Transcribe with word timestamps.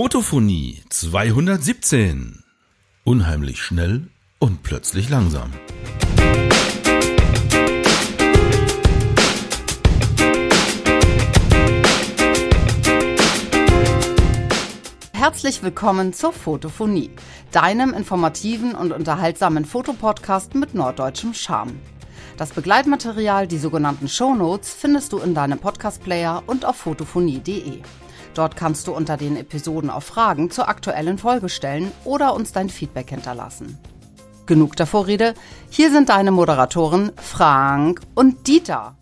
Fotophonie 0.00 0.80
217. 0.90 2.44
Unheimlich 3.02 3.60
schnell 3.60 4.06
und 4.38 4.62
plötzlich 4.62 5.08
langsam. 5.08 5.50
Herzlich 15.12 15.64
willkommen 15.64 16.12
zur 16.12 16.32
Fotophonie, 16.32 17.10
deinem 17.50 17.92
informativen 17.92 18.76
und 18.76 18.92
unterhaltsamen 18.92 19.64
Fotopodcast 19.64 20.54
mit 20.54 20.74
norddeutschem 20.74 21.34
Charme. 21.34 21.80
Das 22.36 22.50
Begleitmaterial, 22.50 23.48
die 23.48 23.58
sogenannten 23.58 24.06
Shownotes, 24.06 24.72
findest 24.74 25.12
du 25.12 25.18
in 25.18 25.34
deinem 25.34 25.58
Podcast-Player 25.58 26.44
und 26.46 26.64
auf 26.64 26.76
fotophonie.de. 26.76 27.82
Dort 28.38 28.54
kannst 28.54 28.86
du 28.86 28.92
unter 28.92 29.16
den 29.16 29.36
Episoden 29.36 29.90
auf 29.90 30.04
Fragen 30.04 30.52
zur 30.52 30.68
aktuellen 30.68 31.18
Folge 31.18 31.48
stellen 31.48 31.90
oder 32.04 32.34
uns 32.34 32.52
dein 32.52 32.70
Feedback 32.70 33.10
hinterlassen. 33.10 33.76
Genug 34.46 34.76
der 34.76 34.86
Vorrede, 34.86 35.34
hier 35.70 35.90
sind 35.90 36.08
deine 36.08 36.30
Moderatoren 36.30 37.10
Frank 37.16 38.00
und 38.14 38.46
Dieter. 38.46 38.94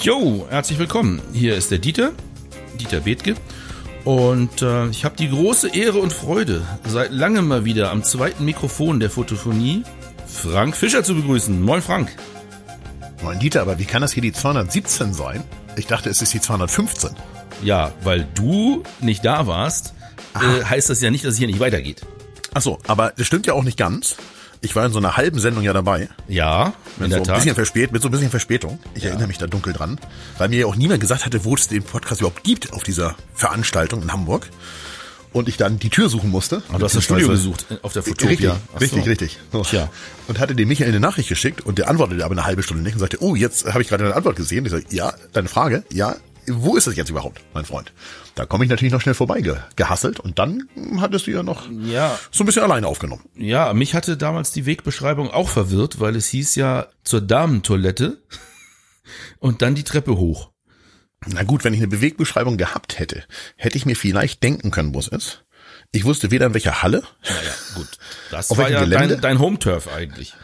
Jo, 0.00 0.46
herzlich 0.48 0.78
willkommen. 0.78 1.20
Hier 1.34 1.54
ist 1.54 1.70
der 1.70 1.80
Dieter, 1.80 2.12
Dieter 2.80 3.00
Bethke. 3.00 3.34
Und 4.04 4.62
äh, 4.62 4.86
ich 4.86 5.04
habe 5.04 5.16
die 5.16 5.28
große 5.28 5.68
Ehre 5.76 5.98
und 5.98 6.14
Freude, 6.14 6.62
seit 6.88 7.12
langem 7.12 7.48
mal 7.48 7.66
wieder 7.66 7.90
am 7.90 8.02
zweiten 8.02 8.46
Mikrofon 8.46 9.00
der 9.00 9.10
Fotophonie 9.10 9.82
Frank 10.26 10.78
Fischer 10.78 11.04
zu 11.04 11.14
begrüßen. 11.14 11.60
Moin 11.60 11.82
Frank. 11.82 12.08
Moin 13.22 13.38
Dieter, 13.38 13.60
aber 13.60 13.78
wie 13.78 13.84
kann 13.84 14.00
das 14.00 14.12
hier 14.12 14.22
die 14.22 14.32
217 14.32 15.12
sein? 15.12 15.44
Ich 15.76 15.88
dachte, 15.88 16.08
es 16.08 16.22
ist 16.22 16.32
die 16.32 16.40
215. 16.40 17.10
Ja, 17.62 17.92
weil 18.02 18.26
du 18.34 18.82
nicht 19.00 19.24
da 19.24 19.46
warst, 19.46 19.94
äh, 20.34 20.64
heißt 20.64 20.90
das 20.90 21.00
ja 21.00 21.10
nicht, 21.10 21.24
dass 21.24 21.32
es 21.34 21.38
hier 21.38 21.46
nicht 21.46 21.60
weitergeht. 21.60 22.02
Ach 22.54 22.62
so, 22.62 22.78
aber 22.86 23.12
das 23.16 23.26
stimmt 23.26 23.46
ja 23.46 23.54
auch 23.54 23.62
nicht 23.62 23.78
ganz. 23.78 24.16
Ich 24.64 24.76
war 24.76 24.86
in 24.86 24.92
so 24.92 24.98
einer 24.98 25.16
halben 25.16 25.40
Sendung 25.40 25.64
ja 25.64 25.72
dabei. 25.72 26.08
Ja, 26.28 26.74
in 26.96 27.04
Mit 27.04 27.10
der 27.12 27.18
so 27.18 27.22
ein 27.22 27.26
Tat. 27.26 27.36
bisschen 27.36 27.54
verspät, 27.56 27.90
mit 27.90 28.00
so 28.00 28.08
ein 28.08 28.12
bisschen 28.12 28.30
Verspätung. 28.30 28.78
Ich 28.94 29.04
erinnere 29.04 29.26
mich 29.26 29.38
da 29.38 29.48
dunkel 29.48 29.72
dran. 29.72 29.98
Weil 30.38 30.50
mir 30.50 30.60
ja 30.60 30.66
auch 30.66 30.76
niemand 30.76 31.00
gesagt 31.00 31.26
hatte, 31.26 31.44
wo 31.44 31.54
es 31.54 31.66
den 31.66 31.82
Podcast 31.82 32.20
überhaupt 32.20 32.44
gibt 32.44 32.72
auf 32.72 32.84
dieser 32.84 33.16
Veranstaltung 33.34 34.02
in 34.02 34.12
Hamburg. 34.12 34.48
Und 35.32 35.48
ich 35.48 35.56
dann 35.56 35.78
die 35.78 35.88
Tür 35.88 36.08
suchen 36.08 36.30
musste. 36.30 36.62
Aber 36.68 36.78
du 36.78 36.84
hast 36.84 36.94
das 36.94 37.04
Studio 37.04 37.26
gesucht 37.28 37.66
äh, 37.70 37.76
auf 37.82 37.92
der 37.94 38.02
Fotopia. 38.02 38.58
Richtig, 38.78 38.80
richtig, 38.80 39.06
richtig. 39.08 39.38
So. 39.50 39.62
Tja. 39.62 39.88
Und 40.28 40.38
hatte 40.38 40.54
dem 40.54 40.68
Michael 40.68 40.90
eine 40.90 41.00
Nachricht 41.00 41.28
geschickt 41.30 41.62
und 41.62 41.78
der 41.78 41.88
antwortete 41.88 42.24
aber 42.24 42.32
eine 42.32 42.44
halbe 42.44 42.62
Stunde 42.62 42.82
nicht 42.82 42.92
und 42.92 43.00
sagte, 43.00 43.16
oh, 43.20 43.34
jetzt 43.34 43.66
habe 43.66 43.82
ich 43.82 43.88
gerade 43.88 44.04
eine 44.04 44.14
Antwort 44.14 44.36
gesehen. 44.36 44.64
Ich 44.66 44.70
sage, 44.70 44.84
ja, 44.90 45.12
deine 45.32 45.48
Frage, 45.48 45.84
ja, 45.90 46.16
wo 46.48 46.76
ist 46.76 46.86
es 46.86 46.96
jetzt 46.96 47.10
überhaupt, 47.10 47.40
mein 47.54 47.64
Freund? 47.64 47.92
Da 48.34 48.46
komme 48.46 48.64
ich 48.64 48.70
natürlich 48.70 48.92
noch 48.92 49.00
schnell 49.00 49.14
vorbei 49.14 49.40
ge 49.40 49.56
gehasselt 49.76 50.18
und 50.20 50.38
dann 50.38 50.68
hattest 50.98 51.26
du 51.26 51.30
ja 51.30 51.42
noch 51.42 51.68
Ja. 51.70 52.18
so 52.30 52.42
ein 52.42 52.46
bisschen 52.46 52.62
alleine 52.62 52.86
aufgenommen. 52.86 53.24
Ja, 53.36 53.72
mich 53.74 53.94
hatte 53.94 54.16
damals 54.16 54.50
die 54.52 54.66
Wegbeschreibung 54.66 55.30
auch 55.30 55.48
verwirrt, 55.48 56.00
weil 56.00 56.16
es 56.16 56.26
hieß 56.28 56.54
ja 56.56 56.86
zur 57.04 57.20
Damentoilette 57.20 58.22
und 59.38 59.62
dann 59.62 59.74
die 59.74 59.84
Treppe 59.84 60.16
hoch. 60.16 60.50
Na 61.26 61.44
gut, 61.44 61.62
wenn 61.62 61.72
ich 61.74 61.80
eine 61.80 61.88
Bewegbeschreibung 61.88 62.56
gehabt 62.56 62.98
hätte, 62.98 63.22
hätte 63.56 63.78
ich 63.78 63.86
mir 63.86 63.94
vielleicht 63.96 64.42
denken 64.42 64.70
können, 64.72 64.92
wo 64.94 64.98
es 64.98 65.08
ist. 65.08 65.44
Ich 65.92 66.04
wusste 66.04 66.30
weder 66.30 66.46
in 66.46 66.54
welcher 66.54 66.82
Halle. 66.82 67.02
Naja, 67.22 67.52
gut. 67.76 67.88
Das 68.30 68.50
Auf 68.50 68.58
war 68.58 68.70
ja 68.70 68.80
Gelände? 68.80 69.08
dein, 69.14 69.20
dein 69.20 69.38
Home-Turf 69.38 69.88
eigentlich. 69.94 70.34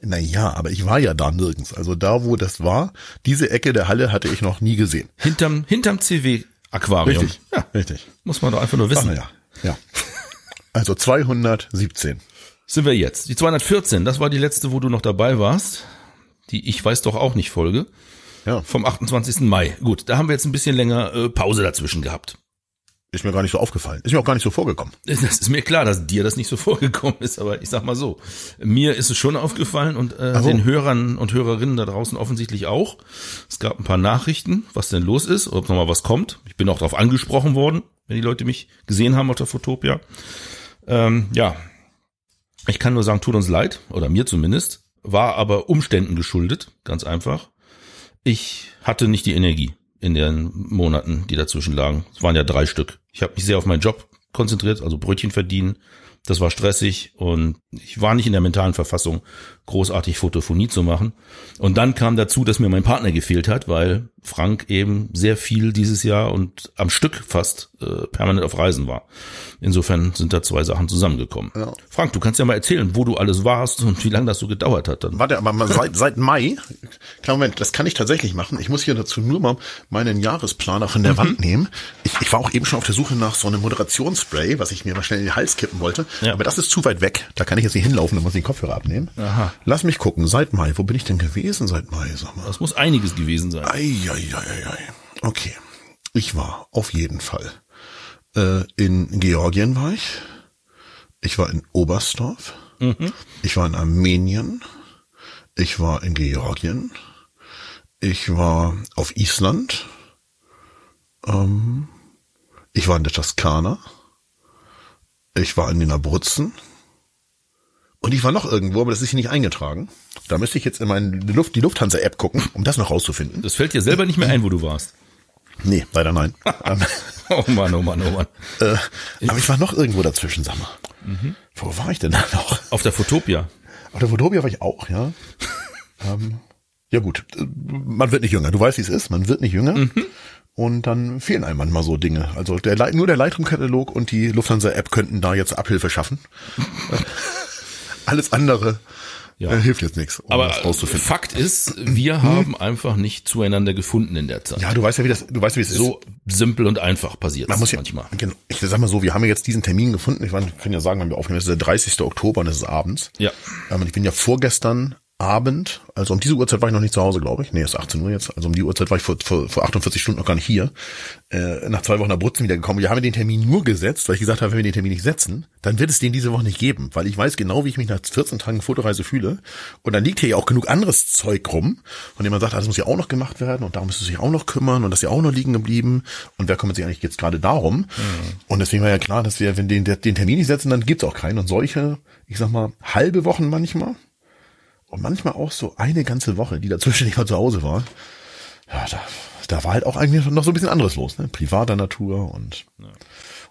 Naja, 0.00 0.54
aber 0.54 0.70
ich 0.70 0.86
war 0.86 0.98
ja 0.98 1.12
da 1.14 1.30
nirgends. 1.30 1.74
Also 1.74 1.94
da, 1.94 2.24
wo 2.24 2.36
das 2.36 2.60
war, 2.62 2.92
diese 3.26 3.50
Ecke 3.50 3.72
der 3.72 3.88
Halle 3.88 4.12
hatte 4.12 4.28
ich 4.28 4.42
noch 4.42 4.60
nie 4.60 4.76
gesehen. 4.76 5.08
Hinterm, 5.16 5.64
hinterm 5.66 5.98
CW-Aquarium. 6.00 7.18
Richtig, 7.22 7.40
Ja, 7.52 7.66
richtig. 7.74 8.06
muss 8.24 8.40
man 8.42 8.52
doch 8.52 8.60
einfach 8.60 8.78
nur 8.78 8.90
wissen. 8.90 9.10
Ach, 9.10 9.30
ja, 9.64 9.70
ja. 9.70 9.78
Also 10.72 10.94
217. 10.94 12.20
Sind 12.66 12.84
wir 12.84 12.94
jetzt. 12.94 13.28
Die 13.28 13.34
214, 13.36 14.04
das 14.04 14.20
war 14.20 14.30
die 14.30 14.38
letzte, 14.38 14.70
wo 14.70 14.78
du 14.78 14.88
noch 14.88 15.00
dabei 15.00 15.38
warst. 15.38 15.84
Die 16.50 16.68
Ich 16.68 16.84
weiß 16.84 17.02
doch 17.02 17.14
auch 17.16 17.34
nicht 17.34 17.50
Folge. 17.50 17.86
Ja, 18.46 18.62
Vom 18.62 18.86
28. 18.86 19.40
Mai. 19.40 19.76
Gut, 19.82 20.04
da 20.08 20.16
haben 20.16 20.28
wir 20.28 20.32
jetzt 20.34 20.44
ein 20.46 20.52
bisschen 20.52 20.76
länger 20.76 21.12
äh, 21.14 21.28
Pause 21.28 21.62
dazwischen 21.62 22.02
gehabt. 22.02 22.38
Ist 23.20 23.24
mir 23.24 23.32
gar 23.32 23.42
nicht 23.42 23.52
so 23.52 23.58
aufgefallen. 23.58 24.00
Ist 24.04 24.12
mir 24.12 24.18
auch 24.18 24.24
gar 24.24 24.34
nicht 24.34 24.42
so 24.42 24.50
vorgekommen. 24.50 24.92
Das 25.06 25.22
ist 25.22 25.48
mir 25.48 25.62
klar, 25.62 25.84
dass 25.84 26.06
dir 26.06 26.22
das 26.22 26.36
nicht 26.36 26.48
so 26.48 26.56
vorgekommen 26.56 27.16
ist, 27.20 27.38
aber 27.38 27.62
ich 27.62 27.68
sag 27.68 27.84
mal 27.84 27.96
so, 27.96 28.18
mir 28.58 28.94
ist 28.94 29.10
es 29.10 29.16
schon 29.16 29.36
aufgefallen 29.36 29.96
und 29.96 30.18
äh, 30.18 30.40
so. 30.40 30.48
den 30.48 30.64
Hörern 30.64 31.18
und 31.18 31.32
Hörerinnen 31.32 31.76
da 31.76 31.84
draußen 31.84 32.16
offensichtlich 32.16 32.66
auch. 32.66 32.98
Es 33.48 33.58
gab 33.58 33.78
ein 33.78 33.84
paar 33.84 33.98
Nachrichten, 33.98 34.64
was 34.74 34.88
denn 34.88 35.02
los 35.02 35.26
ist, 35.26 35.48
ob 35.48 35.68
noch 35.68 35.76
mal 35.76 35.88
was 35.88 36.02
kommt. 36.02 36.40
Ich 36.46 36.56
bin 36.56 36.68
auch 36.68 36.78
darauf 36.78 36.94
angesprochen 36.94 37.54
worden, 37.54 37.82
wenn 38.06 38.16
die 38.16 38.22
Leute 38.22 38.44
mich 38.44 38.68
gesehen 38.86 39.16
haben 39.16 39.30
auf 39.30 39.36
der 39.36 39.46
Fotopia. 39.46 40.00
Ähm, 40.86 41.28
ja, 41.32 41.56
ich 42.66 42.78
kann 42.78 42.94
nur 42.94 43.02
sagen, 43.02 43.20
tut 43.20 43.34
uns 43.34 43.48
leid, 43.48 43.80
oder 43.90 44.08
mir 44.08 44.26
zumindest, 44.26 44.84
war 45.02 45.36
aber 45.36 45.68
Umständen 45.68 46.16
geschuldet, 46.16 46.70
ganz 46.84 47.04
einfach. 47.04 47.50
Ich 48.24 48.72
hatte 48.82 49.08
nicht 49.08 49.26
die 49.26 49.34
Energie 49.34 49.72
in 50.00 50.14
den 50.14 50.50
Monaten, 50.54 51.24
die 51.28 51.36
dazwischen 51.36 51.74
lagen. 51.74 52.04
Es 52.14 52.22
waren 52.22 52.36
ja 52.36 52.44
drei 52.44 52.66
Stück. 52.66 53.00
Ich 53.12 53.22
habe 53.22 53.34
mich 53.34 53.44
sehr 53.44 53.58
auf 53.58 53.66
meinen 53.66 53.80
Job 53.80 54.08
konzentriert, 54.32 54.82
also 54.82 54.98
Brötchen 54.98 55.30
verdienen. 55.30 55.78
Das 56.24 56.40
war 56.40 56.50
stressig 56.50 57.12
und 57.16 57.56
ich 57.70 58.00
war 58.00 58.14
nicht 58.14 58.26
in 58.26 58.32
der 58.32 58.40
mentalen 58.40 58.72
Verfassung, 58.72 59.20
großartig 59.66 60.16
Fotophonie 60.16 60.68
zu 60.68 60.82
machen. 60.82 61.12
Und 61.58 61.76
dann 61.76 61.94
kam 61.94 62.16
dazu, 62.16 62.44
dass 62.44 62.58
mir 62.58 62.70
mein 62.70 62.82
Partner 62.82 63.12
gefehlt 63.12 63.48
hat, 63.48 63.68
weil 63.68 64.08
Frank 64.22 64.66
eben 64.68 65.10
sehr 65.12 65.36
viel 65.36 65.72
dieses 65.72 66.02
Jahr 66.02 66.32
und 66.32 66.72
am 66.76 66.88
Stück 66.90 67.22
fast 67.26 67.70
äh, 67.80 68.06
permanent 68.06 68.44
auf 68.44 68.56
Reisen 68.56 68.86
war. 68.86 69.06
Insofern 69.60 70.12
sind 70.14 70.32
da 70.32 70.42
zwei 70.42 70.64
Sachen 70.64 70.88
zusammengekommen. 70.88 71.52
Ja. 71.54 71.72
Frank, 71.90 72.12
du 72.12 72.20
kannst 72.20 72.38
ja 72.38 72.44
mal 72.44 72.54
erzählen, 72.54 72.94
wo 72.94 73.04
du 73.04 73.16
alles 73.16 73.44
warst 73.44 73.82
und 73.82 74.02
wie 74.04 74.08
lange 74.08 74.26
das 74.26 74.38
so 74.38 74.48
gedauert 74.48 74.88
hat. 74.88 75.04
Dann. 75.04 75.18
Warte, 75.18 75.36
aber 75.36 75.52
mal 75.52 75.68
seit, 75.68 75.96
seit 75.96 76.16
Mai, 76.16 76.56
klar 77.22 77.36
Moment, 77.36 77.60
das 77.60 77.72
kann 77.72 77.86
ich 77.86 77.94
tatsächlich 77.94 78.34
machen. 78.34 78.58
Ich 78.60 78.68
muss 78.68 78.82
hier 78.82 78.94
dazu 78.94 79.20
nur 79.20 79.40
mal 79.40 79.56
meinen 79.90 80.20
Jahresplaner 80.20 80.88
von 80.88 81.02
der 81.02 81.16
Wand 81.16 81.40
nehmen. 81.40 81.68
Ich, 82.04 82.12
ich 82.20 82.32
war 82.32 82.40
auch 82.40 82.52
eben 82.52 82.64
schon 82.64 82.78
auf 82.78 82.86
der 82.86 82.94
Suche 82.94 83.14
nach 83.14 83.34
so 83.34 83.48
einem 83.48 83.60
Moderationsspray, 83.60 84.58
was 84.58 84.70
ich 84.70 84.84
mir 84.84 84.94
mal 84.94 85.02
schnell 85.02 85.20
in 85.20 85.26
den 85.26 85.36
Hals 85.36 85.56
kippen 85.56 85.80
wollte. 85.80 86.06
Ja. 86.20 86.32
Aber 86.32 86.44
das 86.44 86.58
ist 86.58 86.70
zu 86.70 86.84
weit 86.84 87.00
weg. 87.00 87.28
Da 87.34 87.44
kann 87.44 87.57
ich 87.58 87.64
jetzt 87.64 87.74
nicht 87.74 87.86
hinlaufen, 87.86 88.16
da 88.16 88.22
muss 88.22 88.34
ich 88.34 88.42
den 88.42 88.46
Kopfhörer 88.46 88.74
abnehmen. 88.74 89.10
Aha. 89.16 89.52
Lass 89.64 89.84
mich 89.84 89.98
gucken, 89.98 90.26
seit 90.26 90.52
Mai. 90.52 90.72
Wo 90.76 90.84
bin 90.84 90.96
ich 90.96 91.04
denn 91.04 91.18
gewesen 91.18 91.68
seit 91.68 91.90
Mai? 91.90 92.08
Sag 92.16 92.36
mal. 92.36 92.46
Das 92.46 92.60
muss 92.60 92.74
einiges 92.74 93.14
gewesen 93.14 93.50
sein. 93.50 93.64
Ei, 93.64 93.94
ei, 94.10 94.34
ei, 94.34 94.36
ei, 94.36 94.70
ei. 94.70 94.78
Okay. 95.22 95.54
Ich 96.12 96.34
war 96.34 96.68
auf 96.72 96.92
jeden 96.92 97.20
Fall. 97.20 97.50
Äh, 98.34 98.64
in 98.76 99.20
Georgien 99.20 99.76
war 99.76 99.92
ich. 99.92 100.18
Ich 101.20 101.38
war 101.38 101.50
in 101.50 101.62
Oberstdorf. 101.72 102.54
Ich 103.42 103.56
war 103.56 103.66
in 103.66 103.74
Armenien. 103.74 104.62
Ich 105.56 105.80
war 105.80 106.04
in 106.04 106.14
Georgien. 106.14 106.92
Ich 107.98 108.34
war 108.34 108.76
auf 108.94 109.16
Island. 109.16 109.86
Ähm, 111.26 111.88
ich 112.72 112.86
war 112.86 112.96
in 112.96 113.02
der 113.02 113.12
Toskana. 113.12 113.78
Ich 115.34 115.56
war 115.56 115.70
in 115.70 115.80
den 115.80 115.90
Abruzzen. 115.90 116.52
Und 118.00 118.14
ich 118.14 118.22
war 118.22 118.32
noch 118.32 118.50
irgendwo, 118.50 118.80
aber 118.80 118.90
das 118.90 119.02
ist 119.02 119.10
hier 119.10 119.16
nicht 119.16 119.30
eingetragen. 119.30 119.88
Da 120.28 120.38
müsste 120.38 120.58
ich 120.58 120.64
jetzt 120.64 120.80
in 120.80 120.88
meine 120.88 121.18
Luft, 121.32 121.56
die 121.56 121.60
Lufthansa-App 121.60 122.16
gucken, 122.16 122.42
um 122.54 122.64
das 122.64 122.76
noch 122.76 122.90
rauszufinden. 122.90 123.42
Das 123.42 123.54
fällt 123.54 123.74
dir 123.74 123.82
selber 123.82 124.06
nicht 124.06 124.18
mehr 124.18 124.28
ein, 124.28 124.42
wo 124.42 124.48
du 124.48 124.62
warst. 124.62 124.94
Nee, 125.64 125.86
leider 125.92 126.12
nein. 126.12 126.34
Oh 127.30 127.44
Mann, 127.48 127.74
oh 127.74 127.82
Mann, 127.82 128.00
oh 128.00 128.10
Mann. 128.10 128.26
äh, 128.60 128.74
aber 129.28 129.36
ich 129.36 129.46
war 129.50 129.58
noch 129.58 129.74
irgendwo 129.74 130.00
dazwischen, 130.00 130.44
sag 130.44 130.58
mal. 130.58 130.70
Wo 131.54 131.76
war 131.76 131.90
ich 131.90 131.98
denn 131.98 132.12
da 132.12 132.24
noch? 132.32 132.58
Auf 132.70 132.80
der 132.80 132.92
Fotopia. 132.92 133.48
Auf 133.92 134.00
der 134.00 134.08
Fotopia 134.08 134.42
war 134.42 134.48
ich 134.48 134.62
auch, 134.62 134.88
ja. 134.88 135.12
ähm, 136.10 136.40
ja 136.90 137.00
gut, 137.00 137.26
äh, 137.36 137.44
man 137.60 138.12
wird 138.12 138.22
nicht 138.22 138.32
jünger. 138.32 138.50
Du 138.50 138.58
weißt, 138.58 138.78
wie 138.78 138.82
es 138.82 138.88
ist. 138.88 139.10
Man 139.10 139.28
wird 139.28 139.42
nicht 139.42 139.52
jünger. 139.52 139.88
Und 140.54 140.86
dann 140.86 141.20
fehlen 141.20 141.44
einem 141.44 141.58
manchmal 141.58 141.82
so 141.82 141.98
Dinge. 141.98 142.30
Also 142.34 142.58
der, 142.58 142.92
nur 142.94 143.06
der 143.06 143.16
Lightroom-Katalog 143.16 143.94
und 143.94 144.10
die 144.10 144.28
Lufthansa-App 144.28 144.90
könnten 144.90 145.20
da 145.20 145.34
jetzt 145.34 145.52
Abhilfe 145.52 145.90
schaffen. 145.90 146.18
Alles 148.08 148.32
andere 148.32 148.80
Ja. 149.38 149.52
äh, 149.52 149.60
hilft 149.60 149.82
jetzt 149.82 149.96
nichts, 149.96 150.18
um 150.18 150.30
Aber 150.32 150.48
das 150.48 150.64
rauszufinden. 150.64 151.04
Fakt 151.06 151.32
ist, 151.34 151.74
wir 151.78 152.22
haben 152.22 152.56
einfach 152.56 152.96
nicht 152.96 153.28
zueinander 153.28 153.72
gefunden 153.74 154.16
in 154.16 154.26
der 154.28 154.44
Zeit. 154.44 154.60
Ja, 154.60 154.74
du 154.74 154.82
weißt 154.82 154.98
ja, 154.98 155.04
wie 155.04 155.08
das, 155.08 155.26
du 155.28 155.40
weißt, 155.40 155.56
wie 155.56 155.60
es 155.60 155.70
ist. 155.70 155.76
So 155.76 156.00
simpel 156.26 156.66
und 156.66 156.78
einfach 156.78 157.18
passiert 157.20 157.48
Man 157.48 157.58
muss 157.60 157.70
ja, 157.72 157.76
manchmal. 157.78 158.06
Genau, 158.16 158.34
ich 158.48 158.58
sag 158.58 158.78
mal 158.78 158.88
so, 158.88 159.02
wir 159.02 159.14
haben 159.14 159.22
ja 159.22 159.28
jetzt 159.28 159.46
diesen 159.46 159.62
Termin 159.62 159.92
gefunden. 159.92 160.24
Ich 160.24 160.32
meine, 160.32 160.46
wir 160.46 160.52
können 160.52 160.72
ja 160.74 160.80
sagen, 160.80 161.00
wenn 161.00 161.10
wir 161.10 161.18
aufnehmen, 161.18 161.38
es 161.38 161.44
ist 161.44 161.48
der 161.50 161.56
30. 161.56 162.00
Oktober 162.00 162.40
und 162.40 162.46
es 162.48 162.56
ist 162.56 162.64
abends. 162.64 163.10
Ja. 163.18 163.30
Ähm, 163.70 163.82
ich 163.86 163.92
bin 163.92 164.02
ja 164.04 164.10
vorgestern 164.10 164.96
Abend, 165.20 165.80
also 165.96 166.14
um 166.14 166.20
diese 166.20 166.34
Uhrzeit 166.34 166.62
war 166.62 166.68
ich 166.68 166.72
noch 166.72 166.80
nicht 166.80 166.94
zu 166.94 167.02
Hause, 167.02 167.18
glaube 167.18 167.42
ich. 167.42 167.52
Nee, 167.52 167.62
ist 167.62 167.76
18 167.76 168.00
Uhr 168.02 168.10
jetzt. 168.10 168.36
Also 168.36 168.46
um 168.46 168.54
die 168.54 168.62
Uhrzeit 168.62 168.88
war 168.88 168.98
ich 168.98 169.02
vor, 169.02 169.16
vor, 169.20 169.48
vor 169.48 169.64
48 169.64 170.00
Stunden 170.00 170.20
noch 170.20 170.26
gar 170.26 170.36
nicht 170.36 170.46
hier. 170.46 170.70
Äh, 171.30 171.68
nach 171.68 171.82
zwei 171.82 171.98
Wochen 171.98 172.12
Abruzzen 172.12 172.44
wieder 172.44 172.54
gekommen. 172.54 172.78
Wir 172.78 172.88
haben 172.88 173.02
den 173.02 173.12
Termin 173.12 173.44
nur 173.44 173.64
gesetzt, 173.64 174.08
weil 174.08 174.14
ich 174.14 174.20
gesagt 174.20 174.42
habe, 174.42 174.52
wenn 174.52 174.58
wir 174.58 174.62
den 174.62 174.74
Termin 174.74 174.92
nicht 174.92 175.02
setzen, 175.02 175.46
dann 175.60 175.80
wird 175.80 175.90
es 175.90 175.98
den 175.98 176.12
diese 176.12 176.30
Woche 176.30 176.44
nicht 176.44 176.60
geben. 176.60 176.90
Weil 176.94 177.08
ich 177.08 177.18
weiß 177.18 177.36
genau, 177.36 177.64
wie 177.64 177.68
ich 177.68 177.78
mich 177.78 177.88
nach 177.88 177.98
14 178.00 178.38
Tagen 178.38 178.62
Fotoreise 178.62 179.02
fühle. 179.02 179.38
Und 179.82 179.92
dann 179.92 180.04
liegt 180.04 180.20
hier 180.20 180.28
ja 180.28 180.36
auch 180.36 180.46
genug 180.46 180.70
anderes 180.70 181.10
Zeug 181.10 181.52
rum, 181.52 181.80
von 182.14 182.22
dem 182.22 182.30
man 182.30 182.40
sagt, 182.40 182.54
ah, 182.54 182.58
das 182.58 182.68
muss 182.68 182.76
ja 182.76 182.86
auch 182.86 182.96
noch 182.96 183.08
gemacht 183.08 183.40
werden 183.40 183.64
und 183.64 183.74
darum 183.74 183.88
müsste 183.88 184.04
sich 184.04 184.20
auch 184.20 184.30
noch 184.30 184.46
kümmern 184.46 184.84
und 184.84 184.92
das 184.92 185.00
ist 185.00 185.02
ja 185.02 185.10
auch 185.10 185.20
noch 185.20 185.32
liegen 185.32 185.52
geblieben. 185.52 186.04
Und 186.36 186.48
wer 186.48 186.54
kümmert 186.54 186.76
sich 186.76 186.84
eigentlich 186.84 187.02
jetzt 187.02 187.18
gerade 187.18 187.40
darum? 187.40 187.78
Mhm. 187.78 187.86
Und 188.46 188.60
deswegen 188.60 188.84
war 188.84 188.90
ja 188.90 188.98
klar, 188.98 189.24
dass 189.24 189.40
wir, 189.40 189.56
wenn 189.56 189.66
den, 189.66 189.82
den 189.82 190.14
Termin 190.14 190.38
nicht 190.38 190.46
setzen, 190.46 190.70
dann 190.70 190.86
gibt's 190.86 191.02
auch 191.02 191.14
keinen. 191.14 191.38
Und 191.38 191.48
solche, 191.48 191.98
ich 192.28 192.38
sag 192.38 192.52
mal, 192.52 192.70
halbe 192.84 193.24
Wochen 193.24 193.48
manchmal, 193.48 193.96
und 194.88 195.02
manchmal 195.02 195.34
auch 195.34 195.52
so 195.52 195.74
eine 195.76 196.04
ganze 196.04 196.36
Woche, 196.36 196.60
die 196.60 196.68
dazwischen 196.68 197.06
nicht 197.06 197.16
mal 197.16 197.26
zu 197.26 197.36
Hause 197.36 197.62
war. 197.62 197.84
Ja, 198.70 198.86
da, 198.90 199.00
da 199.48 199.64
war 199.64 199.72
halt 199.72 199.86
auch 199.86 199.96
eigentlich 199.96 200.26
noch 200.26 200.44
so 200.44 200.50
ein 200.50 200.54
bisschen 200.54 200.68
anderes 200.68 200.96
los, 200.96 201.18
ne? 201.18 201.28
Privater 201.28 201.76
Natur 201.76 202.34
und, 202.34 202.66
ja. 202.78 202.88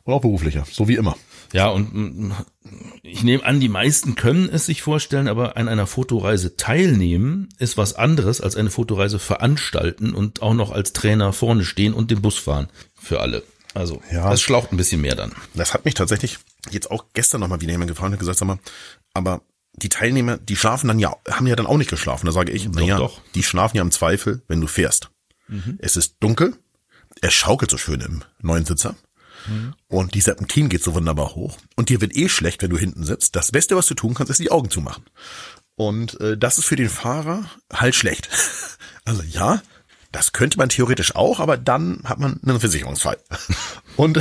und 0.03 0.13
auch 0.13 0.21
beruflicher, 0.21 0.65
so 0.69 0.87
wie 0.87 0.95
immer. 0.95 1.15
Ja, 1.53 1.69
und 1.69 1.93
mm, 1.93 2.33
ich 3.03 3.23
nehme 3.23 3.43
an, 3.45 3.59
die 3.59 3.69
meisten 3.69 4.15
können 4.15 4.49
es 4.49 4.65
sich 4.65 4.81
vorstellen, 4.81 5.27
aber 5.27 5.57
an 5.57 5.67
einer 5.67 5.87
Fotoreise 5.87 6.57
teilnehmen 6.57 7.49
ist 7.57 7.77
was 7.77 7.93
anderes 7.93 8.41
als 8.41 8.55
eine 8.55 8.69
Fotoreise 8.69 9.19
veranstalten 9.19 10.13
und 10.13 10.41
auch 10.41 10.53
noch 10.53 10.71
als 10.71 10.93
Trainer 10.93 11.33
vorne 11.33 11.63
stehen 11.63 11.93
und 11.93 12.11
den 12.11 12.21
Bus 12.21 12.37
fahren 12.37 12.67
für 12.95 13.21
alle. 13.21 13.43
Also, 13.73 14.01
ja, 14.11 14.29
das 14.29 14.41
schlaucht 14.41 14.71
ein 14.71 14.77
bisschen 14.77 15.01
mehr 15.01 15.15
dann. 15.15 15.33
Das 15.53 15.73
hat 15.73 15.85
mich 15.85 15.93
tatsächlich 15.93 16.39
jetzt 16.71 16.89
auch 16.91 17.05
gestern 17.13 17.41
nochmal 17.41 17.61
wieder 17.61 17.71
jemand 17.71 17.89
gefragt 17.89 18.11
und 18.11 18.19
gesagt, 18.19 18.39
sag 18.39 18.47
mal, 18.47 18.59
aber 19.13 19.41
die 19.77 19.89
Teilnehmer, 19.89 20.37
die 20.37 20.55
schlafen 20.55 20.87
dann 20.87 20.99
ja, 20.99 21.15
haben 21.29 21.47
ja 21.47 21.55
dann 21.55 21.67
auch 21.67 21.77
nicht 21.77 21.89
geschlafen. 21.89 22.25
Da 22.25 22.31
sage 22.31 22.51
ich, 22.51 22.67
naja, 22.69 22.97
doch. 22.97 23.21
die 23.35 23.43
schlafen 23.43 23.77
ja 23.77 23.83
im 23.83 23.91
Zweifel, 23.91 24.41
wenn 24.47 24.59
du 24.59 24.67
fährst. 24.67 25.11
Mhm. 25.47 25.77
Es 25.79 25.95
ist 25.95 26.15
dunkel, 26.19 26.55
er 27.21 27.31
schaukelt 27.31 27.71
so 27.71 27.77
schön 27.77 28.01
im 28.01 28.23
neuen 28.41 28.65
Sitzer. 28.65 28.95
Mhm. 29.47 29.75
Und 29.87 30.15
die 30.15 30.21
Serpentin 30.21 30.69
geht 30.69 30.83
so 30.83 30.93
wunderbar 30.95 31.35
hoch. 31.35 31.57
Und 31.75 31.89
dir 31.89 32.01
wird 32.01 32.15
eh 32.15 32.27
schlecht, 32.27 32.61
wenn 32.61 32.71
du 32.71 32.77
hinten 32.77 33.05
sitzt. 33.05 33.35
Das 33.35 33.51
Beste, 33.51 33.75
was 33.75 33.85
du 33.85 33.93
tun 33.93 34.13
kannst, 34.13 34.31
ist 34.31 34.39
die 34.39 34.51
Augen 34.51 34.69
zumachen. 34.69 35.05
Und 35.75 36.19
äh, 36.19 36.37
das 36.37 36.57
ist 36.57 36.65
für 36.65 36.75
den 36.75 36.89
Fahrer 36.89 37.49
halt 37.71 37.95
schlecht. 37.95 38.29
also 39.05 39.21
ja, 39.23 39.61
das 40.17 40.31
könnte 40.31 40.57
man 40.57 40.69
theoretisch 40.69 41.15
auch, 41.15 41.39
aber 41.39 41.57
dann 41.57 41.99
hat 42.03 42.17
man 42.17 42.39
einen 42.43 42.59
Versicherungsfall. 42.59 43.17
Und 43.97 44.19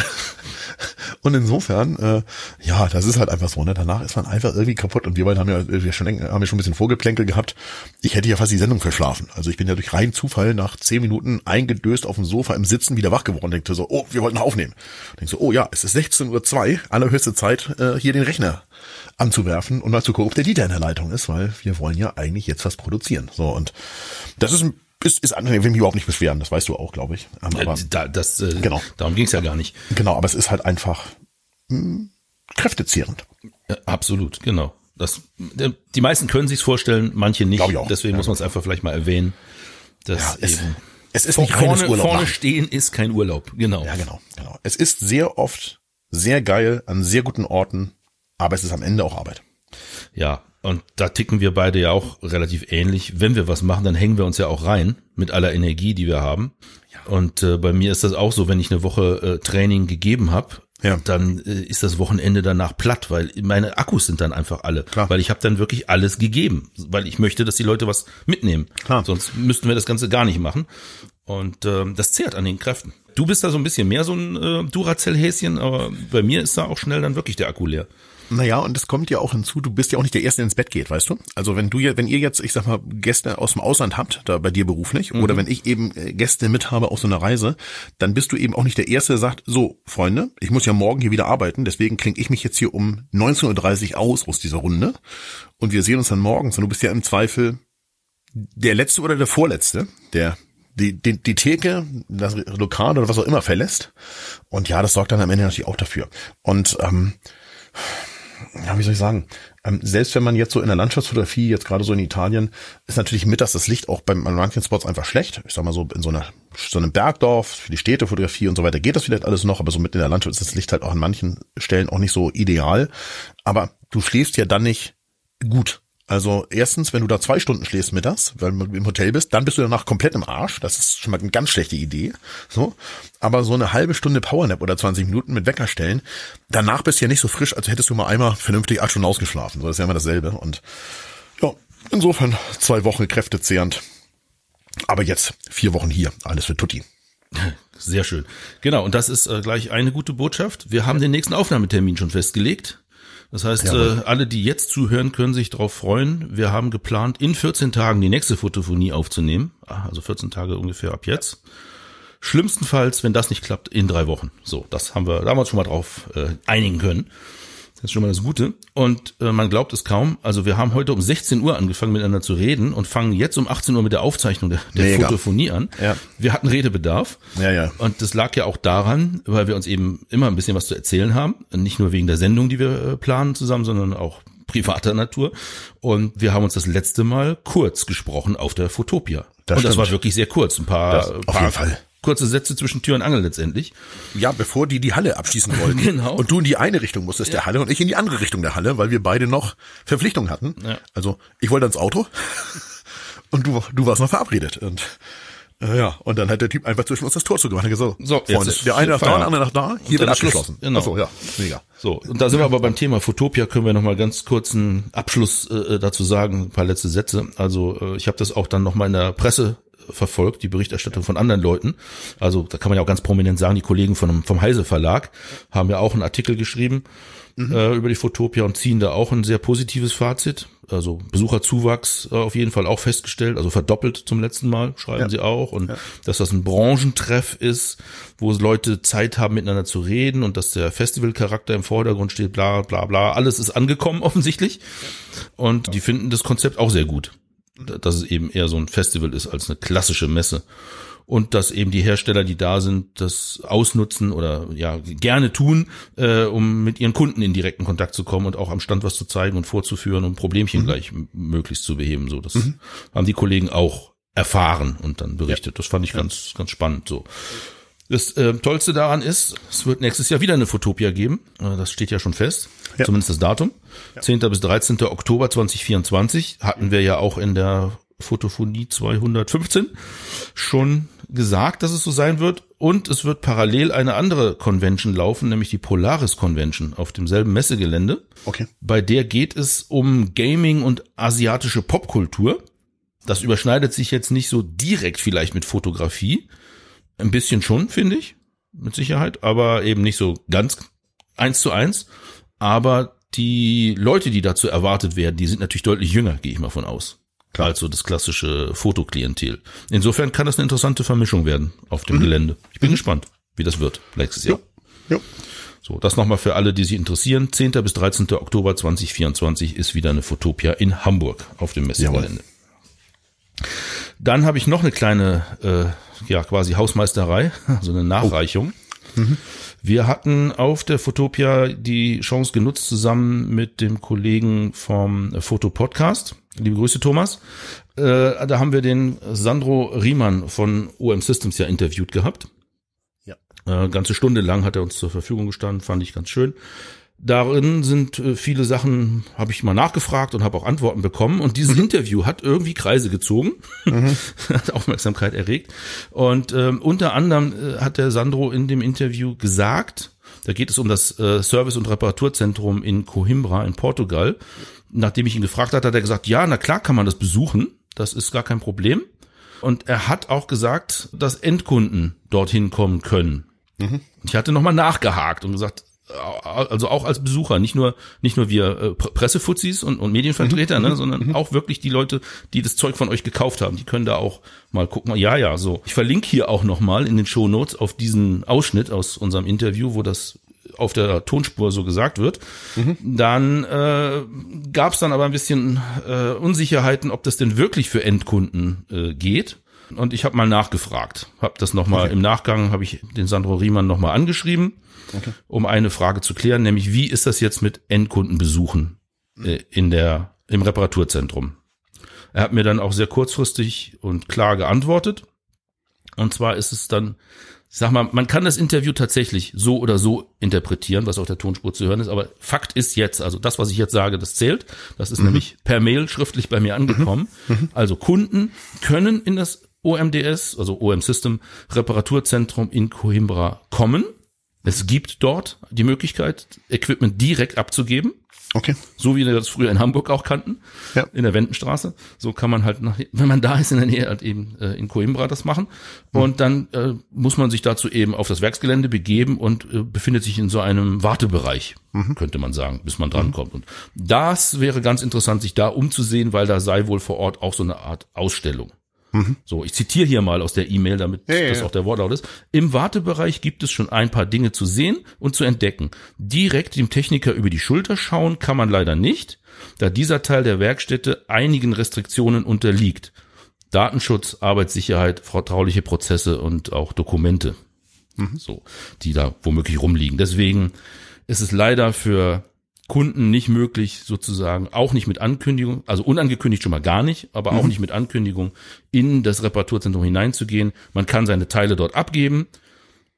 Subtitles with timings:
[1.22, 2.22] und insofern, äh,
[2.62, 3.64] ja, das ist halt einfach so.
[3.64, 3.74] Ne?
[3.74, 5.06] Danach ist man einfach irgendwie kaputt.
[5.06, 7.54] Und wir beide haben ja, wir schon, haben ja schon ein bisschen Vorgeplänkel gehabt.
[8.02, 9.28] Ich hätte ja fast die Sendung verschlafen.
[9.34, 12.64] Also ich bin ja durch reinen Zufall nach zehn Minuten eingedöst auf dem Sofa im
[12.64, 13.50] Sitzen wieder wach geworden.
[13.50, 14.74] Denkte so, oh, wir wollten aufnehmen.
[15.18, 18.62] Denkst so, oh ja, es ist 16.02 Uhr, allerhöchste Zeit, äh, hier den Rechner
[19.16, 21.96] anzuwerfen und mal zu gucken, ob der Dieter in der Leitung ist, weil wir wollen
[21.96, 23.30] ja eigentlich jetzt was produzieren.
[23.32, 23.72] So und
[24.38, 24.64] das ist
[25.04, 27.28] ist, ist angenehm, will mich überhaupt nicht beschweren, das weißt du auch, glaube ich.
[27.42, 28.80] Ähm, aber, da, das, äh, genau.
[28.96, 29.74] Darum ging es ja gar nicht.
[29.94, 31.06] Genau, aber es ist halt einfach
[31.68, 32.10] mh, hm,
[32.54, 33.24] kräftezehrend.
[33.68, 34.74] Ja, absolut, genau.
[34.96, 35.20] Das,
[35.94, 37.62] die meisten können sich's vorstellen, manche nicht.
[37.68, 37.86] Ich auch.
[37.86, 39.34] Deswegen ja, muss man es einfach vielleicht mal erwähnen.
[40.04, 40.76] Dass ja, es, eben
[41.16, 43.84] es ist nicht vorne, Urlaub vorne stehen ist kein Urlaub, genau.
[43.84, 44.58] Ja, genau, genau.
[44.62, 47.92] Es ist sehr oft sehr geil an sehr guten Orten,
[48.38, 49.42] aber es ist am Ende auch Arbeit.
[50.14, 53.20] Ja, und da ticken wir beide ja auch relativ ähnlich.
[53.20, 56.06] Wenn wir was machen, dann hängen wir uns ja auch rein mit aller Energie, die
[56.06, 56.52] wir haben.
[57.06, 60.32] Und äh, bei mir ist das auch so, wenn ich eine Woche äh, Training gegeben
[60.32, 60.98] habe, ja.
[61.04, 64.82] dann äh, ist das Wochenende danach platt, weil meine Akkus sind dann einfach alle.
[64.84, 65.08] Klar.
[65.08, 68.66] Weil ich habe dann wirklich alles gegeben, weil ich möchte, dass die Leute was mitnehmen.
[68.84, 69.04] Klar.
[69.04, 70.66] Sonst müssten wir das Ganze gar nicht machen.
[71.24, 72.92] Und äh, das zehrt an den Kräften.
[73.14, 76.56] Du bist da so ein bisschen mehr so ein äh, Duracell-Häschen, aber bei mir ist
[76.56, 77.86] da auch schnell dann wirklich der Akku leer.
[78.28, 80.44] Naja, und es kommt ja auch hinzu, du bist ja auch nicht der Erste, der
[80.44, 81.18] ins Bett geht, weißt du?
[81.34, 84.22] Also wenn du ja, wenn ihr jetzt, ich sag mal, Gäste aus dem Ausland habt,
[84.24, 85.22] da bei dir beruflich, mhm.
[85.22, 87.56] oder wenn ich eben äh, Gäste mit habe aus so einer Reise,
[87.98, 90.72] dann bist du eben auch nicht der Erste, der sagt, so, Freunde, ich muss ja
[90.72, 94.40] morgen hier wieder arbeiten, deswegen klinge ich mich jetzt hier um 19.30 Uhr aus aus
[94.40, 94.94] dieser Runde
[95.58, 97.58] und wir sehen uns dann morgens und du bist ja im Zweifel
[98.32, 100.36] der Letzte oder der Vorletzte, der
[100.74, 103.94] die, die, die Theke, das Lokal oder was auch immer verlässt.
[104.50, 106.08] Und ja, das sorgt dann am Ende natürlich auch dafür.
[106.42, 107.14] Und ähm,
[108.64, 109.26] ja, wie soll ich sagen,
[109.64, 112.50] ähm, selbst wenn man jetzt so in der Landschaftsfotografie, jetzt gerade so in Italien,
[112.86, 115.42] ist natürlich mittags das Licht auch beim, an manchen Spots einfach schlecht.
[115.46, 118.62] Ich sag mal so, in so, einer, so einem Bergdorf, für die Städtefotografie und so
[118.62, 120.72] weiter geht das vielleicht alles noch, aber so mitten in der Landschaft ist das Licht
[120.72, 122.88] halt auch an manchen Stellen auch nicht so ideal.
[123.44, 124.94] Aber du schläfst ja dann nicht
[125.48, 125.82] gut.
[126.08, 129.44] Also erstens, wenn du da zwei Stunden schläfst mittags, weil du im Hotel bist, dann
[129.44, 130.60] bist du danach komplett im Arsch.
[130.60, 132.12] Das ist schon mal eine ganz schlechte Idee.
[132.48, 132.76] So,
[133.18, 136.02] aber so eine halbe Stunde Powernap oder 20 Minuten mit Wecker stellen,
[136.48, 139.06] danach bist du ja nicht so frisch, als hättest du mal einmal vernünftig acht Stunden
[139.06, 139.60] ausgeschlafen.
[139.60, 140.30] So, das ist ja immer dasselbe.
[140.30, 140.62] Und
[141.42, 141.52] ja,
[141.90, 143.82] insofern zwei Wochen kräftezehrend.
[144.86, 146.84] Aber jetzt vier Wochen hier, alles für Tutti.
[147.78, 148.26] Sehr schön.
[148.60, 150.70] Genau, und das ist äh, gleich eine gute Botschaft.
[150.70, 152.78] Wir haben den nächsten Aufnahmetermin schon festgelegt.
[153.30, 156.36] Das heißt, ja, äh, alle, die jetzt zuhören, können sich darauf freuen.
[156.36, 159.52] Wir haben geplant, in 14 Tagen die nächste Fotophonie aufzunehmen.
[159.66, 161.42] Ah, also 14 Tage ungefähr ab jetzt.
[162.20, 164.30] Schlimmstenfalls, wenn das nicht klappt, in drei Wochen.
[164.42, 167.10] So, das haben wir damals schon mal drauf äh, einigen können.
[167.76, 168.54] Das ist schon mal das Gute.
[168.72, 170.16] Und äh, man glaubt es kaum.
[170.22, 173.48] Also wir haben heute um 16 Uhr angefangen miteinander zu reden und fangen jetzt um
[173.48, 175.68] 18 Uhr mit der Aufzeichnung der, der Fotophonie an.
[175.80, 175.96] Ja.
[176.18, 177.18] Wir hatten Redebedarf.
[177.38, 177.70] Ja, ja.
[177.78, 180.74] Und das lag ja auch daran, weil wir uns eben immer ein bisschen was zu
[180.74, 181.34] erzählen haben.
[181.54, 185.32] Nicht nur wegen der Sendung, die wir äh, planen zusammen, sondern auch privater Natur.
[185.80, 189.26] Und wir haben uns das letzte Mal kurz gesprochen auf der Fotopia.
[189.44, 190.58] Das und das war wirklich sehr kurz.
[190.58, 193.72] Ein paar, das, auf paar, jeden Fall kurze Sätze zwischen Tür und Angel letztendlich.
[194.14, 195.78] Ja, bevor die die Halle abschließen wollten.
[195.82, 196.14] genau.
[196.14, 197.40] Und du in die eine Richtung musstest ja.
[197.40, 200.30] der Halle und ich in die andere Richtung der Halle, weil wir beide noch Verpflichtungen
[200.30, 200.54] hatten.
[200.64, 200.78] Ja.
[200.94, 202.06] Also ich wollte ans Auto
[203.30, 204.58] und du, du warst noch verabredet.
[204.58, 204.82] Und
[205.60, 207.64] Äh, Ja, und dann hat der Typ einfach zwischen uns das Tor zugemacht.
[207.64, 209.76] Er hat gesagt, So, jetzt Freunde, ist der eine nach da, der andere nach da,
[209.84, 210.58] hier wird abgeschlossen.
[210.60, 210.78] Genau.
[210.78, 211.08] Ach so, ja,
[211.38, 211.62] mega.
[211.78, 214.90] So, und da sind wir aber beim Thema Fotopia, können wir nochmal ganz kurz einen
[214.92, 217.28] Abschluss äh, dazu sagen, ein paar letzte Sätze.
[217.36, 219.56] Also äh, ich habe das auch dann nochmal in der Presse
[219.90, 221.74] verfolgt, die Berichterstattung von anderen Leuten.
[222.18, 225.10] Also da kann man ja auch ganz prominent sagen, die Kollegen von, vom Heise Verlag
[225.50, 226.84] haben ja auch einen Artikel geschrieben
[227.38, 230.48] äh, über die Fotopia und ziehen da auch ein sehr positives Fazit.
[230.68, 235.08] Also Besucherzuwachs äh, auf jeden Fall auch festgestellt, also verdoppelt zum letzten Mal, schreiben Ja.
[235.08, 235.52] sie auch.
[235.52, 235.70] Und
[236.04, 237.76] dass das ein Branchentreff ist,
[238.18, 242.62] wo Leute Zeit haben, miteinander zu reden und dass der Festivalcharakter im Vordergrund steht, bla
[242.62, 243.12] bla bla.
[243.12, 244.60] Alles ist angekommen offensichtlich.
[245.36, 247.12] Und die finden das Konzept auch sehr gut.
[247.58, 250.42] Dass es eben eher so ein Festival ist als eine klassische Messe.
[251.06, 256.24] Und dass eben die Hersteller, die da sind, das ausnutzen oder ja gerne tun, äh,
[256.24, 259.04] um mit ihren Kunden in direkten Kontakt zu kommen und auch am Stand was zu
[259.04, 262.08] zeigen und vorzuführen und Problemchen gleich m- möglichst zu beheben.
[262.08, 262.34] So, das
[262.92, 265.58] haben die Kollegen auch erfahren und dann berichtet.
[265.60, 266.88] Das fand ich ganz, ganz spannend.
[266.88, 267.04] So.
[267.88, 271.20] Das äh, Tollste daran ist, es wird nächstes Jahr wieder eine Fotopia geben.
[271.38, 272.48] Äh, das steht ja schon fest.
[272.78, 272.84] Ja.
[272.84, 273.52] Zumindest das Datum.
[274.00, 274.18] 10.
[274.20, 274.82] bis 13.
[274.82, 279.68] Oktober 2024 hatten wir ja auch in der Fotophonie 215
[280.34, 282.42] schon gesagt, dass es so sein wird.
[282.58, 288.02] Und es wird parallel eine andere Convention laufen, nämlich die Polaris Convention auf demselben Messegelände.
[288.24, 288.46] Okay.
[288.60, 292.42] Bei der geht es um Gaming und asiatische Popkultur.
[293.04, 296.28] Das überschneidet sich jetzt nicht so direkt vielleicht mit Fotografie.
[296.98, 298.16] Ein bisschen schon, finde ich,
[298.52, 300.58] mit Sicherheit, aber eben nicht so ganz
[301.16, 301.86] eins zu eins.
[302.38, 306.50] Aber die Leute, die dazu erwartet werden, die sind natürlich deutlich jünger, gehe ich mal
[306.50, 307.00] von aus.
[307.38, 309.42] Also das klassische Fotoklientel.
[309.70, 312.36] Insofern kann das eine interessante Vermischung werden auf dem Gelände.
[312.52, 314.38] Ich bin gespannt, wie das wird nächstes Jahr.
[314.88, 315.00] Jo.
[315.60, 317.32] So, das nochmal für alle, die sich interessieren.
[317.32, 317.50] 10.
[317.50, 318.12] bis 13.
[318.12, 322.22] Oktober 2024 ist wieder eine Fotopia in Hamburg auf dem Messegelände.
[323.98, 328.52] Dann habe ich noch eine kleine, äh, ja quasi Hausmeisterei, so eine Nachreichung.
[329.62, 336.56] Wir hatten auf der Fotopia die Chance genutzt, zusammen mit dem Kollegen vom Fotopodcast, liebe
[336.56, 337.20] Grüße Thomas,
[337.76, 342.28] äh, da haben wir den Sandro Riemann von OM Systems ja interviewt gehabt.
[343.04, 343.16] Ja.
[343.44, 346.34] Äh, ganze Stunde lang hat er uns zur Verfügung gestanden, fand ich ganz schön.
[346.98, 351.20] Darin sind äh, viele Sachen, habe ich mal nachgefragt und habe auch Antworten bekommen.
[351.20, 353.32] Und dieses Interview hat irgendwie Kreise gezogen,
[354.28, 355.52] hat Aufmerksamkeit erregt.
[355.90, 359.92] Und ähm, unter anderem äh, hat der Sandro in dem Interview gesagt,
[360.24, 364.16] da geht es um das äh, Service- und Reparaturzentrum in Coimbra in Portugal.
[364.70, 367.48] Nachdem ich ihn gefragt hatte, hat er gesagt, ja, na klar kann man das besuchen.
[367.74, 368.82] Das ist gar kein Problem.
[369.42, 373.26] Und er hat auch gesagt, dass Endkunden dorthin kommen können.
[373.58, 375.64] Und ich hatte nochmal nachgehakt und gesagt,
[376.24, 380.58] also auch als Besucher, nicht nur nicht nur wir äh, Pre- Pressefuzis und, und Medienvertreter,
[380.58, 382.00] ne, sondern auch wirklich die Leute,
[382.34, 384.96] die das Zeug von euch gekauft haben, die können da auch mal gucken.
[384.96, 385.62] Ja, ja, so.
[385.64, 389.74] Ich verlinke hier auch nochmal in den Show Notes auf diesen Ausschnitt aus unserem Interview,
[389.74, 390.18] wo das
[390.58, 392.18] auf der Tonspur so gesagt wird.
[392.82, 394.02] Dann äh,
[394.52, 398.94] gab es dann aber ein bisschen äh, Unsicherheiten, ob das denn wirklich für Endkunden äh,
[398.94, 399.38] geht.
[399.74, 403.66] Und ich habe mal nachgefragt, habe das nochmal im Nachgang, habe ich den Sandro Riemann
[403.66, 404.54] nochmal angeschrieben,
[405.26, 408.78] um eine Frage zu klären, nämlich wie ist das jetzt mit Endkundenbesuchen
[409.22, 411.36] äh, in der im Reparaturzentrum?
[412.12, 415.04] Er hat mir dann auch sehr kurzfristig und klar geantwortet.
[415.96, 416.96] Und zwar ist es dann,
[417.50, 421.18] ich sag mal, man kann das Interview tatsächlich so oder so interpretieren, was auf der
[421.18, 424.14] Tonspur zu hören ist, aber Fakt ist jetzt, also das, was ich jetzt sage, das
[424.14, 424.46] zählt.
[424.78, 427.08] Das ist nämlich per Mail schriftlich bei mir angekommen.
[427.54, 428.32] Also Kunden
[428.62, 431.20] können in das OMDS, also OM System
[431.50, 433.84] Reparaturzentrum in Coimbra kommen.
[434.44, 437.92] Es gibt dort die Möglichkeit, Equipment direkt abzugeben.
[438.34, 438.54] Okay.
[438.76, 440.40] So wie wir das früher in Hamburg auch kannten,
[440.74, 440.82] Ja.
[440.92, 441.74] in der Wendenstraße.
[441.96, 444.52] So kann man halt, nach, wenn man da ist in der Nähe, halt eben äh,
[444.58, 445.46] in Coimbra das machen.
[445.92, 450.04] Und dann äh, muss man sich dazu eben auf das Werksgelände begeben und äh, befindet
[450.04, 451.54] sich in so einem Wartebereich,
[451.94, 453.32] könnte man sagen, bis man drankommt.
[453.32, 457.32] Und das wäre ganz interessant, sich da umzusehen, weil da sei wohl vor Ort auch
[457.34, 458.52] so eine Art Ausstellung.
[459.24, 461.44] So, ich zitiere hier mal aus der E-Mail, damit Ja, das ja.
[461.44, 462.08] auch der Wortlaut ist.
[462.32, 465.70] Im Wartebereich gibt es schon ein paar Dinge zu sehen und zu entdecken.
[465.98, 469.18] Direkt dem Techniker über die Schulter schauen kann man leider nicht,
[469.58, 472.92] da dieser Teil der Werkstätte einigen Restriktionen unterliegt.
[473.50, 477.34] Datenschutz, Arbeitssicherheit, vertrauliche Prozesse und auch Dokumente.
[478.16, 478.42] So,
[478.82, 479.96] die da womöglich rumliegen.
[479.96, 480.52] Deswegen
[481.06, 482.24] ist es leider für
[482.68, 487.32] Kunden nicht möglich, sozusagen, auch nicht mit Ankündigung, also unangekündigt schon mal gar nicht, aber
[487.32, 488.32] auch nicht mit Ankündigung,
[488.72, 490.52] in das Reparaturzentrum hineinzugehen.
[490.72, 492.26] Man kann seine Teile dort abgeben.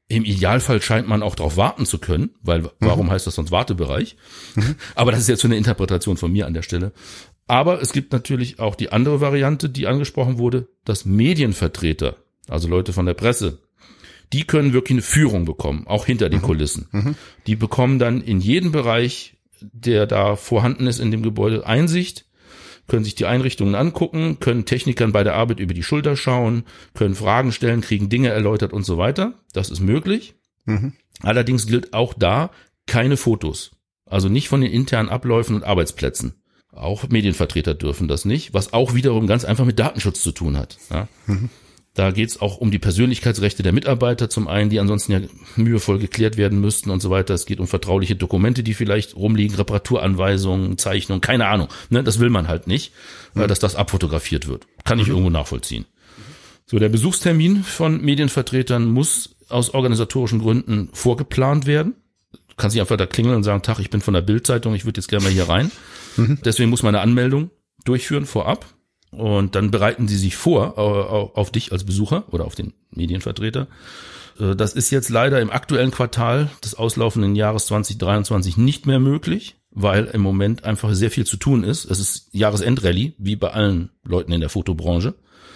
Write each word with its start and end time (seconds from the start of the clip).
Im 0.09 0.25
Idealfall 0.25 0.81
scheint 0.81 1.07
man 1.07 1.23
auch 1.23 1.35
darauf 1.35 1.59
warten 1.59 1.85
zu 1.85 1.99
können, 1.99 2.31
weil 2.41 2.71
warum 2.81 3.11
heißt 3.11 3.27
das 3.27 3.35
sonst 3.35 3.51
Wartebereich? 3.51 4.17
Aber 4.95 5.13
das 5.13 5.21
ist 5.21 5.29
jetzt 5.29 5.43
so 5.43 5.49
eine 5.49 5.59
Interpretation 5.59 6.17
von 6.17 6.33
mir 6.33 6.47
an 6.47 6.55
der 6.55 6.63
Stelle. 6.63 6.93
Aber 7.47 7.83
es 7.83 7.93
gibt 7.93 8.13
natürlich 8.13 8.59
auch 8.59 8.75
die 8.75 8.91
andere 8.91 9.21
Variante, 9.21 9.69
die 9.69 9.87
angesprochen 9.87 10.39
wurde, 10.39 10.69
dass 10.85 11.05
Medienvertreter 11.05 12.17
also 12.49 12.69
Leute 12.69 12.93
von 12.93 13.07
der 13.07 13.15
Presse, 13.15 13.59
die 14.33 14.45
können 14.45 14.73
wirklich 14.73 14.97
eine 14.97 15.03
Führung 15.03 15.45
bekommen, 15.45 15.87
auch 15.87 16.07
hinter 16.07 16.29
den 16.29 16.43
Kulissen. 16.43 16.89
Die 17.47 17.57
bekommen 17.57 17.99
dann 17.99 18.21
in 18.21 18.41
jeden 18.41 18.73
Bereich, 18.73 19.37
der 19.61 20.07
da 20.07 20.37
vorhanden 20.37 20.87
ist 20.87 20.99
in 20.99 21.11
dem 21.11 21.23
Gebäude, 21.23 21.67
Einsicht, 21.67 22.27
können 22.87 23.05
sich 23.05 23.15
die 23.15 23.27
Einrichtungen 23.27 23.75
angucken, 23.75 24.41
können 24.41 24.65
Technikern 24.65 25.13
bei 25.13 25.23
der 25.23 25.35
Arbeit 25.35 25.61
über 25.61 25.75
die 25.75 25.83
Schulter 25.83 26.17
schauen, 26.17 26.65
können 26.95 27.15
Fragen 27.15 27.53
stellen, 27.53 27.83
kriegen 27.83 28.09
Dinge 28.09 28.31
erläutert 28.31 28.73
und 28.73 28.85
so 28.85 28.97
weiter. 28.97 29.35
Das 29.53 29.71
ist 29.71 29.81
möglich. 29.81 30.35
Allerdings 31.23 31.67
gilt 31.67 31.93
auch 31.93 32.15
da 32.15 32.51
keine 32.87 33.17
Fotos. 33.17 33.73
Also 34.07 34.29
nicht 34.29 34.49
von 34.49 34.63
den 34.63 34.73
internen 34.73 35.11
Abläufen 35.11 35.55
und 35.55 35.65
Arbeitsplätzen. 35.65 36.35
Auch 36.73 37.09
Medienvertreter 37.09 37.75
dürfen 37.75 38.09
das 38.09 38.25
nicht, 38.25 38.55
was 38.55 38.73
auch 38.73 38.95
wiederum 38.95 39.27
ganz 39.27 39.45
einfach 39.45 39.65
mit 39.65 39.79
Datenschutz 39.79 40.23
zu 40.23 40.33
tun 40.33 40.57
hat. 40.57 40.79
Ja. 40.91 41.09
Da 41.99 42.13
geht's 42.13 42.41
auch 42.41 42.59
um 42.59 42.71
die 42.71 42.79
Persönlichkeitsrechte 42.79 43.65
der 43.65 43.73
Mitarbeiter 43.73 44.31
zum 44.31 44.47
einen, 44.47 44.71
die 44.71 44.79
ansonsten 44.79 45.11
ja 45.11 45.21
mühevoll 45.57 45.99
geklärt 45.99 46.37
werden 46.37 46.61
müssten 46.61 46.91
und 46.91 47.01
so 47.01 47.11
weiter. 47.11 47.35
Es 47.35 47.45
geht 47.45 47.59
um 47.59 47.67
vertrauliche 47.67 48.15
Dokumente, 48.15 48.63
die 48.63 48.75
vielleicht 48.75 49.17
rumliegen, 49.17 49.57
Reparaturanweisungen, 49.57 50.79
Zeichnungen, 50.79 51.21
keine 51.21 51.49
Ahnung. 51.49 51.67
Ne, 51.91 52.05
das 52.05 52.21
will 52.21 52.31
man 52.31 52.47
halt 52.47 52.69
nicht, 52.69 52.93
weil 53.35 53.49
dass 53.49 53.59
das 53.59 53.75
abfotografiert 53.75 54.47
wird. 54.47 54.69
Kann 54.85 55.01
ich 55.01 55.09
irgendwo 55.09 55.29
nachvollziehen. 55.29 55.87
So, 56.67 56.79
der 56.79 56.89
Besuchstermin 56.89 57.65
von 57.65 58.01
Medienvertretern 58.01 58.87
muss 58.87 59.35
aus 59.49 59.75
organisatorischen 59.75 60.39
Gründen 60.39 60.91
vorgeplant 60.93 61.67
werden. 61.67 61.95
Du 62.31 62.55
kannst 62.57 62.77
nicht 62.77 62.81
einfach 62.81 62.97
da 62.97 63.07
klingeln 63.07 63.35
und 63.35 63.43
sagen, 63.43 63.63
Tag, 63.63 63.81
ich 63.81 63.91
bin 63.91 64.03
von 64.03 64.15
der 64.15 64.23
Bildzeitung, 64.23 64.73
ich 64.73 64.85
würde 64.85 65.01
jetzt 65.01 65.09
gerne 65.09 65.25
mal 65.25 65.33
hier 65.33 65.49
rein. 65.49 65.73
Deswegen 66.45 66.71
muss 66.71 66.85
man 66.85 66.95
eine 66.95 67.03
Anmeldung 67.03 67.51
durchführen 67.85 68.25
vorab. 68.25 68.67
Und 69.11 69.55
dann 69.55 69.71
bereiten 69.71 70.07
sie 70.07 70.19
sich 70.19 70.37
vor 70.37 70.79
auf 70.79 71.51
dich 71.51 71.73
als 71.73 71.85
Besucher 71.85 72.25
oder 72.31 72.45
auf 72.45 72.55
den 72.55 72.75
Medienvertreter. 72.91 73.67
Äh, 74.39 74.55
Das 74.55 74.75
ist 74.75 74.91
jetzt 74.91 75.09
leider 75.09 75.41
im 75.41 75.51
aktuellen 75.51 75.91
Quartal 75.91 76.51
des 76.65 76.75
auslaufenden 76.75 77.35
Jahres 77.35 77.67
2023 77.67 78.57
nicht 78.57 78.87
mehr 78.87 79.01
möglich, 79.01 79.57
weil 79.71 80.07
im 80.07 80.21
Moment 80.21 80.65
einfach 80.65 80.93
sehr 80.95 81.11
viel 81.11 81.27
zu 81.27 81.37
tun 81.37 81.65
ist. 81.65 81.85
Es 81.85 82.01
ist 82.01 82.29
Jahresendrallye, 82.33 83.15
wie 83.19 83.37
bei 83.37 83.51
allen 83.51 83.91
Leuten 84.05 84.33
in 84.33 84.41
der 84.41 84.51
Fotobranche. 84.51 85.15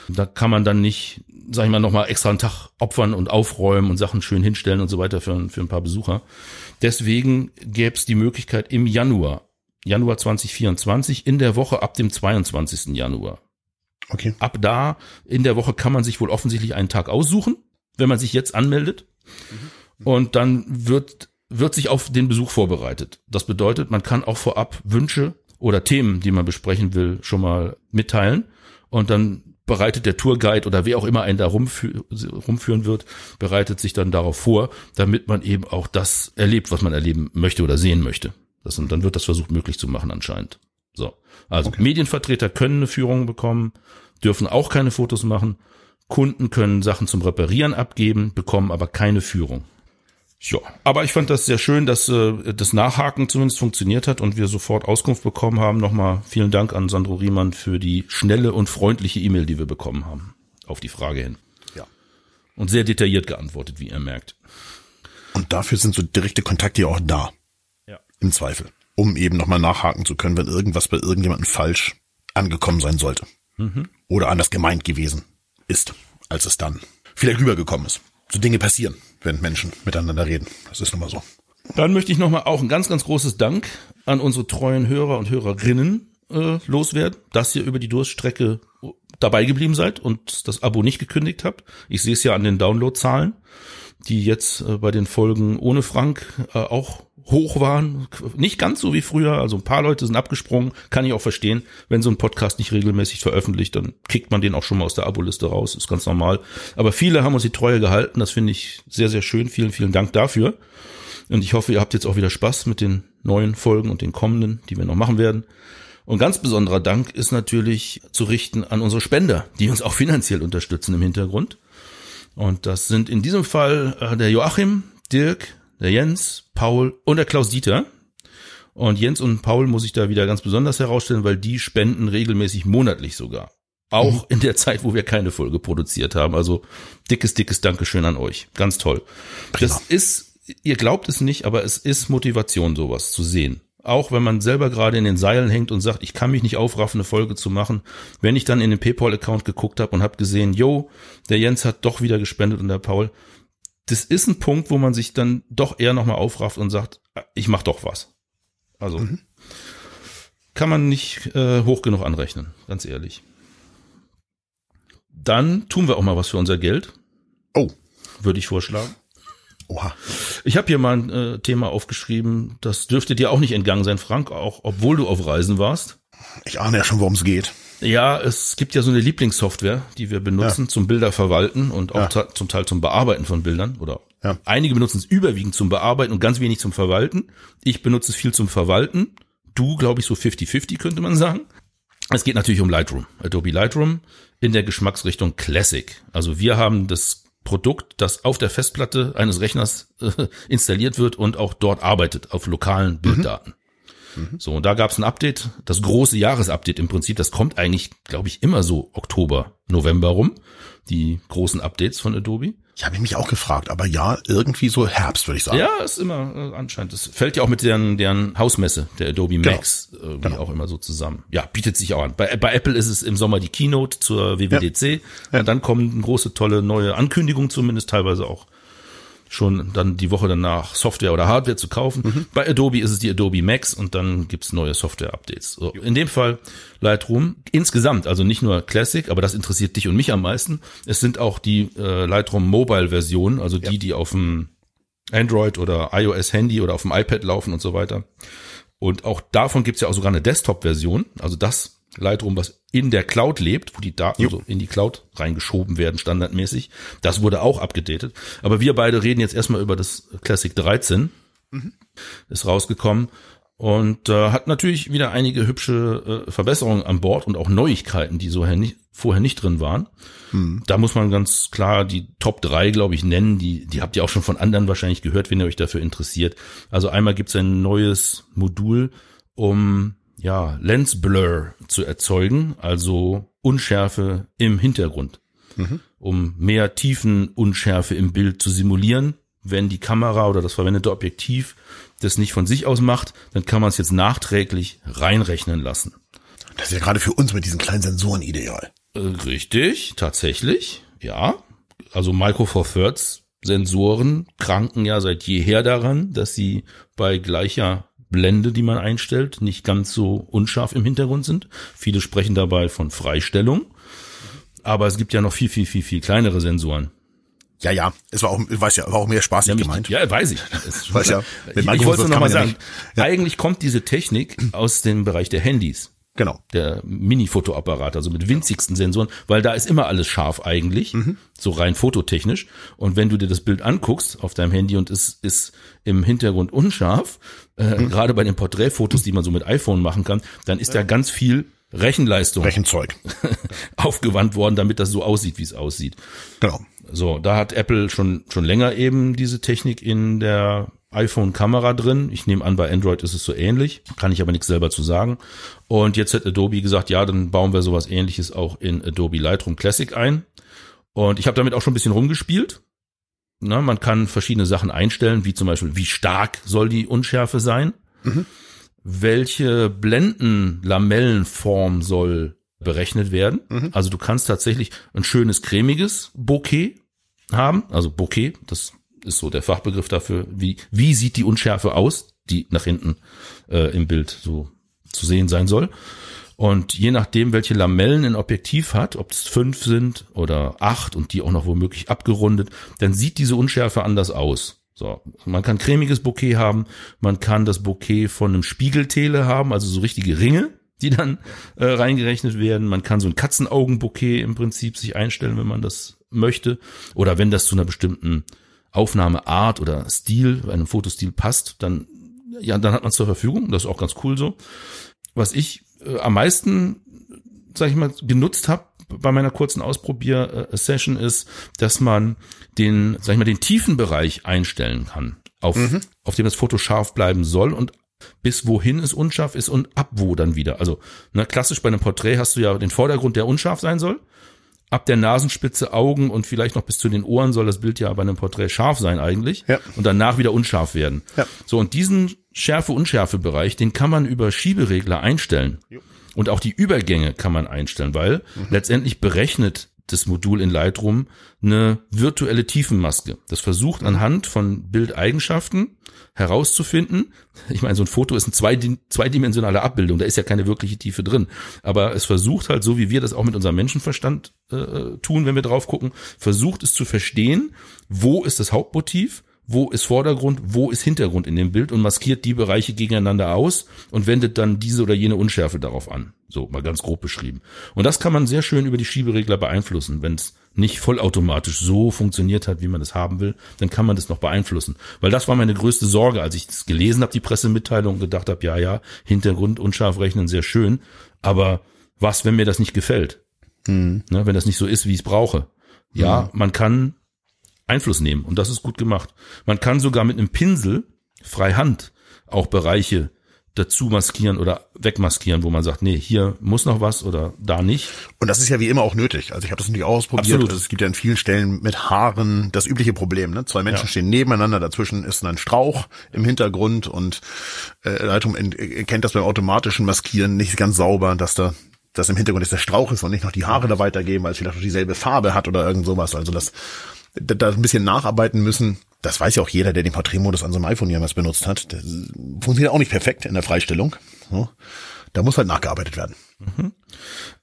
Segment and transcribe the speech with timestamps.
[0.09, 3.91] Da kann man dann nicht, sag ich mal, nochmal extra einen Tag opfern und aufräumen
[3.91, 6.23] und Sachen schön hinstellen und so weiter für, für ein paar Besucher.
[6.83, 9.43] Deswegen gäbe es die Möglichkeit im Januar,
[9.85, 12.95] Januar 2024, in der Woche ab dem 22.
[12.97, 13.41] Januar.
[14.09, 14.35] Okay.
[14.39, 17.57] Ab da, in der Woche kann man sich wohl offensichtlich einen Tag aussuchen,
[17.97, 19.07] wenn man sich jetzt anmeldet.
[20.05, 23.21] Und dann wird, wird sich auf den Besuch vorbereitet.
[23.29, 27.77] Das bedeutet, man kann auch vorab Wünsche oder Themen, die man besprechen will, schon mal
[27.91, 28.45] mitteilen.
[28.91, 32.03] Und dann bereitet der Tourguide oder wer auch immer einen da rumfü
[32.47, 33.07] rumführen wird,
[33.39, 37.62] bereitet sich dann darauf vor, damit man eben auch das erlebt, was man erleben möchte
[37.62, 38.35] oder sehen möchte.
[38.64, 40.59] Das, und dann wird das versucht möglich zu machen anscheinend.
[40.95, 41.14] So.
[41.49, 43.73] Also Medienvertreter können eine Führung bekommen,
[44.23, 45.57] dürfen auch keine Fotos machen.
[46.09, 49.64] Kunden können Sachen zum Reparieren abgeben, bekommen aber keine Führung.
[50.40, 54.37] Ja, aber ich fand das sehr schön, dass äh, das Nachhaken zumindest funktioniert hat und
[54.37, 55.78] wir sofort Auskunft bekommen haben.
[55.78, 60.04] Nochmal vielen Dank an Sandro Riemann für die schnelle und freundliche E-Mail, die wir bekommen
[60.04, 60.35] haben
[60.66, 61.38] auf die Frage hin.
[61.76, 61.87] Ja.
[62.57, 64.37] Und sehr detailliert geantwortet, wie ihr merkt.
[65.35, 67.31] Und dafür sind so direkte Kontakte ja auch da.
[68.23, 68.69] Im Zweifel.
[68.95, 71.97] Um eben nochmal nachhaken zu können, wenn irgendwas bei irgendjemandem falsch
[72.35, 73.26] angekommen sein sollte.
[74.09, 75.25] Oder anders gemeint gewesen
[75.69, 75.95] ist,
[76.29, 76.81] als es dann
[77.14, 78.00] vielleicht rübergekommen ist.
[78.31, 80.47] So Dinge passieren, wenn Menschen miteinander reden.
[80.69, 81.23] Das ist nun mal so.
[81.76, 83.69] Dann möchte ich nochmal auch ein ganz, ganz großes Dank
[84.07, 88.61] an unsere treuen Hörer und Hörerinnen äh, loswerden, dass ihr über die Durststrecke
[89.20, 91.64] dabei geblieben seid und das Abo nicht gekündigt habt.
[91.88, 93.35] Ich sehe es ja an den Downloadzahlen,
[94.09, 98.09] die jetzt äh, bei den Folgen ohne Frank äh, auch hoch waren.
[98.37, 101.63] Nicht ganz so wie früher, also ein paar Leute sind abgesprungen, kann ich auch verstehen.
[101.89, 104.95] Wenn so ein Podcast nicht regelmäßig veröffentlicht, dann kickt man den auch schon mal aus
[104.95, 106.41] der Aboliste raus, ist ganz normal.
[106.77, 109.49] Aber viele haben uns die Treue gehalten, das finde ich sehr, sehr schön.
[109.49, 110.55] Vielen, vielen Dank dafür.
[111.29, 114.13] Und ich hoffe, ihr habt jetzt auch wieder Spaß mit den neuen Folgen und den
[114.13, 115.45] kommenden, die wir noch machen werden.
[116.05, 120.43] Und ganz besonderer Dank ist natürlich zu richten an unsere Spender, die uns auch finanziell
[120.43, 121.59] unterstützen im Hintergrund.
[122.35, 124.83] Und das sind in diesem Fall äh, der Joachim,
[125.13, 125.49] Dirk,
[125.83, 127.85] der Jens, Paul und der Klaus Dieter.
[128.73, 132.64] Und Jens und Paul muss ich da wieder ganz besonders herausstellen, weil die spenden regelmäßig
[132.64, 133.51] monatlich sogar.
[133.90, 136.35] Auch in der Zeit, wo wir keine Folge produziert haben.
[136.35, 136.62] Also
[137.11, 138.49] dickes, dickes Dankeschön an euch.
[138.55, 139.03] Ganz toll.
[139.59, 143.61] Das ist, ihr glaubt es nicht, aber es ist Motivation, sowas zu sehen.
[143.83, 146.57] Auch wenn man selber gerade in den Seilen hängt und sagt, ich kann mich nicht
[146.57, 147.83] aufraffen, eine Folge zu machen.
[148.21, 150.88] Wenn ich dann in den PayPal-Account geguckt habe und habe gesehen, yo,
[151.29, 153.11] der Jens hat doch wieder gespendet und der Paul,
[153.87, 157.01] das ist ein Punkt, wo man sich dann doch eher nochmal aufrafft und sagt,
[157.35, 158.14] ich mach doch was.
[158.79, 159.07] Also
[160.55, 163.23] kann man nicht äh, hoch genug anrechnen, ganz ehrlich.
[165.11, 166.92] Dann tun wir auch mal was für unser Geld,
[167.55, 167.71] Oh,
[168.21, 168.95] würde ich vorschlagen.
[169.68, 169.95] oha.
[170.45, 173.99] Ich habe hier mal ein äh, Thema aufgeschrieben, das dürfte dir auch nicht entgangen sein,
[173.99, 175.99] Frank, auch obwohl du auf Reisen warst.
[176.45, 177.53] Ich ahne ja schon, worum es geht.
[177.83, 182.11] Ja, es gibt ja so eine Lieblingssoftware, die wir benutzen zum Bilder verwalten und auch
[182.14, 182.29] Ja.
[182.35, 184.38] zum Teil zum Bearbeiten von Bildern oder Ja.
[184.45, 187.29] einige benutzen es überwiegend zum Bearbeiten und ganz wenig zum Verwalten.
[187.64, 189.16] Ich benutze es viel zum Verwalten.
[189.55, 191.40] Du, glaube ich, so 50-50 könnte man sagen.
[192.11, 194.01] Es geht natürlich um Lightroom, Adobe Lightroom
[194.40, 196.01] in der Geschmacksrichtung Classic.
[196.12, 200.11] Also wir haben das Produkt, das auf der Festplatte eines Rechners äh,
[200.49, 203.51] installiert wird und auch dort arbeitet, auf lokalen Bilddaten.
[203.51, 203.62] Mhm.
[204.38, 207.90] So, und da gab es ein Update, das große Jahresupdate im Prinzip, das kommt eigentlich,
[208.05, 210.35] glaube ich, immer so Oktober, November rum,
[210.88, 212.55] die großen Updates von Adobe.
[212.75, 215.59] Ich habe mich auch gefragt, aber ja, irgendwie so Herbst, würde ich sagen.
[215.59, 216.92] Ja, ist immer äh, anscheinend.
[216.94, 219.51] Das fällt ja auch mit deren, deren Hausmesse, der Adobe Genau.
[219.53, 220.38] Max, äh, wie Genau.
[220.38, 221.22] auch immer so zusammen.
[221.31, 222.14] Ja, bietet sich auch an.
[222.16, 225.03] Bei, bei Apple ist es im Sommer die Keynote zur WWDC.
[225.33, 225.40] Ja.
[225.40, 228.46] Und dann kommen große, tolle neue Ankündigungen zumindest, teilweise auch
[229.33, 232.03] schon dann die Woche danach Software oder Hardware zu kaufen.
[232.05, 232.27] Mhm.
[232.35, 235.55] Bei Adobe ist es die Adobe Max und dann gibt's neue Software-Updates.
[235.55, 236.38] So, in dem Fall
[236.81, 240.61] Lightroom insgesamt, also nicht nur Classic, aber das interessiert dich und mich am meisten.
[240.85, 244.51] Es sind auch die äh, Lightroom Mobile-Versionen, also die, die auf dem
[245.11, 248.05] Android oder iOS Handy oder auf dem iPad laufen und so weiter.
[248.79, 253.05] Und auch davon gibt's ja auch sogar eine Desktop-Version, also das Lightroom, was in der
[253.05, 256.70] Cloud lebt, wo die Daten so in die Cloud reingeschoben werden, standardmäßig.
[257.02, 258.14] Das wurde auch abgedatet.
[258.42, 261.11] Aber wir beide reden jetzt erstmal über das Classic 13.
[262.31, 263.09] Ist rausgekommen
[263.57, 268.31] und äh, hat natürlich wieder einige hübsche äh, Verbesserungen an Bord und auch Neuigkeiten, die
[268.31, 269.88] so nicht, vorher nicht drin waren.
[270.66, 273.38] Da muss man ganz klar die Top 3, glaube ich, nennen.
[273.38, 276.37] Die, die habt ihr auch schon von anderen wahrscheinlich gehört, wenn ihr euch dafür interessiert.
[276.70, 278.90] Also einmal gibt's ein neues Modul,
[279.35, 285.21] um ja, Lens Blur zu erzeugen, also Unschärfe im Hintergrund,
[285.99, 289.15] um mehr Tiefenunschärfe im Bild zu simulieren.
[289.43, 291.57] Wenn die Kamera oder das verwendete Objektiv
[291.99, 295.95] das nicht von sich aus macht, dann kann man es jetzt nachträglich reinrechnen lassen.
[296.57, 298.73] Das ist ja gerade für uns mit diesen kleinen Sensoren ideal.
[298.95, 301.35] Äh, Richtig, tatsächlich, ja.
[301.93, 306.65] Also Micro Four Thirds Sensoren kranken ja seit jeher daran, dass sie
[306.97, 311.48] bei gleicher Blende, die man einstellt, nicht ganz so unscharf im Hintergrund sind.
[311.75, 313.66] Viele sprechen dabei von Freistellung.
[314.62, 316.90] Aber es gibt ja noch viel, viel, viel, viel kleinere Sensoren.
[317.61, 319.88] Ja, ja, es war auch, ich weiß ja, war auch mehr spaßig Ja, gemeint.
[319.88, 320.40] Ja, weiß ich.
[320.92, 321.18] Weiß ja,
[321.55, 322.55] mit ich ich wollte noch mal sagen.
[322.96, 323.05] Ja.
[323.05, 326.40] Eigentlich kommt diese Technik aus dem Bereich der Handys Genau.
[326.53, 331.16] der Mini-Fotoapparat, also mit winzigsten Sensoren, weil da ist immer alles scharf eigentlich, Mhm.
[331.38, 332.48] so rein fototechnisch.
[332.77, 335.53] Und wenn du dir das Bild anguckst auf deinem Handy und es ist
[335.85, 337.18] im Hintergrund unscharf,
[337.62, 337.88] äh, Mhm.
[337.88, 341.11] gerade bei den Porträtfotos, die man so mit iPhone machen kann, dann ist da ganz
[341.11, 342.94] viel Rechenleistung Rechenzeug.
[343.77, 345.96] aufgewandt worden, damit das so aussieht, wie es aussieht.
[346.40, 346.61] Genau.
[346.90, 352.11] So, da hat Apple schon, schon länger eben diese Technik in der iPhone-Kamera drin.
[352.12, 354.83] Ich nehme an, bei Android ist es so ähnlich, kann ich aber nichts selber zu
[354.83, 355.16] sagen.
[355.68, 359.57] Und jetzt hat Adobe gesagt, ja, dann bauen wir sowas ähnliches auch in Adobe Lightroom
[359.57, 360.27] Classic ein.
[360.92, 362.61] Und ich habe damit auch schon ein bisschen rumgespielt.
[363.42, 367.72] Na, man kann verschiedene Sachen einstellen, wie zum Beispiel, wie stark soll die Unschärfe sein?
[368.85, 373.40] Welche Blendenlamellenform soll berechnet werden?
[373.72, 376.76] Also du kannst tatsächlich ein schönes cremiges Bokeh
[377.33, 378.72] haben, also Bokeh, das
[379.05, 382.96] ist so der Fachbegriff dafür, wie, wie sieht die Unschärfe aus, die nach hinten
[383.50, 384.48] äh, im Bild so
[384.92, 385.70] zu sehen sein soll.
[386.42, 391.12] Und je nachdem, welche Lamellen ein Objektiv hat, ob es fünf sind oder acht und
[391.12, 392.50] die auch noch womöglich abgerundet,
[392.81, 394.64] dann sieht diese Unschärfe anders aus.
[394.74, 396.64] So, man kann cremiges Bokeh haben,
[396.98, 400.50] man kann das Bokeh von einem Spiegeltele haben, also so richtige Ringe,
[400.81, 401.18] die dann
[401.55, 402.66] äh, reingerechnet werden.
[402.66, 406.59] Man kann so ein Katzenaugenbouquet im Prinzip sich einstellen, wenn man das möchte.
[406.96, 408.24] Oder wenn das zu einer bestimmten
[408.72, 411.87] Aufnahmeart oder Stil, einem Fotostil passt, dann,
[412.40, 413.52] ja, dann hat man es zur Verfügung.
[413.52, 414.37] Das ist auch ganz cool so.
[415.14, 416.81] Was ich äh, am meisten,
[417.57, 422.16] sag ich mal, genutzt habe bei meiner kurzen Ausprobier-Session ist, dass man
[422.59, 425.57] den, sag ich mal, den Tiefenbereich einstellen kann, auf,
[426.05, 427.73] auf dem das Foto scharf bleiben soll und
[428.23, 430.61] bis wohin es unscharf ist und ab wo dann wieder.
[430.61, 430.79] Also
[431.12, 434.01] ne, klassisch bei einem Porträt hast du ja den Vordergrund, der unscharf sein soll.
[434.71, 437.92] Ab der Nasenspitze, Augen und vielleicht noch bis zu den Ohren soll das Bild ja
[437.92, 439.61] bei einem Porträt scharf sein eigentlich Ja.
[439.77, 441.03] und danach wieder unscharf werden.
[441.16, 441.27] Ja.
[441.47, 445.59] So und diesen Schärfe-Unschärfe-Bereich, den kann man über Schieberegler einstellen.
[446.14, 451.07] Und auch die Übergänge kann man einstellen, weil letztendlich berechnet das Modul in Lightroom
[451.42, 453.18] eine virtuelle Tiefenmaske.
[453.29, 455.77] Das versucht anhand von Bildeigenschaften
[456.14, 457.12] herauszufinden.
[457.49, 460.77] Ich meine, so ein Foto ist eine zweidi- zweidimensionale Abbildung, da ist ja keine wirkliche
[460.79, 461.27] Tiefe drin.
[461.62, 465.35] Aber es versucht halt, so wie wir das auch mit unserem Menschenverstand äh, tun, wenn
[465.35, 467.55] wir drauf gucken, versucht es zu verstehen,
[467.88, 472.25] wo ist das Hauptmotiv, wo ist Vordergrund, wo ist Hintergrund in dem Bild und maskiert
[472.25, 476.12] die Bereiche gegeneinander aus und wendet dann diese oder jene Unschärfe darauf an.
[476.29, 477.41] So mal ganz grob beschrieben.
[477.75, 480.03] Und das kann man sehr schön über die Schieberegler beeinflussen.
[480.03, 483.97] Wenn es nicht vollautomatisch so funktioniert hat, wie man es haben will, dann kann man
[483.97, 484.77] das noch beeinflussen.
[485.01, 488.29] Weil das war meine größte Sorge, als ich das gelesen habe, die Pressemitteilung, und gedacht
[488.29, 490.81] habe, ja, ja, Hintergrund unscharf rechnen, sehr schön.
[491.21, 491.61] Aber
[491.99, 493.23] was, wenn mir das nicht gefällt?
[494.11, 495.47] Ne, wenn das nicht so ist, wie ich es brauche.
[495.95, 496.95] Ja, man kann
[497.66, 499.14] Einfluss nehmen und das ist gut gemacht.
[499.46, 500.85] Man kann sogar mit einem Pinsel
[501.22, 501.92] freihand
[502.27, 503.11] auch Bereiche
[503.55, 507.90] dazu maskieren oder wegmaskieren, wo man sagt, nee, hier muss noch was oder da nicht.
[508.18, 509.35] Und das ist ja wie immer auch nötig.
[509.35, 510.27] Also ich habe das natürlich auch ausprobiert.
[510.27, 510.48] Absolut.
[510.48, 513.31] Also es gibt ja an vielen Stellen mit Haaren das übliche Problem.
[513.33, 513.44] Ne?
[513.44, 513.88] Zwei Menschen Ja.
[513.88, 517.20] stehen nebeneinander, dazwischen ist ein Strauch im Hintergrund und
[517.85, 521.53] äh, Leitung erkennt das beim automatischen Maskieren nicht ganz sauber, dass da
[521.92, 524.33] dass im Hintergrund jetzt der Strauch ist und nicht noch die Haare da weitergeben, weil
[524.33, 526.14] es vielleicht noch dieselbe Farbe hat oder irgend sowas.
[526.14, 526.53] Also das
[527.14, 528.79] da, ein bisschen nacharbeiten müssen.
[529.01, 531.72] Das weiß ja auch jeder, der den Porträtmodus an so einem iPhone jemals benutzt hat.
[531.72, 533.96] Das funktioniert auch nicht perfekt in der Freistellung.
[534.31, 534.48] So.
[535.12, 536.14] Da muss halt nachgearbeitet werden.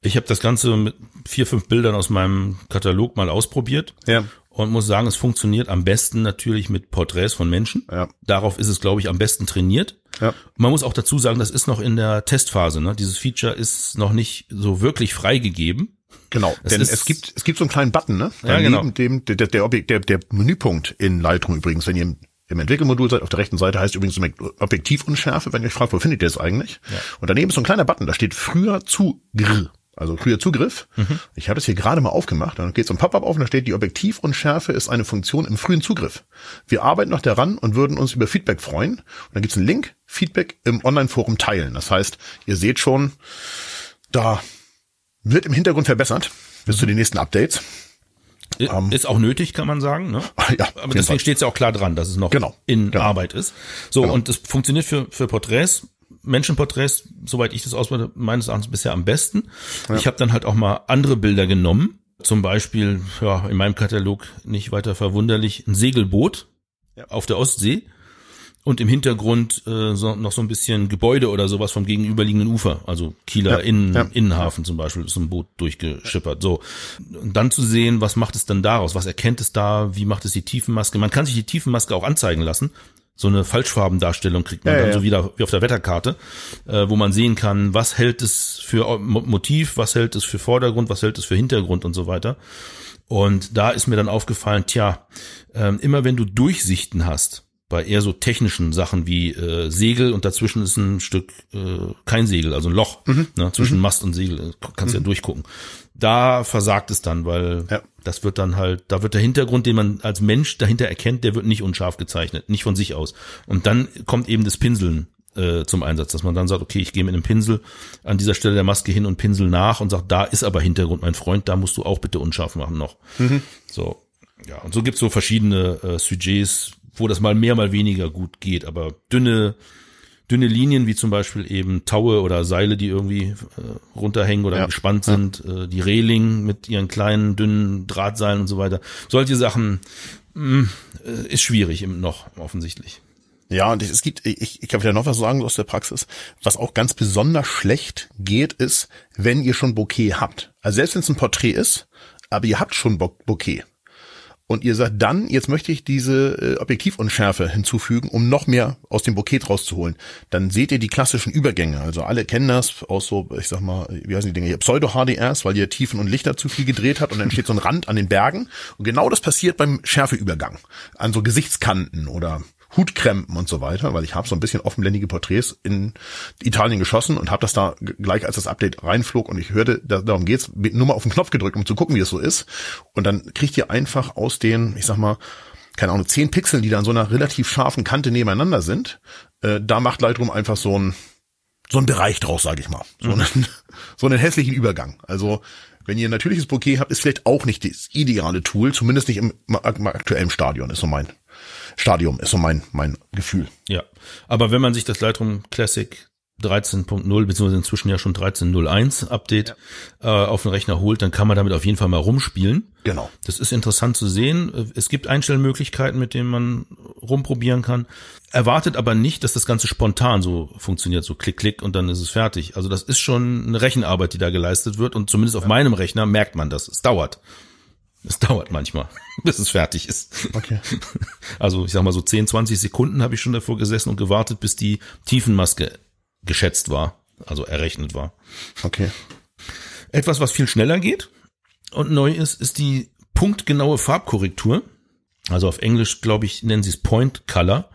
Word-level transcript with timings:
Ich 0.02 0.16
habe 0.16 0.28
das 0.28 0.40
Ganze 0.40 0.76
mit 0.76 0.96
vier, 1.28 1.46
fünf 1.46 1.68
Bildern 1.68 1.96
aus 1.96 2.10
meinem 2.10 2.58
Katalog 2.70 3.16
mal 3.16 3.30
ausprobiert. 3.30 3.94
Ja. 4.08 4.26
Und 4.50 4.72
muss 4.72 4.88
sagen, 4.88 5.08
es 5.08 5.16
funktioniert 5.16 5.70
am 5.70 5.86
besten 5.86 6.22
natürlich 6.22 6.70
mit 6.70 6.92
Porträts 6.92 7.34
von 7.34 7.50
Menschen. 7.50 7.86
Ja. 7.90 8.10
Darauf 8.22 8.58
ist 8.60 8.68
es, 8.68 8.82
glaube 8.82 9.00
ich, 9.00 9.08
am 9.08 9.18
besten 9.18 9.46
trainiert. 9.46 10.00
Ja. 10.20 10.34
Man 10.58 10.72
muss 10.72 10.84
auch 10.84 10.94
dazu 10.94 11.20
sagen, 11.20 11.40
das 11.40 11.52
ist 11.52 11.68
noch 11.68 11.80
in 11.80 11.96
der 11.96 12.26
Testphase. 12.26 12.82
Ne? 12.82 12.96
Dieses 12.96 13.18
Feature 13.18 13.54
ist 13.54 13.98
noch 13.98 14.12
nicht 14.12 14.48
so 14.50 14.82
wirklich 14.82 15.14
freigegeben. 15.14 15.99
Genau, 16.30 16.56
Es 16.64 16.74
denn 16.74 16.82
es 16.82 17.06
gibt 17.06 17.34
es 17.36 17.44
gibt 17.44 17.58
so 17.58 17.64
einen 17.64 17.70
kleinen 17.70 17.92
Button, 17.92 18.18
ne? 18.18 18.32
Ja, 18.44 18.60
genau. 18.60 18.84
dem 18.84 19.26
der 19.26 19.36
der, 19.36 19.48
der, 19.48 19.66
Objekt, 19.66 19.90
der 19.90 20.00
der 20.00 20.20
Menüpunkt 20.32 20.96
in 20.98 21.22
Lightroom 21.22 21.58
übrigens, 21.58 21.88
wenn 21.88 21.96
ihr 21.96 22.04
im, 22.04 22.18
im 22.48 22.60
Entwickelmodul 22.60 23.10
seid, 23.10 23.22
auf 23.22 23.30
der 23.30 23.40
rechten 23.40 23.58
Seite 23.58 23.80
heißt 23.80 23.96
übrigens 23.96 24.20
Objektivunschärfe, 24.60 25.54
wenn 25.54 25.64
ihr 25.64 25.68
euch 25.68 25.74
fragt, 25.74 25.94
wo 25.94 26.00
findet 26.00 26.22
ihr 26.22 26.28
das 26.28 26.38
eigentlich? 26.38 26.80
Und 27.20 27.30
daneben 27.30 27.50
ist 27.50 27.56
so 27.56 27.62
ein 27.62 27.66
kleiner 27.66 27.86
Button, 27.86 28.08
da 28.08 28.14
steht 28.14 28.34
früher 28.34 28.82
Zugriff. 28.86 29.70
Also 30.00 30.16
früher 30.16 30.40
Zugriff. 30.40 30.88
Mhm. 30.96 31.20
Ich 31.36 31.50
habe 31.50 31.56
das 31.56 31.66
hier 31.66 31.76
gerade 31.76 32.00
mal 32.00 32.10
aufgemacht. 32.10 32.58
Dann 32.58 32.74
geht 32.74 32.88
so 32.88 32.94
ein 32.94 32.98
Pop-up 32.98 33.24
auf 33.24 33.36
und 33.36 33.42
da 33.42 33.48
steht, 33.48 33.68
die 33.68 33.74
Objektivunschärfe 33.74 34.72
ist 34.72 34.88
eine 34.88 35.04
Funktion 35.04 35.46
im 35.46 35.58
frühen 35.58 35.82
Zugriff. 35.82 36.24
Wir 36.68 36.84
arbeiten 36.84 37.12
noch 37.12 37.22
daran 37.22 37.58
und 37.58 37.76
würden 37.76 37.98
uns 37.98 38.14
über 38.14 38.26
Feedback 38.26 38.62
freuen. 38.62 39.00
Und 39.00 39.34
dann 39.34 39.42
gibt's 39.42 39.58
einen 39.58 39.68
Link, 39.68 39.96
Feedback 40.06 40.58
im 40.64 40.86
Online-Forum 40.86 41.38
teilen. 41.38 41.74
Das 41.74 41.92
heißt, 41.92 42.18
ihr 42.46 42.56
seht 42.56 42.80
schon, 42.80 43.12
da 44.10 44.42
wird 45.24 45.46
im 45.46 45.54
Hintergrund 45.54 45.86
verbessert 45.88 46.32
bis 46.66 46.78
zu 46.78 46.86
den 46.86 46.96
nächsten 46.98 47.18
Updates. 47.18 47.62
I- 48.60 48.68
ist 48.92 49.08
auch 49.08 49.20
nötig, 49.20 49.54
kann 49.54 49.68
man 49.68 49.80
sagen. 49.82 50.12
Ne? 50.12 50.22
Ähm. 50.50 50.56
Ja, 50.60 50.68
Aber 50.82 50.94
deswegen 50.94 51.20
steht 51.20 51.36
es 51.36 51.42
ja 51.42 51.48
auch 51.48 51.54
klar 51.54 51.72
dran, 51.72 51.96
dass 51.96 52.10
es 52.10 52.18
noch 52.18 52.30
Genau, 52.32 52.56
in 52.66 52.92
genau. 52.92 53.04
Arbeit 53.04 53.34
ist. 53.34 53.54
So, 53.90 54.02
Genau. 54.02 54.14
und 54.16 54.28
es 54.30 54.38
funktioniert 54.38 54.86
für, 54.86 55.08
für 55.12 55.28
Porträts, 55.28 55.88
Menschenporträts, 56.24 57.08
soweit 57.26 57.54
ich 57.54 57.64
das 57.64 57.74
auswerte, 57.74 58.12
meines 58.16 58.48
Erachtens 58.48 58.70
bisher 58.72 58.92
am 58.92 59.06
besten. 59.06 59.50
Ich 59.96 60.08
habe 60.08 60.18
dann 60.18 60.34
halt 60.34 60.46
auch 60.46 60.54
mal 60.56 60.82
andere 60.88 61.16
Bilder 61.16 61.48
genommen. 61.48 62.00
Zum 62.22 62.42
Beispiel, 62.42 63.00
ja, 63.22 63.48
in 63.48 63.56
meinem 63.56 63.76
Katalog 63.76 64.28
nicht 64.44 64.72
weiter 64.74 64.94
verwunderlich, 64.96 65.66
ein 65.68 65.76
Segelboot 65.76 66.48
Ja. 66.98 67.06
auf 67.10 67.26
der 67.26 67.38
Ostsee. 67.38 67.84
Und 68.66 68.82
im 68.82 68.88
Hintergrund 68.88 69.64
äh, 69.66 69.96
so, 69.96 70.16
noch 70.16 70.32
so 70.32 70.42
ein 70.42 70.48
bisschen 70.48 70.90
Gebäude 70.90 71.30
oder 71.30 71.48
sowas 71.48 71.72
vom 71.72 71.86
gegenüberliegenden 71.86 72.50
Ufer. 72.50 72.82
Also 72.86 73.14
Kieler 73.26 73.52
Ja, 73.52 73.58
Innen, 73.60 73.94
ja. 73.94 74.08
Innenhafen 74.14 74.66
zum 74.66 74.78
Beispiel 74.78 75.06
ist 75.06 75.16
ein 75.16 75.30
Boot 75.30 75.48
durchgeschippert. 75.58 76.42
So. 76.44 76.60
Und 77.20 77.36
dann 77.36 77.52
zu 77.52 77.64
sehen, 77.64 78.02
was 78.02 78.16
macht 78.16 78.36
es 78.36 78.46
dann 78.46 78.62
daraus? 78.62 78.96
Was 78.96 79.06
erkennt 79.06 79.42
es 79.42 79.54
da? 79.54 79.96
Wie 79.96 80.06
macht 80.06 80.26
es 80.26 80.34
die 80.34 80.44
Tiefenmaske? 80.44 80.98
Man 81.00 81.10
kann 81.10 81.26
sich 81.26 81.36
die 81.36 81.44
Tiefenmaske 81.46 81.96
auch 81.96 82.04
anzeigen 82.04 82.42
lassen. 82.42 82.72
So 83.16 83.28
eine 83.28 83.44
Falschfarbendarstellung 83.44 84.44
kriegt 84.44 84.66
man 84.66 84.76
Ja, 84.76 84.82
dann 84.84 84.94
so 84.94 85.04
wieder 85.04 85.32
wie 85.38 85.44
auf 85.44 85.50
der 85.50 85.62
Wetterkarte, 85.62 86.16
äh, 86.68 86.88
wo 86.88 86.96
man 86.96 87.12
sehen 87.12 87.36
kann, 87.36 87.74
was 87.74 87.98
hält 87.98 88.22
es 88.22 88.60
für 88.64 88.98
Mo- 89.00 89.24
Motiv, 89.26 89.78
was 89.78 89.96
hält 89.96 90.16
es 90.16 90.24
für 90.24 90.40
Vordergrund, 90.40 90.90
was 90.90 91.02
hält 91.02 91.18
es 91.18 91.26
für 91.26 91.36
Hintergrund 91.36 91.84
und 91.86 91.94
so 91.94 92.08
weiter. 92.08 92.38
Und 93.08 93.58
da 93.58 93.72
ist 93.72 93.88
mir 93.88 93.96
dann 93.96 94.08
aufgefallen, 94.08 94.66
tja, 94.68 95.08
ähm, 95.54 95.80
immer 95.82 96.04
wenn 96.04 96.16
du 96.16 96.24
Durchsichten 96.26 97.06
hast, 97.06 97.44
bei 97.70 97.86
eher 97.86 98.02
so 98.02 98.12
technischen 98.14 98.74
Sachen 98.74 99.06
wie 99.08 99.32
äh, 99.32 99.70
Segel 99.70 100.12
und 100.14 100.26
dazwischen 100.26 100.64
ist 100.64 100.76
ein 100.78 101.00
Stück 101.00 101.32
äh, 101.54 101.78
kein 102.06 102.26
Segel, 102.28 102.54
also 102.54 102.68
ein 102.70 102.76
Loch 102.76 103.06
ne, 103.06 103.52
zwischen 103.54 103.80
Mast 103.80 104.04
und 104.04 104.14
Segel, 104.14 104.40
äh, 104.50 104.54
kannst 104.76 104.96
ja 104.96 105.00
durchgucken. 105.00 105.44
Da 105.94 106.44
versagt 106.44 106.90
es 106.92 107.02
dann, 107.02 107.26
weil 107.26 107.66
Ja. 107.70 107.82
das 108.04 108.24
wird 108.24 108.38
dann 108.40 108.56
halt, 108.56 108.86
da 108.88 109.04
wird 109.04 109.14
der 109.14 109.22
Hintergrund, 109.22 109.66
den 109.68 109.76
man 109.76 110.00
als 110.02 110.20
Mensch 110.22 110.58
dahinter 110.58 110.86
erkennt, 110.86 111.24
der 111.24 111.36
wird 111.36 111.46
nicht 111.46 111.62
unscharf 111.62 111.98
gezeichnet, 111.98 112.50
nicht 112.50 112.64
von 112.64 112.76
sich 112.76 112.96
aus. 112.96 113.14
Und 113.46 113.68
dann 113.68 113.88
kommt 114.06 114.30
eben 114.30 114.46
das 114.46 114.58
Pinseln 114.58 115.08
äh, 115.36 115.64
zum 115.66 115.84
Einsatz, 115.84 116.12
dass 116.12 116.24
man 116.24 116.34
dann 116.34 116.48
sagt, 116.48 116.62
okay, 116.64 116.80
ich 116.80 116.92
gehe 116.94 117.04
mit 117.04 117.14
einem 117.14 117.22
Pinsel 117.24 117.62
an 118.04 118.18
dieser 118.18 118.34
Stelle 118.34 118.56
der 118.56 118.64
Maske 118.64 118.92
hin 118.92 119.06
und 119.06 119.18
pinsel 119.18 119.48
nach 119.50 119.80
und 119.80 119.90
sagt, 119.92 120.12
da 120.12 120.24
ist 120.24 120.44
aber 120.44 120.60
Hintergrund, 120.62 121.02
mein 121.04 121.14
Freund, 121.14 121.48
da 121.48 121.56
musst 121.56 121.78
du 121.78 121.84
auch 121.84 122.00
bitte 122.00 122.18
unscharf 122.20 122.56
machen 122.56 122.78
noch. 122.80 122.96
So, 123.70 124.02
ja, 124.48 124.58
und 124.62 124.74
so 124.74 124.82
gibt's 124.82 125.00
so 125.02 125.10
verschiedene 125.10 125.80
äh, 125.84 126.00
Sujets, 126.00 126.72
wo 127.00 127.08
das 127.08 127.20
mal 127.20 127.36
mehr, 127.36 127.56
mal 127.56 127.72
weniger 127.72 128.10
gut 128.10 128.40
geht, 128.40 128.66
aber 128.66 128.94
dünne, 129.12 129.56
dünne 130.30 130.48
Linien, 130.48 130.86
wie 130.88 130.96
zum 130.96 131.10
Beispiel 131.10 131.52
eben 131.52 131.86
Taue 131.86 132.22
oder 132.22 132.44
Seile, 132.46 132.78
die 132.78 132.88
irgendwie 132.88 133.30
äh, 133.30 133.36
runterhängen 133.96 134.46
oder 134.46 134.58
Ja. 134.58 134.66
gespannt 134.68 135.06
sind, 135.06 135.44
äh, 135.46 135.68
die 135.68 135.82
Reling 135.82 136.44
mit 136.44 136.70
ihren 136.70 136.88
kleinen, 136.88 137.36
dünnen 137.36 137.88
Drahtseilen 137.88 138.42
und 138.42 138.48
so 138.48 138.58
weiter. 138.58 138.80
Solche 139.08 139.36
Sachen 139.36 139.80
mh, 140.36 140.68
äh, 141.06 141.28
ist 141.34 141.42
schwierig 141.42 141.86
noch, 141.88 142.28
offensichtlich. 142.38 143.02
Ja, 143.52 143.72
und 143.72 143.82
es 143.82 144.04
gibt, 144.04 144.28
ich, 144.28 144.62
ich 144.62 144.70
kann 144.70 144.82
wieder 144.82 144.94
noch 144.94 145.08
was 145.08 145.18
sagen 145.18 145.42
aus 145.44 145.56
der 145.56 145.64
Praxis. 145.64 146.06
Was 146.44 146.56
auch 146.56 146.76
ganz 146.76 146.94
besonders 146.94 147.48
schlecht 147.48 148.08
geht, 148.20 148.54
ist, 148.54 148.90
wenn 149.18 149.42
ihr 149.42 149.56
schon 149.56 149.74
Bouquet 149.74 150.14
habt. 150.14 150.52
Also 150.62 150.76
selbst 150.76 150.94
wenn 150.94 151.02
es 151.02 151.10
ein 151.10 151.16
Porträt 151.16 151.54
ist, 151.54 151.88
aber 152.30 152.46
ihr 152.46 152.60
habt 152.60 152.76
schon 152.76 153.00
Bo- 153.00 153.18
Bouquet. 153.26 153.64
Und 154.52 154.64
ihr 154.64 154.74
sagt 154.74 154.96
dann, 154.98 155.28
jetzt 155.28 155.48
möchte 155.48 155.72
ich 155.72 155.84
diese 155.84 156.56
äh, 156.58 156.60
Objektivunschärfe 156.60 157.48
hinzufügen, 157.48 158.10
um 158.10 158.30
noch 158.30 158.48
mehr 158.48 158.78
aus 158.90 159.04
dem 159.04 159.14
Bouquet 159.14 159.48
rauszuholen. 159.48 159.96
Dann 160.32 160.50
seht 160.50 160.72
ihr 160.72 160.80
die 160.80 160.88
klassischen 160.88 161.32
Übergänge. 161.32 161.82
Also 161.82 162.02
alle 162.02 162.26
kennen 162.26 162.48
das 162.48 162.82
aus 162.82 163.06
so, 163.06 163.30
ich 163.40 163.48
sag 163.48 163.62
mal, 163.62 163.86
wie 163.90 164.16
heißen 164.16 164.28
die 164.28 164.34
Dinge 164.34 164.48
hier, 164.48 164.58
Pseudo-HDRs, 164.58 165.46
weil 165.46 165.56
ihr 165.56 165.70
Tiefen 165.70 166.00
und 166.00 166.08
Lichter 166.08 166.36
zu 166.36 166.50
viel 166.50 166.66
gedreht 166.66 167.00
habt 167.00 167.14
und 167.14 167.20
dann 167.20 167.30
steht 167.30 167.46
so 167.46 167.54
ein 167.54 167.60
Rand 167.60 167.88
an 167.90 167.96
den 167.96 168.10
Bergen. 168.10 168.50
Und 168.80 168.86
genau 168.86 169.08
das 169.08 169.22
passiert 169.22 169.56
beim 169.56 169.82
Schärfeübergang. 169.84 170.58
An 170.98 171.14
so 171.14 171.22
Gesichtskanten 171.22 172.08
oder 172.08 172.42
Hutkrempen 172.76 173.36
und 173.36 173.48
so 173.48 173.62
weiter, 173.62 173.94
weil 173.94 174.04
ich 174.04 174.16
habe 174.16 174.28
so 174.28 174.36
ein 174.36 174.40
bisschen 174.40 174.62
offenblendige 174.62 175.08
Porträts 175.08 175.60
in 175.64 175.94
Italien 176.42 176.80
geschossen 176.80 177.18
und 177.18 177.32
habe 177.32 177.42
das 177.42 177.54
da 177.54 177.76
gleich 177.80 178.26
als 178.26 178.36
das 178.36 178.48
Update 178.48 178.84
reinflog 178.84 179.28
und 179.28 179.38
ich 179.38 179.52
hörte, 179.52 179.82
da, 179.84 180.02
darum 180.02 180.26
geht's, 180.26 180.52
nur 180.54 180.88
mal 180.88 180.94
auf 180.94 181.04
den 181.04 181.12
Knopf 181.12 181.30
gedrückt, 181.30 181.56
um 181.56 181.66
zu 181.66 181.76
gucken, 181.76 181.96
wie 181.96 182.00
es 182.00 182.10
so 182.10 182.20
ist. 182.20 182.46
Und 182.94 183.06
dann 183.06 183.34
kriegt 183.34 183.58
ihr 183.58 183.72
einfach 183.72 184.16
aus 184.16 184.40
den, 184.40 184.76
ich 184.78 184.86
sag 184.86 184.98
mal, 184.98 185.18
keine 185.76 185.94
Ahnung, 185.94 186.08
zehn 186.08 186.30
Pixeln, 186.30 186.62
die 186.62 186.70
da 186.70 186.80
an 186.80 186.86
so 186.86 186.92
einer 186.92 187.10
relativ 187.12 187.50
scharfen 187.50 187.84
Kante 187.84 188.12
nebeneinander 188.12 188.62
sind, 188.62 189.00
äh, 189.42 189.60
da 189.62 189.80
macht 189.80 190.02
Lightroom 190.02 190.30
einfach 190.30 190.58
so 190.58 190.78
ein 190.78 190.94
so 191.72 191.78
ein 191.78 191.86
Bereich 191.86 192.20
draus, 192.20 192.44
sage 192.44 192.62
ich 192.62 192.70
mal. 192.70 192.84
So, 193.00 193.12
einen, 193.12 193.48
so 193.96 194.08
einen 194.08 194.18
hässlichen 194.18 194.54
Übergang. 194.54 194.98
Also 195.08 195.42
wenn 195.86 195.98
ihr 195.98 196.08
ein 196.08 196.12
natürliches 196.12 196.48
Bouquet 196.48 196.80
habt, 196.80 196.92
ist 196.92 197.02
vielleicht 197.02 197.26
auch 197.26 197.46
nicht 197.46 197.64
das 197.64 197.90
ideale 197.92 198.44
Tool, 198.44 198.74
zumindest 198.74 199.08
nicht 199.08 199.18
im, 199.18 199.34
im 199.48 199.56
aktuellen 199.88 200.30
Stadion, 200.30 200.70
ist 200.70 200.80
so 200.80 200.88
mein 200.88 201.08
Stadium, 201.80 202.20
ist 202.20 202.32
so 202.32 202.38
mein, 202.38 202.64
mein 202.72 202.98
Gefühl. 203.14 203.48
Ja, 203.68 203.84
aber 204.28 204.52
wenn 204.52 204.62
man 204.62 204.74
sich 204.74 204.84
das 204.84 205.00
Lightroom 205.00 205.44
Classic 205.50 206.10
13.0 206.42 207.26
beziehungsweise 207.26 207.58
inzwischen 207.58 207.90
ja 207.90 207.98
schon 207.98 208.14
13.01 208.14 209.10
Update 209.10 209.56
äh, 210.02 210.08
auf 210.08 210.44
den 210.44 210.52
Rechner 210.52 210.80
holt, 210.80 211.02
dann 211.02 211.12
kann 211.12 211.28
man 211.28 211.36
damit 211.36 211.54
auf 211.54 211.66
jeden 211.66 211.78
Fall 211.78 211.90
mal 211.90 211.98
rumspielen. 211.98 212.72
Genau. 212.84 213.10
Das 213.26 213.40
ist 213.40 213.52
interessant 213.52 213.98
zu 213.98 214.08
sehen. 214.08 214.72
Es 214.76 214.90
gibt 214.90 215.08
Einstellmöglichkeiten, 215.08 216.00
mit 216.00 216.14
denen 216.14 216.30
man 216.30 216.66
rumprobieren 217.02 217.62
kann. 217.62 217.88
Erwartet 218.32 218.78
aber 218.78 218.96
nicht, 218.96 219.24
dass 219.24 219.34
das 219.34 219.46
Ganze 219.46 219.68
spontan 219.68 220.22
so 220.22 220.50
funktioniert, 220.58 221.04
so 221.04 221.16
klick, 221.16 221.38
klick 221.38 221.62
und 221.62 221.76
dann 221.76 221.90
ist 221.90 222.00
es 222.00 222.10
fertig. 222.10 222.56
Also 222.56 222.70
das 222.70 222.84
ist 222.84 223.00
schon 223.00 223.48
eine 223.48 223.62
Rechenarbeit, 223.62 224.14
die 224.14 224.18
da 224.18 224.30
geleistet 224.30 224.78
wird 224.78 224.96
und 224.96 225.10
zumindest 225.10 225.36
auf 225.36 225.46
meinem 225.46 225.74
Rechner 225.74 226.06
merkt 226.06 226.36
man 226.36 226.50
das. 226.50 226.68
Es 226.68 226.82
dauert. 226.82 227.20
Es 228.04 228.20
dauert 228.20 228.52
manchmal, 228.52 228.88
bis 229.24 229.40
es 229.40 229.50
fertig 229.50 229.88
ist. 229.88 230.30
Okay. 230.34 230.60
Also 231.38 231.66
ich 231.66 231.72
sag 231.72 231.84
mal 231.84 231.94
so 231.94 232.02
10, 232.02 232.28
20 232.28 232.60
Sekunden 232.60 233.02
habe 233.02 233.16
ich 233.16 233.22
schon 233.22 233.34
davor 233.34 233.58
gesessen 233.58 233.90
und 233.90 233.96
gewartet, 233.96 234.40
bis 234.40 234.56
die 234.56 234.80
Tiefenmaske 235.06 235.80
geschätzt 236.24 236.70
war, 236.70 237.02
also 237.26 237.46
errechnet 237.46 237.94
war. 237.94 238.14
Okay. 238.64 238.92
Etwas, 239.92 240.20
was 240.20 240.32
viel 240.32 240.48
schneller 240.48 240.80
geht 240.80 241.10
und 241.72 241.92
neu 241.92 242.12
ist, 242.12 242.42
ist 242.42 242.58
die 242.58 242.90
punktgenaue 243.14 243.78
Farbkorrektur. 243.78 244.64
Also 245.30 245.48
auf 245.48 245.60
Englisch, 245.60 246.02
glaube 246.02 246.26
ich, 246.26 246.44
nennen 246.44 246.64
sie 246.64 246.72
es 246.72 246.78
Point 246.78 247.28
Color. 247.28 247.70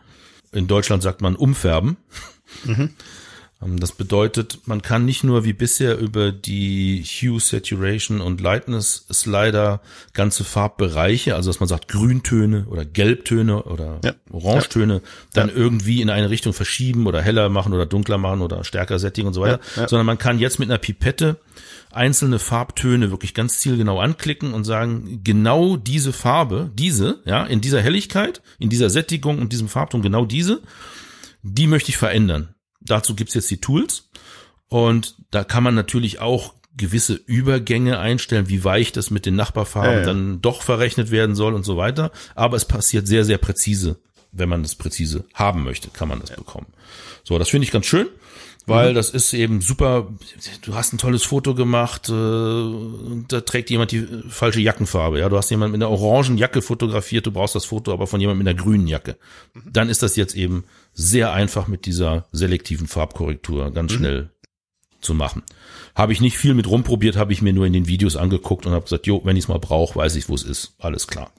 In 0.52 0.66
Deutschland 0.66 1.02
sagt 1.02 1.20
man 1.20 1.36
umfärben. 1.36 1.96
Ähm, 2.66 2.94
Das 3.66 3.92
bedeutet, 3.92 4.60
man 4.66 4.82
kann 4.82 5.04
nicht 5.04 5.24
nur 5.24 5.44
wie 5.44 5.52
bisher 5.52 5.98
über 5.98 6.32
die 6.32 7.02
Hue, 7.04 7.40
Saturation 7.40 8.20
und 8.20 8.40
Lightness 8.40 9.06
Slider 9.12 9.80
ganze 10.12 10.44
Farbbereiche, 10.44 11.34
also 11.34 11.50
dass 11.50 11.60
man 11.60 11.68
sagt 11.68 11.88
Grüntöne 11.88 12.66
oder 12.68 12.84
Gelbtöne 12.84 13.62
oder 13.62 14.00
Ja. 14.04 14.14
Orangetöne, 14.30 15.00
dann 15.32 15.48
irgendwie 15.48 16.02
in 16.02 16.10
eine 16.10 16.30
Richtung 16.30 16.52
verschieben 16.52 17.06
oder 17.06 17.22
heller 17.22 17.48
machen 17.48 17.72
oder 17.72 17.86
dunkler 17.86 18.18
machen 18.18 18.42
oder 18.42 18.64
stärker 18.64 18.98
sättigen 18.98 19.28
und 19.28 19.34
so 19.34 19.40
weiter, 19.40 19.60
Ja, 19.76 19.82
ja. 19.82 19.88
sondern 19.88 20.06
man 20.06 20.18
kann 20.18 20.38
jetzt 20.38 20.58
mit 20.58 20.68
einer 20.68 20.78
Pipette 20.78 21.36
einzelne 21.90 22.38
Farbtöne 22.38 23.10
wirklich 23.10 23.34
ganz 23.34 23.58
zielgenau 23.60 24.00
anklicken 24.00 24.52
und 24.52 24.64
sagen, 24.64 25.20
genau 25.24 25.76
diese 25.76 26.12
Farbe, 26.12 26.70
diese, 26.74 27.20
ja, 27.24 27.44
in 27.44 27.60
dieser 27.60 27.80
Helligkeit, 27.80 28.42
in 28.58 28.68
dieser 28.68 28.90
Sättigung 28.90 29.38
und 29.38 29.52
diesem 29.52 29.68
Farbton, 29.68 30.02
genau 30.02 30.24
diese, 30.24 30.60
die 31.42 31.66
möchte 31.66 31.90
ich 31.90 31.96
verändern. 31.96 32.53
Dazu 32.84 33.14
gibt's 33.14 33.34
jetzt 33.34 33.50
die 33.50 33.60
Tools 33.60 34.08
und 34.68 35.16
da 35.30 35.44
kann 35.44 35.62
man 35.64 35.74
natürlich 35.74 36.20
auch 36.20 36.54
gewisse 36.76 37.14
Übergänge 37.14 37.98
einstellen, 37.98 38.48
wie 38.48 38.64
weich 38.64 38.92
das 38.92 39.10
mit 39.10 39.26
den 39.26 39.36
Nachbarfarben 39.36 39.98
ja. 40.00 40.04
dann 40.04 40.40
doch 40.40 40.62
verrechnet 40.62 41.10
werden 41.10 41.36
soll 41.36 41.54
und 41.54 41.64
so 41.64 41.76
weiter. 41.76 42.10
Aber 42.34 42.56
es 42.56 42.64
passiert 42.64 43.06
sehr, 43.06 43.24
sehr 43.24 43.38
präzise. 43.38 43.96
Wenn 44.32 44.48
man 44.48 44.64
das 44.64 44.74
präzise 44.74 45.24
haben 45.34 45.62
möchte, 45.62 45.88
kann 45.90 46.08
man 46.08 46.18
das 46.20 46.32
bekommen. 46.32 46.66
So, 47.22 47.38
das 47.38 47.48
finde 47.50 47.66
ich 47.66 47.70
ganz 47.70 47.86
schön, 47.86 48.08
weil 48.66 48.90
Mhm. 48.90 48.94
das 48.96 49.10
ist 49.10 49.32
eben 49.32 49.60
super. 49.60 50.08
Du 50.62 50.74
hast 50.74 50.92
ein 50.92 50.98
tolles 50.98 51.22
Foto 51.22 51.54
gemacht, 51.54 52.08
äh, 52.08 52.12
und 52.12 53.26
da 53.28 53.42
trägt 53.42 53.70
jemand 53.70 53.92
die 53.92 53.98
äh, 53.98 54.22
falsche 54.28 54.60
Jackenfarbe. 54.60 55.20
Ja, 55.20 55.28
du 55.28 55.36
hast 55.36 55.50
jemand 55.50 55.70
mit 55.70 55.80
einer 55.80 55.90
orangen 55.90 56.36
Jacke 56.36 56.62
fotografiert, 56.62 57.26
du 57.26 57.30
brauchst 57.30 57.54
das 57.54 57.66
Foto 57.66 57.92
aber 57.92 58.08
von 58.08 58.20
jemandem 58.20 58.44
mit 58.44 58.48
einer 58.48 58.60
grünen 58.60 58.88
Jacke. 58.88 59.16
Mhm. 59.52 59.72
Dann 59.72 59.88
ist 59.88 60.02
das 60.02 60.16
jetzt 60.16 60.34
eben 60.34 60.64
sehr 60.94 61.32
einfach 61.32 61.66
mit 61.68 61.86
dieser 61.86 62.24
selektiven 62.32 62.86
Farbkorrektur 62.86 63.70
ganz 63.72 63.92
Mhm. 63.92 63.96
schnell 63.96 64.30
zu 65.00 65.12
machen. 65.14 65.42
Habe 65.94 66.12
ich 66.12 66.20
nicht 66.20 66.38
viel 66.38 66.54
mit 66.54 66.66
rumprobiert, 66.68 67.16
habe 67.16 67.32
ich 67.32 67.42
mir 67.42 67.52
nur 67.52 67.66
in 67.66 67.72
den 67.72 67.86
Videos 67.86 68.16
angeguckt 68.16 68.64
und 68.66 68.72
habe 68.72 68.84
gesagt, 68.84 69.06
jo, 69.06 69.20
wenn 69.24 69.36
ich 69.36 69.44
es 69.44 69.48
mal 69.48 69.58
brauche, 69.58 69.96
weiß 69.96 70.16
ich, 70.16 70.28
wo 70.28 70.34
es 70.34 70.42
ist. 70.42 70.74
Alles 70.78 71.06
klar. 71.06 71.30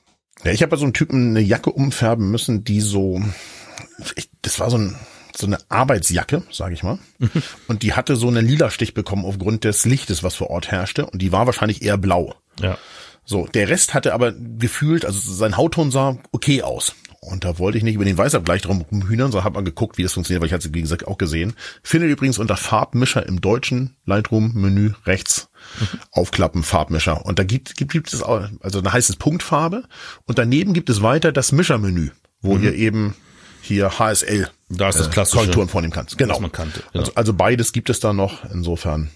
Ja, 0.44 0.52
ich 0.52 0.62
habe 0.62 0.70
bei 0.70 0.78
so 0.78 0.84
einem 0.84 0.94
Typen 0.94 1.30
eine 1.32 1.40
Jacke 1.40 1.72
umfärben 1.72 2.30
müssen, 2.30 2.64
die 2.64 2.82
so, 2.82 3.22
ich, 4.16 4.30
das 4.42 4.60
war 4.60 4.70
so, 4.70 4.78
ein, 4.78 4.96
so 5.36 5.48
eine 5.48 5.58
Arbeitsjacke, 5.70 6.44
sage 6.52 6.74
ich 6.76 6.84
mal. 6.84 7.00
Und 7.68 7.82
die 7.82 7.94
hatte 7.94 8.16
so 8.16 8.28
einen 8.28 8.46
lila 8.46 8.70
Stich 8.70 8.94
bekommen 8.94 9.26
aufgrund 9.26 9.64
des 9.64 9.86
Lichtes, 9.86 10.22
was 10.22 10.36
vor 10.36 10.50
Ort 10.52 10.70
herrschte. 10.72 11.06
Und 11.08 11.22
die 11.22 11.32
war 11.32 11.46
wahrscheinlich 11.48 11.82
eher 11.82 11.98
blau. 11.98 12.36
Ja. 12.62 12.78
So, 13.24 13.48
der 13.48 13.70
Rest 13.70 13.96
hatte 13.96 14.14
aber 14.14 14.34
gefühlt, 14.34 15.04
also 15.06 15.34
sein 15.34 15.58
Hautton 15.58 15.90
sah 15.90 16.18
okay 16.32 16.62
aus. 16.62 16.94
Und 17.26 17.44
da 17.44 17.60
wollte 17.60 17.78
ich 17.78 17.84
nicht 17.84 17.96
über 17.96 18.06
den 18.06 18.18
Weißabgleich 18.18 18.62
drum 18.62 18.82
rumhühnern, 18.82 19.32
sondern 19.32 19.46
habe 19.46 19.56
mal 19.56 19.64
geguckt, 19.64 19.98
wie 19.98 20.04
das 20.04 20.14
funktioniert, 20.14 20.42
weil 20.42 20.48
ich 20.48 20.54
hatte 20.54 20.68
es, 20.68 20.74
wie 20.74 20.82
gesagt, 20.82 21.08
auch 21.08 21.18
gesehen. 21.18 21.54
Findet 21.84 22.12
übrigens 22.12 22.38
unter 22.38 22.58
Farbmischer 22.58 23.26
im 23.26 23.42
deutschen 23.42 23.96
Lightroom-Menü 24.06 24.94
rechts 25.06 25.50
aufklappen, 26.12 26.64
Farbmischer. 26.64 27.26
Und 27.26 27.40
da 27.40 27.44
gibt, 27.44 27.76
gibt, 27.76 27.92
gibt 27.92 28.14
es 28.14 28.22
auch, 28.22 28.48
also 28.62 28.82
da 28.82 28.94
heißt 28.94 29.10
es 29.10 29.16
Punktfarbe. 29.16 29.84
Und 30.26 30.38
daneben 30.38 30.74
gibt 30.74 30.90
es 30.90 31.02
weiter 31.02 31.32
das 31.32 31.52
Mischermenü, 31.52 32.12
wo 32.42 32.58
ihr 32.58 32.74
eben 32.74 33.16
hier 33.62 33.98
HSL 33.98 34.50
Da 34.70 34.90
ist 34.90 35.00
das 35.00 35.08
äh, 35.08 35.10
klassische, 35.10 35.38
Korrekturen 35.38 35.68
vornehmen 35.68 35.94
kannst. 35.94 36.18
Genau. 36.18 36.40
man 36.40 36.52
kannte. 36.52 36.82
Genau. 36.92 37.04
Also, 37.04 37.16
also 37.16 37.34
beides 37.34 37.74
gibt 37.74 37.90
es 37.90 38.00
da 38.00 38.14
noch. 38.14 38.50
Insofern 38.52 39.10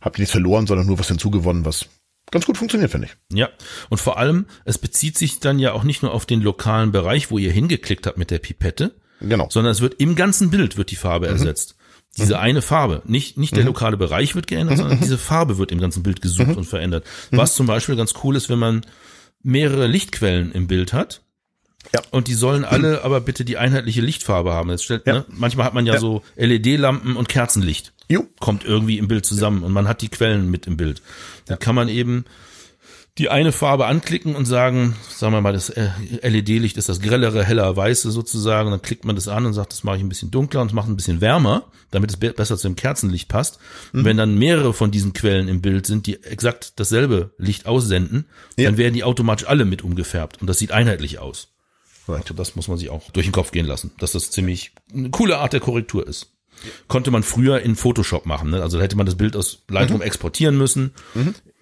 habt 0.00 0.18
ihr 0.18 0.22
nichts 0.22 0.32
verloren, 0.32 0.66
sondern 0.66 0.86
nur 0.86 0.98
was 0.98 1.08
hinzugewonnen, 1.08 1.64
was 1.64 1.86
ganz 2.30 2.46
gut 2.46 2.56
funktioniert, 2.58 2.90
finde 2.90 3.08
ich. 3.08 3.36
Ja, 3.38 3.48
und 3.90 3.98
vor 3.98 4.18
allem, 4.18 4.46
es 4.64 4.78
bezieht 4.78 5.16
sich 5.18 5.40
dann 5.40 5.58
ja 5.58 5.72
auch 5.72 5.84
nicht 5.84 6.02
nur 6.02 6.12
auf 6.12 6.26
den 6.26 6.40
lokalen 6.40 6.90
Bereich, 6.92 7.30
wo 7.30 7.38
ihr 7.38 7.52
hingeklickt 7.52 8.06
habt 8.06 8.18
mit 8.18 8.30
der 8.30 8.38
Pipette, 8.38 8.94
Genau. 9.20 9.48
sondern 9.50 9.70
es 9.72 9.80
wird 9.80 9.94
im 10.00 10.16
ganzen 10.16 10.50
Bild 10.50 10.76
wird 10.76 10.90
die 10.90 10.96
Farbe 10.96 11.26
ersetzt. 11.28 11.76
Diese 12.16 12.38
eine 12.38 12.62
Farbe, 12.62 13.02
nicht, 13.06 13.38
nicht 13.38 13.56
der 13.56 13.64
lokale 13.64 13.96
Bereich 13.96 14.34
wird 14.36 14.46
geändert, 14.46 14.76
sondern 14.78 15.00
diese 15.00 15.18
Farbe 15.18 15.58
wird 15.58 15.72
im 15.72 15.80
ganzen 15.80 16.02
Bild 16.04 16.20
gesucht 16.22 16.56
und 16.56 16.64
verändert. 16.64 17.04
Was 17.32 17.54
zum 17.56 17.66
Beispiel 17.66 17.96
ganz 17.96 18.14
cool 18.22 18.36
ist, 18.36 18.48
wenn 18.48 18.58
man 18.60 18.82
mehrere 19.42 19.86
Lichtquellen 19.88 20.52
im 20.52 20.66
Bild 20.68 20.92
hat. 20.92 21.22
Ja. 21.92 22.00
Und 22.12 22.28
die 22.28 22.34
sollen 22.34 22.64
alle 22.64 23.02
aber 23.02 23.20
bitte 23.20 23.44
die 23.44 23.58
einheitliche 23.58 24.00
Lichtfarbe 24.00 24.52
haben. 24.52 24.70
Jetzt 24.70 24.84
stellt, 24.84 25.06
Ja. 25.06 25.12
ne, 25.14 25.24
manchmal 25.28 25.66
hat 25.66 25.74
man 25.74 25.86
ja, 25.86 25.94
Ja. 25.94 26.00
so 26.00 26.22
LED-Lampen 26.36 27.16
und 27.16 27.28
Kerzenlicht. 27.28 27.93
Jo. 28.08 28.26
Kommt 28.40 28.64
irgendwie 28.64 28.98
im 28.98 29.08
Bild 29.08 29.24
zusammen 29.26 29.62
und 29.62 29.72
man 29.72 29.88
hat 29.88 30.02
die 30.02 30.08
Quellen 30.08 30.50
mit 30.50 30.66
im 30.66 30.76
Bild. 30.76 31.02
Dann 31.46 31.58
kann 31.58 31.74
man 31.74 31.88
eben 31.88 32.24
die 33.16 33.28
eine 33.28 33.52
Farbe 33.52 33.86
anklicken 33.86 34.34
und 34.34 34.44
sagen, 34.44 34.96
sagen 35.08 35.32
wir 35.32 35.40
mal, 35.40 35.52
das 35.52 35.70
äh, 35.70 35.88
LED-Licht 36.22 36.76
ist 36.76 36.88
das 36.88 37.00
grellere, 37.00 37.44
heller 37.44 37.76
Weiße 37.76 38.10
sozusagen. 38.10 38.72
Dann 38.72 38.82
klickt 38.82 39.04
man 39.04 39.14
das 39.14 39.28
an 39.28 39.46
und 39.46 39.52
sagt, 39.54 39.72
das 39.72 39.84
mache 39.84 39.98
ich 39.98 40.02
ein 40.02 40.08
bisschen 40.08 40.32
dunkler 40.32 40.60
und 40.62 40.72
das 40.72 40.74
macht 40.74 40.88
ein 40.88 40.96
bisschen 40.96 41.20
wärmer, 41.20 41.64
damit 41.92 42.10
es 42.10 42.16
be 42.16 42.32
besser 42.32 42.56
zu 42.58 42.66
dem 42.66 42.74
Kerzenlicht 42.74 43.28
passt. 43.28 43.60
Mhm. 43.92 44.00
Und 44.00 44.04
wenn 44.06 44.16
dann 44.16 44.34
mehrere 44.36 44.74
von 44.74 44.90
diesen 44.90 45.12
Quellen 45.12 45.46
im 45.46 45.60
Bild 45.62 45.86
sind, 45.86 46.08
die 46.08 46.24
exakt 46.24 46.80
dasselbe 46.80 47.32
Licht 47.38 47.66
aussenden, 47.66 48.26
Ja. 48.56 48.68
dann 48.68 48.78
werden 48.78 48.94
die 48.94 49.04
automatisch 49.04 49.46
alle 49.46 49.64
mit 49.64 49.82
umgefärbt 49.82 50.40
und 50.40 50.48
das 50.48 50.58
sieht 50.58 50.72
einheitlich 50.72 51.20
aus. 51.20 51.48
Right. 52.08 52.22
Also 52.22 52.34
das 52.34 52.56
muss 52.56 52.66
man 52.66 52.78
sich 52.78 52.90
auch 52.90 53.10
durch 53.12 53.26
den 53.26 53.32
Kopf 53.32 53.52
gehen 53.52 53.64
lassen, 53.66 53.92
dass 53.98 54.10
das 54.12 54.32
ziemlich 54.32 54.72
eine 54.92 55.10
coole 55.10 55.38
Art 55.38 55.52
der 55.52 55.60
Korrektur 55.60 56.06
ist. 56.06 56.33
Konnte 56.88 57.10
man 57.10 57.22
früher 57.22 57.60
in 57.60 57.76
Photoshop 57.76 58.26
machen. 58.26 58.50
Ne? 58.50 58.62
Also 58.62 58.78
da 58.78 58.82
hätte 58.82 58.96
man 58.96 59.06
das 59.06 59.16
Bild 59.16 59.36
aus 59.36 59.62
Lightroom 59.68 60.02
exportieren 60.02 60.56
müssen, 60.56 60.92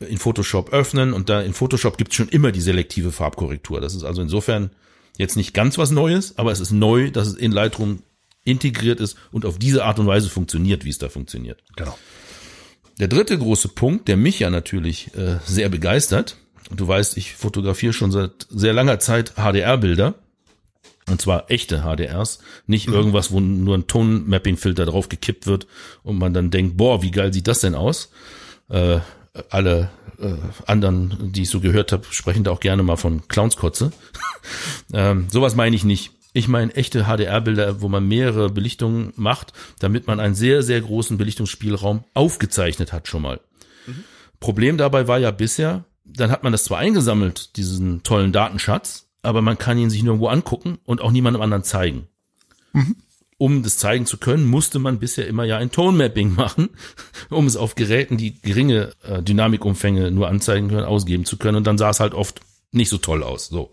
in 0.01 0.19
Photoshop 0.19 0.73
öffnen 0.73 1.13
und 1.13 1.29
da 1.29 1.41
in 1.41 1.55
Photoshop 1.55 1.99
gibt 1.99 2.11
es 2.11 2.17
schon 2.17 2.29
immer 2.29 2.53
die 2.53 2.61
selektive 2.61 3.13
Farbkorrektur. 3.13 3.81
Das 3.81 3.95
ist 3.95 4.05
also 4.05 4.23
insofern 4.23 4.71
jetzt 5.19 5.37
nicht 5.37 5.55
ganz 5.55 5.79
was 5.79 5.91
Neues, 5.91 6.39
aber 6.39 6.53
es 6.53 6.61
ist 6.61 6.73
neu, 6.73 7.11
dass 7.11 7.29
es 7.29 7.35
in 7.35 7.53
Lightroom 7.53 8.03
integriert 8.45 9.01
ist 9.01 9.17
und 9.31 9.45
auf 9.45 9.59
diese 9.59 9.85
Art 9.85 9.99
und 9.99 10.07
Weise 10.07 10.29
funktioniert, 10.29 10.85
wie 10.85 10.91
es 10.91 10.99
da 10.99 11.09
funktioniert. 11.09 11.63
Genau. 11.77 11.97
Der 12.99 13.09
dritte 13.09 13.39
große 13.39 13.69
Punkt, 13.69 14.09
der 14.09 14.17
mich 14.17 14.39
ja 14.39 14.51
natürlich 14.51 15.15
äh, 15.17 15.39
sehr 15.45 15.69
begeistert, 15.69 16.37
und 16.71 16.81
du 16.81 16.89
weißt, 16.89 17.17
ich 17.17 17.35
fotografiere 17.35 17.93
schon 17.93 18.13
seit 18.13 18.47
sehr 18.49 18.73
langer 18.73 18.99
Zeit 18.99 19.35
HDR-Bilder, 19.37 20.15
und 21.13 21.21
zwar 21.21 21.51
echte 21.51 21.83
HDRs, 21.83 22.41
nicht 22.67 22.89
irgendwas, 22.89 23.31
wo 23.31 23.39
nur 23.39 23.77
ein 23.77 23.87
Tonmapping-Filter 23.87 24.87
drauf 24.87 25.09
gekippt 25.09 25.47
wird 25.47 25.67
und 26.03 26.19
man 26.19 26.35
dann 26.35 26.51
denkt, 26.51 26.77
boah, 26.77 27.03
wie 27.03 27.11
geil 27.11 27.33
sieht 27.33 27.47
das 27.47 27.61
denn 27.61 27.75
aus? 27.75 28.11
Äh, 28.69 29.01
alle 29.51 29.91
äh, 30.19 30.35
anderen, 30.67 31.33
die 31.33 31.43
ich 31.43 31.51
so 31.51 31.61
gehört 31.61 31.93
habe, 31.93 32.05
sprechen 32.11 32.45
da 32.45 32.51
auch 32.51 32.61
gerne 32.61 32.83
mal 32.83 32.97
von 32.97 33.29
Clownskotze. 33.29 33.93
ähm, 34.93 35.27
sowas 35.31 35.55
meine 35.55 35.77
ich 35.77 35.85
nicht. 35.85 36.13
Ich 36.33 36.49
meine 36.49 36.75
echte 36.75 37.05
HDR-Bilder, 37.05 37.83
wo 37.83 37.89
man 37.89 38.09
mehrere 38.09 38.49
Belichtungen 38.49 39.13
macht, 39.17 39.53
damit 39.81 40.07
man 40.07 40.19
einen 40.19 40.35
sehr, 40.35 40.63
sehr 40.63 40.81
großen 40.81 41.19
Belichtungsspielraum 41.19 42.05
aufgezeichnet 42.15 42.93
hat 42.93 43.07
schon 43.07 43.23
mal. 43.23 43.41
Problem 44.41 44.79
dabei 44.79 45.09
war 45.09 45.19
ja 45.19 45.31
bisher, 45.31 45.85
dann 46.05 46.31
hat 46.31 46.43
man 46.43 46.53
das 46.53 46.65
zwar 46.65 46.79
eingesammelt, 46.79 47.57
diesen 47.57 48.03
tollen 48.03 48.33
Datenschatz, 48.33 49.12
aber 49.23 49.43
man 49.43 49.59
kann 49.59 49.79
ihn 49.79 49.91
sich 49.91 50.03
nirgendwo 50.03 50.29
angucken 50.29 50.79
und 50.85 51.01
auch 51.01 51.11
niemandem 51.11 51.43
anderen 51.43 51.65
zeigen. 51.65 52.09
Um 53.39 53.63
das 53.63 53.79
zeigen 53.79 54.07
zu 54.07 54.19
können, 54.19 54.47
musste 54.47 54.79
man 54.79 54.99
bisher 54.99 55.27
immer 55.27 55.45
ja 55.45 55.59
ein 55.59 55.71
Tonemapping 55.71 56.35
machen, 56.35 56.71
um 57.31 57.47
es 57.47 57.57
auf 57.57 57.75
Geräten, 57.75 58.17
die 58.17 58.41
geringe 58.41 58.93
äh, 59.03 59.23
Dynamikumfänge 59.23 60.11
nur 60.11 60.29
anzeigen 60.29 60.69
können, 60.69 60.85
ausgeben 60.85 61.25
zu 61.25 61.37
können. 61.37 61.57
Und 61.57 61.67
dann 61.67 61.79
sah 61.79 61.91
es 61.91 62.01
halt 62.01 62.15
oft 62.15 62.41
nicht 62.71 62.89
so 62.89 62.99
toll 62.99 63.23
aus. 63.23 63.49
So. 63.49 63.71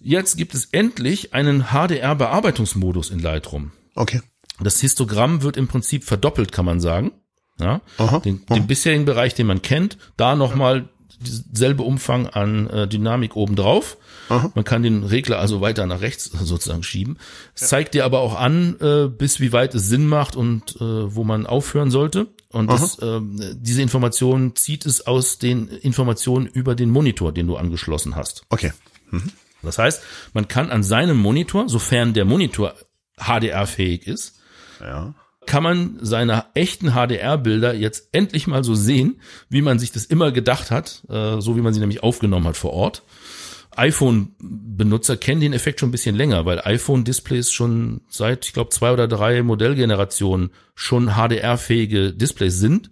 Jetzt 0.00 0.36
gibt 0.36 0.54
es 0.54 0.66
endlich 0.66 1.34
einen 1.34 1.66
HDR-Bearbeitungsmodus 1.70 3.10
in 3.10 3.20
Lightroom. 3.20 3.72
Okay. 3.94 4.22
Das 4.60 4.80
Histogramm 4.80 5.42
wird 5.42 5.56
im 5.56 5.68
Prinzip 5.68 6.04
verdoppelt, 6.04 6.52
kann 6.52 6.64
man 6.64 6.80
sagen. 6.80 7.12
Ja, 7.58 7.82
Aha, 7.98 8.20
den, 8.20 8.44
den 8.46 8.66
bisherigen 8.66 9.04
Bereich, 9.04 9.34
den 9.34 9.46
man 9.46 9.60
kennt, 9.60 9.98
da 10.16 10.34
nochmal 10.34 10.88
selbe 11.22 11.82
Umfang 11.82 12.26
an 12.26 12.68
äh, 12.68 12.88
Dynamik 12.88 13.36
obendrauf. 13.36 13.96
Man 14.54 14.64
kann 14.64 14.82
den 14.84 15.02
Regler 15.02 15.38
also 15.40 15.60
weiter 15.60 15.86
nach 15.86 16.00
rechts 16.00 16.24
sozusagen 16.44 16.82
schieben. 16.82 17.18
Es 17.54 17.68
zeigt 17.68 17.94
dir 17.94 18.04
aber 18.04 18.20
auch 18.20 18.38
an, 18.38 18.76
äh, 18.80 19.08
bis 19.08 19.40
wie 19.40 19.52
weit 19.52 19.74
es 19.74 19.88
Sinn 19.88 20.06
macht 20.06 20.36
und 20.36 20.76
äh, 20.76 21.14
wo 21.14 21.24
man 21.24 21.46
aufhören 21.46 21.90
sollte. 21.90 22.28
Und 22.48 22.70
das, 22.70 22.98
äh, 22.98 23.20
diese 23.54 23.82
Information 23.82 24.54
zieht 24.56 24.86
es 24.86 25.06
aus 25.06 25.38
den 25.38 25.68
Informationen 25.68 26.46
über 26.46 26.74
den 26.74 26.90
Monitor, 26.90 27.32
den 27.32 27.46
du 27.46 27.56
angeschlossen 27.56 28.16
hast. 28.16 28.44
Okay. 28.50 28.72
Das 29.62 29.78
heißt, 29.78 30.02
man 30.32 30.48
kann 30.48 30.70
an 30.70 30.82
seinem 30.82 31.18
Monitor, 31.18 31.68
sofern 31.68 32.14
der 32.14 32.24
Monitor 32.24 32.74
HDR-fähig 33.18 34.06
ist, 34.06 34.38
Ja. 34.80 35.14
Kann 35.46 35.62
man 35.62 35.98
seine 36.00 36.46
echten 36.54 36.92
HDR-Bilder 36.92 37.74
jetzt 37.74 38.08
endlich 38.12 38.46
mal 38.46 38.62
so 38.62 38.74
sehen, 38.74 39.20
wie 39.48 39.62
man 39.62 39.78
sich 39.78 39.90
das 39.90 40.04
immer 40.04 40.32
gedacht 40.32 40.70
hat, 40.70 41.02
äh, 41.08 41.40
so 41.40 41.56
wie 41.56 41.60
man 41.60 41.72
sie 41.72 41.80
nämlich 41.80 42.02
aufgenommen 42.02 42.46
hat 42.46 42.56
vor 42.56 42.72
Ort. 42.72 43.02
iPhone-Benutzer 43.74 45.16
kennen 45.16 45.40
den 45.40 45.52
Effekt 45.52 45.80
schon 45.80 45.88
ein 45.88 45.92
bisschen 45.92 46.16
länger, 46.16 46.44
weil 46.44 46.60
iPhone-Displays 46.60 47.50
schon 47.50 48.02
seit, 48.08 48.44
ich 48.46 48.52
glaube, 48.52 48.70
zwei 48.70 48.92
oder 48.92 49.08
drei 49.08 49.42
Modellgenerationen 49.42 50.50
schon 50.74 51.14
HDR-fähige 51.14 52.12
Displays 52.12 52.58
sind 52.58 52.90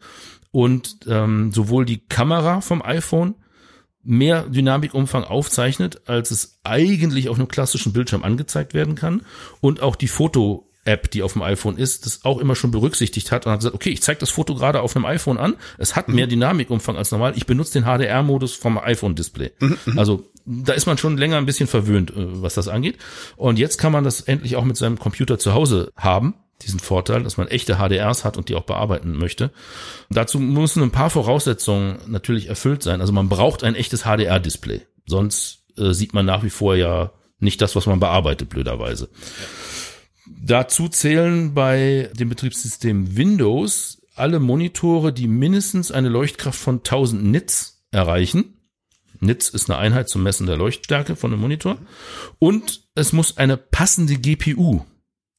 und 0.50 1.00
ähm, 1.06 1.52
sowohl 1.52 1.84
die 1.84 2.06
Kamera 2.06 2.61
vom 2.61 2.82
iPhone 2.82 3.34
mehr 4.02 4.44
Dynamikumfang 4.44 5.24
aufzeichnet, 5.24 6.08
als 6.08 6.30
es 6.30 6.61
eigentlich 6.64 7.28
auf 7.28 7.37
einem 7.37 7.48
klassischen 7.48 7.92
Bildschirm 7.92 8.22
angezeigt 8.22 8.72
werden 8.72 8.94
kann 8.94 9.22
und 9.61 9.82
auch 9.82 9.96
die 9.96 10.08
Foto 10.08 10.67
App, 10.88 11.11
die 11.11 11.22
auf 11.22 11.35
dem 11.35 11.42
iPhone 11.42 11.77
ist, 11.77 12.07
das 12.07 12.24
auch 12.24 12.38
immer 12.38 12.57
schon 12.57 12.70
berücksichtigt 12.70 13.31
hat 13.31 13.46
und 13.46 13.53
hat 13.53 13.61
gesagt, 13.61 13.74
okay, 13.74 13.90
ich 13.90 14.03
zeige 14.03 14.20
das 14.20 14.31
Foto 14.31 14.55
gerade 14.55 14.81
auf 14.81 14.96
einem 14.96 15.05
iPhone 15.05 15.38
an, 15.38 15.55
es 15.77 15.94
hat 15.94 16.09
mehr 16.09 16.27
Dynamikumfang 16.27 16.96
als 16.96 17.11
normal, 17.11 17.35
ich 17.37 17.46
benutze 17.46 17.74
den 17.74 17.85
HDR-Modus 17.85 18.55
vom 18.55 18.79
iPhone-Display. 18.79 19.53
Also 19.96 20.24
da 20.48 20.72
ist 20.72 20.87
man 20.87 20.96
schon 20.96 21.18
länger 21.18 21.37
ein 21.37 21.46
bisschen 21.46 21.66
verwöhnt, 21.66 22.11
äh, 22.11 22.42
was 22.42 22.55
das 22.55 22.68
angeht. 22.68 22.96
Und 23.37 23.59
jetzt 23.59 23.79
kann 23.79 23.92
man 23.92 24.05
das 24.05 24.22
endlich 24.22 24.57
auch 24.57 24.64
mit 24.64 24.77
seinem 24.77 24.98
Computer 24.98 25.38
zu 25.38 25.53
Hause 25.53 25.92
haben, 25.96 26.35
diesen 26.62 26.81
Vorteil, 26.81 27.22
dass 27.22 27.37
man 27.37 27.48
echte 27.48 27.77
HDRs 27.77 28.24
hat 28.24 28.37
und 28.37 28.48
die 28.48 28.55
auch 28.55 28.64
bearbeiten 28.64 29.12
möchte. 29.12 29.51
Dazu 30.11 30.40
müssen 30.40 30.83
ein 30.83 30.90
paar 30.90 31.11
Voraussetzungen 31.11 31.98
natürlich 32.07 32.48
erfüllt 32.48 32.83
sein. 32.83 33.01
Also 33.01 33.12
man 33.12 33.29
braucht 33.29 33.62
ein 33.62 33.74
echtes 33.74 34.03
HDR-Display. 34.03 34.81
Sonst 35.07 35.64
äh, 35.76 35.93
sieht 35.93 36.14
man 36.14 36.26
nach 36.26 36.43
wie 36.43 36.51
vor 36.51 36.74
ja 36.74 37.12
nicht 37.41 37.61
das, 37.61 37.76
was 37.76 37.86
man 37.86 38.01
bearbeitet, 38.01 38.49
blöderweise. 38.49 39.09
Dazu 40.45 40.89
zählen 40.89 41.55
bei 41.55 42.11
dem 42.18 42.29
Betriebssystem 42.29 43.16
Windows 43.16 44.03
alle 44.14 44.41
Monitore, 44.41 45.12
die 45.12 45.29
mindestens 45.29 45.93
eine 45.93 46.09
Leuchtkraft 46.09 46.59
von 46.59 46.76
1000 46.76 47.24
Nits 47.24 47.85
erreichen. 47.91 48.55
Nits 49.20 49.49
ist 49.49 49.70
eine 49.70 49.79
Einheit 49.79 50.09
zum 50.09 50.22
Messen 50.22 50.47
der 50.47 50.57
Leuchtstärke 50.57 51.16
von 51.16 51.33
einem 51.33 51.41
Monitor. 51.41 51.79
Und 52.39 52.89
es 52.95 53.12
muss 53.12 53.37
eine 53.37 53.57
passende 53.57 54.16
GPU 54.16 54.85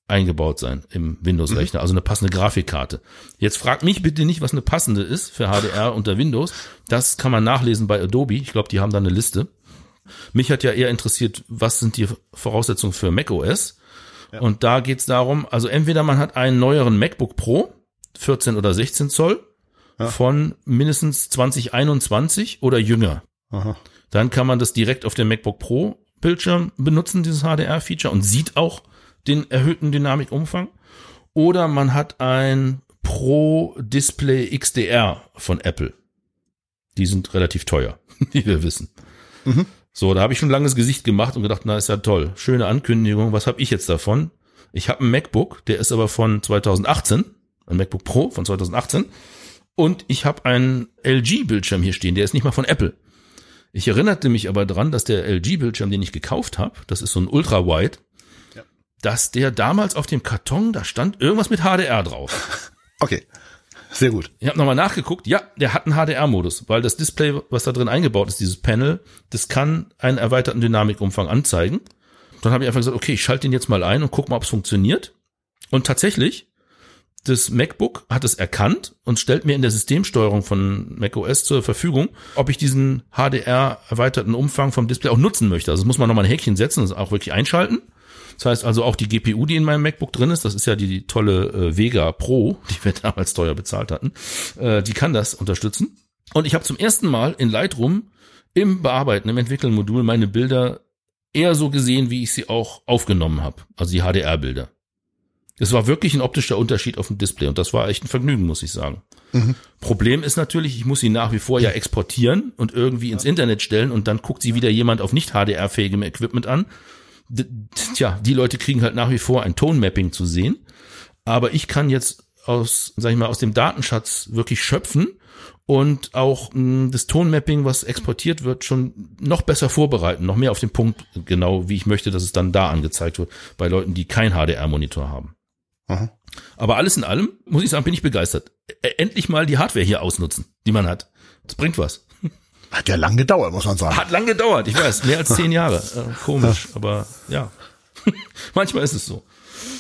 eingebaut 0.08 0.60
sein 0.60 0.84
im 0.90 1.18
Windows-Rechner, 1.22 1.80
also 1.82 1.94
eine 1.94 2.02
passende 2.02 2.36
Grafikkarte. 2.36 3.00
Jetzt 3.38 3.58
fragt 3.58 3.84
mich 3.84 4.02
bitte 4.02 4.26
nicht, 4.26 4.42
was 4.42 4.52
eine 4.52 4.62
passende 4.62 5.04
ist 5.04 5.30
für 5.30 5.48
HDR 5.48 5.94
unter 5.94 6.18
Windows. 6.18 6.54
Das 6.88 7.18
kann 7.18 7.32
man 7.32 7.44
nachlesen 7.44 7.88
bei 7.88 8.02
Adobe. 8.02 8.34
Ich 8.36 8.52
glaube, 8.52 8.70
die 8.70 8.80
haben 8.80 8.92
da 8.92 8.98
eine 8.98 9.10
Liste. 9.10 9.48
Mich 10.34 10.52
hat 10.52 10.64
ja 10.64 10.72
eher 10.72 10.90
interessiert, 10.90 11.44
was 11.48 11.80
sind 11.80 11.98
die 11.98 12.08
Voraussetzungen 12.34 12.94
für 12.94 13.12
macOS? 13.12 13.79
Ja. 14.32 14.42
Und 14.42 14.64
da 14.64 14.80
geht's 14.80 15.06
darum, 15.06 15.48
also 15.50 15.68
entweder 15.68 16.04
man 16.04 16.18
hat 16.18 16.38
einen 16.38 16.60
neueren 16.60 16.98
MacBook 16.98 17.36
Pro, 17.36 17.74
14 18.18 18.58
oder 18.58 18.74
16 18.74 19.10
Zoll, 19.10 19.40
ja. 19.98 20.08
von 20.08 20.56
mindestens 20.66 21.30
2021 21.30 22.62
oder 22.62 22.78
jünger. 22.78 23.24
Aha. 23.50 23.76
Dann 24.12 24.30
kann 24.30 24.48
man 24.48 24.60
das 24.60 24.74
direkt 24.74 25.06
auf 25.06 25.14
dem 25.14 25.28
MacBook 25.28 25.60
Pro 25.60 26.06
Bildschirm 26.22 26.72
benutzen, 26.78 27.24
dieses 27.24 27.42
HDR-Feature, 27.42 28.14
und 28.14 28.24
sieht 28.24 28.58
auch 28.58 28.84
den 29.28 29.50
erhöhten 29.50 29.92
Dynamikumfang. 29.92 30.70
Oder 31.34 31.68
man 31.68 31.94
hat 31.94 32.20
ein 32.20 32.82
Pro 33.04 33.76
Display 33.80 34.58
XDR 34.58 35.24
von 35.36 35.62
Apple. 35.62 35.94
Die 36.98 37.06
sind 37.06 37.34
relativ 37.34 37.66
teuer, 37.66 38.00
wie 38.32 38.46
wir 38.46 38.64
wissen. 38.64 38.90
Mhm. 39.46 39.66
So, 39.94 40.14
da 40.14 40.22
habe 40.22 40.34
ich 40.34 40.40
schon 40.40 40.50
ein 40.50 40.54
langes 40.54 40.76
Gesicht 40.76 41.04
gemacht 41.04 41.36
und 41.36 41.44
gedacht, 41.44 41.62
na 41.66 41.78
ist 41.78 41.90
ja 41.90 41.98
toll, 41.98 42.32
schöne 42.36 42.68
Ankündigung, 42.68 43.32
was 43.34 43.48
habe 43.48 43.62
ich 43.62 43.70
jetzt 43.70 43.90
davon? 43.90 44.32
Ich 44.72 44.88
habe 44.90 45.04
ein 45.04 45.12
MacBook, 45.12 45.66
der 45.66 45.80
ist 45.80 45.92
aber 45.92 46.08
von 46.08 46.44
2018, 46.44 47.26
ein 47.66 47.78
MacBook 47.78 48.04
Pro 48.04 48.30
von 48.30 48.46
2018 48.46 49.06
und 49.76 50.06
ich 50.08 50.26
habe 50.26 50.46
einen 50.46 50.90
LG-Bildschirm 51.04 51.82
hier 51.82 51.94
stehen, 51.94 52.16
der 52.16 52.24
ist 52.24 52.34
nicht 52.34 52.44
mal 52.44 52.52
von 52.52 52.66
Apple. 52.66 52.94
Ich 53.72 53.88
erinnerte 53.88 54.30
mich 54.30 54.50
aber 54.50 54.66
dran, 54.66 54.92
dass 54.92 55.04
der 55.04 55.26
LG-Bildschirm, 55.28 55.92
den 55.92 56.02
ich 56.02 56.12
gekauft 56.12 56.58
habe, 56.58 56.76
das 56.88 57.02
ist 57.02 57.12
so 57.12 57.20
ein 57.20 57.28
Ultra-Wide, 57.28 57.98
dass 59.02 59.32
der 59.32 59.52
damals 59.52 59.96
auf 59.96 60.08
dem 60.08 60.24
Karton, 60.24 60.74
da 60.74 60.84
stand 60.84 61.22
irgendwas 61.22 61.50
mit 61.50 61.62
HDR 61.62 62.04
drauf. 62.04 62.72
Okay. 63.02 63.26
Sehr 63.92 64.12
gut. 64.12 64.32
Ich 64.40 64.48
habe 64.48 64.58
nochmal 64.58 64.76
nachgeguckt. 64.76 65.28
Ja, 65.28 65.42
der 65.58 65.74
hat 65.74 65.86
einen 65.88 65.96
HDR-Modus, 65.96 66.66
weil 66.68 66.82
das 66.82 66.98
Display, 66.98 67.40
was 67.50 67.64
da 67.64 67.72
drin 67.72 67.88
eingebaut 67.88 68.28
ist, 68.28 68.40
dieses 68.40 68.62
Panel, 68.62 69.02
das 69.30 69.48
kann 69.48 69.94
einen 69.98 70.18
erweiterten 70.18 70.62
Dynamikumfang 70.62 71.28
anzeigen. 71.28 71.82
Dann 72.42 72.54
habe 72.54 72.64
ich 72.64 72.68
einfach 72.68 72.80
gesagt, 72.80 72.96
okay, 72.96 73.14
ich 73.14 73.24
schalte 73.24 73.42
den 73.42 73.54
jetzt 73.54 73.70
mal 73.70 73.84
ein 73.84 74.04
und 74.04 74.12
guck 74.12 74.30
mal, 74.30 74.36
ob 74.36 74.44
es 74.44 74.50
funktioniert. 74.50 75.14
Und 75.72 75.86
tatsächlich, 75.86 76.48
das 77.24 77.50
MacBook 77.50 78.06
hat 78.10 78.24
es 78.24 78.36
erkannt 78.36 78.96
und 79.04 79.20
stellt 79.20 79.46
mir 79.46 79.56
in 79.56 79.62
der 79.62 79.72
Systemsteuerung 79.72 80.42
von 80.42 80.98
macOS 80.98 81.44
zur 81.44 81.64
Verfügung, 81.64 82.10
ob 82.36 82.50
ich 82.50 82.58
diesen 82.58 83.04
HDR 83.12 83.80
erweiterten 83.90 84.36
Umfang 84.36 84.72
vom 84.72 84.88
Display 84.88 85.10
auch 85.10 85.18
nutzen 85.18 85.50
möchte. 85.50 85.72
Also 85.72 85.84
das 85.84 85.88
muss 85.88 85.98
man 85.98 86.08
nochmal 86.08 86.26
ein 86.26 86.32
Häkchen 86.32 86.56
setzen 86.56 86.82
und 86.82 86.96
auch 86.96 87.12
wirklich 87.12 87.34
einschalten. 87.34 87.82
Das 88.40 88.46
heißt 88.46 88.66
also 88.66 88.86
auch 88.86 88.96
die 88.96 89.10
GPU, 89.10 89.46
die 89.46 89.58
in 89.58 89.66
meinem 89.66 89.82
MacBook 89.82 90.14
drin 90.14 90.32
ist, 90.32 90.46
das 90.46 90.56
ist 90.56 90.66
ja 90.66 90.78
die, 90.78 90.88
die 90.88 91.08
tolle 91.08 91.48
äh, 91.50 91.78
Vega 91.78 92.10
Pro, 92.14 92.58
die 92.70 92.86
wir 92.86 92.94
damals 93.02 93.34
teuer 93.34 93.54
bezahlt 93.54 93.92
hatten, 93.92 94.14
äh, 94.58 94.82
die 94.82 94.94
kann 94.94 95.12
das 95.12 95.34
unterstützen. 95.34 95.98
Und 96.34 96.48
ich 96.48 96.54
habe 96.54 96.64
zum 96.64 96.78
ersten 96.78 97.08
Mal 97.08 97.36
in 97.38 97.50
Lightroom 97.50 98.08
im 98.54 98.82
Bearbeiten, 98.82 99.28
im 99.28 99.38
Entwickeln-Modul 99.38 100.04
meine 100.04 100.28
Bilder 100.28 100.80
eher 101.34 101.54
so 101.54 101.70
gesehen, 101.70 102.10
wie 102.10 102.24
ich 102.24 102.32
sie 102.32 102.48
auch 102.48 102.82
aufgenommen 102.86 103.44
habe, 103.44 103.58
also 103.76 103.92
die 103.92 104.02
HDR-Bilder. 104.02 104.70
Es 105.58 105.74
war 105.74 105.88
wirklich 105.88 106.14
ein 106.14 106.22
optischer 106.22 106.58
Unterschied 106.58 106.98
auf 106.98 107.08
dem 107.08 107.18
Display 107.18 107.50
und 107.50 107.58
das 107.58 107.74
war 107.74 107.90
echt 107.90 108.06
ein 108.06 108.08
Vergnügen, 108.08 108.46
muss 108.46 108.64
ich 108.64 108.72
sagen. 108.72 109.02
Mhm. 109.34 109.56
Problem 109.82 110.24
ist 110.24 110.38
natürlich, 110.38 110.78
ich 110.78 110.86
muss 110.86 111.02
sie 111.02 111.10
nach 111.10 111.34
wie 111.34 111.40
vor 111.40 111.60
ja 111.60 111.72
exportieren 111.72 112.54
und 112.56 112.74
irgendwie 112.74 113.12
ins 113.12 113.26
Internet 113.26 113.62
stellen 113.62 113.92
und 113.92 114.08
dann 114.08 114.22
guckt 114.22 114.42
sie 114.42 114.56
wieder 114.56 114.70
jemand 114.70 115.02
auf 115.02 115.12
nicht 115.12 115.32
HDR-fähigem 115.32 116.04
Equipment 116.04 116.48
an 116.48 116.66
tja, 117.96 118.20
die 118.22 118.34
Leute 118.34 118.58
kriegen 118.58 118.82
halt 118.82 118.96
nach 118.96 119.10
wie 119.10 119.20
vor 119.20 119.44
ein 119.44 119.56
Tonmapping 119.56 120.12
zu 120.12 120.26
sehen. 120.26 120.66
Aber 121.26 121.54
ich 121.54 121.68
kann 121.68 121.90
jetzt 121.90 122.24
aus, 122.46 122.94
sag 122.98 123.12
ich 123.12 123.18
mal, 123.18 123.28
aus 123.28 123.40
dem 123.40 123.54
Datenschatz 123.54 124.30
wirklich 124.32 124.64
schöpfen 124.64 125.20
und 125.66 126.16
auch 126.16 126.52
mh, 126.54 126.90
das 126.92 127.06
Tonmapping, 127.06 127.66
was 127.66 127.84
exportiert 127.84 128.44
wird, 128.44 128.64
schon 128.64 129.16
noch 129.20 129.44
besser 129.44 129.70
vorbereiten, 129.70 130.26
noch 130.26 130.36
mehr 130.36 130.52
auf 130.52 130.60
den 130.60 130.72
Punkt, 130.72 131.06
genau 131.26 131.70
wie 131.70 131.76
ich 131.76 131.86
möchte, 131.86 132.10
dass 132.10 132.24
es 132.24 132.32
dann 132.32 132.52
da 132.52 132.70
angezeigt 132.70 133.20
wird, 133.20 133.30
bei 133.58 133.68
Leuten, 133.68 133.94
die 133.94 134.06
kein 134.06 134.32
HDR-Monitor 134.32 135.10
haben. 135.10 135.36
Aha. 135.88 136.18
Aber 136.58 136.78
alles 136.78 136.98
in 136.98 137.04
allem, 137.04 137.34
muss 137.46 137.64
ich 137.64 137.70
sagen, 137.70 137.84
bin 137.84 137.94
ich 137.94 138.02
begeistert. 138.02 138.52
Endlich 138.98 139.30
mal 139.30 139.46
die 139.46 139.58
Hardware 139.58 139.86
hier 139.86 140.02
ausnutzen, 140.02 140.46
die 140.66 140.72
man 140.72 140.88
hat. 140.88 141.12
Das 141.44 141.56
bringt 141.56 141.78
was. 141.78 142.06
Hat 142.72 142.88
ja 142.88 142.96
lang 142.96 143.18
gedauert, 143.18 143.52
muss 143.52 143.66
man 143.66 143.78
sagen. 143.78 143.98
Hat 143.98 144.12
lang 144.12 144.26
gedauert, 144.26 144.68
ich 144.68 144.76
weiß, 144.76 145.06
mehr 145.06 145.18
als 145.18 145.30
zehn 145.30 145.52
Jahre. 145.52 145.78
Äh, 145.78 146.14
komisch, 146.24 146.68
ja. 146.70 146.76
aber 146.76 147.08
ja. 147.28 147.52
Manchmal 148.54 148.84
ist 148.84 148.94
es 148.94 149.06
so. 149.06 149.24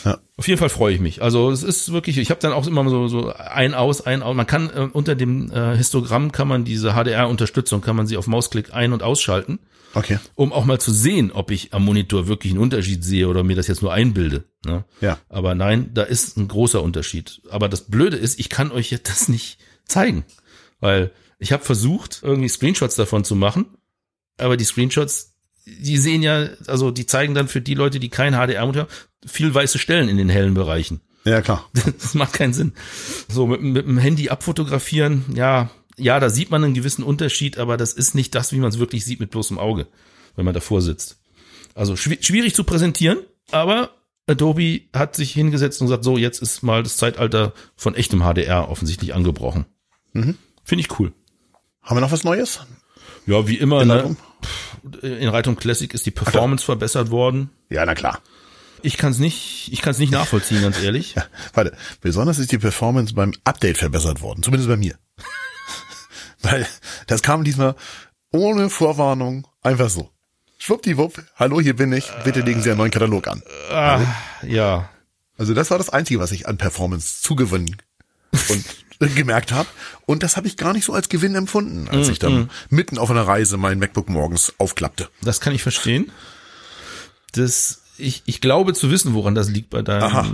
Ja. 0.04 0.18
Auf 0.38 0.48
jeden 0.48 0.60
Fall 0.60 0.70
freue 0.70 0.94
ich 0.94 1.00
mich. 1.00 1.22
Also 1.22 1.52
es 1.52 1.64
ist 1.64 1.92
wirklich, 1.92 2.18
ich 2.18 2.32
habe 2.32 2.40
dann 2.40 2.54
auch 2.54 2.66
immer 2.68 2.88
so, 2.90 3.08
so 3.08 3.34
ein 3.34 3.74
aus, 3.74 4.02
ein 4.02 4.24
aus. 4.24 4.36
Man 4.36 4.48
kann 4.48 4.70
äh, 4.70 4.88
unter 4.92 5.16
dem 5.16 5.52
äh, 5.52 5.76
Histogramm 5.76 6.32
kann 6.32 6.48
man 6.48 6.66
diese 6.66 6.94
HDR-Unterstützung, 6.94 7.82
kann 7.82 7.96
man 7.96 8.08
sie 8.08 8.18
auf 8.18 8.28
Mausklick 8.28 8.74
ein- 8.74 8.94
und 8.94 9.04
ausschalten. 9.04 9.60
Okay. 9.94 10.20
Um 10.36 10.54
auch 10.54 10.66
mal 10.66 10.80
zu 10.80 10.92
sehen, 10.92 11.32
ob 11.32 11.50
ich 11.52 11.74
am 11.74 11.84
Monitor 11.84 12.28
wirklich 12.28 12.54
einen 12.54 12.62
Unterschied 12.62 13.04
sehe 13.04 13.28
oder 13.28 13.44
mir 13.44 13.56
das 13.56 13.68
jetzt 13.68 13.82
nur 13.82 13.92
einbilde. 13.92 14.44
Ne? 14.66 14.84
Ja. 15.02 15.18
Aber 15.30 15.56
nein, 15.56 15.92
da 15.94 16.04
ist 16.04 16.38
ein 16.38 16.48
großer 16.48 16.82
Unterschied. 16.82 17.42
Aber 17.50 17.70
das 17.70 17.86
Blöde 17.86 18.18
ist, 18.18 18.40
ich 18.40 18.50
kann 18.50 18.72
euch 18.72 18.92
jetzt 18.92 19.10
das 19.10 19.30
nicht 19.30 19.58
zeigen. 19.86 20.26
Weil 20.80 21.12
ich 21.40 21.52
habe 21.52 21.64
versucht, 21.64 22.20
irgendwie 22.22 22.50
Screenshots 22.50 22.96
davon 22.96 23.24
zu 23.24 23.36
machen, 23.36 23.66
aber 24.38 24.58
die 24.58 24.66
Screenshots, 24.66 25.34
die 25.66 25.98
sehen 25.98 26.22
ja, 26.22 26.50
also 26.68 26.92
die 26.92 27.06
zeigen 27.06 27.34
dann 27.34 27.48
für 27.48 27.62
die 27.62 27.74
Leute, 27.74 28.00
die 28.00 28.10
kein 28.10 28.34
HDR-Motor 28.34 28.84
haben, 28.84 28.92
viel 29.26 29.54
weiße 29.54 29.80
Stellen 29.80 30.10
in 30.10 30.18
den 30.18 30.30
hellen 30.30 30.54
Bereichen. 30.54 31.02
Ja, 31.24 31.42
klar. 31.42 31.70
Das 32.02 32.14
macht 32.14 32.34
keinen 32.34 32.54
Sinn. 32.54 32.74
So, 33.28 33.48
mit, 33.48 33.62
mit 33.62 33.86
dem 33.86 33.98
Handy 33.98 34.30
abfotografieren, 34.30 35.26
ja, 35.34 35.70
ja, 35.98 36.20
da 36.20 36.30
sieht 36.30 36.50
man 36.50 36.64
einen 36.64 36.74
gewissen 36.74 37.04
Unterschied, 37.04 37.58
aber 37.58 37.78
das 37.78 37.94
ist 37.94 38.16
nicht 38.16 38.34
das, 38.36 38.54
wie 38.54 38.60
man 38.60 38.70
es 38.70 38.80
wirklich 38.80 39.06
sieht 39.06 39.20
mit 39.20 39.32
bloßem 39.32 39.58
Auge, 39.58 39.88
wenn 40.36 40.46
man 40.46 40.54
davor 40.54 40.82
sitzt. 40.82 41.20
Also 41.76 41.96
schwierig 41.96 42.56
zu 42.56 42.64
präsentieren, 42.64 43.20
aber 43.52 43.92
Adobe 44.28 44.82
hat 44.94 45.16
sich 45.16 45.32
hingesetzt 45.34 45.82
und 45.82 45.88
gesagt, 45.88 46.04
so, 46.04 46.18
jetzt 46.18 46.42
ist 46.42 46.62
mal 46.64 46.84
das 46.84 46.98
Zeitalter 46.98 47.54
von 47.76 47.96
echtem 47.96 48.22
HDR 48.22 48.70
offensichtlich 48.70 49.14
angebrochen. 49.14 49.66
Mhm. 50.14 50.38
Finde 50.64 50.82
ich 50.82 51.00
cool. 51.00 51.14
Haben 51.82 51.98
wir 51.98 52.02
noch 52.02 52.12
was 52.12 52.24
Neues? 52.24 52.60
Ja, 53.26 53.48
wie 53.48 53.58
immer, 53.58 53.82
in, 53.82 53.88
ne? 53.88 53.96
Reitung? 53.96 54.18
in 55.02 55.30
Reitung 55.30 55.56
Classic 55.56 55.94
ist 55.94 56.06
die 56.06 56.12
Performance 56.12 56.64
verbessert 56.64 57.12
worden. 57.12 57.50
Ja, 57.70 57.86
na 57.86 57.96
klar. 57.96 58.22
Ich 58.82 58.98
kann 58.98 59.12
es 59.12 59.20
nicht, 59.20 59.70
ich 59.72 59.82
kann 59.82 59.92
es 59.92 60.00
nicht 60.00 60.12
nachvollziehen, 60.12 60.62
ganz 60.62 60.82
ehrlich. 60.82 61.16
Ja, 61.16 61.26
warte, 61.54 61.76
besonders 62.02 62.40
ist 62.40 62.52
die 62.52 62.58
Performance 62.58 63.14
beim 63.14 63.34
Update 63.44 63.78
verbessert 63.78 64.22
worden, 64.22 64.42
zumindest 64.42 64.70
bei 64.70 64.78
mir. 64.78 64.96
Weil 66.42 66.66
das 67.08 67.22
kam 67.22 67.44
diesmal 67.44 67.76
ohne 68.32 68.70
Vorwarnung 68.70 69.48
einfach 69.62 69.90
so. 69.90 70.10
Schwuppdiwupp, 70.60 71.24
hallo, 71.36 71.62
hier 71.62 71.76
bin 71.76 71.92
ich, 71.94 72.10
bitte 72.24 72.42
legen 72.42 72.62
Sie 72.62 72.70
einen 72.70 72.78
neuen 72.78 72.92
Katalog 72.92 73.28
an. 73.28 73.42
Ah, 73.72 74.02
ja. 74.44 74.90
Also 75.38 75.54
das 75.54 75.72
war 75.72 75.78
das 75.78 75.90
Einzige, 75.90 76.20
was 76.20 76.32
ich 76.32 76.48
an 76.48 76.58
Performance 76.58 77.22
zugewinnen 77.22 77.78
und 78.50 78.66
gemerkt 79.16 79.52
habe. 79.52 79.70
Und 80.06 80.24
das 80.24 80.38
habe 80.38 80.48
ich 80.48 80.58
gar 80.58 80.74
nicht 80.74 80.86
so 80.86 80.94
als 80.94 81.10
Gewinn 81.10 81.36
empfunden, 81.36 81.88
als 81.88 82.08
mm, 82.08 82.12
ich 82.12 82.20
dann 82.20 82.34
mm. 82.34 82.50
mitten 82.70 82.98
auf 82.98 83.10
einer 83.10 83.28
Reise 83.28 83.58
mein 83.58 83.80
MacBook 83.80 84.10
morgens 84.10 84.54
aufklappte. 84.58 85.10
Das 85.22 85.40
kann 85.40 85.54
ich 85.54 85.64
verstehen. 85.64 86.12
Das, 87.34 87.84
ich, 87.98 88.24
ich 88.26 88.42
glaube 88.42 88.74
zu 88.74 88.92
wissen, 88.92 89.14
woran 89.14 89.36
das 89.36 89.50
liegt 89.50 89.70
bei 89.70 89.82
deinem 89.82 90.04
Aha. 90.04 90.26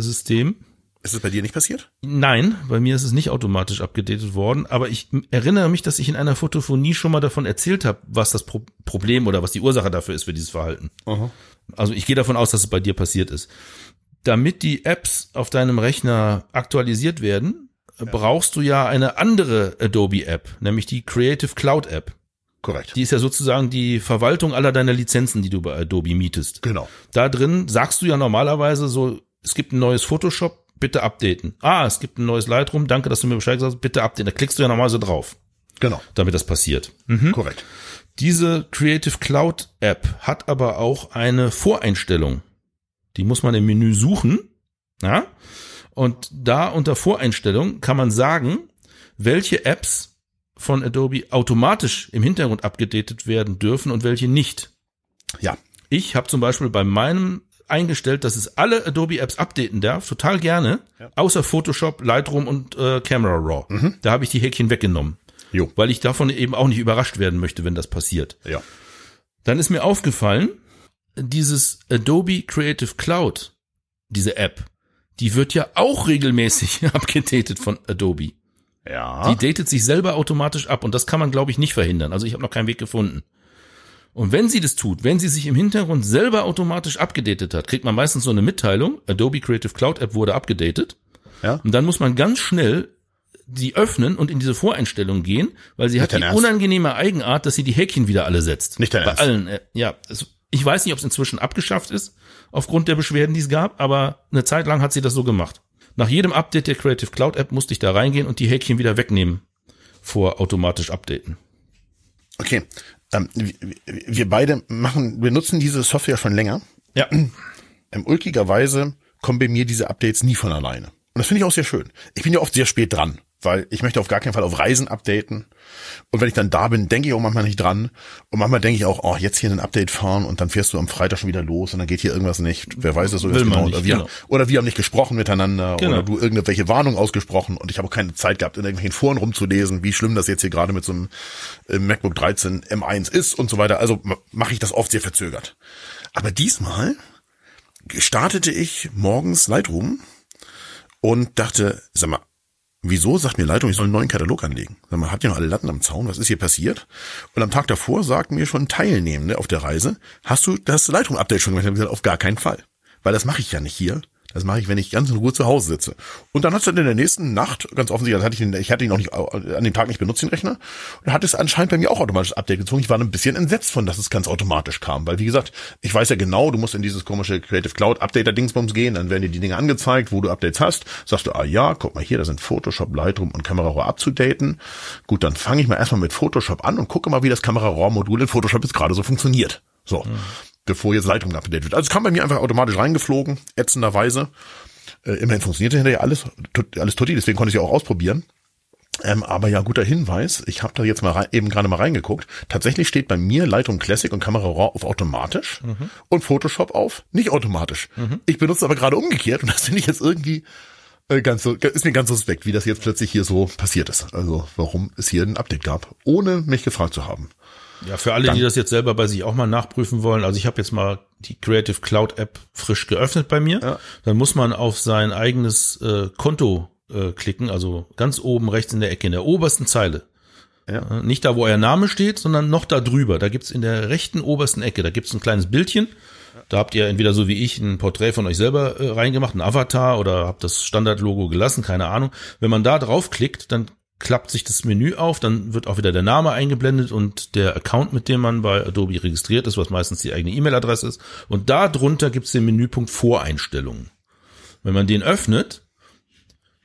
System. 0.00 0.56
Ist 1.02 1.12
es 1.12 1.20
bei 1.20 1.28
dir 1.28 1.42
nicht 1.42 1.52
passiert? 1.52 1.90
Nein, 2.00 2.56
bei 2.66 2.80
mir 2.80 2.96
ist 2.96 3.02
es 3.02 3.12
nicht 3.12 3.28
automatisch 3.28 3.82
abgedatet 3.82 4.32
worden, 4.32 4.64
aber 4.64 4.88
ich 4.88 5.08
erinnere 5.30 5.68
mich, 5.68 5.82
dass 5.82 5.98
ich 5.98 6.08
in 6.08 6.16
einer 6.16 6.34
Fotophonie 6.34 6.94
schon 6.94 7.12
mal 7.12 7.20
davon 7.20 7.44
erzählt 7.44 7.84
habe, 7.84 7.98
was 8.06 8.30
das 8.30 8.44
Pro 8.44 8.64
Problem 8.86 9.26
oder 9.26 9.42
was 9.42 9.52
die 9.52 9.60
Ursache 9.60 9.90
dafür 9.90 10.14
ist 10.14 10.24
für 10.24 10.32
dieses 10.32 10.48
Verhalten. 10.48 10.90
Aha. 11.04 11.30
Also 11.76 11.92
ich 11.92 12.06
gehe 12.06 12.16
davon 12.16 12.38
aus, 12.38 12.52
dass 12.52 12.62
es 12.62 12.66
bei 12.68 12.80
dir 12.80 12.94
passiert 12.94 13.30
ist. 13.30 13.50
Damit 14.24 14.62
die 14.62 14.84
Apps 14.84 15.30
auf 15.34 15.50
deinem 15.50 15.78
Rechner 15.78 16.44
aktualisiert 16.52 17.20
werden, 17.20 17.68
brauchst 17.98 18.56
du 18.56 18.60
ja 18.60 18.86
eine 18.86 19.18
andere 19.18 19.76
Adobe 19.80 20.26
App, 20.26 20.48
nämlich 20.60 20.86
die 20.86 21.02
Creative 21.02 21.54
Cloud 21.54 21.86
App. 21.86 22.12
Korrekt. 22.62 22.96
Die 22.96 23.02
ist 23.02 23.12
ja 23.12 23.18
sozusagen 23.18 23.68
die 23.70 24.00
Verwaltung 24.00 24.54
aller 24.54 24.72
deiner 24.72 24.94
Lizenzen, 24.94 25.42
die 25.42 25.50
du 25.50 25.60
bei 25.60 25.76
Adobe 25.76 26.14
mietest. 26.14 26.62
Genau. 26.62 26.88
Da 27.12 27.28
drin 27.28 27.68
sagst 27.68 28.00
du 28.02 28.06
ja 28.06 28.16
normalerweise 28.16 28.88
so, 28.88 29.20
es 29.42 29.54
gibt 29.54 29.72
ein 29.72 29.78
neues 29.78 30.02
Photoshop, 30.02 30.64
bitte 30.80 31.02
updaten. 31.02 31.54
Ah, 31.60 31.84
es 31.86 32.00
gibt 32.00 32.18
ein 32.18 32.24
neues 32.24 32.46
Lightroom, 32.46 32.86
danke, 32.88 33.10
dass 33.10 33.20
du 33.20 33.26
mir 33.26 33.34
Bescheid 33.36 33.58
gesagt 33.58 33.74
hast, 33.74 33.80
bitte 33.82 34.02
updaten. 34.02 34.24
Da 34.26 34.32
klickst 34.32 34.58
du 34.58 34.62
ja 34.62 34.68
normalerweise 34.68 34.98
drauf, 34.98 35.36
Genau. 35.78 36.00
damit 36.14 36.32
das 36.34 36.44
passiert. 36.44 36.90
Korrekt. 37.32 37.64
Diese 38.18 38.66
Creative 38.70 39.18
Cloud 39.18 39.68
App 39.80 40.08
hat 40.20 40.48
aber 40.48 40.78
auch 40.78 41.10
eine 41.10 41.50
Voreinstellung. 41.50 42.40
Die 43.16 43.24
muss 43.24 43.42
man 43.42 43.54
im 43.54 43.66
Menü 43.66 43.94
suchen. 43.94 44.50
Ja? 45.02 45.26
Und 45.90 46.28
da 46.32 46.68
unter 46.68 46.96
Voreinstellung 46.96 47.80
kann 47.80 47.96
man 47.96 48.10
sagen, 48.10 48.58
welche 49.16 49.64
Apps 49.64 50.16
von 50.56 50.82
Adobe 50.82 51.24
automatisch 51.30 52.08
im 52.12 52.22
Hintergrund 52.22 52.64
abgedatet 52.64 53.26
werden 53.26 53.58
dürfen 53.58 53.92
und 53.92 54.02
welche 54.04 54.28
nicht. 54.28 54.70
Ja. 55.40 55.56
Ich 55.88 56.16
habe 56.16 56.28
zum 56.28 56.40
Beispiel 56.40 56.70
bei 56.70 56.84
meinem 56.84 57.42
eingestellt, 57.68 58.24
dass 58.24 58.36
es 58.36 58.58
alle 58.58 58.86
Adobe-Apps 58.86 59.38
updaten 59.38 59.80
darf, 59.80 60.08
total 60.08 60.38
gerne, 60.38 60.80
außer 61.16 61.42
Photoshop, 61.42 62.04
Lightroom 62.04 62.46
und 62.46 62.76
äh, 62.76 63.00
Camera 63.00 63.36
Raw. 63.36 63.92
Da 64.02 64.10
habe 64.10 64.24
ich 64.24 64.30
die 64.30 64.38
Häkchen 64.38 64.70
weggenommen, 64.70 65.16
Jo. 65.52 65.72
weil 65.76 65.90
ich 65.90 66.00
davon 66.00 66.30
eben 66.30 66.54
auch 66.54 66.68
nicht 66.68 66.78
überrascht 66.78 67.18
werden 67.18 67.40
möchte, 67.40 67.64
wenn 67.64 67.74
das 67.74 67.86
passiert. 67.86 68.36
Ja. 68.44 68.62
Dann 69.44 69.58
ist 69.58 69.70
mir 69.70 69.82
aufgefallen, 69.84 70.50
dieses 71.16 71.80
Adobe 71.90 72.42
Creative 72.42 72.94
Cloud, 72.96 73.54
diese 74.08 74.36
App, 74.36 74.64
die 75.20 75.34
wird 75.34 75.54
ja 75.54 75.68
auch 75.74 76.08
regelmäßig 76.08 76.84
abgedatet 76.92 77.58
von 77.58 77.78
Adobe. 77.86 78.32
Ja. 78.86 79.32
Die 79.32 79.46
datet 79.46 79.68
sich 79.68 79.84
selber 79.84 80.14
automatisch 80.16 80.66
ab 80.68 80.84
und 80.84 80.94
das 80.94 81.06
kann 81.06 81.20
man, 81.20 81.30
glaube 81.30 81.50
ich, 81.50 81.58
nicht 81.58 81.74
verhindern. 81.74 82.12
Also 82.12 82.26
ich 82.26 82.34
habe 82.34 82.42
noch 82.42 82.50
keinen 82.50 82.66
Weg 82.66 82.78
gefunden. 82.78 83.22
Und 84.12 84.30
wenn 84.30 84.48
sie 84.48 84.60
das 84.60 84.76
tut, 84.76 85.02
wenn 85.02 85.18
sie 85.18 85.28
sich 85.28 85.46
im 85.46 85.56
Hintergrund 85.56 86.04
selber 86.06 86.44
automatisch 86.44 86.98
abgedatet 86.98 87.52
hat, 87.54 87.66
kriegt 87.66 87.84
man 87.84 87.94
meistens 87.94 88.24
so 88.24 88.30
eine 88.30 88.42
Mitteilung, 88.42 89.00
Adobe 89.08 89.40
Creative 89.40 89.72
Cloud 89.72 90.00
App 90.00 90.14
wurde 90.14 90.34
abgedatet. 90.34 90.96
ja. 91.42 91.60
Und 91.64 91.72
dann 91.72 91.84
muss 91.84 91.98
man 91.98 92.14
ganz 92.14 92.38
schnell 92.38 92.90
die 93.46 93.76
öffnen 93.76 94.16
und 94.16 94.30
in 94.30 94.38
diese 94.38 94.54
Voreinstellung 94.54 95.22
gehen, 95.22 95.52
weil 95.76 95.88
sie 95.88 96.00
hat 96.00 96.12
dein 96.12 96.20
die 96.20 96.26
Ernst? 96.26 96.38
unangenehme 96.38 96.94
Eigenart, 96.94 97.44
dass 97.44 97.54
sie 97.56 97.64
die 97.64 97.72
Häkchen 97.72 98.08
wieder 98.08 98.24
alle 98.24 98.40
setzt. 98.40 98.80
Nicht 98.80 98.94
dein 98.94 99.02
Bei 99.02 99.10
Ernst? 99.10 99.22
allen, 99.22 99.46
äh, 99.48 99.60
ja. 99.74 99.94
Es, 100.08 100.26
ich 100.54 100.64
weiß 100.64 100.84
nicht, 100.84 100.92
ob 100.92 100.98
es 100.98 101.04
inzwischen 101.04 101.40
abgeschafft 101.40 101.90
ist, 101.90 102.14
aufgrund 102.52 102.86
der 102.86 102.94
Beschwerden, 102.94 103.34
die 103.34 103.40
es 103.40 103.48
gab, 103.48 103.80
aber 103.80 104.24
eine 104.30 104.44
Zeit 104.44 104.68
lang 104.68 104.80
hat 104.80 104.92
sie 104.92 105.00
das 105.00 105.12
so 105.12 105.24
gemacht. 105.24 105.62
Nach 105.96 106.08
jedem 106.08 106.32
Update 106.32 106.68
der 106.68 106.76
Creative 106.76 107.10
Cloud 107.10 107.34
App 107.34 107.50
musste 107.50 107.72
ich 107.72 107.80
da 107.80 107.90
reingehen 107.90 108.28
und 108.28 108.38
die 108.38 108.46
Häkchen 108.46 108.78
wieder 108.78 108.96
wegnehmen 108.96 109.42
vor 110.00 110.40
automatisch 110.40 110.90
updaten. 110.90 111.36
Okay. 112.38 112.62
Ähm, 113.12 113.28
wir, 113.84 114.28
beide 114.28 114.62
machen, 114.68 115.20
wir 115.22 115.32
nutzen 115.32 115.58
diese 115.58 115.82
Software 115.82 116.16
schon 116.16 116.34
länger. 116.34 116.60
Ja. 116.94 117.08
Ähm, 117.10 117.32
ulkigerweise 118.06 118.94
kommen 119.22 119.40
bei 119.40 119.48
mir 119.48 119.64
diese 119.64 119.90
Updates 119.90 120.22
nie 120.22 120.36
von 120.36 120.52
alleine. 120.52 120.86
Und 120.86 121.18
das 121.18 121.26
finde 121.26 121.38
ich 121.40 121.44
auch 121.44 121.52
sehr 121.52 121.64
schön. 121.64 121.90
Ich 122.14 122.22
bin 122.22 122.32
ja 122.32 122.38
oft 122.38 122.54
sehr 122.54 122.66
spät 122.66 122.92
dran, 122.92 123.20
weil 123.44 123.66
ich 123.70 123.82
möchte 123.82 124.00
auf 124.00 124.08
gar 124.08 124.20
keinen 124.20 124.32
Fall 124.32 124.42
auf 124.42 124.58
Reisen 124.58 124.88
updaten. 124.88 125.46
Und 126.10 126.20
wenn 126.20 126.28
ich 126.28 126.34
dann 126.34 126.50
da 126.50 126.68
bin, 126.68 126.88
denke 126.88 127.08
ich 127.08 127.14
auch 127.14 127.20
manchmal 127.20 127.44
nicht 127.44 127.60
dran. 127.60 127.90
Und 128.30 128.38
manchmal 128.38 128.60
denke 128.60 128.76
ich 128.76 128.84
auch, 128.84 129.00
oh, 129.02 129.16
jetzt 129.16 129.38
hier 129.38 129.50
ein 129.50 129.60
Update 129.60 129.90
fahren 129.90 130.24
und 130.24 130.40
dann 130.40 130.50
fährst 130.50 130.72
du 130.72 130.78
am 130.78 130.88
Freitag 130.88 131.18
schon 131.18 131.28
wieder 131.28 131.42
los 131.42 131.72
und 131.72 131.78
dann 131.78 131.86
geht 131.88 132.00
hier 132.00 132.12
irgendwas 132.12 132.38
nicht. 132.38 132.74
Wer 132.76 132.94
weiß 132.94 133.10
das 133.10 133.22
so 133.22 133.28
genau. 133.28 133.64
nicht, 133.66 133.74
oder, 133.74 133.84
wir, 133.84 133.94
genau. 133.96 134.08
oder 134.28 134.48
wir 134.48 134.58
haben 134.58 134.64
nicht 134.64 134.76
gesprochen 134.76 135.16
miteinander 135.16 135.76
Genau. 135.78 135.92
oder 135.98 136.02
du 136.02 136.18
irgendwelche 136.18 136.68
Warnungen 136.68 136.98
ausgesprochen 136.98 137.56
und 137.56 137.70
ich 137.70 137.78
habe 137.78 137.88
auch 137.88 137.92
keine 137.92 138.14
Zeit 138.14 138.38
gehabt, 138.38 138.56
in 138.56 138.64
irgendwelchen 138.64 138.92
Foren 138.92 139.18
rumzulesen, 139.18 139.82
wie 139.82 139.92
schlimm 139.92 140.14
das 140.14 140.26
jetzt 140.26 140.42
hier 140.42 140.50
gerade 140.50 140.72
mit 140.72 140.84
so 140.84 140.92
einem 140.92 141.08
äh, 141.68 141.78
MacBook 141.78 142.14
13 142.14 142.62
M1 142.64 143.10
ist 143.12 143.34
und 143.38 143.50
so 143.50 143.58
weiter. 143.58 143.78
Also 143.80 144.00
ma- 144.02 144.16
mache 144.32 144.52
ich 144.52 144.58
das 144.58 144.72
oft 144.72 144.90
sehr 144.90 145.00
verzögert. 145.00 145.56
Aber 146.12 146.30
diesmal 146.30 146.94
startete 147.98 148.50
ich 148.50 148.90
morgens 148.94 149.48
Lightroom 149.48 150.00
und 151.00 151.38
dachte, 151.38 151.82
sag 151.92 152.08
mal, 152.10 152.20
wieso 152.84 153.18
sagt 153.18 153.38
mir 153.38 153.44
Lightroom, 153.44 153.70
ich 153.70 153.76
soll 153.76 153.84
einen 153.84 153.92
neuen 153.92 154.08
Katalog 154.08 154.44
anlegen? 154.44 154.76
Sag 154.90 154.98
mal, 154.98 155.10
habt 155.10 155.24
ihr 155.24 155.30
noch 155.30 155.36
alle 155.36 155.46
Latten 155.46 155.68
am 155.70 155.80
Zaun? 155.80 156.06
Was 156.08 156.18
ist 156.18 156.28
hier 156.28 156.38
passiert? 156.38 156.86
Und 157.34 157.42
am 157.42 157.50
Tag 157.50 157.66
davor 157.66 158.04
sagten 158.04 158.36
mir 158.36 158.46
schon 158.46 158.68
Teilnehmende 158.68 159.38
auf 159.38 159.48
der 159.48 159.62
Reise, 159.62 159.96
hast 160.24 160.46
du 160.46 160.56
das 160.56 160.88
Lightroom-Update 160.88 161.40
schon 161.40 161.54
gemacht? 161.54 161.66
Ich 161.66 161.72
gesagt, 161.72 161.90
auf 161.90 162.02
gar 162.02 162.18
keinen 162.18 162.38
Fall. 162.38 162.62
Weil 163.02 163.12
das 163.12 163.24
mache 163.24 163.40
ich 163.40 163.52
ja 163.52 163.60
nicht 163.60 163.74
hier. 163.74 164.00
Das 164.34 164.44
mache 164.44 164.58
ich, 164.58 164.68
wenn 164.68 164.78
ich 164.78 164.90
ganz 164.90 165.10
in 165.10 165.16
Ruhe 165.16 165.32
zu 165.32 165.46
Hause 165.46 165.68
sitze. 165.68 165.94
Und 166.32 166.44
dann 166.44 166.52
hat 166.52 166.58
es 166.58 166.64
dann 166.66 166.76
in 166.76 166.84
der 166.84 166.94
nächsten 166.94 167.32
Nacht, 167.32 167.68
ganz 167.74 167.90
offensichtlich, 167.90 168.18
das 168.18 168.24
hatte 168.24 168.34
ich, 168.34 168.40
den, 168.40 168.60
ich 168.60 168.70
hatte 168.70 168.84
ihn 168.84 168.90
noch 168.90 168.98
nicht 168.98 169.12
an 169.12 169.64
dem 169.64 169.72
Tag 169.72 169.88
nicht 169.88 169.98
benutzt, 169.98 170.22
den 170.22 170.28
Rechner, 170.28 170.58
und 171.04 171.12
hat 171.12 171.24
es 171.24 171.34
anscheinend 171.34 171.70
bei 171.70 171.78
mir 171.78 171.90
auch 171.90 172.00
automatisch 172.00 172.32
Update 172.32 172.58
gezogen. 172.58 172.80
Ich 172.80 172.90
war 172.90 172.98
ein 172.98 173.10
bisschen 173.10 173.36
entsetzt 173.36 173.70
von, 173.70 173.86
dass 173.86 173.98
es 173.98 174.10
ganz 174.10 174.28
automatisch 174.28 174.80
kam. 174.80 175.06
Weil, 175.06 175.18
wie 175.18 175.24
gesagt, 175.24 175.52
ich 175.80 175.94
weiß 175.94 176.08
ja 176.08 176.16
genau, 176.16 176.50
du 176.50 176.58
musst 176.58 176.74
in 176.74 176.82
dieses 176.82 177.04
komische 177.04 177.40
Creative 177.40 177.72
Cloud 177.72 178.02
Updater-Dingsbums 178.02 178.74
gehen, 178.74 178.94
dann 178.94 179.08
werden 179.08 179.22
dir 179.22 179.28
die 179.28 179.40
Dinge 179.40 179.56
angezeigt, 179.56 180.10
wo 180.10 180.20
du 180.20 180.30
Updates 180.30 180.60
hast. 180.60 180.84
Sagst 181.06 181.26
du, 181.26 181.32
ah 181.32 181.44
ja, 181.44 181.74
guck 181.74 181.94
mal 181.94 182.02
hier, 182.02 182.18
da 182.18 182.24
sind 182.24 182.40
Photoshop, 182.40 182.94
Lightroom 182.94 183.30
und 183.30 183.44
Camera 183.44 183.68
Raw 183.68 183.82
abzudaten. 183.82 184.60
Gut, 185.06 185.22
dann 185.22 185.36
fange 185.36 185.62
ich 185.62 185.68
mal 185.68 185.76
erstmal 185.76 186.00
mit 186.00 186.12
Photoshop 186.12 186.64
an 186.64 186.78
und 186.78 186.88
gucke 186.88 187.08
mal, 187.08 187.22
wie 187.22 187.28
das 187.28 187.42
Camera 187.42 187.68
Raw 187.68 187.90
Modul 187.90 188.22
in 188.22 188.28
Photoshop 188.28 188.64
jetzt 188.64 188.74
gerade 188.74 188.94
so 188.94 189.02
funktioniert. 189.02 189.62
So. 189.84 190.04
Bevor 190.66 190.94
jetzt 190.94 191.06
Lightroom 191.06 191.32
geupdatet 191.32 191.64
wird. 191.64 191.74
Also 191.74 191.86
es 191.86 191.90
kam 191.90 192.02
bei 192.02 192.10
mir 192.10 192.22
einfach 192.22 192.38
automatisch 192.38 192.76
reingeflogen, 192.76 193.38
ätzenderweise. 193.56 194.28
Äh, 195.04 195.12
immerhin 195.12 195.42
funktionierte 195.42 195.76
hinterher 195.76 196.02
alles, 196.02 196.24
tut, 196.52 196.78
alles 196.78 196.96
tutti, 196.96 197.14
deswegen 197.14 197.36
konnte 197.36 197.50
ich 197.50 197.54
ja 197.54 197.60
auch 197.60 197.70
ausprobieren. 197.70 198.24
Ähm, 199.02 199.22
aber 199.24 199.48
ja, 199.48 199.60
guter 199.60 199.82
Hinweis. 199.84 200.42
Ich 200.46 200.62
habe 200.62 200.72
da 200.74 200.84
jetzt 200.84 201.02
mal 201.02 201.10
rein, 201.10 201.26
eben 201.32 201.48
gerade 201.48 201.68
mal 201.68 201.76
reingeguckt. 201.76 202.26
Tatsächlich 202.48 202.86
steht 202.88 203.08
bei 203.08 203.16
mir 203.16 203.46
Lightroom 203.46 203.78
Classic 203.78 204.12
und 204.12 204.20
Camera 204.20 204.46
Raw 204.46 204.70
auf 204.74 204.84
automatisch 204.84 205.60
und 206.08 206.22
Photoshop 206.22 206.74
auf 206.74 207.04
nicht 207.12 207.30
automatisch. 207.30 207.88
Ich 208.26 208.38
benutze 208.38 208.64
aber 208.64 208.76
gerade 208.76 208.96
umgekehrt 208.96 209.42
und 209.42 209.52
das 209.52 209.64
finde 209.64 209.80
ich 209.80 209.86
jetzt 209.86 210.00
irgendwie 210.00 210.44
äh, 211.08 211.22
ganz 211.22 211.42
so, 211.42 211.54
ist 211.54 211.84
mir 211.84 211.92
ganz 211.92 212.08
suspekt, 212.08 212.46
wie 212.46 212.52
das 212.52 212.64
jetzt 212.64 212.82
plötzlich 212.82 213.10
hier 213.10 213.24
so 213.24 213.46
passiert 213.56 213.88
ist. 213.88 214.14
Also 214.14 214.48
warum 214.56 214.90
es 214.96 215.08
hier 215.08 215.24
ein 215.24 215.36
Update 215.36 215.64
gab, 215.64 215.94
ohne 216.04 216.42
mich 216.42 216.62
gefragt 216.62 216.94
zu 216.94 217.06
haben. 217.06 217.28
Ja, 217.88 217.96
für 217.96 218.14
alle, 218.14 218.32
die 218.32 218.40
das 218.40 218.56
jetzt 218.56 218.70
selber 218.70 218.94
bei 218.94 219.06
sich 219.06 219.24
auch 219.24 219.34
mal 219.34 219.46
nachprüfen 219.46 220.02
wollen, 220.02 220.24
also 220.24 220.38
ich 220.38 220.46
habe 220.46 220.58
jetzt 220.58 220.72
mal 220.72 220.98
die 221.20 221.34
Creative 221.40 221.80
Cloud 221.80 222.18
App 222.18 222.38
frisch 222.52 222.86
geöffnet 222.86 223.28
bei 223.28 223.40
mir. 223.40 223.60
Ja. 223.60 223.78
Dann 224.04 224.16
muss 224.16 224.34
man 224.34 224.52
auf 224.52 224.78
sein 224.78 225.12
eigenes 225.12 225.80
äh, 225.82 226.08
Konto 226.16 226.68
äh, 226.90 227.12
klicken, 227.12 227.50
also 227.50 227.86
ganz 227.96 228.18
oben 228.18 228.48
rechts 228.48 228.72
in 228.72 228.80
der 228.80 228.90
Ecke, 228.90 229.06
in 229.06 229.12
der 229.12 229.24
obersten 229.24 229.66
Zeile. 229.66 230.02
Ja. 230.68 231.02
Nicht 231.02 231.24
da, 231.24 231.36
wo 231.36 231.44
euer 231.44 231.58
Name 231.58 231.88
steht, 231.88 232.18
sondern 232.18 232.48
noch 232.48 232.64
da 232.64 232.80
drüber. 232.80 233.18
Da 233.18 233.28
gibt's 233.28 233.50
in 233.50 233.60
der 233.60 233.90
rechten 233.90 234.20
obersten 234.20 234.62
Ecke, 234.62 234.82
da 234.82 234.90
gibt's 234.90 235.12
ein 235.12 235.20
kleines 235.20 235.50
Bildchen. 235.50 235.88
Da 236.48 236.58
habt 236.58 236.74
ihr 236.74 236.88
entweder 236.88 237.12
so 237.12 237.28
wie 237.28 237.44
ich 237.44 237.58
ein 237.58 237.78
Porträt 237.78 238.12
von 238.12 238.26
euch 238.26 238.36
selber 238.36 238.80
äh, 238.80 238.88
reingemacht, 238.88 239.34
ein 239.34 239.40
Avatar 239.40 239.98
oder 239.98 240.26
habt 240.26 240.42
das 240.42 240.64
Standardlogo 240.64 241.28
gelassen, 241.28 241.62
keine 241.62 241.86
Ahnung. 241.88 242.10
Wenn 242.40 242.50
man 242.50 242.64
da 242.64 242.78
draufklickt, 242.78 243.52
dann 243.52 243.66
klappt 243.98 244.30
sich 244.30 244.44
das 244.44 244.64
Menü 244.64 244.94
auf, 244.94 245.20
dann 245.20 245.54
wird 245.54 245.66
auch 245.66 245.78
wieder 245.78 245.92
der 245.92 246.02
Name 246.02 246.32
eingeblendet 246.32 246.92
und 246.92 247.34
der 247.34 247.56
Account, 247.56 247.92
mit 247.92 248.08
dem 248.08 248.20
man 248.20 248.42
bei 248.42 248.66
Adobe 248.66 249.02
registriert 249.02 249.46
ist, 249.46 249.56
was 249.56 249.70
meistens 249.70 250.00
die 250.00 250.12
eigene 250.12 250.34
E-Mail-Adresse 250.34 250.88
ist. 250.88 251.00
Und 251.28 251.48
da 251.48 251.68
drunter 251.68 252.10
gibt's 252.10 252.32
den 252.32 252.44
Menüpunkt 252.44 252.90
Voreinstellungen. 252.90 253.90
Wenn 254.62 254.74
man 254.74 254.86
den 254.86 255.02
öffnet, 255.02 255.62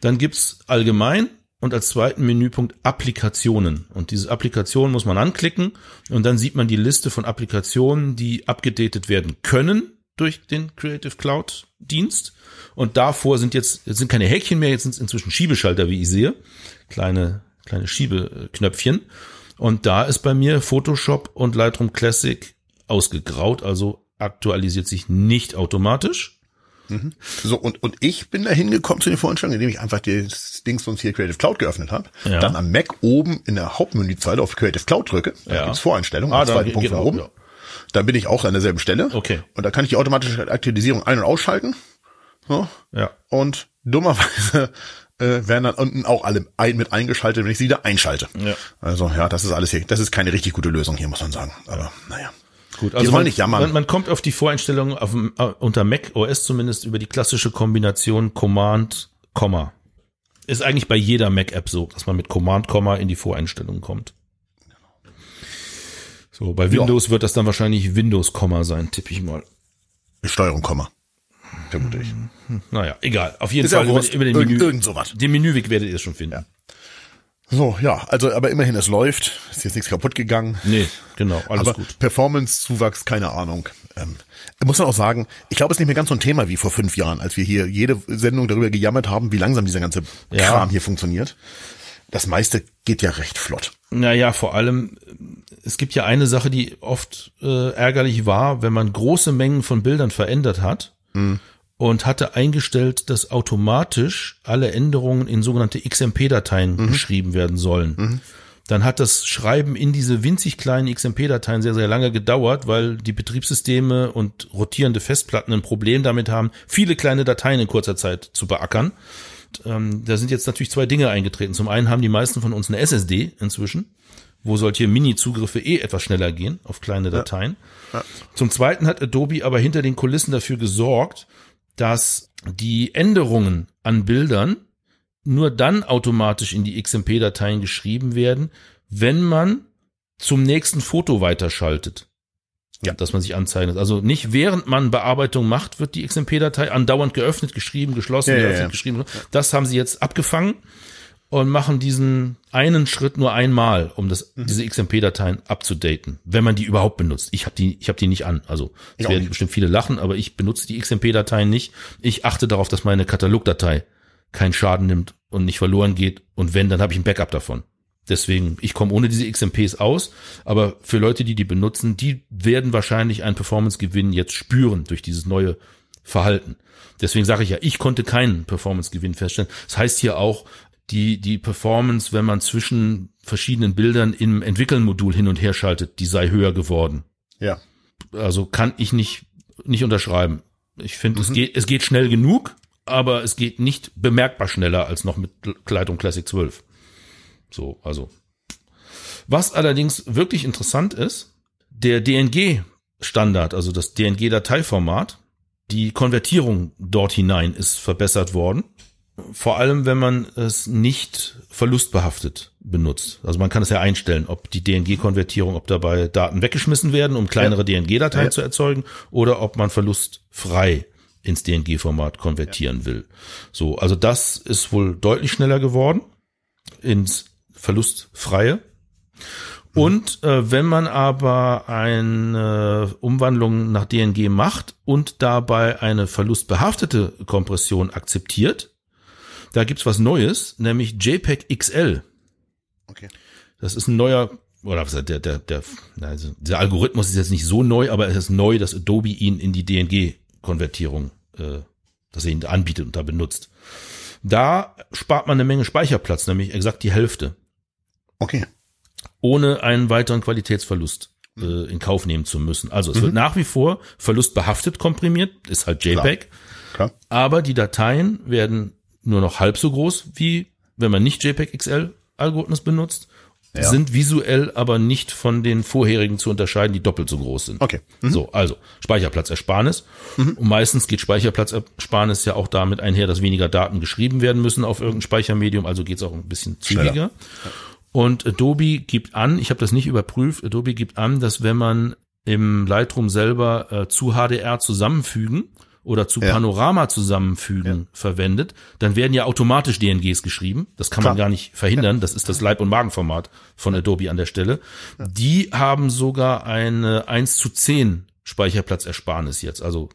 dann 0.02 0.18
gibt's 0.18 0.60
allgemein 0.68 1.30
und 1.60 1.74
als 1.74 1.90
zweiten 1.90 2.26
Menüpunkt 2.26 2.76
Applikationen. 2.84 3.86
Und 3.94 4.12
diese 4.12 4.32
Applikation 4.32 4.92
muss 4.92 5.06
man 5.06 5.18
anklicken 5.18 5.74
und 6.10 6.24
dann 6.24 6.38
sieht 6.38 6.56
man 6.56 6.68
die 6.68 6.78
Liste 6.78 7.10
von 7.10 7.26
Applikationen, 7.26 8.16
die 8.16 8.48
abgedatet 8.48 9.10
werden 9.10 9.38
können 9.44 10.00
durch 10.16 10.46
den 10.48 10.76
Creative 10.76 11.16
Cloud 11.16 11.68
Dienst. 11.80 12.34
Und 12.76 12.98
davor 12.98 13.38
sind 13.38 13.54
jetzt, 13.54 13.86
jetzt 13.86 13.98
sind 13.98 14.10
keine 14.10 14.28
Häkchen 14.28 14.60
mehr, 14.60 14.70
jetzt 14.70 14.84
sind 14.84 14.94
es 14.94 15.00
inzwischen 15.00 15.32
Schiebeschalter, 15.32 15.90
wie 15.90 16.02
ich 16.02 16.10
sehe. 16.10 16.36
Kleine, 16.90 17.42
kleine 17.66 17.88
Schiebeknöpfchen. 17.88 19.02
Und 19.58 19.86
da 19.86 20.04
ist 20.04 20.20
bei 20.20 20.34
mir 20.34 20.62
Photoshop 20.62 21.32
und 21.34 21.56
Lightroom 21.56 21.94
Classic 21.94 22.56
ausgegraut, 22.88 23.62
also 23.64 24.06
aktualisiert 24.18 24.88
sich 24.88 25.10
nicht 25.10 25.56
automatisch. 25.56 26.36
So, 27.44 27.56
und, 27.56 27.84
und 27.84 27.98
ich 28.00 28.32
bin 28.32 28.46
da 28.46 28.50
hingekommen 28.50 29.00
zu 29.00 29.10
den 29.12 29.18
Voreinstellungen, 29.20 29.62
indem 29.62 29.70
ich 29.70 29.80
einfach 29.80 30.00
das 30.00 30.64
Dings 30.66 30.88
uns 30.88 31.02
hier 31.02 31.14
Creative 31.14 31.38
Cloud 31.38 31.60
geöffnet 31.60 31.92
habe. 31.92 32.10
Ja. 32.26 32.40
Dann 32.40 32.56
am 32.56 32.72
Mac 32.72 32.88
oben 33.02 33.44
in 33.46 33.54
der 33.54 33.78
Hauptmenüzeile 33.78 34.42
auf 34.42 34.56
Creative 34.56 34.84
Cloud 34.86 35.12
drücke. 35.12 35.34
Da 35.46 35.54
Ja. 35.54 35.64
gibt's 35.66 35.78
Voreinstellungen, 35.80 36.34
Ah, 36.34 36.42
am 36.42 36.48
zweiten 36.48 36.72
Punkt 36.74 36.92
auch, 36.92 37.06
oben. 37.06 37.20
ja. 37.20 37.30
Dann 37.94 38.08
bin 38.08 38.16
ich 38.16 38.26
auch 38.26 38.44
an 38.44 38.54
derselben 38.54 38.80
Stelle. 38.80 39.12
Okay. 39.14 39.44
Und 39.56 39.66
da 39.68 39.70
kann 39.72 39.84
ich 39.86 39.90
die 39.90 39.98
automatische 39.98 40.50
Aktualisierung 40.50 41.04
ein- 41.04 41.20
und 41.20 41.26
ausschalten. 41.26 41.76
So. 42.48 42.68
Ja. 42.92 43.12
Und 43.30 43.68
dummerweise 43.84 44.72
äh, 45.20 45.48
werden 45.48 45.66
dann 45.66 45.76
unten 45.76 46.06
auch 46.06 46.24
alle 46.24 46.48
ein, 46.58 46.78
mit 46.78 46.92
eingeschaltet, 46.92 47.44
wenn 47.44 47.52
ich 47.52 47.58
sie 47.58 47.66
wieder 47.66 47.86
einschalte. 47.86 48.28
Ja. 48.38 48.56
Also 48.82 49.10
ja, 49.10 49.30
das 49.30 49.44
ist 49.44 49.52
alles 49.52 49.72
hier, 49.72 49.82
das 49.82 50.00
ist 50.00 50.12
keine 50.12 50.34
richtig 50.34 50.54
gute 50.54 50.70
Lösung 50.70 50.98
hier, 50.98 51.08
muss 51.08 51.22
man 51.22 51.32
sagen. 51.32 51.52
Aber 51.68 51.92
naja. 52.10 52.32
Gut, 52.80 52.96
also 52.96 53.12
man, 53.12 53.24
nicht 53.24 53.38
jammern. 53.38 53.62
Man, 53.62 53.74
man 53.74 53.88
kommt 53.88 54.08
auf 54.08 54.22
die 54.22 54.32
Voreinstellungen 54.32 54.98
auf 54.98 55.14
äh, 55.14 55.44
unter 55.60 55.84
Mac 55.84 56.12
OS 56.14 56.44
zumindest 56.44 56.86
über 56.86 56.98
die 56.98 57.08
klassische 57.08 57.52
Kombination 57.52 58.34
Command, 58.34 59.10
Komma. 59.34 59.74
Ist 60.48 60.64
eigentlich 60.64 60.88
bei 60.88 60.96
jeder 60.96 61.30
Mac-App 61.30 61.70
so, 61.70 61.88
dass 61.88 62.08
man 62.08 62.16
mit 62.16 62.30
Command, 62.30 62.68
Komma 62.68 62.96
in 62.96 63.08
die 63.08 63.16
Voreinstellungen 63.16 63.82
kommt. 63.82 64.14
So, 66.32 66.54
bei 66.54 66.72
Windows 66.72 67.10
wird 67.10 67.24
das 67.24 67.34
dann 67.34 67.46
wahrscheinlich 67.46 67.96
Windows, 67.96 68.32
Komma 68.32 68.64
sein, 68.64 68.92
tippe 68.92 69.12
ich 69.12 69.22
mal. 69.22 69.44
Steuerung, 70.24 70.62
Komma. 70.62 70.90
Vermute 71.70 71.98
ich. 72.00 72.14
Naja, 72.72 72.96
egal. 73.02 73.36
Auf 73.40 73.52
jeden 73.52 73.66
Ist 73.66 73.72
ja 73.72 73.80
Fall 73.80 73.86
über, 73.86 73.96
Wurst. 73.96 74.14
über 74.14 74.26
den 74.26 74.36
Irgend- 74.36 74.52
Menü. 74.54 74.64
irgend 74.64 74.84
sowas. 74.84 75.14
Den 75.16 75.32
Menüweg 75.32 75.70
werdet 75.70 75.90
ihr 75.90 75.96
es 75.96 76.02
schon 76.02 76.16
finden. 76.16 76.46
So, 77.52 77.78
ja, 77.82 78.06
also 78.10 78.32
aber 78.32 78.52
immerhin, 78.52 78.76
es 78.76 78.88
läuft. 78.88 79.32
Ist 79.52 79.64
jetzt 79.64 79.74
nichts 79.76 79.90
kaputt 79.90 80.14
gegangen. 80.14 80.60
Nee, 80.64 80.88
genau, 81.16 81.42
alles 81.50 81.62
aber 81.68 81.74
gut. 81.74 81.98
Performance-Zuwachs, 81.98 83.06
keine 83.06 83.32
Ahnung. 83.32 83.68
Ähm, 83.96 84.16
muss 84.64 84.78
man 84.78 84.88
auch 84.88 84.94
sagen, 84.94 85.26
ich 85.50 85.58
glaube, 85.58 85.72
es 85.72 85.78
ist 85.78 85.80
nicht 85.80 85.88
mehr 85.88 85.96
ganz 85.96 86.10
so 86.10 86.16
ein 86.16 86.20
Thema 86.20 86.48
wie 86.48 86.58
vor 86.58 86.70
fünf 86.70 86.96
Jahren, 86.96 87.20
als 87.22 87.38
wir 87.38 87.44
hier 87.44 87.66
jede 87.68 88.00
Sendung 88.08 88.48
darüber 88.48 88.70
gejammert 88.70 89.08
haben, 89.10 89.32
wie 89.32 89.38
langsam 89.38 89.66
dieser 89.66 89.80
ganze 89.80 90.04
Ja. 90.32 90.46
Kram 90.48 90.70
hier 90.70 90.82
funktioniert. 90.82 91.36
Das 92.12 92.28
meiste 92.28 92.64
geht 92.86 93.02
ja 93.02 93.12
recht 93.12 93.38
flott. 93.40 93.72
Naja, 93.90 94.32
vor 94.32 94.54
allem, 94.54 94.98
es 95.64 95.78
gibt 95.78 95.96
ja 95.96 96.06
eine 96.06 96.28
Sache, 96.28 96.52
die 96.52 96.78
oft 96.82 97.32
äh, 97.42 97.72
ärgerlich 97.72 98.28
war, 98.28 98.62
wenn 98.62 98.74
man 98.74 98.94
große 98.94 99.32
Mengen 99.32 99.64
von 99.64 99.82
Bildern 99.82 100.12
verändert 100.12 100.62
hat 100.62 100.94
und 101.78 102.06
hatte 102.06 102.36
eingestellt, 102.36 103.10
dass 103.10 103.32
automatisch 103.32 104.40
alle 104.44 104.72
Änderungen 104.72 105.28
in 105.28 105.44
sogenannte 105.44 105.80
XMP-Dateien 105.80 106.78
geschrieben 106.88 107.34
werden 107.34 107.58
sollen. 107.58 108.22
Dann 108.70 108.84
hat 108.84 109.00
das 109.00 109.26
Schreiben 109.26 109.76
in 109.76 109.94
diese 109.94 110.24
winzig 110.24 110.58
kleinen 110.58 110.94
XMP-Dateien 110.94 111.64
sehr, 111.64 111.74
sehr 111.74 111.88
lange 111.88 112.12
gedauert, 112.12 112.68
weil 112.68 112.98
die 112.98 113.14
Betriebssysteme 113.14 114.12
und 114.12 114.48
rotierende 114.54 115.00
Festplatten 115.00 115.54
ein 115.54 115.64
Problem 115.64 116.04
damit 116.04 116.30
haben, 116.30 116.52
viele 116.68 116.96
kleine 116.96 117.26
Dateien 117.26 117.60
in 117.60 117.68
kurzer 117.68 117.96
Zeit 117.96 118.30
zu 118.34 118.46
beackern. 118.46 118.92
Ähm, 119.66 120.06
da 120.06 120.18
sind 120.18 120.30
jetzt 120.30 120.46
natürlich 120.46 120.70
zwei 120.70 120.86
Dinge 120.86 121.10
eingetreten. 121.10 121.56
Zum 121.56 121.68
einen 121.68 121.90
haben 121.90 122.04
die 122.04 122.10
meisten 122.10 122.42
von 122.42 122.54
uns 122.54 122.70
eine 122.70 122.78
SSD 122.78 123.32
inzwischen, 123.40 123.96
wo 124.44 124.58
solche 124.58 124.88
Mini-Zugriffe 124.88 125.60
eh 125.60 125.80
etwas 125.80 126.04
schneller 126.04 126.32
gehen 126.32 126.60
auf 126.64 126.82
kleine 126.82 127.10
Dateien. 127.10 127.56
Zum 128.34 128.50
zweiten 128.50 128.88
hat 128.88 129.02
Adobe 129.02 129.44
aber 129.44 129.60
hinter 129.60 129.82
den 129.82 129.96
Kulissen 129.96 130.32
dafür 130.32 130.58
gesorgt, 130.58 131.28
dass 131.76 132.32
die 132.46 132.96
Änderungen 132.96 133.68
an 133.84 134.06
Bildern 134.06 134.58
nur 135.24 135.52
dann 135.52 135.84
automatisch 135.84 136.54
in 136.54 136.64
die 136.64 136.82
XMP-Dateien 136.82 137.62
geschrieben 137.62 138.16
werden, 138.16 138.52
wenn 138.90 139.22
man 139.22 139.66
zum 140.18 140.44
nächsten 140.44 140.82
Foto 140.82 141.22
weiterschaltet. 141.22 142.08
Ja. 142.84 142.94
Dass 142.94 143.12
man 143.12 143.22
sich 143.22 143.36
anzeichnet. 143.36 143.78
Also 143.78 144.00
nicht 144.00 144.32
während 144.32 144.68
man 144.68 144.90
Bearbeitung 144.90 145.48
macht, 145.48 145.82
wird 145.82 145.96
die 145.96 146.06
XMP-Datei 146.08 146.72
andauernd 146.72 147.14
geöffnet, 147.14 147.54
geschrieben, 147.54 147.94
geschlossen, 147.94 148.32
Ja, 148.32 148.38
ja, 148.38 148.42
geöffnet, 148.44 148.62
ja. 148.62 148.70
geschrieben. 148.70 149.04
Das 149.32 149.52
haben 149.54 149.66
sie 149.66 149.76
jetzt 149.76 150.02
abgefangen 150.02 150.56
und 151.30 151.48
machen 151.50 151.80
diesen 151.80 152.38
einen 152.52 152.88
Schritt 152.88 153.18
nur 153.18 153.34
einmal, 153.34 153.92
um 153.96 154.10
das, 154.10 154.34
Mhm. 154.36 154.48
diese 154.48 154.66
XMP-Dateien 154.66 155.42
abzudaten, 155.48 156.20
wenn 156.26 156.44
man 156.44 156.56
die 156.56 156.64
überhaupt 156.64 156.98
benutzt. 156.98 157.30
Ich 157.32 157.46
habe 157.46 157.56
die, 157.56 157.78
ich 157.80 157.88
habe 157.88 158.00
die 158.00 158.08
nicht 158.08 158.26
an. 158.26 158.42
Also 158.48 158.72
es 158.98 159.08
werden 159.08 159.20
nicht. 159.20 159.30
bestimmt 159.30 159.52
viele 159.52 159.68
lachen, 159.68 160.00
aber 160.00 160.16
ich 160.16 160.36
benutze 160.38 160.66
die 160.68 160.80
XMP-Dateien 160.80 161.50
nicht. 161.50 161.72
Ich 162.02 162.26
achte 162.26 162.48
darauf, 162.48 162.68
dass 162.68 162.84
meine 162.84 163.06
Katalogdatei 163.06 163.84
keinen 164.32 164.54
Schaden 164.54 164.88
nimmt 164.88 165.14
und 165.30 165.46
nicht 165.46 165.60
verloren 165.60 165.94
geht. 165.96 166.24
Und 166.36 166.54
wenn, 166.54 166.70
dann 166.70 166.82
habe 166.82 166.94
ich 166.94 167.00
ein 167.00 167.04
Backup 167.04 167.32
davon. 167.32 167.64
Deswegen, 168.08 168.58
ich 168.62 168.74
komme 168.74 168.92
ohne 168.94 169.08
diese 169.08 169.30
XMPs 169.30 169.76
aus, 169.76 170.12
aber 170.46 170.78
für 170.82 170.98
Leute, 170.98 171.24
die 171.24 171.36
die 171.36 171.44
benutzen, 171.44 171.96
die 171.96 172.24
werden 172.32 172.74
wahrscheinlich 172.74 173.24
einen 173.24 173.36
Performance-Gewinn 173.36 174.14
jetzt 174.14 174.34
spüren 174.34 174.84
durch 174.86 175.04
dieses 175.04 175.28
neue 175.28 175.58
Verhalten. 176.02 176.56
Deswegen 177.02 177.26
sage 177.26 177.44
ich 177.44 177.50
ja, 177.50 177.58
ich 177.62 177.78
konnte 177.78 178.04
keinen 178.04 178.46
Performance-Gewinn 178.46 179.14
feststellen. 179.14 179.50
Das 179.68 179.78
heißt 179.78 180.00
hier 180.00 180.18
auch, 180.18 180.46
die, 180.92 181.20
die 181.20 181.38
Performance, 181.38 182.14
wenn 182.14 182.26
man 182.26 182.42
zwischen 182.42 183.14
verschiedenen 183.24 183.76
Bildern 183.76 184.14
im 184.14 184.42
Entwickeln-Modul 184.42 185.14
hin 185.14 185.28
und 185.28 185.42
her 185.42 185.54
schaltet, 185.54 186.00
die 186.00 186.06
sei 186.06 186.30
höher 186.30 186.54
geworden. 186.54 187.04
Ja. 187.40 187.60
Also 188.12 188.46
kann 188.46 188.74
ich 188.78 188.94
nicht, 188.94 189.26
nicht 189.64 189.84
unterschreiben. 189.84 190.42
Ich 190.78 190.98
finde, 190.98 191.22
es 191.22 191.32
geht, 191.32 191.56
es 191.56 191.66
geht 191.66 191.84
schnell 191.84 192.10
genug, 192.10 192.56
aber 192.86 193.24
es 193.24 193.36
geht 193.36 193.60
nicht 193.60 193.92
bemerkbar 193.96 194.48
schneller 194.48 194.88
als 194.88 195.04
noch 195.04 195.18
mit 195.18 195.32
Lightroom 195.70 195.98
Classic 195.98 196.28
12. 196.28 196.64
So, 197.52 197.80
also. 197.84 198.10
Was 199.28 199.54
allerdings 199.54 200.04
wirklich 200.08 200.44
interessant 200.44 200.94
ist, 200.94 201.36
der 201.70 202.02
DNG-Standard, 202.02 203.54
also 203.54 203.72
das 203.72 203.94
DNG-Dateiformat, 203.94 205.20
die 205.72 205.92
Konvertierung 205.92 206.72
dort 206.80 207.12
hinein 207.12 207.54
ist 207.54 207.78
verbessert 207.78 208.34
worden. 208.34 208.64
Vor 209.34 209.58
allem, 209.58 209.86
wenn 209.86 209.98
man 209.98 210.28
es 210.36 210.68
nicht 210.68 211.38
verlustbehaftet 211.50 212.52
benutzt. 212.60 213.20
Also 213.24 213.40
man 213.40 213.50
kann 213.50 213.64
es 213.64 213.70
ja 213.70 213.80
einstellen, 213.80 214.26
ob 214.28 214.50
die 214.52 214.64
DNG-Konvertierung, 214.64 215.56
ob 215.56 215.68
dabei 215.68 216.08
Daten 216.08 216.42
weggeschmissen 216.42 216.94
werden, 216.94 217.16
um 217.18 217.28
kleinere 217.28 217.66
DNG-Dateien 217.66 218.26
Ja. 218.26 218.32
zu 218.32 218.42
erzeugen, 218.42 218.84
oder 219.12 219.42
ob 219.42 219.58
man 219.58 219.70
verlustfrei 219.70 220.86
ins 221.22 221.44
DNG-Format 221.44 222.18
konvertieren 222.18 222.86
will. 222.86 223.08
So, 223.52 223.78
also 223.78 223.96
das 223.96 224.38
ist 224.38 224.72
wohl 224.72 224.96
deutlich 224.96 225.32
schneller 225.32 225.60
geworden 225.60 226.02
ins 226.82 227.26
Verlustfreie. 227.52 228.60
Und 229.76 230.24
äh, 230.24 230.50
wenn 230.52 230.66
man 230.66 230.88
aber 230.88 231.70
eine 231.70 232.96
Umwandlung 233.02 233.72
nach 233.72 233.86
DNG 233.86 234.30
macht 234.30 234.76
und 234.86 235.22
dabei 235.22 235.82
eine 235.82 236.08
verlustbehaftete 236.08 237.14
Kompression 237.26 237.92
akzeptiert, 237.92 238.72
da 239.54 239.64
gibt's 239.64 239.86
was 239.86 240.00
Neues, 240.00 240.56
nämlich 240.60 240.96
JPEG 241.00 241.48
XL. 241.58 242.04
Okay. 242.88 243.08
Das 243.60 243.76
ist 243.76 243.88
ein 243.88 243.96
neuer, 243.96 244.30
oder 244.64 244.82
was 244.82 244.92
der, 244.92 245.20
der, 245.20 245.40
der, 245.40 245.64
also 246.02 246.36
der 246.40 246.60
Algorithmus 246.60 247.10
ist 247.10 247.16
jetzt 247.16 247.32
nicht 247.32 247.46
so 247.46 247.64
neu, 247.64 247.92
aber 247.92 248.08
es 248.08 248.16
ist 248.16 248.30
neu, 248.30 248.58
dass 248.58 248.74
Adobe 248.76 249.10
ihn 249.10 249.40
in 249.40 249.54
die 249.54 249.66
DNG-Konvertierung, 249.66 251.12
äh, 251.38 251.60
dass 252.12 252.26
er 252.26 252.32
ihn 252.32 252.44
anbietet 252.46 252.86
und 252.86 252.96
da 252.96 253.04
benutzt. 253.04 253.50
Da 254.24 254.76
spart 254.92 255.28
man 255.28 255.38
eine 255.38 255.46
Menge 255.46 255.66
Speicherplatz, 255.66 256.28
nämlich 256.28 256.54
exakt 256.54 256.84
die 256.84 256.92
Hälfte 256.92 257.36
Okay. 258.20 258.46
ohne 259.22 259.64
einen 259.64 259.90
weiteren 259.90 260.22
Qualitätsverlust 260.22 261.12
äh, 261.38 261.72
in 261.72 261.80
Kauf 261.80 262.06
nehmen 262.06 262.26
zu 262.26 262.38
müssen. 262.40 262.72
Also 262.72 262.92
es 262.92 263.02
wird 263.02 263.14
nach 263.14 263.36
wie 263.38 263.46
vor 263.46 263.80
verlustbehaftet 263.98 264.78
komprimiert, 264.80 265.32
ist 265.48 265.68
halt 265.68 265.86
JPEG, 265.86 266.28
Klar. 266.74 266.92
aber 267.08 267.42
die 267.42 267.54
Dateien 267.54 268.20
werden 268.30 268.74
nur 269.04 269.22
noch 269.22 269.40
halb 269.40 269.58
so 269.58 269.72
groß 269.72 270.12
wie 270.16 270.48
wenn 270.78 270.92
man 270.92 271.04
nicht 271.04 271.24
JPEG 271.24 271.58
XL 271.58 271.94
Algorithmus 272.18 272.62
benutzt, 272.62 273.08
Ja. 273.56 273.64
sind 273.64 273.94
visuell 273.94 274.52
aber 274.54 274.78
nicht 274.80 275.12
von 275.12 275.42
den 275.44 275.64
vorherigen 275.64 276.20
zu 276.20 276.30
unterscheiden, 276.30 276.72
die 276.74 276.84
doppelt 276.84 277.10
so 277.10 277.18
groß 277.18 277.48
sind. 277.48 277.62
Okay. 277.62 277.80
Mhm. 278.02 278.12
So, 278.12 278.32
also 278.32 278.56
Speicherplatzersparnis. 278.80 279.86
Und 280.18 280.42
meistens 280.42 280.88
geht 280.88 281.02
Speicherplatzersparnis 281.02 282.26
ja 282.26 282.36
auch 282.36 282.48
damit 282.48 282.80
einher, 282.80 283.08
dass 283.08 283.22
weniger 283.22 283.50
Daten 283.50 283.80
geschrieben 283.80 284.22
werden 284.22 284.42
müssen 284.42 284.64
auf 284.64 284.80
irgendein 284.82 285.02
Speichermedium, 285.02 285.66
also 285.66 285.84
geht's 285.84 286.04
auch 286.04 286.14
ein 286.14 286.28
bisschen 286.30 286.62
zügiger. 286.62 287.10
Und 287.92 288.28
Adobe 288.28 288.78
gibt 288.80 289.16
an, 289.16 289.40
ich 289.40 289.50
habe 289.50 289.60
das 289.60 289.72
nicht 289.72 289.88
überprüft, 289.88 290.44
Adobe 290.44 290.74
gibt 290.76 290.98
an, 290.98 291.20
dass 291.20 291.42
wenn 291.42 291.58
man 291.58 291.96
im 292.26 292.68
Lightroom 292.68 293.10
selber 293.10 293.72
äh, 293.72 293.88
zu 293.88 294.14
HDR 294.14 294.60
zusammenfügen 294.60 295.46
oder 295.90 296.08
zu 296.08 296.22
Ja. 296.22 296.34
Panorama 296.34 296.88
zusammenfügen 296.88 297.88
verwendet, 297.94 298.54
dann 298.78 298.96
werden 298.96 299.14
ja 299.14 299.26
automatisch 299.26 299.80
DNGs 299.80 300.22
geschrieben. 300.22 300.68
Das 300.78 300.92
kann 300.92 301.04
man 301.04 301.16
Klar. 301.16 301.26
gar 301.26 301.30
nicht 301.30 301.56
verhindern. 301.56 302.00
Das 302.00 302.14
ist 302.14 302.30
das 302.30 302.42
Leib- 302.42 302.62
und 302.62 302.70
Magenformat 302.70 303.32
von 303.56 303.74
Adobe 303.74 304.10
an 304.12 304.18
der 304.18 304.28
Stelle. 304.28 304.60
Die 305.00 305.50
haben 305.52 305.90
sogar 305.90 306.46
eine 306.46 307.08
1 307.08 307.38
zu 307.38 307.50
10 307.50 308.06
Speicherplatzersparnis 308.24 309.42
jetzt, 309.42 309.64
also 309.64 309.90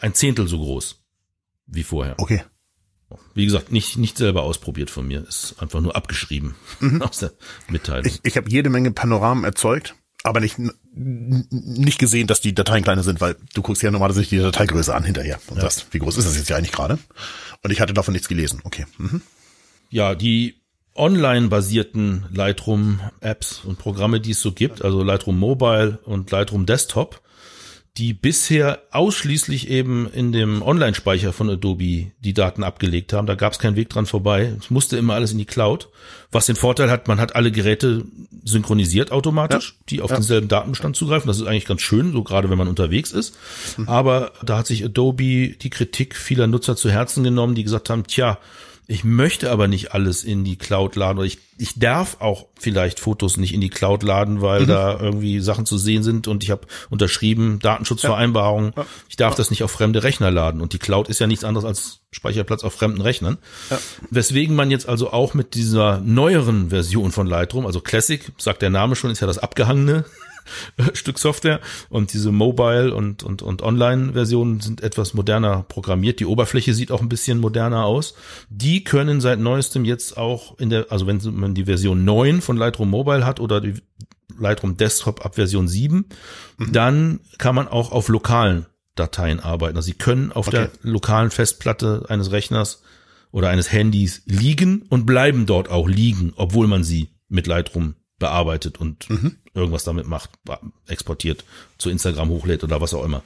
ein 0.00 0.14
Zehntel 0.14 0.48
so 0.48 0.58
groß 0.58 0.96
wie 1.66 1.82
vorher. 1.82 2.14
Okay. 2.18 2.42
Wie 3.34 3.44
gesagt, 3.44 3.72
nicht, 3.72 3.98
nicht 3.98 4.16
selber 4.16 4.42
ausprobiert 4.44 4.88
von 4.88 5.06
mir, 5.06 5.26
ist 5.28 5.56
einfach 5.58 5.80
nur 5.80 5.96
abgeschrieben 5.96 6.54
aus 7.00 7.18
der 7.18 7.32
Mitteilung. 7.68 8.06
Ich, 8.06 8.20
ich 8.22 8.36
habe 8.38 8.48
jede 8.48 8.70
Menge 8.70 8.90
Panoramen 8.92 9.44
erzeugt, 9.44 9.96
aber 10.22 10.40
nicht, 10.40 10.56
nicht 10.92 11.98
gesehen, 11.98 12.26
dass 12.26 12.40
die 12.40 12.54
Dateien 12.54 12.84
kleiner 12.84 13.02
sind, 13.02 13.20
weil 13.20 13.36
du 13.54 13.62
guckst 13.62 13.82
ja 13.82 13.90
normalerweise 13.90 14.26
die 14.26 14.38
Dateigröße 14.38 14.94
an 14.94 15.04
hinterher 15.04 15.40
und 15.48 15.60
sagst, 15.60 15.86
wie 15.92 15.98
groß 15.98 16.18
ist 16.18 16.26
das 16.26 16.36
jetzt 16.36 16.50
ja 16.50 16.56
eigentlich 16.56 16.72
gerade? 16.72 16.98
Und 17.62 17.70
ich 17.70 17.80
hatte 17.80 17.94
davon 17.94 18.12
nichts 18.12 18.28
gelesen. 18.28 18.60
Okay. 18.64 18.86
Mhm. 18.98 19.22
Ja, 19.90 20.14
die 20.14 20.60
online-basierten 20.94 22.26
Lightroom-Apps 22.32 23.62
und 23.64 23.78
Programme, 23.78 24.20
die 24.20 24.32
es 24.32 24.40
so 24.40 24.52
gibt, 24.52 24.84
also 24.84 25.02
Lightroom 25.02 25.38
Mobile 25.38 25.98
und 26.04 26.30
Lightroom 26.30 26.66
Desktop, 26.66 27.22
die 27.96 28.12
bisher 28.12 28.80
ausschließlich 28.92 29.68
eben 29.68 30.08
in 30.10 30.32
dem 30.32 30.62
Online-Speicher 30.62 31.32
von 31.32 31.50
Adobe 31.50 32.12
die 32.20 32.34
Daten 32.34 32.62
abgelegt 32.62 33.12
haben. 33.12 33.26
Da 33.26 33.34
gab 33.34 33.52
es 33.52 33.58
keinen 33.58 33.76
Weg 33.76 33.88
dran 33.88 34.06
vorbei. 34.06 34.54
Es 34.58 34.70
musste 34.70 34.96
immer 34.96 35.14
alles 35.14 35.32
in 35.32 35.38
die 35.38 35.44
Cloud. 35.44 35.88
Was 36.30 36.46
den 36.46 36.56
Vorteil 36.56 36.90
hat, 36.90 37.08
man 37.08 37.18
hat 37.18 37.34
alle 37.34 37.50
Geräte 37.50 38.04
synchronisiert 38.44 39.10
automatisch, 39.10 39.70
ja. 39.70 39.84
die 39.88 40.02
auf 40.02 40.10
ja. 40.10 40.16
denselben 40.16 40.48
Datenbestand 40.48 40.94
zugreifen. 40.94 41.26
Das 41.26 41.38
ist 41.38 41.46
eigentlich 41.46 41.66
ganz 41.66 41.82
schön, 41.82 42.12
so 42.12 42.22
gerade 42.22 42.48
wenn 42.48 42.58
man 42.58 42.68
unterwegs 42.68 43.10
ist. 43.10 43.36
Mhm. 43.76 43.88
Aber 43.88 44.32
da 44.44 44.58
hat 44.58 44.68
sich 44.68 44.84
Adobe 44.84 45.48
die 45.48 45.70
Kritik 45.70 46.14
vieler 46.14 46.46
Nutzer 46.46 46.76
zu 46.76 46.90
Herzen 46.90 47.24
genommen, 47.24 47.56
die 47.56 47.64
gesagt 47.64 47.90
haben, 47.90 48.06
tja, 48.06 48.38
ich 48.90 49.04
möchte 49.04 49.52
aber 49.52 49.68
nicht 49.68 49.94
alles 49.94 50.24
in 50.24 50.42
die 50.42 50.56
Cloud 50.56 50.96
laden 50.96 51.18
oder 51.18 51.26
ich, 51.26 51.38
ich 51.58 51.78
darf 51.78 52.16
auch 52.18 52.46
vielleicht 52.58 52.98
Fotos 52.98 53.36
nicht 53.36 53.54
in 53.54 53.60
die 53.60 53.70
Cloud 53.70 54.02
laden, 54.02 54.42
weil 54.42 54.62
mhm. 54.62 54.66
da 54.66 54.98
irgendwie 54.98 55.38
Sachen 55.38 55.64
zu 55.64 55.78
sehen 55.78 56.02
sind 56.02 56.26
und 56.26 56.42
ich 56.42 56.50
habe 56.50 56.66
unterschrieben 56.90 57.60
Datenschutzvereinbarung. 57.60 58.72
Ja. 58.76 58.86
Ich 59.08 59.14
darf 59.14 59.34
ja. 59.34 59.36
das 59.36 59.50
nicht 59.50 59.62
auf 59.62 59.70
fremde 59.70 60.02
Rechner 60.02 60.32
laden 60.32 60.60
und 60.60 60.72
die 60.72 60.80
Cloud 60.80 61.08
ist 61.08 61.20
ja 61.20 61.28
nichts 61.28 61.44
anderes 61.44 61.64
als 61.64 62.00
Speicherplatz 62.10 62.64
auf 62.64 62.74
fremden 62.74 63.00
Rechnern. 63.00 63.38
Weswegen 64.10 64.56
man 64.56 64.72
jetzt 64.72 64.88
also 64.88 65.12
auch 65.12 65.34
mit 65.34 65.54
dieser 65.54 66.00
neueren 66.00 66.70
Version 66.70 67.12
von 67.12 67.28
Lightroom, 67.28 67.66
also 67.66 67.80
Classic, 67.80 68.20
sagt 68.38 68.60
der 68.60 68.70
Name 68.70 68.96
schon, 68.96 69.12
ist 69.12 69.20
ja 69.20 69.28
das 69.28 69.38
abgehangene 69.38 70.04
Stück 70.94 71.18
Software 71.18 71.60
und 71.88 72.12
diese 72.12 72.32
Mobile 72.32 72.94
und, 72.94 73.22
und, 73.22 73.42
und 73.42 73.62
Online-Versionen 73.62 74.60
sind 74.60 74.82
etwas 74.82 75.14
moderner 75.14 75.64
programmiert. 75.68 76.20
Die 76.20 76.26
Oberfläche 76.26 76.74
sieht 76.74 76.92
auch 76.92 77.00
ein 77.00 77.08
bisschen 77.08 77.38
moderner 77.38 77.84
aus. 77.84 78.14
Die 78.48 78.84
können 78.84 79.20
seit 79.20 79.38
neuestem 79.38 79.84
jetzt 79.84 80.16
auch 80.16 80.58
in 80.58 80.70
der, 80.70 80.86
also 80.90 81.06
wenn 81.06 81.20
man 81.32 81.54
die 81.54 81.64
Version 81.64 82.04
9 82.04 82.40
von 82.40 82.56
Lightroom 82.56 82.90
Mobile 82.90 83.24
hat 83.26 83.40
oder 83.40 83.60
die 83.60 83.74
Lightroom 84.38 84.76
Desktop 84.76 85.24
ab 85.24 85.34
Version 85.34 85.68
7, 85.68 86.06
mhm. 86.58 86.72
dann 86.72 87.20
kann 87.38 87.54
man 87.54 87.68
auch 87.68 87.92
auf 87.92 88.08
lokalen 88.08 88.66
Dateien 88.94 89.40
arbeiten. 89.40 89.76
Also 89.76 89.86
Sie 89.86 89.94
können 89.94 90.32
auf 90.32 90.48
okay. 90.48 90.68
der 90.82 90.90
lokalen 90.90 91.30
Festplatte 91.30 92.06
eines 92.08 92.32
Rechners 92.32 92.82
oder 93.32 93.48
eines 93.48 93.72
Handys 93.72 94.22
liegen 94.26 94.82
und 94.88 95.06
bleiben 95.06 95.46
dort 95.46 95.70
auch 95.70 95.88
liegen, 95.88 96.32
obwohl 96.36 96.66
man 96.66 96.84
sie 96.84 97.10
mit 97.28 97.46
Lightroom 97.46 97.94
bearbeitet 98.20 98.78
und 98.78 99.10
mhm 99.10 99.40
irgendwas 99.54 99.84
damit 99.84 100.06
macht, 100.06 100.30
exportiert, 100.86 101.44
zu 101.78 101.90
Instagram 101.90 102.28
hochlädt 102.28 102.64
oder 102.64 102.80
was 102.80 102.94
auch 102.94 103.04
immer. 103.04 103.22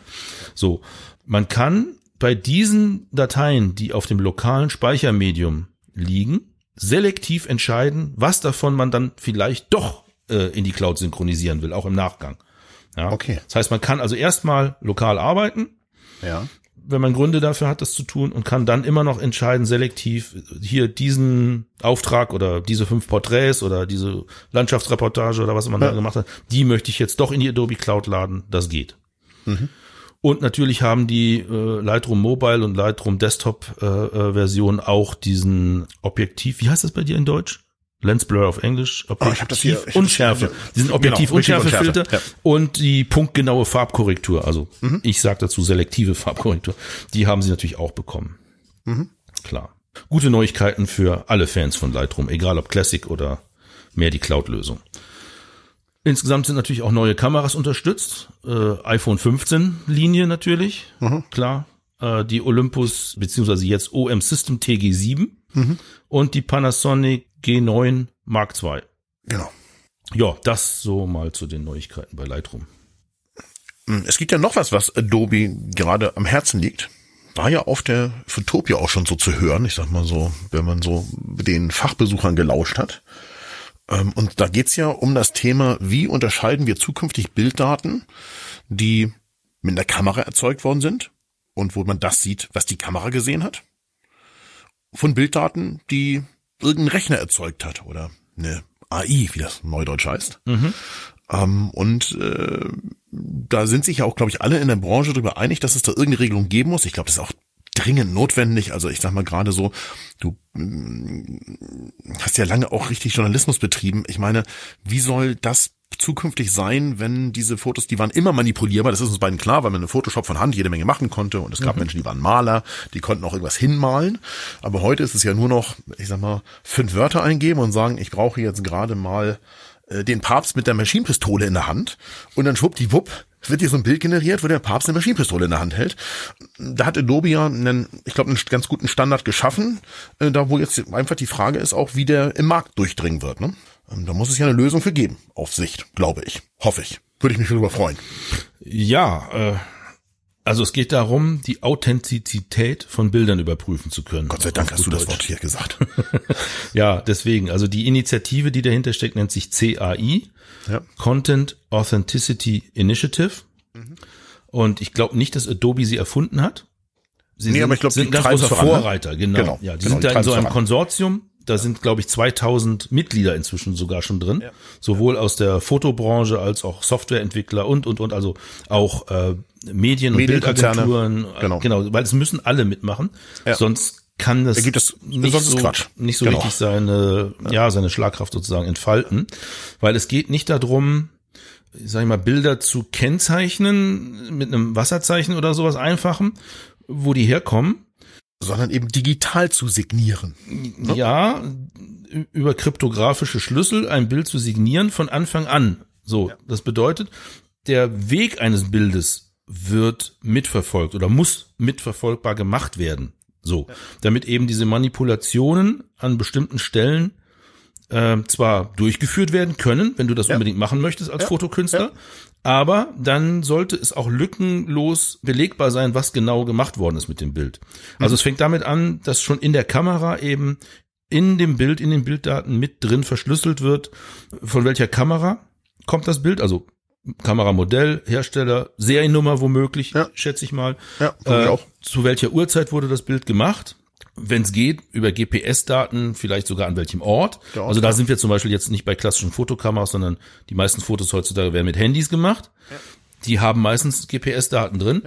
So, 0.55 0.81
man 1.25 1.49
kann 1.49 1.97
bei 2.19 2.35
diesen 2.35 3.09
Dateien, 3.13 3.75
die 3.75 3.93
auf 3.93 4.07
dem 4.07 4.19
lokalen 4.19 4.71
Speichermedium 4.71 5.69
liegen, 5.95 6.55
selektiv 6.75 7.47
entscheiden, 7.47 8.13
was 8.17 8.41
davon 8.41 8.75
man 8.75 8.91
dann 8.91 9.13
vielleicht 9.17 9.67
doch 9.71 10.05
äh, 10.29 10.49
in 10.57 10.65
die 10.65 10.73
Cloud 10.73 10.99
synchronisieren 10.99 11.63
will, 11.63 11.73
auch 11.73 11.87
im 11.87 11.95
Nachgang. 11.95 12.37
Ja? 12.97 13.13
Okay. 13.13 13.41
Das 13.47 13.57
heißt, 13.57 13.71
man 13.71 13.81
kann 13.81 14.01
also 14.01 14.15
erstmal 14.15 14.77
lokal 14.81 15.19
arbeiten. 15.19 15.77
Ja 16.23 16.49
wenn 16.87 17.01
man 17.01 17.15
Gründe 17.15 17.41
dafür 17.41 17.69
hat, 17.69 17.81
das 17.81 17.93
zu 17.93 18.03
tun 18.03 18.33
und 18.33 18.45
kann 18.45 18.67
dann 18.67 18.85
immer 18.85 19.05
noch 19.05 19.21
entscheiden, 19.21 19.67
selektiv 19.67 20.37
hier 20.61 20.89
diesen 20.89 21.67
Auftrag 21.83 22.33
oder 22.33 22.61
diese 22.61 22.87
fünf 22.87 23.07
Porträts 23.07 23.63
oder 23.63 23.87
diese 23.87 24.25
Landschaftsreportage 24.53 25.43
oder 25.43 25.55
was 25.55 25.69
man 25.69 25.81
ja. 25.81 25.89
da 25.89 25.95
gemacht 25.95 26.17
hat, 26.17 26.27
die 26.51 26.65
möchte 26.65 26.91
ich 26.91 26.99
jetzt 26.99 27.21
doch 27.21 27.33
in 27.33 27.41
die 27.41 27.49
Adobe 27.49 27.77
Cloud 27.77 28.07
laden. 28.07 28.45
Das 28.51 28.69
geht. 28.69 28.97
Mhm. 29.47 29.69
Und 30.21 30.41
natürlich 30.41 30.81
haben 30.81 31.07
die 31.07 31.41
äh, 31.41 31.81
Lightroom 31.81 32.21
Mobile 32.21 32.65
und 32.65 32.77
Lightroom 32.77 33.19
Desktop 33.19 33.67
äh, 33.83 33.87
äh, 33.87 34.33
Version 34.33 34.81
auch 34.81 35.15
diesen 35.15 35.87
Objektiv. 36.01 36.61
Wie 36.61 36.71
heißt 36.71 36.85
das 36.85 36.93
bei 36.93 37.05
dir 37.05 37.17
in 37.17 37.27
Deutsch? 37.27 37.64
Lens 38.05 38.25
Blur 38.25 38.47
auf 38.47 38.63
Englisch, 38.63 39.05
Objektiv 39.09 39.29
oh, 39.29 39.33
ich 39.33 39.41
hab 39.41 39.49
das 39.49 39.61
hier, 39.61 39.83
ich 39.87 39.97
Unschärfe. 39.97 40.51
Diesen 40.75 40.89
genau, 40.89 40.97
Objektiv 40.97 41.29
genau, 41.31 41.37
Unschärfefilter 41.37 42.05
ja. 42.11 42.21
und 42.43 42.79
die 42.79 43.05
punktgenaue 43.05 43.65
Farbkorrektur. 43.65 44.47
Also 44.47 44.69
mhm. 44.81 45.01
ich 45.03 45.21
sage 45.21 45.39
dazu 45.41 45.63
selektive 45.63 46.15
Farbkorrektur. 46.15 46.75
Die 47.15 47.27
haben 47.27 47.43
sie 47.43 47.51
natürlich 47.51 47.79
auch 47.79 47.93
bekommen. 47.93 48.39
Mhm. 48.85 49.11
Klar. 49.43 49.75
Gute 50.09 50.31
Neuigkeiten 50.31 50.87
für 50.87 51.25
alle 51.29 51.47
Fans 51.47 51.77
von 51.77 51.93
Lightroom, 51.93 52.29
egal 52.29 52.59
ob 52.59 52.69
Classic 52.69 53.07
oder 53.07 53.43
mehr 53.95 54.11
die 54.11 54.19
Cloud-Lösung. 54.19 54.81
Insgesamt 56.03 56.47
sind 56.47 56.57
natürlich 56.57 56.83
auch 56.83 56.93
neue 56.93 57.15
Kameras 57.15 57.55
unterstützt. 57.55 58.29
Äh, 58.45 58.83
iPhone 58.85 59.19
15 59.19 59.77
Linie 59.87 60.27
natürlich, 60.27 60.87
mhm. 61.01 61.25
klar. 61.31 61.67
Äh, 62.01 62.25
die 62.25 62.43
Olympus 62.43 63.17
beziehungsweise 63.19 63.65
jetzt 63.65 63.93
OM 63.93 64.21
System 64.21 64.59
TG7 64.59 65.29
mhm. 65.55 65.79
und 66.09 66.35
die 66.35 66.43
Panasonic 66.43 67.27
G9 67.45 68.07
Mark 68.25 68.55
II. 68.63 68.83
Genau. 69.27 69.51
Ja, 70.15 70.37
das 70.45 70.83
so 70.83 71.07
mal 71.07 71.33
zu 71.33 71.47
den 71.47 71.65
Neuigkeiten 71.65 72.17
bei 72.17 72.25
Lightroom. 72.25 72.67
Hm, 73.87 74.05
es 74.07 74.19
gibt 74.19 74.33
ja 74.33 74.39
noch 74.39 74.57
was, 74.57 74.73
was 74.73 74.95
Adobe 74.97 75.49
gerade 75.75 76.17
am 76.17 76.27
Herzen 76.27 76.61
liegt. 76.61 76.91
War 77.35 77.51
ja 77.51 77.63
auf 77.63 77.83
der 77.83 78.13
Photopia 78.27 78.77
auch 78.77 78.89
schon 78.89 79.07
so 79.07 79.17
zu 79.17 79.41
hören, 79.41 79.65
ich 79.65 79.75
sag 79.75 79.91
mal 79.91 80.05
so, 80.05 80.33
wenn 80.51 80.65
man 80.65 80.83
so 80.83 81.07
den 81.21 81.71
Fachbesuchern 81.71 82.37
gelauscht 82.37 82.79
hat. 82.79 83.03
Ähm, 83.89 84.13
und 84.15 84.41
da 84.41 84.49
geht's 84.49 84.77
ja 84.77 84.89
um 84.89 85.15
das 85.15 85.33
Thema, 85.33 85.77
wie 85.81 86.07
unterscheiden 86.07 86.67
wir 86.67 86.77
zukünftig 86.77 87.33
Bilddaten, 87.33 88.05
die 88.69 89.13
mit 89.63 89.77
der 89.77 89.85
Kamera 89.85 90.23
erzeugt 90.23 90.65
worden 90.65 90.81
sind 90.81 91.11
und 91.55 91.77
wo 91.77 91.85
man 91.85 92.01
das 92.01 92.23
sieht, 92.23 92.49
was 92.53 92.67
die 92.67 92.79
Kamera 92.79 93.11
gesehen 93.11 93.43
hat, 93.43 93.63
von 94.93 95.15
Bilddaten, 95.15 95.81
die 95.91 96.23
irgendein 96.61 96.89
Rechner 96.89 97.17
erzeugt 97.17 97.65
hat 97.65 97.85
oder 97.85 98.11
eine 98.37 98.63
AI, 98.91 99.29
wie 99.33 99.39
das 99.39 99.65
neudeutsch 99.65 100.07
heißt. 100.07 100.41
Mhm. 100.47 100.75
Ähm, 101.31 101.71
und 101.71 102.13
äh, 102.21 102.69
da 103.11 103.67
sind 103.67 103.85
sich 103.85 103.99
ja 103.99 104.05
auch, 104.05 104.17
glaube 104.17 104.31
ich, 104.31 104.43
alle 104.43 104.59
in 104.59 104.69
der 104.69 104.77
Branche 104.77 105.13
darüber 105.13 105.39
einig, 105.39 105.61
dass 105.61 105.77
es 105.77 105.83
da 105.83 105.93
irgendeine 105.93 106.21
Regelung 106.21 106.49
geben 106.49 106.71
muss. 106.71 106.85
Ich 106.85 106.93
glaube, 106.93 107.07
das 107.07 107.17
ist 107.17 107.23
auch 107.23 107.33
dringend 107.75 108.15
notwendig. 108.15 108.73
Also 108.73 108.89
ich 108.89 109.01
sag 109.01 109.13
mal 109.13 109.25
gerade 109.25 109.53
so, 109.53 109.73
du 110.21 110.37
mm, 110.55 111.39
hast 112.21 112.39
ja 112.39 112.45
lange 112.45 112.71
auch 112.73 112.91
richtig 112.91 113.15
Journalismus 113.15 113.59
betrieben. 113.59 114.05
Ich 114.07 114.19
meine, 114.19 114.45
wie 114.85 115.01
soll 115.01 115.35
das 115.35 115.74
zukünftig 115.99 116.53
sein, 116.53 116.99
wenn 116.99 117.33
diese 117.33 117.57
Fotos, 117.57 117.87
die 117.87 117.99
waren 117.99 118.11
immer 118.11 118.33
manipulierbar, 118.33 118.93
das 118.93 119.01
ist 119.01 119.09
uns 119.09 119.19
beiden 119.19 119.39
klar, 119.39 119.65
weil 119.65 119.71
man 119.71 119.83
in 119.83 119.89
Photoshop 119.89 120.27
von 120.27 120.41
Hand 120.41 120.55
jede 120.55 120.69
Menge 120.69 120.85
machen 120.85 121.11
konnte 121.11 121.41
und 121.41 121.53
es 121.53 121.61
gab 121.61 121.77
mhm. 121.77 121.81
Menschen, 121.81 121.99
die 121.99 122.05
waren 122.05 122.21
Maler, 122.21 122.63
die 122.95 123.01
konnten 123.01 123.25
auch 123.25 123.33
irgendwas 123.33 123.57
hinmalen, 123.57 124.19
aber 124.63 124.83
heute 124.83 125.03
ist 125.03 125.15
es 125.15 125.23
ja 125.23 125.35
nur 125.35 125.49
noch, 125.49 125.77
ich 125.99 126.09
sag 126.09 126.21
mal, 126.21 126.43
fünf 126.63 126.95
Wörter 126.95 127.23
eingeben 127.23 127.61
und 127.61 127.73
sagen, 127.73 127.99
ich 127.99 128.11
brauche 128.11 128.41
jetzt 128.41 128.65
gerade 128.65 128.95
mal 128.95 129.39
äh, 129.89 130.05
den 130.05 130.21
Papst 130.21 130.57
mit 130.57 130.67
der 130.67 130.75
Maschinenpistole 130.75 131.47
in 131.47 131.55
der 131.55 131.67
Hand 131.67 131.97
und 132.35 132.45
dann 132.45 132.57
schwuppdiwupp 132.57 133.11
wird 133.51 133.61
hier 133.61 133.69
so 133.69 133.77
ein 133.77 133.83
Bild 133.83 134.01
generiert, 134.01 134.43
wo 134.43 134.49
der 134.49 134.59
Papst 134.59 134.89
eine 134.89 134.97
Maschinenpistole 134.97 135.45
in 135.45 135.51
der 135.51 135.61
Hand 135.61 135.75
hält. 135.77 135.97
Da 136.59 136.87
hat 136.87 136.97
Adobe 136.97 137.29
ja 137.29 137.45
einen, 137.45 137.89
ich 138.07 138.15
glaube, 138.15 138.31
einen 138.31 138.41
ganz 138.49 138.69
guten 138.69 138.89
Standard 138.89 139.25
geschaffen, 139.25 139.81
äh, 140.19 140.31
da 140.31 140.49
wo 140.49 140.59
jetzt 140.59 140.93
einfach 140.93 141.17
die 141.17 141.27
Frage 141.27 141.59
ist 141.59 141.75
auch, 141.75 141.95
wie 141.95 142.07
der 142.07 142.37
im 142.37 142.47
Markt 142.47 142.79
durchdringen 142.79 143.23
wird. 143.23 143.41
Ne? 143.41 143.55
Ähm, 143.91 144.07
da 144.07 144.13
muss 144.13 144.31
es 144.31 144.39
ja 144.39 144.47
eine 144.47 144.57
Lösung 144.57 144.81
für 144.81 144.93
geben, 144.93 145.19
auf 145.35 145.55
Sicht, 145.55 145.95
glaube 145.95 146.23
ich. 146.25 146.43
Hoffe 146.61 146.83
ich. 146.83 147.01
Würde 147.21 147.35
ich 147.35 147.39
mich 147.39 147.49
darüber 147.49 147.71
freuen. 147.71 147.97
Ja, 148.61 149.29
äh, 149.33 149.57
also 150.45 150.63
es 150.63 150.75
geht 150.75 150.93
darum, 150.93 151.41
die 151.41 151.63
Authentizität 151.63 152.85
von 152.85 153.11
Bildern 153.11 153.39
überprüfen 153.39 153.91
zu 153.91 154.03
können. 154.03 154.29
Gott 154.29 154.43
sei 154.43 154.51
Dank 154.51 154.73
hast 154.73 154.87
du 154.87 154.91
das 154.91 155.07
Wort 155.07 155.23
hier 155.23 155.37
gesagt. 155.37 155.79
ja, 156.75 157.01
deswegen, 157.01 157.51
also 157.51 157.67
die 157.67 157.87
Initiative, 157.87 158.53
die 158.53 158.61
dahinter 158.61 158.93
steckt, 158.93 159.17
nennt 159.17 159.33
sich 159.33 159.51
CAI, 159.51 160.23
ja. 160.69 160.83
Content 160.99 161.57
Authenticity 161.71 162.63
Initiative. 162.75 163.33
Mhm. 163.73 163.95
Und 164.49 164.83
ich 164.83 164.93
glaube 164.93 165.17
nicht, 165.17 165.35
dass 165.35 165.49
Adobe 165.49 165.87
sie 165.87 165.97
erfunden 165.97 166.43
hat. 166.43 166.67
Sie 167.37 167.49
nee, 167.49 167.55
sind, 167.55 167.65
aber 167.65 167.75
ich 167.75 167.81
glaube, 167.81 167.95
sind 167.95 168.13
ganz 168.13 168.27
großer 168.27 168.51
ne? 168.51 168.57
Vorreiter, 168.57 169.17
genau. 169.17 169.39
genau. 169.39 169.59
Ja, 169.63 169.77
die 169.77 169.85
genau, 169.87 169.95
sind 169.95 170.05
da 170.05 170.11
in 170.11 170.23
so 170.23 170.35
einem 170.35 170.49
Konsortium 170.51 171.31
da 171.47 171.59
sind, 171.59 171.83
glaube 171.83 172.01
ich, 172.01 172.09
2000 172.09 172.91
Mitglieder 172.91 173.35
inzwischen 173.35 173.75
sogar 173.75 174.03
schon 174.03 174.21
drin, 174.21 174.41
ja. 174.43 174.51
sowohl 174.81 175.17
aus 175.17 175.37
der 175.37 175.61
Fotobranche 175.61 176.39
als 176.39 176.65
auch 176.65 176.83
Softwareentwickler 176.83 177.67
und 177.67 177.87
und 177.87 178.01
und 178.01 178.13
also 178.13 178.35
auch 178.69 179.09
äh, 179.09 179.35
Medien 179.73 180.15
und 180.15 180.27
Bildagenturen. 180.27 181.27
Genau. 181.41 181.59
genau, 181.59 181.93
weil 181.93 182.03
es 182.03 182.13
müssen 182.13 182.45
alle 182.45 182.65
mitmachen, 182.65 183.11
ja. 183.45 183.55
sonst 183.55 184.03
kann 184.17 184.45
das, 184.45 184.57
das 184.57 184.65
nicht, 185.03 185.33
so, 185.41 185.59
nicht 185.97 186.19
so 186.19 186.25
genau. 186.25 186.39
richtig 186.39 186.55
seine 186.55 187.35
ja. 187.51 187.71
seine 187.71 187.91
Schlagkraft 187.91 188.33
sozusagen 188.33 188.67
entfalten, 188.67 189.27
weil 189.81 189.97
es 189.97 190.09
geht 190.09 190.31
nicht 190.31 190.49
darum, 190.51 191.09
sag 191.73 192.03
ich 192.03 192.09
mal, 192.09 192.19
Bilder 192.19 192.61
zu 192.61 192.85
kennzeichnen 192.85 194.37
mit 194.37 194.49
einem 194.49 194.77
Wasserzeichen 194.77 195.37
oder 195.37 195.55
sowas 195.55 195.77
einfachen, 195.77 196.35
wo 196.87 197.13
die 197.13 197.25
herkommen, 197.25 197.87
sondern 198.45 198.71
eben 198.71 198.89
digital 198.89 199.51
zu 199.51 199.69
signieren. 199.69 200.35
Ne? 200.79 200.95
Ja, 200.95 201.43
über 202.33 202.55
kryptografische 202.55 203.41
Schlüssel 203.41 203.89
ein 203.89 204.09
Bild 204.09 204.29
zu 204.29 204.39
signieren 204.39 204.91
von 204.91 205.09
Anfang 205.09 205.47
an. 205.47 205.85
So, 206.03 206.29
ja. 206.29 206.37
das 206.47 206.63
bedeutet, 206.63 207.11
der 207.67 208.11
Weg 208.11 208.41
eines 208.41 208.71
Bildes 208.71 209.33
wird 209.47 210.17
mitverfolgt 210.23 210.95
oder 210.95 211.09
muss 211.09 211.55
mitverfolgbar 211.59 212.35
gemacht 212.35 212.79
werden. 212.79 213.13
So, 213.43 213.67
ja. 213.69 213.75
damit 214.01 214.25
eben 214.25 214.47
diese 214.47 214.65
Manipulationen 214.65 215.85
an 215.99 216.19
bestimmten 216.19 216.59
Stellen 216.59 217.13
äh, 217.95 218.17
zwar 218.27 218.73
durchgeführt 218.77 219.33
werden 219.33 219.57
können, 219.57 219.95
wenn 219.97 220.09
du 220.09 220.15
das 220.15 220.29
Ja. 220.29 220.35
unbedingt 220.35 220.59
machen 220.59 220.81
möchtest 220.81 221.11
als 221.11 221.23
Ja. 221.23 221.29
Fotokünstler, 221.29 221.81
Ja. 221.81 221.91
aber 222.43 222.89
dann 222.99 223.43
sollte 223.43 223.77
es 223.77 223.93
auch 223.93 224.09
lückenlos 224.09 225.19
belegbar 225.23 225.71
sein, 225.71 225.95
was 225.95 226.13
genau 226.13 226.45
gemacht 226.45 226.79
worden 226.79 226.97
ist 226.97 227.09
mit 227.09 227.21
dem 227.21 227.33
Bild. 227.35 227.61
Mhm. 227.99 228.05
Also 228.05 228.15
es 228.15 228.23
fängt 228.23 228.41
damit 228.41 228.63
an, 228.65 229.01
dass 229.05 229.23
schon 229.23 229.39
in 229.39 229.53
der 229.53 229.65
Kamera 229.65 230.19
eben 230.19 230.59
in 231.11 231.39
dem 231.39 231.57
Bild, 231.57 231.81
in 231.81 231.91
den 231.91 232.05
Bilddaten 232.05 232.59
mit 232.59 232.83
drin 232.83 233.05
verschlüsselt 233.05 233.61
wird, 233.61 233.91
von 234.43 234.65
welcher 234.65 234.89
Kamera 234.89 235.39
kommt 235.87 236.09
das 236.09 236.23
Bild, 236.23 236.41
also 236.41 236.67
Kameramodell, 237.23 238.03
Hersteller, 238.07 238.71
Seriennummer 238.79 239.41
womöglich, 239.41 239.91
Ja. 239.93 240.09
schätze 240.15 240.45
ich 240.47 240.53
mal. 240.53 240.77
Ja, 240.99 241.15
Äh, 241.27 241.47
auch. 241.49 241.61
zu 241.83 242.03
welcher 242.03 242.31
Uhrzeit 242.33 242.73
wurde 242.73 242.89
das 242.89 243.03
Bild 243.03 243.27
gemacht? 243.27 243.77
Wenn 244.17 244.43
es 244.43 244.53
geht, 244.53 244.81
über 244.93 245.11
GPS-Daten, 245.11 246.15
vielleicht 246.15 246.47
sogar 246.47 246.69
an 246.69 246.77
welchem 246.77 247.03
Ort. 247.03 247.41
Ort, 247.57 247.69
also 247.69 247.81
da 247.81 247.93
sind 247.93 248.09
wir 248.09 248.17
zum 248.17 248.31
Beispiel 248.31 248.51
jetzt 248.51 248.71
nicht 248.71 248.85
bei 248.85 248.95
klassischen 248.95 249.33
Fotokameras, 249.33 249.91
sondern 249.91 250.19
die 250.51 250.55
meisten 250.55 250.81
Fotos 250.81 251.13
heutzutage 251.13 251.53
werden 251.53 251.67
mit 251.67 251.77
Handys 251.77 252.09
gemacht. 252.09 252.51
Die 253.25 253.41
haben 253.41 253.61
meistens 253.61 254.07
GPS-Daten 254.07 254.79
drin. 254.79 255.03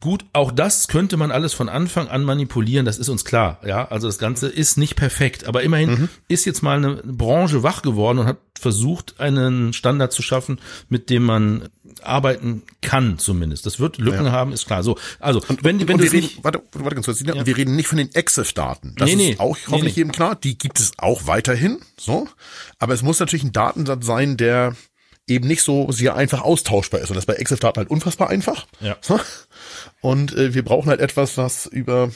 Gut, 0.00 0.26
auch 0.34 0.52
das 0.52 0.88
könnte 0.88 1.16
man 1.16 1.30
alles 1.30 1.54
von 1.54 1.70
Anfang 1.70 2.08
an 2.08 2.24
manipulieren, 2.24 2.84
das 2.84 2.98
ist 2.98 3.08
uns 3.08 3.24
klar. 3.24 3.58
Ja, 3.64 3.88
also 3.88 4.06
das 4.06 4.18
Ganze 4.18 4.48
ist 4.48 4.76
nicht 4.76 4.96
perfekt, 4.96 5.46
aber 5.46 5.62
immerhin 5.62 5.90
Mhm. 5.90 6.08
ist 6.28 6.44
jetzt 6.44 6.62
mal 6.62 6.76
eine 6.76 6.96
Branche 6.96 7.62
wach 7.62 7.80
geworden 7.80 8.18
und 8.18 8.26
hat 8.26 8.36
versucht, 8.58 9.18
einen 9.18 9.72
Standard 9.72 10.12
zu 10.12 10.20
schaffen, 10.20 10.60
mit 10.90 11.08
dem 11.08 11.22
man 11.24 11.68
arbeiten 12.02 12.62
kann, 12.82 13.18
zumindest. 13.18 13.64
Das 13.64 13.80
wird 13.80 13.96
Lücken 13.96 14.30
haben, 14.30 14.52
ist 14.52 14.66
klar. 14.66 14.82
So, 14.82 14.98
also 15.20 15.40
wenn, 15.62 15.80
wenn 15.80 15.80
und 15.80 15.88
du 15.88 15.98
wir 16.00 16.04
es 16.06 16.12
reden, 16.12 16.22
nicht, 16.24 16.44
warte, 16.44 16.62
warte 16.72 16.94
ganz 16.96 17.06
kurz, 17.06 17.22
und 17.22 17.46
wir 17.46 17.56
reden 17.56 17.74
nicht 17.76 17.88
von 17.88 17.96
den 17.98 18.10
EXIF-Daten. 18.14 18.94
Das 18.98 19.08
Nee, 19.08 19.16
nee. 19.16 19.30
ist 19.32 19.40
auch 19.40 19.56
hoffentlich 19.68 19.94
nee. 19.96 20.00
jedem 20.00 20.12
klar. 20.12 20.34
Die 20.34 20.58
gibt 20.58 20.80
es 20.80 20.92
auch 20.98 21.26
weiterhin, 21.26 21.78
so. 21.98 22.28
Aber 22.78 22.92
es 22.92 23.02
muss 23.02 23.20
natürlich 23.20 23.44
ein 23.44 23.52
Datensatz 23.52 24.04
sein, 24.04 24.36
der 24.36 24.76
eben 25.26 25.48
nicht 25.48 25.62
so 25.62 25.90
sehr 25.90 26.16
einfach 26.16 26.42
austauschbar 26.42 27.00
ist. 27.00 27.10
Und 27.10 27.16
das 27.16 27.22
ist 27.22 27.26
bei 27.26 27.36
EXIF-Daten 27.36 27.78
halt 27.78 27.90
unfassbar 27.90 28.30
einfach. 28.30 28.66
Ja. 28.80 28.96
So. 29.00 29.18
Und 30.00 30.34
äh, 30.34 30.54
wir 30.54 30.64
brauchen 30.64 30.90
halt 30.90 31.00
etwas, 31.00 31.38
was 31.38 31.66
über, 31.66 32.10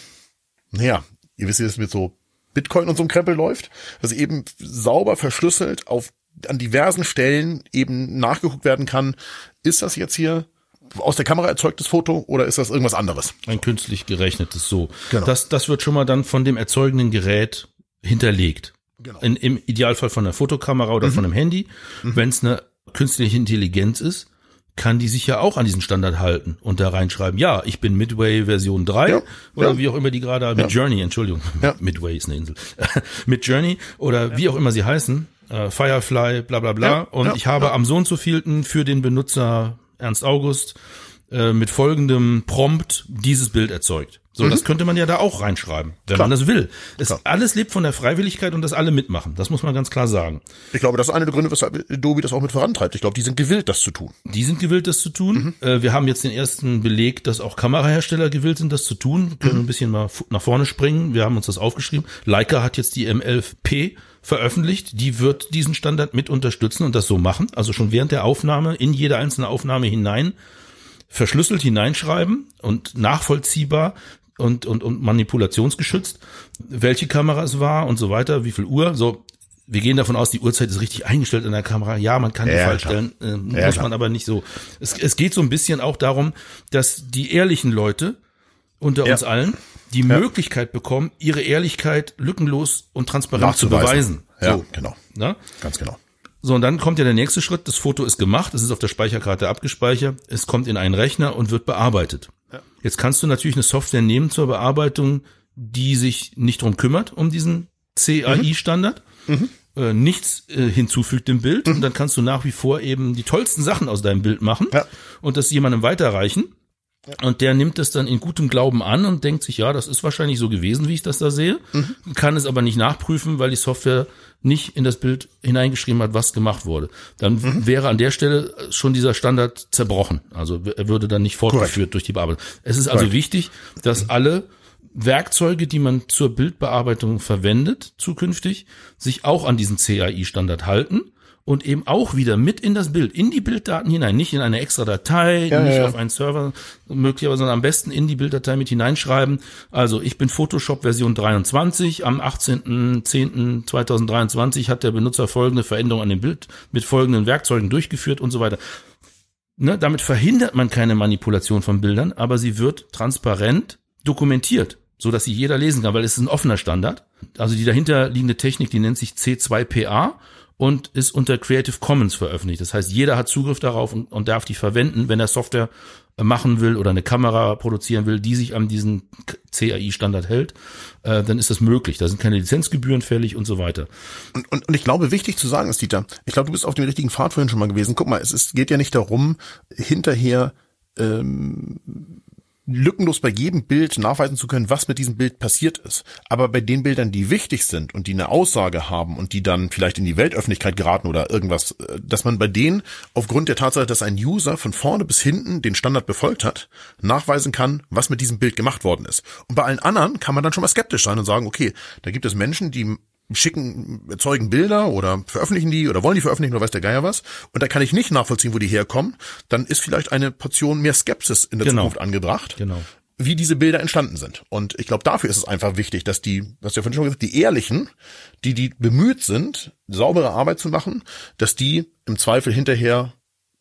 naja, 0.71 1.05
ihr 1.37 1.49
wisst, 1.49 1.61
wie 1.61 1.65
das 1.65 1.79
mit 1.79 1.91
so 1.91 2.13
Bitcoin 2.55 2.89
und 2.89 2.97
so 2.97 3.03
einem 3.03 3.09
Krempel 3.09 3.35
läuft, 3.35 3.71
dass 4.03 4.13
eben 4.13 4.45
sauber 4.59 5.17
verschlüsselt 5.17 5.87
auf 5.87 6.13
an 6.47 6.59
diversen 6.59 7.03
Stellen 7.03 7.65
eben 7.73 8.19
nachgeguckt 8.19 8.65
werden 8.65 8.87
kann, 8.87 9.17
ist 9.65 9.83
das 9.83 9.97
jetzt 9.97 10.15
hier 10.15 10.47
aus 10.99 11.17
der 11.17 11.25
Kamera 11.25 11.49
erzeugtes 11.49 11.89
Foto 11.89 12.25
oder 12.29 12.47
ist 12.47 12.59
das 12.59 12.71
irgendwas 12.71 12.95
anderes? 12.95 13.35
ein 13.47 13.61
künstlich 13.61 14.07
gerechnetes 14.07 14.69
so. 14.69 14.89
Genau. 15.11 15.27
Das, 15.27 15.49
das 15.49 15.69
wird 15.69 15.83
schon 15.83 15.95
mal 15.95 16.05
dann 16.05 16.25
von 16.25 16.45
dem 16.45 16.57
erzeugenden 16.57 17.11
Gerät 17.11 17.69
hinterlegt. 18.03 18.73
Genau. 19.01 19.19
In, 19.21 19.37
Im 19.37 19.61
Idealfall 19.67 20.11
von 20.11 20.25
der 20.25 20.33
Fotokamera 20.33 20.93
oder 20.93 21.11
von 21.11 21.25
einem 21.25 21.33
Handy. 21.33 21.69
Wenn 22.03 22.31
es 22.31 22.43
eine 22.43 22.63
künstliche 22.99 23.37
Intelligenz 23.37 24.01
ist, 24.01 24.27
kann 24.75 24.99
die 24.99 25.07
sich 25.07 25.25
ja 25.25 25.39
auch 25.39 25.57
an 25.57 25.65
diesen 25.65 25.81
Standard 25.81 26.19
halten 26.19 26.59
und 26.63 26.81
da 26.81 26.89
reinschreiben, 26.89 27.39
ja, 27.39 27.63
ich 27.65 27.79
bin 27.79 27.95
Midway 27.95 28.47
Version 28.47 28.85
3 28.85 29.09
Ja, 29.09 29.23
oder 29.55 29.71
ja. 29.71 29.79
wie 29.79 29.89
auch 29.89 29.95
immer 29.95 30.11
die 30.11 30.19
gerade, 30.19 30.53
mit 30.57 30.73
Journey, 30.73 31.01
Entschuldigung, 31.01 31.41
Ja. 31.63 31.77
Midway 31.81 32.17
ist 32.17 32.27
eine 32.27 32.39
Insel, 32.39 32.57
mit 33.27 33.47
Journey 33.47 33.79
oder 33.99 34.37
wie 34.37 34.49
auch 34.49 34.57
immer 34.57 34.73
sie 34.73 34.83
heißen, 34.83 35.29
äh, 35.49 35.71
Firefly, 35.71 36.43
bla 36.43 36.59
bla 36.59 36.73
bla 36.73 36.89
Ja, 36.89 37.01
und 37.03 37.27
ja, 37.27 37.35
ich 37.37 37.47
habe 37.47 37.71
am 37.71 37.85
so 37.85 37.95
und 37.95 38.09
so 38.09 38.17
vielten 38.17 38.65
für 38.65 38.85
den 38.85 39.01
Benutzer 39.01 39.79
Ernst 39.99 40.25
August 40.25 40.75
äh, 41.31 41.53
mit 41.53 41.71
folgendem 41.71 42.43
Prompt 42.49 43.05
dieses 43.07 43.51
Bild 43.51 43.71
erzeugt. 43.71 44.21
So, 44.39 44.49
das 44.49 44.65
könnte 44.65 44.85
man 44.85 44.97
ja 44.97 45.05
da 45.05 45.17
auch 45.19 45.41
reinschreiben, 45.43 45.93
wenn 46.07 46.15
Mhm. 46.15 46.17
Klar. 46.17 46.29
man 46.29 46.31
das 46.31 46.47
will. 46.47 46.71
Es, 46.97 47.09
Klar. 47.09 47.21
alles 47.25 47.55
lebt 47.55 47.73
von 47.73 47.83
der 47.83 47.93
Freiwilligkeit 47.93 48.55
und 48.55 48.63
das 48.63 48.73
alle 48.73 48.91
mitmachen. 48.91 49.35
Das 49.35 49.51
muss 49.51 49.63
man 49.63 49.75
ganz 49.75 49.91
klar 49.91 50.09
sagen. 50.09 50.41
Ich 50.73 50.81
glaube, 50.81 50.97
das 50.97 51.09
ist 51.09 51.15
einer 51.15 51.27
der 51.27 51.35
Gründe, 51.35 51.51
weshalb 51.51 51.85
Adobe 51.91 52.23
das 52.23 52.33
auch 52.33 52.41
mit 52.41 52.53
vorantreibt. 52.53 52.95
Ich 52.95 53.01
glaube, 53.01 53.15
die 53.15 53.23
sind 53.23 53.37
gewillt, 53.37 53.69
das 53.69 53.81
zu 53.81 53.91
tun. 53.91 54.11
Die 54.25 54.45
sind 54.45 54.61
gewillt, 54.61 54.87
das 54.87 55.01
zu 55.01 55.11
tun. 55.11 55.55
Mhm. 55.61 55.69
Äh, 55.69 55.83
wir 55.83 55.93
haben 55.93 56.07
jetzt 56.09 56.25
den 56.25 56.31
ersten 56.31 56.83
Beleg, 56.83 57.25
dass 57.25 57.41
auch 57.41 57.57
Kamerahersteller 57.57 58.31
gewillt 58.31 58.59
sind, 58.59 58.73
das 58.73 58.85
zu 58.85 58.95
tun. 58.95 59.31
Wir 59.31 59.37
können 59.39 59.55
Mhm. 59.57 59.61
ein 59.65 59.67
bisschen 59.67 59.91
mal 59.91 60.09
nach 60.31 60.41
vorne 60.43 60.65
springen. 60.67 61.15
Wir 61.15 61.25
haben 61.25 61.37
uns 61.37 61.47
das 61.47 61.59
aufgeschrieben. 61.59 62.07
Leica 62.25 62.63
hat 62.63 62.77
jetzt 62.77 62.97
die 62.97 63.07
M11P 63.09 63.97
veröffentlicht. 64.23 65.01
Die 65.01 65.19
wird 65.19 65.53
diesen 65.55 65.75
Standard 65.75 66.15
mit 66.15 66.31
unterstützen 66.31 66.85
und 66.85 66.95
das 66.95 67.07
so 67.07 67.19
machen. 67.19 67.49
Also 67.57 67.73
schon 67.73 67.91
während 67.93 68.13
der 68.13 68.25
Aufnahme 68.25 68.75
in 68.77 68.93
jede 68.93 69.17
einzelne 69.17 69.49
Aufnahme 69.49 69.87
hinein 69.89 70.35
verschlüsselt 71.11 71.63
hineinschreiben 71.63 72.49
und 72.61 72.99
nachvollziehbar 72.99 73.95
und, 74.39 74.67
und, 74.67 74.83
und 74.83 75.03
manipulationsgeschützt, 75.03 76.19
welche 76.59 77.07
Kamera 77.07 77.43
es 77.43 77.59
war 77.61 77.87
und 77.87 77.99
so 77.99 78.11
weiter, 78.11 78.45
wie 78.45 78.53
viel 78.53 78.65
Uhr. 78.65 78.95
So, 78.95 79.25
wir 79.67 79.81
gehen 79.81 79.97
davon 79.97 80.17
aus, 80.17 80.31
die 80.31 80.41
Uhrzeit 80.41 80.71
ist 80.71 80.81
richtig 80.81 81.07
eingestellt 81.07 81.45
in 81.45 81.53
der 81.53 81.63
Kamera. 81.63 81.97
Ja, 81.97 82.19
man 82.19 82.33
kann 82.33 82.49
die 82.49 82.55
Ja, 82.55 82.65
falsch 82.65 82.83
klar. 82.83 82.93
stellen, 82.95 83.13
äh, 83.21 83.59
Ja, 83.61 83.67
muss 83.67 83.75
klar. 83.75 83.83
man 83.85 83.93
aber 83.93 84.09
nicht 84.09 84.25
so. 84.27 84.43
Es, 84.81 84.99
es 84.99 85.17
geht 85.17 85.35
so 85.35 85.41
ein 85.43 85.51
bisschen 85.51 85.81
auch 85.81 85.97
darum, 85.97 86.33
dass 86.71 87.05
die 87.11 87.33
ehrlichen 87.33 87.71
Leute 87.73 88.17
unter 88.79 89.07
Ja. 89.07 89.13
uns 89.13 89.23
allen 89.25 89.55
die 89.93 90.03
Möglichkeit 90.03 90.73
bekommen, 90.73 91.11
ihre 91.19 91.41
Ehrlichkeit 91.41 92.15
lückenlos 92.19 92.89
und 92.93 93.09
transparent 93.09 93.57
zu 93.57 93.69
beweisen. 93.69 94.23
Ja, 94.41 94.55
So, 94.55 94.65
genau. 94.73 94.95
ne? 95.17 95.35
Ganz 95.61 95.79
genau. 95.79 95.99
So, 96.43 96.55
und 96.55 96.61
dann 96.63 96.79
kommt 96.79 96.99
ja 96.99 97.05
der 97.05 97.15
nächste 97.15 97.43
Schritt. 97.43 97.67
Das 97.67 97.75
Foto 97.77 98.05
ist 98.05 98.17
gemacht, 98.19 98.55
es 98.55 98.63
ist 98.63 98.71
auf 98.71 98.79
der 98.79 98.87
Speicherkarte 98.89 99.49
abgespeichert, 99.49 100.21
es 100.29 100.47
kommt 100.47 100.69
in 100.69 100.77
einen 100.77 100.95
Rechner 100.95 101.35
und 101.35 101.51
wird 101.51 101.67
bearbeitet. 101.67 102.29
Jetzt 102.83 102.97
kannst 102.99 103.23
du 103.23 103.27
natürlich 103.27 103.57
eine 103.57 103.63
Software 103.63 104.03
nehmen 104.03 104.31
zur 104.31 104.47
Bearbeitung, 104.47 105.23
die 105.55 105.97
sich 105.97 106.33
nicht 106.37 106.63
drum 106.63 106.77
kümmert, 106.77 107.13
um 107.13 107.31
diesen 107.31 107.67
CAI-Standard, 107.97 109.03
äh, 109.77 109.93
nichts 109.93 110.45
äh, 110.49 110.69
hinzufügt 110.69 111.29
dem 111.29 111.41
Bild. 111.41 111.69
Und 111.69 111.81
dann 111.81 111.93
kannst 111.93 112.17
du 112.17 112.23
nach 112.23 112.45
wie 112.45 112.53
vor 112.53 112.81
eben 112.81 113.15
die 113.15 113.25
tollsten 113.25 113.63
Sachen 113.63 113.89
aus 113.89 114.03
deinem 114.03 114.23
Bild 114.23 114.41
machen 114.43 114.69
Ja. 114.73 114.87
und 115.21 115.37
das 115.37 115.51
jemandem 115.51 115.83
weiterreichen. 115.83 116.45
Und 117.23 117.41
der 117.41 117.55
nimmt 117.55 117.79
es 117.79 117.91
dann 117.91 118.07
in 118.07 118.21
gutem 118.21 118.49
Glauben 118.49 118.83
an 118.83 119.05
und 119.05 119.25
denkt 119.25 119.43
sich, 119.43 119.59
ja, 119.59 119.73
das 119.73 119.89
ist 119.89 120.05
wahrscheinlich 120.05 120.39
so 120.39 120.49
gewesen, 120.49 120.89
wie 120.89 120.95
ich 120.95 121.03
das 121.03 121.19
da 121.19 121.31
sehe, 121.31 121.59
kann 122.15 122.37
es 122.37 122.47
aber 122.47 122.63
nicht 122.63 122.77
nachprüfen, 122.77 123.39
weil 123.39 123.51
die 123.51 123.57
Software 123.57 124.07
nicht 124.43 124.77
in 124.77 124.85
das 124.85 124.99
Bild 124.99 125.29
hineingeschrieben 125.43 126.01
hat, 126.03 126.15
was 126.15 126.33
gemacht 126.33 126.65
wurde. 126.67 126.89
Dann 127.19 127.67
wäre 127.67 127.89
an 127.89 127.99
der 127.99 128.11
Stelle 128.11 128.55
schon 128.71 128.93
dieser 128.93 129.15
Standard 129.15 129.69
zerbrochen. 129.71 130.21
Also 130.33 130.61
er 130.77 130.89
würde 130.89 131.09
dann 131.09 131.23
nicht 131.23 131.37
fortgeführt 131.37 131.95
durch 131.95 132.05
die 132.05 132.13
Bearbeitung. 132.13 132.43
Es 132.63 132.77
ist 132.77 132.87
also 132.87 132.99
Korrekt. 132.99 133.13
wichtig, 133.13 133.51
dass 133.83 134.11
alle 134.11 134.45
Werkzeuge, 134.95 135.67
die 135.67 135.79
man 135.79 136.09
zur 136.09 136.35
Bildbearbeitung 136.35 137.21
verwendet, 137.21 137.95
zukünftig, 137.99 138.67
sich 138.97 139.25
auch 139.25 139.45
an 139.45 139.57
diesen 139.57 139.77
CAI-Standard 139.77 140.67
halten 140.67 141.13
und 141.49 141.65
eben 141.65 141.87
auch 141.87 142.15
wieder 142.15 142.37
mit 142.37 142.61
in 142.61 142.75
das 142.75 142.93
Bild, 142.93 143.15
in 143.15 143.31
die 143.31 143.41
Bilddaten 143.41 143.91
hinein, 143.91 144.17
nicht 144.17 144.35
in 144.35 144.43
eine 144.43 144.61
extra 144.61 144.85
Datei, 144.85 145.47
Ja, 145.47 145.63
nicht 145.63 145.77
ja, 145.77 145.87
auf 145.87 145.95
einen 145.95 146.11
Server 146.11 146.53
möglicherweise, 146.89 147.39
sondern 147.39 147.55
am 147.55 147.63
besten 147.63 147.91
in 147.91 148.07
die 148.07 148.17
Bilddatei 148.17 148.57
mit 148.57 148.69
hineinschreiben. 148.69 149.41
Also 149.71 150.03
ich 150.03 150.19
bin 150.19 150.29
Photoshop 150.29 150.83
Version 150.83 151.15
23, 151.15 152.05
am 152.05 152.21
18.10.2023 152.21 154.69
hat 154.69 154.83
der 154.83 154.91
Benutzer 154.91 155.27
folgende 155.27 155.65
Veränderung 155.65 156.03
an 156.03 156.11
dem 156.11 156.21
Bild 156.21 156.49
mit 156.71 156.85
folgenden 156.85 157.25
Werkzeugen 157.25 157.71
durchgeführt 157.71 158.21
und 158.21 158.31
so 158.31 158.41
weiter. 158.41 158.59
Ne, 159.57 159.79
damit 159.79 160.03
verhindert 160.03 160.55
man 160.55 160.69
keine 160.69 160.97
Manipulation 160.97 161.63
von 161.63 161.81
Bildern, 161.81 162.13
aber 162.13 162.37
sie 162.37 162.59
wird 162.59 162.93
transparent 162.93 163.79
dokumentiert, 164.05 164.77
so 164.99 165.11
dass 165.11 165.25
sie 165.25 165.33
jeder 165.33 165.57
lesen 165.57 165.83
kann, 165.83 165.95
weil 165.95 166.05
es 166.05 166.19
ist 166.19 166.25
ein 166.25 166.29
offener 166.29 166.59
Standard. 166.59 167.05
Also 167.39 167.57
die 167.57 167.65
dahinter 167.65 168.11
liegende 168.11 168.37
Technik, 168.37 168.69
die 168.69 168.81
nennt 168.81 168.99
sich 168.99 169.13
C2PA 169.13 170.13
und 170.59 170.89
ist 170.89 171.13
unter 171.13 171.39
Creative 171.39 171.77
Commons 171.81 172.15
veröffentlicht. 172.15 172.61
Das 172.61 172.75
heißt, 172.75 172.93
jeder 172.93 173.17
hat 173.17 173.29
Zugriff 173.29 173.61
darauf 173.61 173.95
und, 173.95 174.13
und 174.13 174.29
darf 174.29 174.45
die 174.45 174.55
verwenden, 174.55 175.09
wenn 175.09 175.21
er 175.21 175.29
Software 175.29 175.71
äh, 176.17 176.25
machen 176.25 176.61
will 176.61 176.77
oder 176.77 176.91
eine 176.91 177.03
Kamera 177.03 177.55
produzieren 177.55 178.05
will, 178.07 178.19
die 178.19 178.35
sich 178.35 178.57
an 178.57 178.67
diesen 178.69 179.09
CAI-Standard 179.53 180.29
hält, 180.29 180.55
äh, 181.05 181.23
dann 181.23 181.39
ist 181.39 181.51
das 181.51 181.61
möglich. 181.61 181.97
Da 181.97 182.09
sind 182.09 182.21
keine 182.21 182.39
Lizenzgebühren 182.39 183.03
fällig 183.03 183.37
und 183.37 183.47
so 183.47 183.57
weiter. 183.57 183.87
Und, 184.35 184.51
und, 184.51 184.69
und 184.69 184.75
ich 184.75 184.83
glaube, 184.83 185.13
wichtig 185.13 185.37
zu 185.39 185.47
sagen 185.47 185.71
ist, 185.71 185.81
Dieter, 185.81 186.05
ich 186.27 186.35
glaube, 186.35 186.47
du 186.47 186.53
bist 186.53 186.67
auf 186.67 186.75
dem 186.75 186.85
richtigen 186.85 187.09
Pfad 187.09 187.33
vorhin 187.33 187.49
schon 187.49 187.61
mal 187.61 187.69
gewesen. 187.69 187.95
Guck 187.95 188.09
mal, 188.09 188.21
es 188.21 188.33
ist, 188.33 188.55
geht 188.55 188.71
ja 188.71 188.77
nicht 188.77 188.97
darum, 188.97 189.37
hinterher 189.73 190.53
ähm, 190.99 191.77
lückenlos 192.69 193.21
bei 193.21 193.31
jedem 193.31 193.65
Bild 193.65 193.99
nachweisen 193.99 194.37
zu 194.37 194.47
können, 194.47 194.71
was 194.71 194.89
mit 194.89 194.99
diesem 194.99 195.17
Bild 195.17 195.39
passiert 195.39 195.79
ist. 195.79 196.05
Aber 196.29 196.49
bei 196.49 196.61
den 196.61 196.83
Bildern, 196.83 197.11
die 197.11 197.31
wichtig 197.31 197.65
sind 197.65 197.95
und 197.95 198.07
die 198.07 198.13
eine 198.13 198.29
Aussage 198.29 198.91
haben 198.91 199.17
und 199.17 199.33
die 199.33 199.43
dann 199.43 199.71
vielleicht 199.71 199.99
in 199.99 200.05
die 200.05 200.17
Weltöffentlichkeit 200.17 200.77
geraten 200.77 201.09
oder 201.09 201.31
irgendwas, 201.31 201.73
äh, 201.73 201.99
dass 202.03 202.25
man 202.25 202.39
bei 202.39 202.47
denen 202.47 202.83
aufgrund 203.15 203.49
der 203.49 203.57
Tatsache, 203.57 203.87
dass 203.87 204.03
ein 204.03 204.15
User 204.15 204.57
von 204.57 204.73
vorne 204.73 205.05
bis 205.05 205.21
hinten 205.21 205.63
den 205.63 205.75
Standard 205.75 206.07
befolgt 206.07 206.45
hat, 206.45 206.69
nachweisen 207.01 207.53
kann, 207.53 207.83
was 207.91 208.11
mit 208.11 208.21
diesem 208.21 208.39
Bild 208.39 208.57
gemacht 208.57 208.85
worden 208.85 209.07
ist. 209.07 209.23
Und 209.49 209.55
bei 209.55 209.65
allen 209.65 209.79
anderen 209.79 210.21
kann 210.21 210.35
man 210.35 210.45
dann 210.45 210.53
schon 210.53 210.63
mal 210.63 210.69
skeptisch 210.69 211.05
sein 211.05 211.19
und 211.19 211.25
sagen, 211.25 211.47
okay, 211.47 211.73
da 212.03 212.11
gibt 212.11 212.27
es 212.27 212.35
Menschen, 212.35 212.71
die 212.71 212.97
schicken, 213.33 214.03
erzeugen 214.11 214.51
Bilder 214.51 214.89
oder 214.89 215.23
veröffentlichen 215.27 215.71
die 215.71 215.89
oder 215.89 216.03
wollen 216.03 216.15
die 216.15 216.21
veröffentlichen 216.21 216.55
oder 216.55 216.63
weiß 216.63 216.71
der 216.71 216.81
Geier 216.81 217.03
was. 217.03 217.23
Und 217.53 217.63
da 217.63 217.69
kann 217.69 217.83
ich 217.83 217.93
nicht 217.93 218.11
nachvollziehen, 218.11 218.55
wo 218.55 218.59
die 218.59 218.67
herkommen. 218.69 219.17
Dann 219.49 219.67
ist 219.67 219.81
vielleicht 219.81 220.13
eine 220.13 220.31
Portion 220.31 220.81
mehr 220.81 220.95
Skepsis 220.95 221.45
in 221.45 221.59
der 221.59 221.67
Genau. 221.67 221.83
Zukunft 221.83 222.01
angebracht. 222.01 222.57
Genau. 222.57 222.83
wie 223.21 223.35
diese 223.35 223.57
Bilder 223.57 223.81
entstanden 223.81 224.17
sind. 224.17 224.45
Und 224.49 224.79
ich 224.79 224.87
glaube, 224.87 225.03
dafür 225.03 225.29
ist 225.29 225.39
es 225.39 225.45
einfach 225.45 225.77
wichtig, 225.77 226.05
dass 226.05 226.23
die, 226.23 226.55
was 226.61 226.77
ja 226.77 226.83
vorhin 226.83 226.95
schon 226.95 227.03
gesagt, 227.03 227.23
die 227.23 227.41
Ehrlichen, 227.41 227.91
die, 228.45 228.55
die 228.55 228.73
bemüht 228.79 229.25
sind, 229.25 229.73
saubere 229.89 230.31
Arbeit 230.31 230.61
zu 230.61 230.69
machen, 230.69 231.03
dass 231.37 231.57
die 231.57 231.91
im 232.07 232.17
Zweifel 232.17 232.53
hinterher 232.53 233.13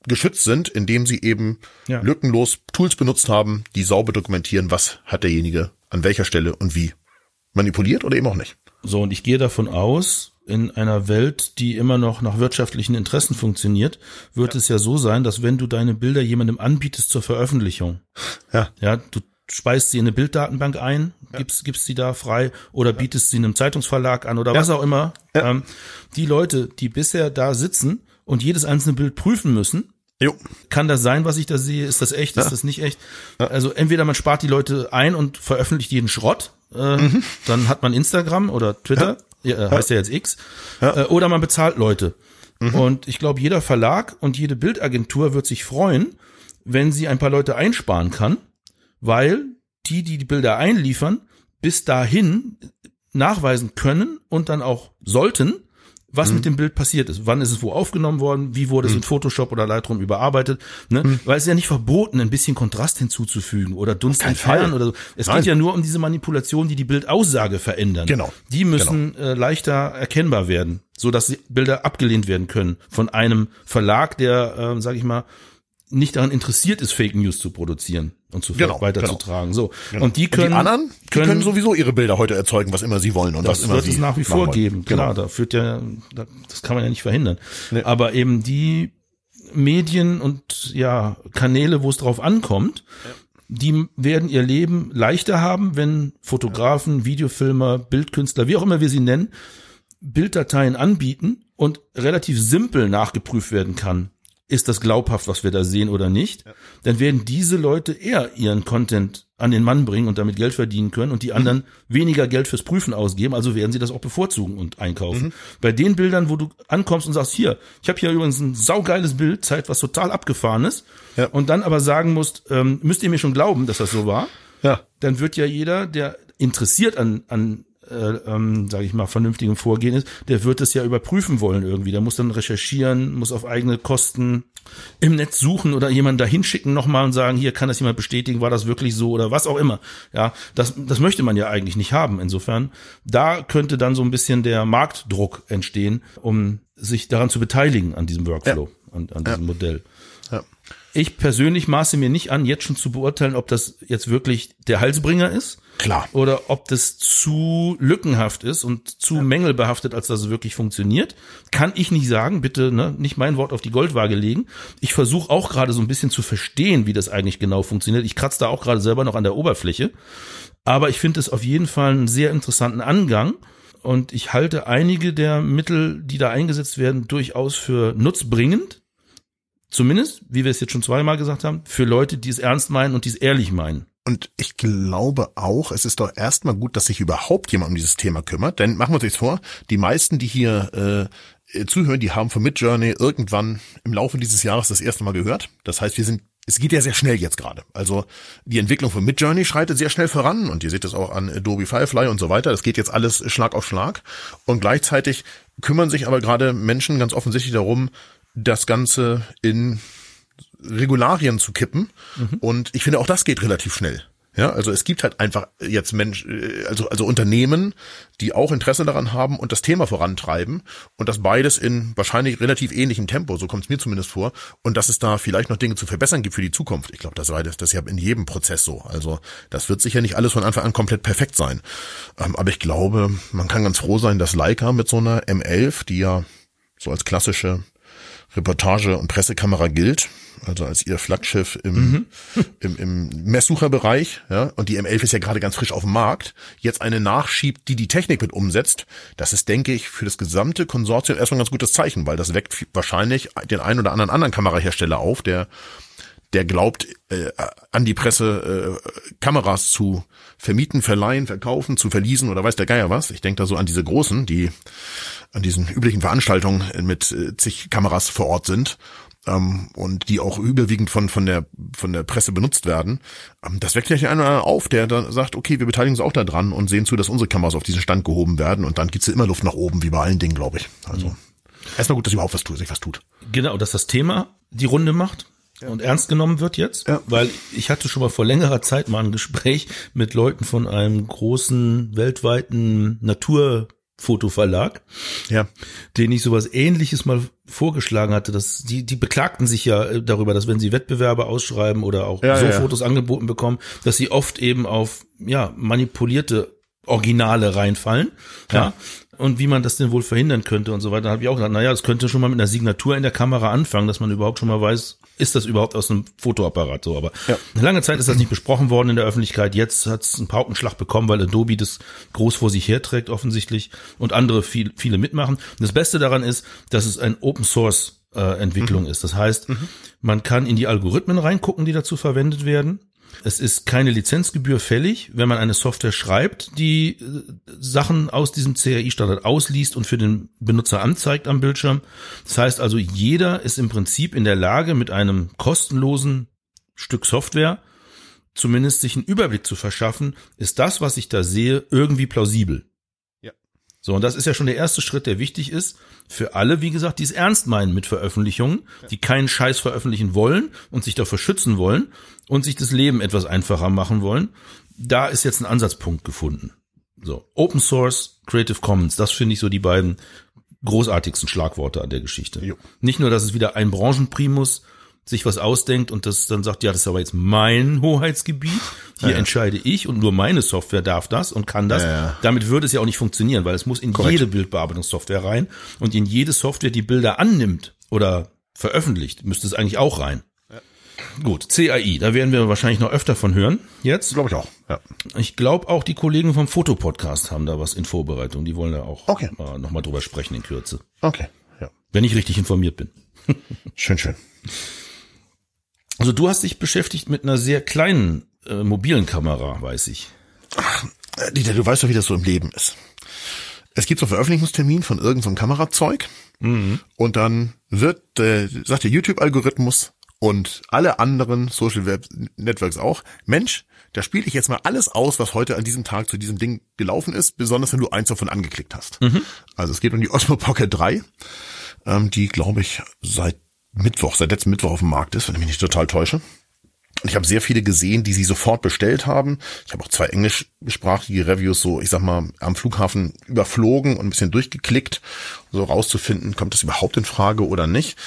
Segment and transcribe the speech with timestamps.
[0.07, 1.57] geschützt sind, indem sie eben
[1.87, 2.01] ja.
[2.01, 6.93] lückenlos Tools benutzt haben, die sauber dokumentieren, was hat derjenige an welcher Stelle und wie
[7.53, 8.57] manipuliert oder eben auch nicht.
[8.83, 13.35] So, und ich gehe davon aus, in einer Welt, die immer noch nach wirtschaftlichen Interessen
[13.35, 13.99] funktioniert,
[14.33, 14.57] wird ja.
[14.57, 17.99] es ja so sein, dass wenn du deine Bilder jemandem anbietest zur Veröffentlichung,
[18.53, 19.19] ja, ja, du
[19.49, 21.39] speist sie in eine Bilddatenbank ein, ja.
[21.39, 22.97] gibst, gibst sie da frei oder ja.
[22.97, 25.13] bietest sie einem Zeitungsverlag an oder was auch immer.
[25.33, 25.63] Ähm,
[26.15, 30.35] die Leute, die bisher da sitzen und jedes einzelne Bild prüfen müssen, Jo.
[30.69, 31.85] Kann das sein, was ich da sehe?
[31.85, 32.37] Ist das echt?
[32.37, 32.99] Ist das nicht echt?
[33.37, 37.23] Also entweder man spart die Leute ein und veröffentlicht jeden Schrott, äh, mhm.
[37.45, 39.69] dann hat man Instagram oder Twitter, ja.
[39.69, 40.37] heißt ja jetzt X,
[40.81, 42.15] äh, oder man bezahlt Leute.
[42.59, 42.73] Mhm.
[42.75, 46.15] Und ich glaube, jeder Verlag und jede Bildagentur wird sich freuen,
[46.65, 48.37] wenn sie ein paar Leute einsparen kann
[49.01, 49.45] weil
[49.85, 51.21] die, die die Bilder einliefern,
[51.61, 52.57] bis dahin
[53.13, 55.53] nachweisen können und dann auch sollten,
[56.11, 56.35] was mhm.
[56.35, 57.25] mit dem Bild passiert ist.
[57.25, 58.55] Wann ist es wo aufgenommen worden?
[58.55, 58.99] Wie wurde es mhm.
[58.99, 60.61] in Photoshop oder Lightroom überarbeitet?
[60.89, 61.03] Ne?
[61.03, 61.19] Mhm.
[61.25, 64.93] Weil es ist ja nicht verboten, ein bisschen Kontrast hinzuzufügen oder Dunst entfernen oder so.
[65.15, 65.37] Es Nein.
[65.37, 68.07] geht ja nur um diese Manipulation, die die Bildaussage verändern.
[68.07, 68.31] Genau.
[68.51, 69.27] Die müssen genau.
[69.27, 74.81] äh, leichter erkennbar werden, so dass Bilder abgelehnt werden können von einem Verlag, der, äh,
[74.81, 75.25] sag ich mal,
[75.89, 79.51] nicht daran interessiert ist, Fake News zu produzieren und zu genau, weiterzutragen.
[79.51, 79.67] Genau.
[79.67, 80.05] So genau.
[80.05, 82.81] und die können und die anderen, die können, können, sowieso ihre Bilder heute erzeugen, was
[82.81, 84.83] immer sie wollen und das was immer wird es nach wie vor geben.
[84.85, 85.03] Genau.
[85.03, 85.81] Klar, da führt ja,
[86.49, 87.37] das kann man ja nicht verhindern.
[87.71, 87.83] Nee.
[87.83, 88.91] Aber eben die
[89.53, 93.11] Medien und ja Kanäle, wo es drauf ankommt, ja.
[93.47, 98.99] die werden ihr Leben leichter haben, wenn Fotografen, Videofilmer, Bildkünstler, wie auch immer wir sie
[98.99, 99.29] nennen,
[100.01, 104.11] Bilddateien anbieten und relativ simpel nachgeprüft werden kann
[104.47, 106.53] ist das glaubhaft, was wir da sehen oder nicht, ja.
[106.83, 110.89] dann werden diese Leute eher ihren Content an den Mann bringen und damit Geld verdienen
[110.89, 111.63] können und die anderen mhm.
[111.93, 115.27] weniger Geld fürs Prüfen ausgeben, also werden sie das auch bevorzugen und einkaufen.
[115.27, 115.33] Mhm.
[115.61, 119.15] Bei den Bildern, wo du ankommst und sagst, hier, ich habe hier übrigens ein saugeiles
[119.15, 120.85] Bild, Zeit, was total abgefahren ist,
[121.17, 121.27] ja.
[121.27, 124.27] und dann aber sagen musst, ähm, müsst ihr mir schon glauben, dass das so war,
[124.63, 124.81] ja.
[125.01, 129.95] dann wird ja jeder, der interessiert an, an äh, ähm, sage ich mal, vernünftigem Vorgehen
[129.95, 131.91] ist, der wird es ja überprüfen wollen irgendwie.
[131.91, 134.43] Der muss dann recherchieren, muss auf eigene Kosten
[134.99, 138.41] im Netz suchen oder jemanden da hinschicken nochmal und sagen, hier kann das jemand bestätigen,
[138.41, 139.79] war das wirklich so oder was auch immer.
[140.13, 142.19] Ja, das, das möchte man ja eigentlich nicht haben.
[142.19, 142.71] Insofern,
[143.05, 148.05] da könnte dann so ein bisschen der Marktdruck entstehen, um sich daran zu beteiligen an
[148.05, 148.93] diesem Workflow ja.
[148.93, 149.47] und an diesem ja.
[149.47, 149.83] Modell.
[150.31, 150.43] Ja.
[150.93, 154.79] Ich persönlich maße mir nicht an, jetzt schon zu beurteilen, ob das jetzt wirklich der
[154.79, 155.59] Halsbringer ist.
[155.77, 156.09] Klar.
[156.11, 159.21] Oder ob das zu lückenhaft ist und zu ja.
[159.21, 161.15] mängelbehaftet, als dass es wirklich funktioniert.
[161.51, 162.41] Kann ich nicht sagen.
[162.41, 164.47] Bitte ne, nicht mein Wort auf die Goldwaage legen.
[164.79, 168.05] Ich versuche auch gerade so ein bisschen zu verstehen, wie das eigentlich genau funktioniert.
[168.05, 169.91] Ich kratze da auch gerade selber noch an der Oberfläche.
[170.65, 173.35] Aber ich finde es auf jeden Fall einen sehr interessanten Angang.
[173.83, 178.81] Und ich halte einige der Mittel, die da eingesetzt werden, durchaus für nutzbringend.
[179.69, 182.95] Zumindest, wie wir es jetzt schon zweimal gesagt haben, für Leute, die es ernst meinen
[182.95, 183.85] und die es ehrlich meinen.
[184.07, 187.97] Und ich glaube auch, es ist doch erstmal gut, dass sich überhaupt jemand um dieses
[187.97, 188.59] Thema kümmert.
[188.59, 191.09] Denn machen wir uns jetzt vor, die meisten, die hier
[191.51, 195.49] äh, zuhören, die haben von Midjourney irgendwann im Laufe dieses Jahres das erste Mal gehört.
[195.65, 197.63] Das heißt, wir sind es geht ja sehr schnell jetzt gerade.
[197.73, 198.05] Also
[198.45, 201.65] die Entwicklung von Midjourney schreitet sehr schnell voran und ihr seht es auch an Adobe
[201.65, 202.51] Firefly und so weiter.
[202.51, 204.03] Das geht jetzt alles Schlag auf Schlag
[204.45, 205.25] und gleichzeitig
[205.61, 207.89] kümmern sich aber gerade Menschen ganz offensichtlich darum,
[208.33, 209.81] das Ganze in
[210.61, 211.89] Regularien zu kippen.
[212.15, 212.37] Mhm.
[212.39, 214.03] Und ich finde, auch das geht relativ schnell.
[214.37, 217.73] Ja, also es gibt halt einfach jetzt Mensch, äh, also, also Unternehmen,
[218.21, 220.61] die auch Interesse daran haben und das Thema vorantreiben
[220.95, 224.31] und das beides in wahrscheinlich relativ ähnlichem Tempo, so kommt es mir zumindest vor,
[224.61, 226.91] und dass es da vielleicht noch Dinge zu verbessern gibt für die Zukunft.
[226.93, 228.81] Ich glaube, das war das, das ist ja in jedem Prozess so.
[228.81, 231.61] Also das wird sicher nicht alles von Anfang an komplett perfekt sein.
[232.19, 235.83] Ähm, aber ich glaube, man kann ganz froh sein, dass Leica mit so einer M11,
[235.85, 236.25] die ja
[236.77, 237.63] so als klassische
[238.35, 240.09] Reportage- und Pressekamera gilt,
[240.45, 242.05] also als ihr Flaggschiff im, mhm.
[242.59, 246.33] im, im Messsucherbereich, ja, und die M11 ist ja gerade ganz frisch auf dem Markt,
[246.59, 248.85] jetzt eine nachschiebt, die die Technik mit umsetzt,
[249.15, 252.33] das ist, denke ich, für das gesamte Konsortium erstmal ein ganz gutes Zeichen, weil das
[252.33, 255.47] weckt wahrscheinlich den einen oder anderen anderen Kamerahersteller auf, der
[256.33, 257.31] der glaubt, äh,
[257.71, 260.03] an die Presse äh, Kameras zu
[260.37, 263.11] vermieten, verleihen, verkaufen, zu verließen oder weiß der Geier was.
[263.11, 264.51] Ich denke da so an diese großen, die
[265.31, 268.77] an diesen üblichen Veranstaltungen mit äh, zig Kameras vor Ort sind
[269.27, 272.99] ähm, und die auch überwiegend von von der von der Presse benutzt werden.
[273.45, 276.23] Ähm, das weckt ja einer auf, der dann sagt, okay, wir beteiligen uns auch da
[276.23, 279.07] dran und sehen zu, dass unsere Kameras auf diesen Stand gehoben werden und dann gibt's
[279.07, 280.69] ja immer Luft nach oben, wie bei allen Dingen, glaube ich.
[280.89, 281.15] Also mhm.
[281.77, 283.01] erstmal gut, dass überhaupt was tut, sich was tut.
[283.31, 285.27] Genau, dass das Thema die Runde macht
[285.65, 287.01] und ernst genommen wird jetzt, ja.
[287.07, 291.07] weil ich hatte schon mal vor längerer Zeit mal ein Gespräch mit Leuten von einem
[291.07, 292.99] großen weltweiten
[293.97, 294.81] Naturfotoverlag,
[295.29, 295.47] ja.
[295.97, 300.33] den ich sowas ähnliches mal vorgeschlagen hatte, dass die, die beklagten sich ja äh, darüber,
[300.33, 302.51] dass wenn sie Wettbewerbe ausschreiben oder auch ja, so ja.
[302.51, 308.11] Fotos angeboten bekommen, dass sie oft eben auf, ja, manipulierte Originale reinfallen,
[308.51, 308.73] ja.
[309.17, 311.03] Und wie man das denn wohl verhindern könnte und so weiter.
[311.03, 313.11] Da habe ich auch gesagt, naja, das könnte schon mal mit einer Signatur in der
[313.11, 316.97] Kamera anfangen, dass man überhaupt schon mal weiß, ist das überhaupt aus einem Fotoapparat so.
[316.97, 317.37] Aber ja.
[317.59, 319.55] lange Zeit ist das nicht besprochen worden in der Öffentlichkeit.
[319.55, 321.79] Jetzt hat es einen Paukenschlag bekommen, weil Adobe das
[322.13, 325.35] groß vor sich herträgt offensichtlich und andere viel, viele mitmachen.
[325.35, 328.89] Und das Beste daran ist, dass es ein Open Source äh, Entwicklung mhm.
[328.89, 329.03] ist.
[329.03, 329.67] Das heißt, mhm.
[330.01, 332.79] man kann in die Algorithmen reingucken, die dazu verwendet werden.
[333.23, 337.23] Es ist keine Lizenzgebühr fällig, wenn man eine Software schreibt, die äh,
[337.59, 341.81] Sachen aus diesem CRI-Standard ausliest und für den Benutzer anzeigt am Bildschirm.
[342.25, 346.27] Das heißt also, jeder ist im Prinzip in der Lage, mit einem kostenlosen
[346.75, 347.59] Stück Software
[348.37, 352.66] zumindest sich einen Überblick zu verschaffen, ist das, was ich da sehe, irgendwie plausibel.
[353.87, 355.77] So, und das ist ja schon der erste Schritt, der wichtig ist
[356.09, 360.49] für alle, wie gesagt, die es ernst meinen mit Veröffentlichungen, die keinen Scheiß veröffentlichen wollen
[360.71, 361.87] und sich dafür schützen wollen
[362.27, 364.27] und sich das Leben etwas einfacher machen wollen.
[364.77, 366.51] Da ist jetzt ein Ansatzpunkt gefunden.
[367.01, 369.95] So, Open Source, Creative Commons, das finde ich so die beiden
[370.65, 372.43] großartigsten Schlagworte an der Geschichte.
[372.43, 372.57] Jo.
[372.81, 374.63] Nicht nur, dass es wieder ein Branchenprimus
[375.09, 378.51] sich was ausdenkt und das dann sagt, ja, das ist aber jetzt mein Hoheitsgebiet,
[378.99, 379.17] hier ja, ja.
[379.17, 381.83] entscheide ich und nur meine Software darf das und kann das.
[381.83, 384.13] Ja, Damit würde es ja auch nicht funktionieren, weil es muss in Korrekt.
[384.13, 385.47] jede Bildbearbeitungssoftware rein
[385.79, 390.23] und in jede Software, die Bilder annimmt oder veröffentlicht, müsste es eigentlich auch rein.
[391.23, 394.13] Gut, CAI, da werden wir wahrscheinlich noch öfter von hören jetzt.
[394.13, 394.79] Glaube ich auch, ja.
[395.15, 398.45] Ich glaube auch die Kollegen vom Fotopodcast haben da was in Vorbereitung.
[398.45, 399.29] Die wollen da auch okay.
[399.57, 400.79] nochmal drüber sprechen in Kürze.
[401.01, 401.27] Okay,
[401.61, 401.69] ja.
[401.91, 402.89] Wenn ich richtig informiert bin.
[403.75, 404.15] schön, schön.
[405.97, 410.09] Also du hast dich beschäftigt mit einer sehr kleinen äh, mobilen Kamera, weiß ich.
[410.55, 410.85] Ach,
[411.31, 412.75] Dieter, du weißt doch, wie das so im Leben ist.
[413.73, 416.07] Es gibt so einen Veröffentlichungstermin von irgendeinem so Kamerazeug
[416.39, 416.79] mhm.
[416.95, 423.65] und dann wird, äh, sagt der YouTube-Algorithmus und alle anderen Social Web Networks auch, Mensch,
[423.93, 426.61] da spiele ich jetzt mal alles aus, was heute an diesem Tag zu diesem Ding
[426.75, 428.99] gelaufen ist, besonders wenn du eins davon angeklickt hast.
[429.01, 429.21] Mhm.
[429.55, 431.03] Also es geht um die Osmo Pocket 3,
[431.85, 433.37] ähm, die, glaube ich, seit
[433.77, 436.21] Mittwoch, seit letztem Mittwoch auf dem Markt ist, wenn ich mich nicht total täusche.
[437.03, 439.37] Ich habe sehr viele gesehen, die sie sofort bestellt haben.
[439.65, 444.09] Ich habe auch zwei englischsprachige Reviews so, ich sag mal, am Flughafen überflogen und ein
[444.09, 445.01] bisschen durchgeklickt,
[445.51, 447.97] so rauszufinden, kommt das überhaupt in Frage oder nicht.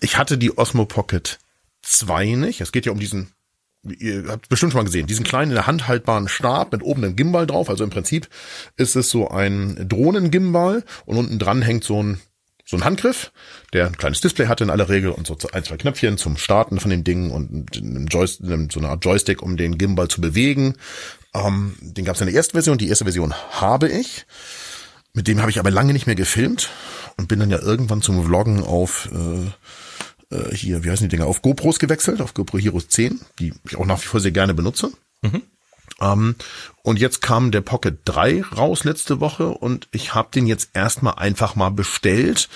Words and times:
Ich 0.00 0.18
hatte 0.18 0.36
die 0.36 0.56
Osmo 0.56 0.84
Pocket 0.84 1.38
2 1.82 2.34
nicht. 2.34 2.60
Es 2.60 2.72
geht 2.72 2.84
ja 2.84 2.92
um 2.92 3.00
diesen, 3.00 3.32
ihr 3.84 4.26
habt 4.28 4.50
bestimmt 4.50 4.72
schon 4.72 4.80
mal 4.80 4.84
gesehen, 4.84 5.06
diesen 5.06 5.24
kleinen 5.24 5.52
in 5.52 5.56
der 5.56 5.66
Hand 5.66 5.88
haltbaren 5.88 6.28
Stab 6.28 6.72
mit 6.72 6.82
oben 6.82 7.04
einem 7.04 7.16
Gimbal 7.16 7.46
drauf. 7.46 7.70
Also 7.70 7.84
im 7.84 7.90
Prinzip 7.90 8.28
ist 8.76 8.96
es 8.96 9.08
so 9.08 9.30
ein 9.30 9.88
Drohnengimbal 9.88 10.84
und 11.06 11.16
unten 11.16 11.38
dran 11.38 11.62
hängt 11.62 11.84
so 11.84 12.02
ein 12.02 12.20
so 12.68 12.76
ein 12.76 12.84
Handgriff, 12.84 13.32
der 13.72 13.86
ein 13.86 13.96
kleines 13.96 14.20
Display 14.20 14.48
hatte 14.48 14.64
in 14.64 14.70
aller 14.70 14.88
Regel 14.88 15.10
und 15.10 15.26
so 15.26 15.38
ein, 15.52 15.64
zwei 15.64 15.76
Knöpfchen 15.76 16.18
zum 16.18 16.36
Starten 16.36 16.80
von 16.80 16.90
dem 16.90 17.04
Ding 17.04 17.30
und 17.30 17.76
einem 17.76 18.06
Joystick, 18.08 18.72
so 18.72 18.80
eine 18.80 18.88
Art 18.88 19.04
Joystick, 19.04 19.40
um 19.40 19.56
den 19.56 19.78
Gimbal 19.78 20.08
zu 20.08 20.20
bewegen. 20.20 20.74
Ähm, 21.32 21.76
den 21.80 22.04
gab 22.04 22.16
es 22.16 22.20
in 22.20 22.26
der 22.26 22.34
ersten 22.34 22.52
Version. 22.52 22.76
Die 22.76 22.88
erste 22.88 23.04
Version 23.04 23.32
habe 23.52 23.88
ich. 23.88 24.26
Mit 25.14 25.28
dem 25.28 25.40
habe 25.40 25.50
ich 25.50 25.60
aber 25.60 25.70
lange 25.70 25.92
nicht 25.92 26.06
mehr 26.06 26.16
gefilmt 26.16 26.68
und 27.16 27.28
bin 27.28 27.38
dann 27.38 27.50
ja 27.50 27.58
irgendwann 27.58 28.02
zum 28.02 28.22
Vloggen 28.24 28.62
auf 28.62 29.08
äh, 29.12 30.34
äh, 30.34 30.54
hier, 30.54 30.84
wie 30.84 30.90
heißen 30.90 31.08
die 31.08 31.16
Dinger, 31.16 31.26
auf 31.26 31.42
GoPros 31.42 31.78
gewechselt, 31.78 32.20
auf 32.20 32.34
GoPro 32.34 32.58
Hero 32.58 32.80
10, 32.80 33.20
die 33.38 33.54
ich 33.64 33.76
auch 33.76 33.86
nach 33.86 34.02
wie 34.02 34.06
vor 34.06 34.20
sehr 34.20 34.32
gerne 34.32 34.54
benutze. 34.54 34.90
Mhm. 35.22 35.42
Ähm, 36.00 36.36
und 36.82 36.98
jetzt 36.98 37.22
kam 37.22 37.50
der 37.50 37.62
Pocket 37.62 37.98
3 38.04 38.42
raus 38.42 38.84
letzte 38.84 39.20
Woche 39.20 39.48
und 39.48 39.88
ich 39.92 40.14
habe 40.14 40.28
den 40.34 40.46
jetzt 40.46 40.70
erstmal 40.74 41.14
einfach 41.14 41.56
mal 41.56 41.70
bestellt, 41.70 42.48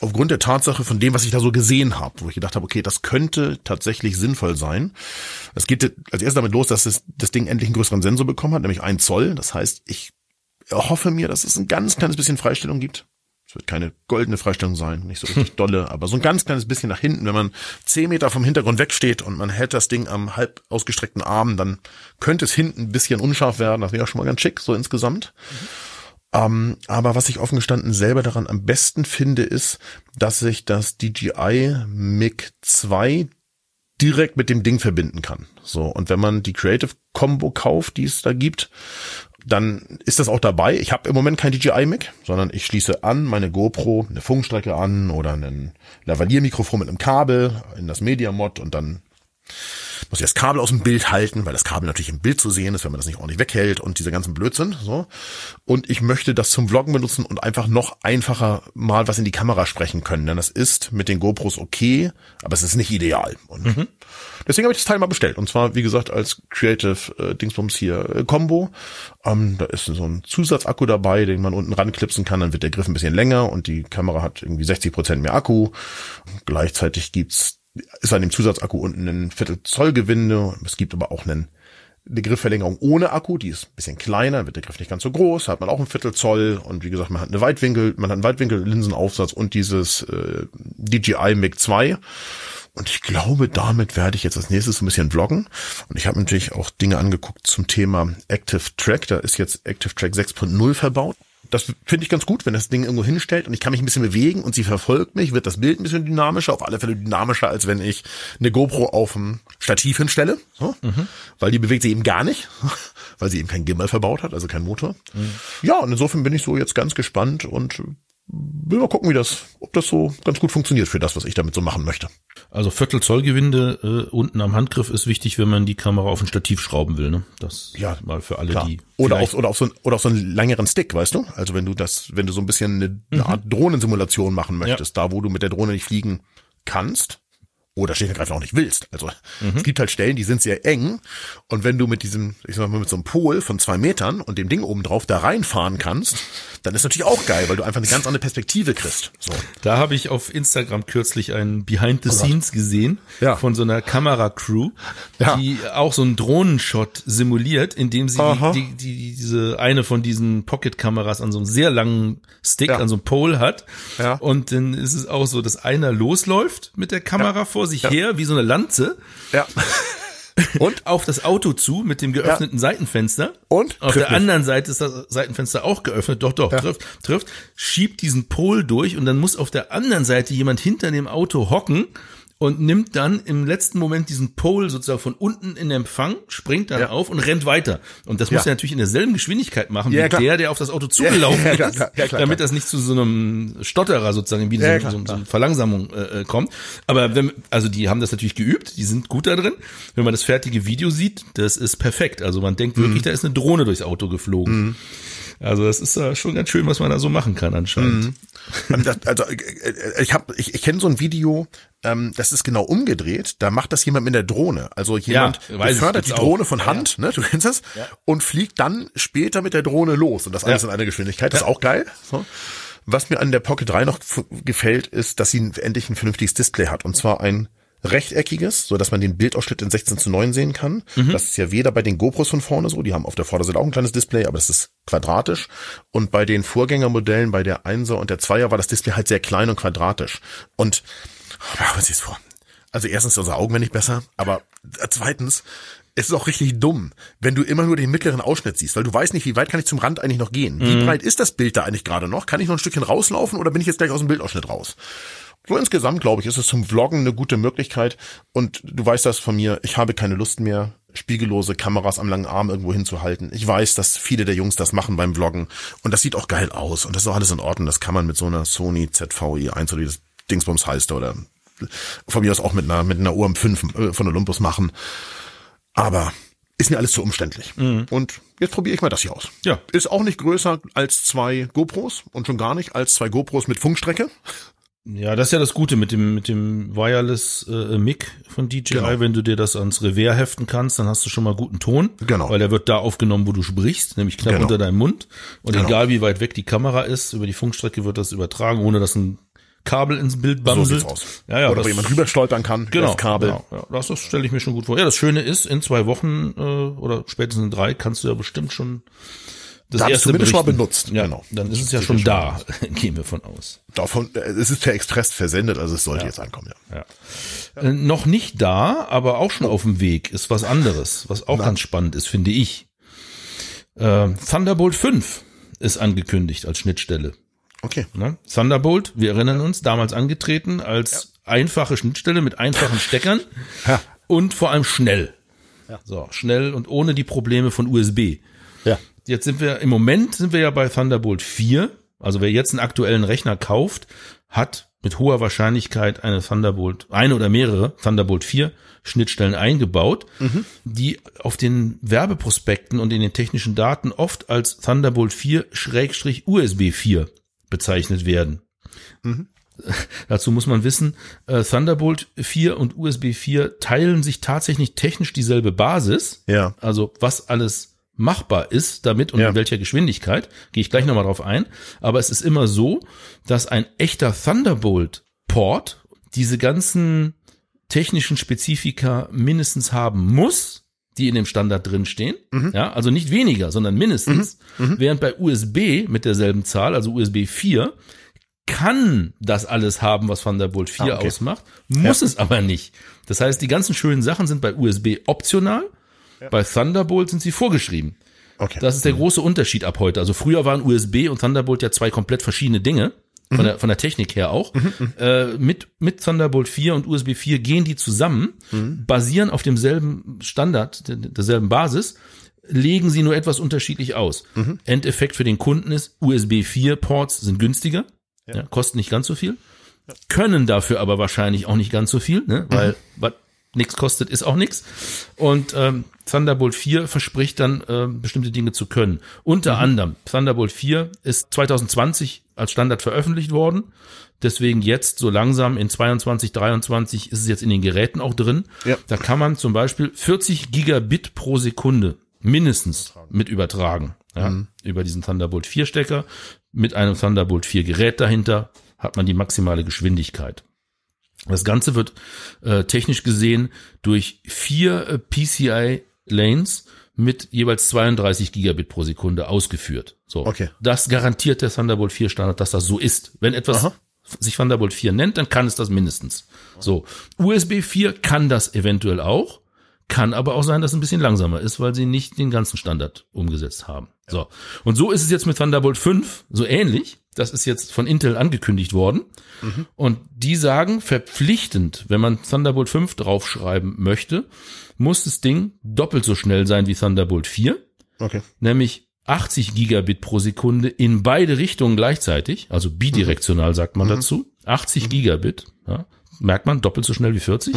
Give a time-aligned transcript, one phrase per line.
[0.00, 2.64] aufgrund der Tatsache von dem, was ich da so gesehen habe, wo ich gedacht habe,
[2.64, 4.92] okay, das könnte tatsächlich sinnvoll sein.
[5.54, 8.54] Es geht als erstes damit los, dass es, das Ding endlich einen größeren Sensor bekommen
[8.54, 9.34] hat, nämlich ein Zoll.
[9.34, 10.10] Das heißt, ich
[10.70, 13.06] hoffe mir, dass es ein ganz kleines bisschen Freistellung gibt.
[13.50, 16.68] Es wird keine goldene Freistellung sein, nicht so richtig dolle, aber so ein ganz kleines
[16.68, 17.26] bisschen nach hinten.
[17.26, 17.50] Wenn man
[17.84, 21.80] zehn Meter vom Hintergrund wegsteht und man hält das Ding am halb ausgestreckten Arm, dann
[22.20, 23.80] könnte es hinten ein bisschen unscharf werden.
[23.80, 25.34] Das wäre schon mal ganz schick, so insgesamt.
[25.50, 25.66] Mhm.
[26.32, 29.80] Ähm, aber was ich offen gestanden selber daran am besten finde, ist,
[30.16, 33.26] dass ich das DJI MiG 2
[34.00, 35.46] direkt mit dem Ding verbinden kann.
[35.60, 38.70] So, und wenn man die Creative Combo kauft, die es da gibt,
[39.46, 40.76] dann ist das auch dabei.
[40.78, 45.10] Ich habe im Moment kein DJI-Mic, sondern ich schließe an meine GoPro, eine Funkstrecke an
[45.10, 45.72] oder ein
[46.04, 49.02] Lavalier-Mikrofon mit einem Kabel in das Media-Mod und dann
[50.08, 52.50] muss ich das Kabel aus dem Bild halten, weil das Kabel natürlich im Bild zu
[52.50, 55.06] sehen ist, wenn man das nicht ordentlich weghält und diese ganzen Blödsinn, so.
[55.64, 59.30] Und ich möchte das zum Vloggen benutzen und einfach noch einfacher mal was in die
[59.30, 63.36] Kamera sprechen können, denn das ist mit den GoPros okay, aber es ist nicht ideal.
[63.46, 63.88] Und mhm.
[64.46, 67.76] deswegen habe ich das Teil mal bestellt und zwar, wie gesagt, als Creative äh, Dingsbums
[67.76, 68.70] hier äh, Combo.
[69.24, 72.70] Ähm, da ist so ein Zusatzakku dabei, den man unten ranklipsen kann, dann wird der
[72.70, 75.70] Griff ein bisschen länger und die Kamera hat irgendwie 60 Prozent mehr Akku.
[76.46, 77.59] Gleichzeitig gibt's
[78.00, 80.54] ist an dem Zusatzakku unten ein Viertel Zoll Gewinde.
[80.64, 81.48] Es gibt aber auch einen,
[82.08, 85.10] eine Griffverlängerung ohne Akku, die ist ein bisschen kleiner, wird der Griff nicht ganz so
[85.10, 88.10] groß, hat man auch ein Viertel Zoll und wie gesagt, man hat eine Weitwinkel, man
[88.10, 91.96] hat einen Weitwinkel-Linsenaufsatz und dieses äh, DJI MiG 2
[92.74, 95.48] Und ich glaube, damit werde ich jetzt als nächstes ein bisschen vloggen.
[95.88, 99.06] Und ich habe natürlich auch Dinge angeguckt zum Thema Active Track.
[99.08, 101.16] Da ist jetzt Active Track 6.0 verbaut.
[101.50, 103.84] Das finde ich ganz gut, wenn das Ding irgendwo hinstellt und ich kann mich ein
[103.84, 106.96] bisschen bewegen und sie verfolgt mich, wird das Bild ein bisschen dynamischer, auf alle Fälle
[106.96, 108.04] dynamischer, als wenn ich
[108.38, 111.08] eine GoPro auf dem Stativ hinstelle, so, mhm.
[111.38, 112.48] weil die bewegt sich eben gar nicht,
[113.18, 114.94] weil sie eben kein Gimbal verbaut hat, also kein Motor.
[115.12, 115.30] Mhm.
[115.62, 117.82] Ja, und insofern bin ich so jetzt ganz gespannt und
[118.32, 121.34] will mal gucken, wie das, ob das so ganz gut funktioniert für das, was ich
[121.34, 122.08] damit so machen möchte.
[122.50, 126.20] Also Viertel Zoll Gewinde äh, unten am Handgriff ist wichtig, wenn man die Kamera auf
[126.20, 127.10] ein Stativ schrauben will.
[127.10, 127.24] Ne?
[127.38, 128.66] Das ja, mal für alle, klar.
[128.66, 131.24] die oder auf oder auf so ein, oder auf so einen längeren Stick, weißt du?
[131.34, 134.96] Also wenn du das, wenn du so ein bisschen eine, eine Art Drohnensimulation machen möchtest,
[134.96, 135.08] ja.
[135.08, 136.20] da wo du mit der Drohne nicht fliegen
[136.64, 137.20] kannst,
[137.80, 138.88] oder schlicht und ergreifend auch nicht willst.
[138.92, 139.52] Also mhm.
[139.56, 141.00] es gibt halt Stellen, die sind sehr eng
[141.48, 144.20] und wenn du mit diesem, ich sag mal, mit so einem Pol von zwei Metern
[144.20, 146.16] und dem Ding oben drauf da reinfahren kannst,
[146.62, 149.12] dann ist natürlich auch geil, weil du einfach eine ganz andere Perspektive kriegst.
[149.18, 149.32] So.
[149.62, 153.36] Da habe ich auf Instagram kürzlich ein Behind the oh Scenes gesehen ja.
[153.36, 154.70] von so einer Kameracrew,
[155.18, 155.36] ja.
[155.36, 158.18] die auch so einen Drohnenshot simuliert, indem sie
[158.54, 162.78] die, die, diese eine von diesen Pocket-Kameras an so einem sehr langen Stick, ja.
[162.78, 163.64] an so einem Pole hat.
[163.98, 164.14] Ja.
[164.14, 168.18] Und dann ist es auch so, dass einer losläuft mit der Kamera vor sich her,
[168.18, 168.98] wie so eine Lanze.
[169.32, 169.46] Ja.
[170.58, 172.60] Und auf das Auto zu mit dem geöffneten ja.
[172.60, 173.32] Seitenfenster.
[173.48, 176.22] Und auf der anderen Seite ist das Seitenfenster auch geöffnet.
[176.22, 176.58] Doch, doch, ja.
[176.58, 177.26] trifft, trifft.
[177.56, 181.50] Schiebt diesen Pol durch und dann muss auf der anderen Seite jemand hinter dem Auto
[181.50, 181.88] hocken
[182.42, 186.80] und nimmt dann im letzten Moment diesen Pole sozusagen von unten in Empfang, springt dann
[186.80, 186.88] ja.
[186.88, 187.80] auf und rennt weiter.
[188.06, 190.22] Und das muss er natürlich in derselben Geschwindigkeit machen ja, wie klar.
[190.22, 192.92] der, der auf das Auto zugelaufen ja, ist, klar, klar, damit das nicht zu so
[192.92, 196.50] einem Stotterer sozusagen wie so, so, so eine Verlangsamung äh, äh, kommt.
[196.86, 199.52] Aber wenn, also die haben das natürlich geübt, die sind gut da drin.
[199.94, 202.22] Wenn man das fertige Video sieht, das ist perfekt.
[202.22, 202.84] Also man denkt mhm.
[202.84, 204.64] wirklich, da ist eine Drohne durchs Auto geflogen.
[204.64, 204.76] Mhm.
[205.40, 208.14] Also das ist äh, schon ganz schön, was man da so machen kann anscheinend.
[208.68, 208.84] Mhm.
[209.06, 211.46] also äh, äh, ich habe, ich, ich kenne so ein Video,
[211.82, 213.36] ähm, das ist genau umgedreht.
[213.38, 214.68] Da macht das jemand mit der Drohne.
[214.76, 216.46] Also jemand ja, befördert die Drohne auch.
[216.46, 217.08] von Hand, ja, ja.
[217.08, 217.88] ne, du kennst das, ja.
[218.04, 221.32] und fliegt dann später mit der Drohne los und das alles in einer Geschwindigkeit.
[221.32, 221.86] Das ist auch geil.
[222.10, 222.26] So.
[222.84, 223.98] Was mir an der Pocket 3 noch
[224.44, 227.48] gefällt, ist, dass sie endlich ein vernünftiges Display hat und zwar ein
[227.84, 230.82] rechteckiges, so dass man den Bildausschnitt in 16 zu 9 sehen kann.
[230.96, 231.12] Mhm.
[231.12, 233.58] Das ist ja weder bei den GoPros von vorne so, die haben auf der Vorderseite
[233.58, 235.48] auch ein kleines Display, aber das ist quadratisch.
[235.90, 239.20] Und bei den Vorgängermodellen, bei der 1er und der 2er war das Display halt sehr
[239.20, 240.20] klein und quadratisch.
[240.56, 240.82] Und
[241.58, 242.18] machen wir es vor.
[242.72, 244.42] Also erstens, unsere Augen werden nicht besser, aber
[244.90, 245.42] zweitens,
[245.96, 248.94] es ist auch richtig dumm, wenn du immer nur den mittleren Ausschnitt siehst, weil du
[248.94, 250.60] weißt nicht, wie weit kann ich zum Rand eigentlich noch gehen?
[250.60, 250.86] Wie mhm.
[250.86, 252.26] breit ist das Bild da eigentlich gerade noch?
[252.26, 254.76] Kann ich noch ein Stückchen rauslaufen oder bin ich jetzt gleich aus dem Bildausschnitt raus?
[255.48, 257.96] So insgesamt, glaube ich, ist es zum Vloggen eine gute Möglichkeit.
[258.32, 262.26] Und du weißt das von mir, ich habe keine Lust mehr, spiegellose Kameras am langen
[262.26, 263.30] Arm irgendwo hinzuhalten.
[263.32, 265.48] Ich weiß, dass viele der Jungs das machen beim Vloggen.
[265.82, 266.84] Und das sieht auch geil aus.
[266.84, 267.66] Und das ist auch alles in Ordnung.
[267.66, 270.00] Das kann man mit so einer Sony ZVE 1 oder das
[270.30, 271.14] Dingsbums heißt oder
[272.08, 274.72] von mir aus auch mit einer, mit einer UM5 äh, von Olympus machen.
[275.74, 276.12] Aber
[276.58, 277.56] ist mir alles zu umständlich.
[277.56, 277.86] Mhm.
[277.90, 279.28] Und jetzt probiere ich mal das hier aus.
[279.44, 279.60] Ja.
[279.72, 283.58] Ist auch nicht größer als zwei GoPros und schon gar nicht als zwei GoPros mit
[283.58, 284.10] Funkstrecke.
[284.94, 288.62] Ja, das ist ja das Gute mit dem mit dem Wireless äh, Mic von DJI,
[288.62, 289.00] genau.
[289.00, 291.90] wenn du dir das ans Revers heften kannst, dann hast du schon mal guten Ton,
[292.06, 292.30] genau.
[292.30, 294.46] weil der wird da aufgenommen, wo du sprichst, nämlich knapp genau.
[294.46, 295.08] unter deinem Mund
[295.42, 295.66] und genau.
[295.66, 298.94] egal wie weit weg die Kamera ist, über die Funkstrecke wird das übertragen, ohne dass
[298.94, 299.18] ein
[299.64, 300.68] Kabel ins Bild bamselt.
[300.68, 301.24] So sieht's aus.
[301.28, 303.28] Ja, ja, Oder wo jemand rüber stolpern kann, genau, das Kabel.
[303.28, 304.78] Genau, ja, das, das stelle ich mir schon gut vor.
[304.78, 308.14] Ja, das Schöne ist, in zwei Wochen äh, oder spätestens in drei kannst du ja
[308.14, 308.82] bestimmt schon
[309.70, 310.88] das da erste zumindest mal benutzt.
[310.90, 311.24] Ja, genau.
[311.30, 312.40] Dann ist es ja schon da,
[312.74, 313.60] gehen wir von aus.
[313.74, 316.08] Davon, äh, es ist per Express versendet, also es sollte ja.
[316.08, 316.84] jetzt ankommen, ja.
[317.56, 317.62] ja.
[317.62, 321.38] Äh, noch nicht da, aber auch schon auf dem Weg ist was anderes, was auch
[321.38, 321.44] Na.
[321.44, 322.66] ganz spannend ist, finde ich.
[323.76, 325.22] Äh, Thunderbolt 5
[325.60, 327.12] ist angekündigt als Schnittstelle.
[327.62, 327.86] Okay.
[327.94, 328.16] Ne?
[328.32, 331.32] Thunderbolt, wir erinnern uns, damals angetreten als ja.
[331.32, 333.20] einfache Schnittstelle mit einfachen Steckern
[333.66, 333.80] ja.
[334.08, 335.14] und vor allem schnell.
[335.68, 335.78] Ja.
[335.84, 338.18] So, schnell und ohne die Probleme von USB.
[338.64, 338.78] Ja.
[339.10, 341.72] Jetzt sind wir, im Moment sind wir ja bei Thunderbolt 4.
[341.98, 343.88] Also wer jetzt einen aktuellen Rechner kauft,
[344.28, 348.52] hat mit hoher Wahrscheinlichkeit eine Thunderbolt, eine oder mehrere Thunderbolt 4
[348.84, 350.44] Schnittstellen eingebaut, mhm.
[350.62, 356.70] die auf den Werbeprospekten und in den technischen Daten oft als Thunderbolt 4 Schrägstrich USB
[356.70, 357.08] 4
[357.50, 358.42] bezeichnet werden.
[359.02, 359.26] Mhm.
[360.08, 360.94] Dazu muss man wissen,
[361.26, 366.22] äh, Thunderbolt 4 und USB 4 teilen sich tatsächlich technisch dieselbe Basis.
[366.28, 366.54] Ja.
[366.60, 367.69] Also was alles
[368.00, 369.28] machbar ist damit und ja.
[369.28, 371.46] in welcher Geschwindigkeit, gehe ich gleich nochmal drauf ein.
[371.80, 372.80] Aber es ist immer so,
[373.26, 377.14] dass ein echter Thunderbolt-Port diese ganzen
[377.68, 380.64] technischen Spezifika mindestens haben muss,
[380.98, 382.16] die in dem Standard drinstehen.
[382.32, 382.50] Mhm.
[382.52, 384.38] Ja, also nicht weniger, sondern mindestens.
[384.58, 384.66] Mhm.
[384.66, 384.74] Mhm.
[384.78, 387.72] Während bei USB mit derselben Zahl, also USB 4,
[388.46, 391.06] kann das alles haben, was Thunderbolt 4 Ah, okay.
[391.06, 392.74] ausmacht, muss es aber nicht.
[393.06, 395.64] Das heißt, die ganzen schönen Sachen sind bei USB optional,
[396.30, 397.96] bei Thunderbolt sind sie vorgeschrieben.
[398.38, 398.58] Okay.
[398.60, 400.00] Das ist der große Unterschied ab heute.
[400.00, 402.92] Also früher waren USB und Thunderbolt ja zwei komplett verschiedene Dinge.
[403.32, 404.52] Von, der, von der Technik her auch.
[404.98, 408.34] Äh, mit, mit Thunderbolt 4 und USB 4 gehen die zusammen,
[408.86, 411.94] basieren auf demselben Standard, der, derselben Basis,
[412.48, 414.24] legen sie nur etwas unterschiedlich aus.
[414.64, 417.84] Endeffekt für den Kunden ist, USB 4 Ports sind günstiger,
[418.26, 418.42] ja.
[418.42, 419.36] kosten nicht ganz so viel,
[420.08, 422.46] können dafür aber wahrscheinlich auch nicht ganz so viel, ne?
[422.48, 423.12] weil was
[423.54, 424.64] nichts kostet, ist auch nichts.
[425.16, 429.00] Und ähm, Thunderbolt 4 verspricht dann äh, bestimmte Dinge zu können.
[429.24, 433.72] Unter anderem, Thunderbolt 4 ist 2020 als Standard veröffentlicht worden.
[434.22, 438.44] Deswegen jetzt so langsam in 22, 23 ist es jetzt in den Geräten auch drin.
[438.64, 438.76] Ja.
[438.86, 443.94] Da kann man zum Beispiel 40 Gigabit pro Sekunde mindestens mit übertragen.
[444.14, 446.04] Ja, Über diesen Thunderbolt 4 Stecker
[446.52, 450.42] mit einem Thunderbolt 4 Gerät dahinter hat man die maximale Geschwindigkeit.
[451.26, 451.92] Das Ganze wird
[452.42, 453.50] äh, technisch gesehen
[453.82, 456.64] durch vier äh, PCI Lanes
[456.96, 459.96] mit jeweils 32 Gigabit pro Sekunde ausgeführt.
[460.06, 460.26] So.
[460.26, 460.50] Okay.
[460.60, 463.12] Das garantiert der Thunderbolt 4 Standard, dass das so ist.
[463.20, 463.74] Wenn etwas Aha.
[464.18, 466.26] sich Thunderbolt 4 nennt, dann kann es das mindestens.
[466.58, 466.84] So.
[467.16, 469.40] USB 4 kann das eventuell auch,
[469.88, 472.56] kann aber auch sein, dass es ein bisschen langsamer ist, weil sie nicht den ganzen
[472.56, 473.88] Standard umgesetzt haben.
[474.06, 474.28] So.
[474.64, 476.99] Und so ist es jetzt mit Thunderbolt 5 so ähnlich.
[477.14, 479.02] Das ist jetzt von Intel angekündigt worden.
[479.74, 484.26] Und die sagen verpflichtend, wenn man Thunderbolt 5 draufschreiben möchte,
[484.76, 487.56] muss das Ding doppelt so schnell sein wie Thunderbolt 4
[487.98, 488.22] Okay.
[488.38, 494.88] nämlich 80 Gigabit pro Sekunde in beide Richtungen gleichzeitig, also bidirektional sagt man dazu, 80
[494.88, 495.86] Gigabit, ja,
[496.20, 497.54] merkt man, doppelt so schnell wie 40.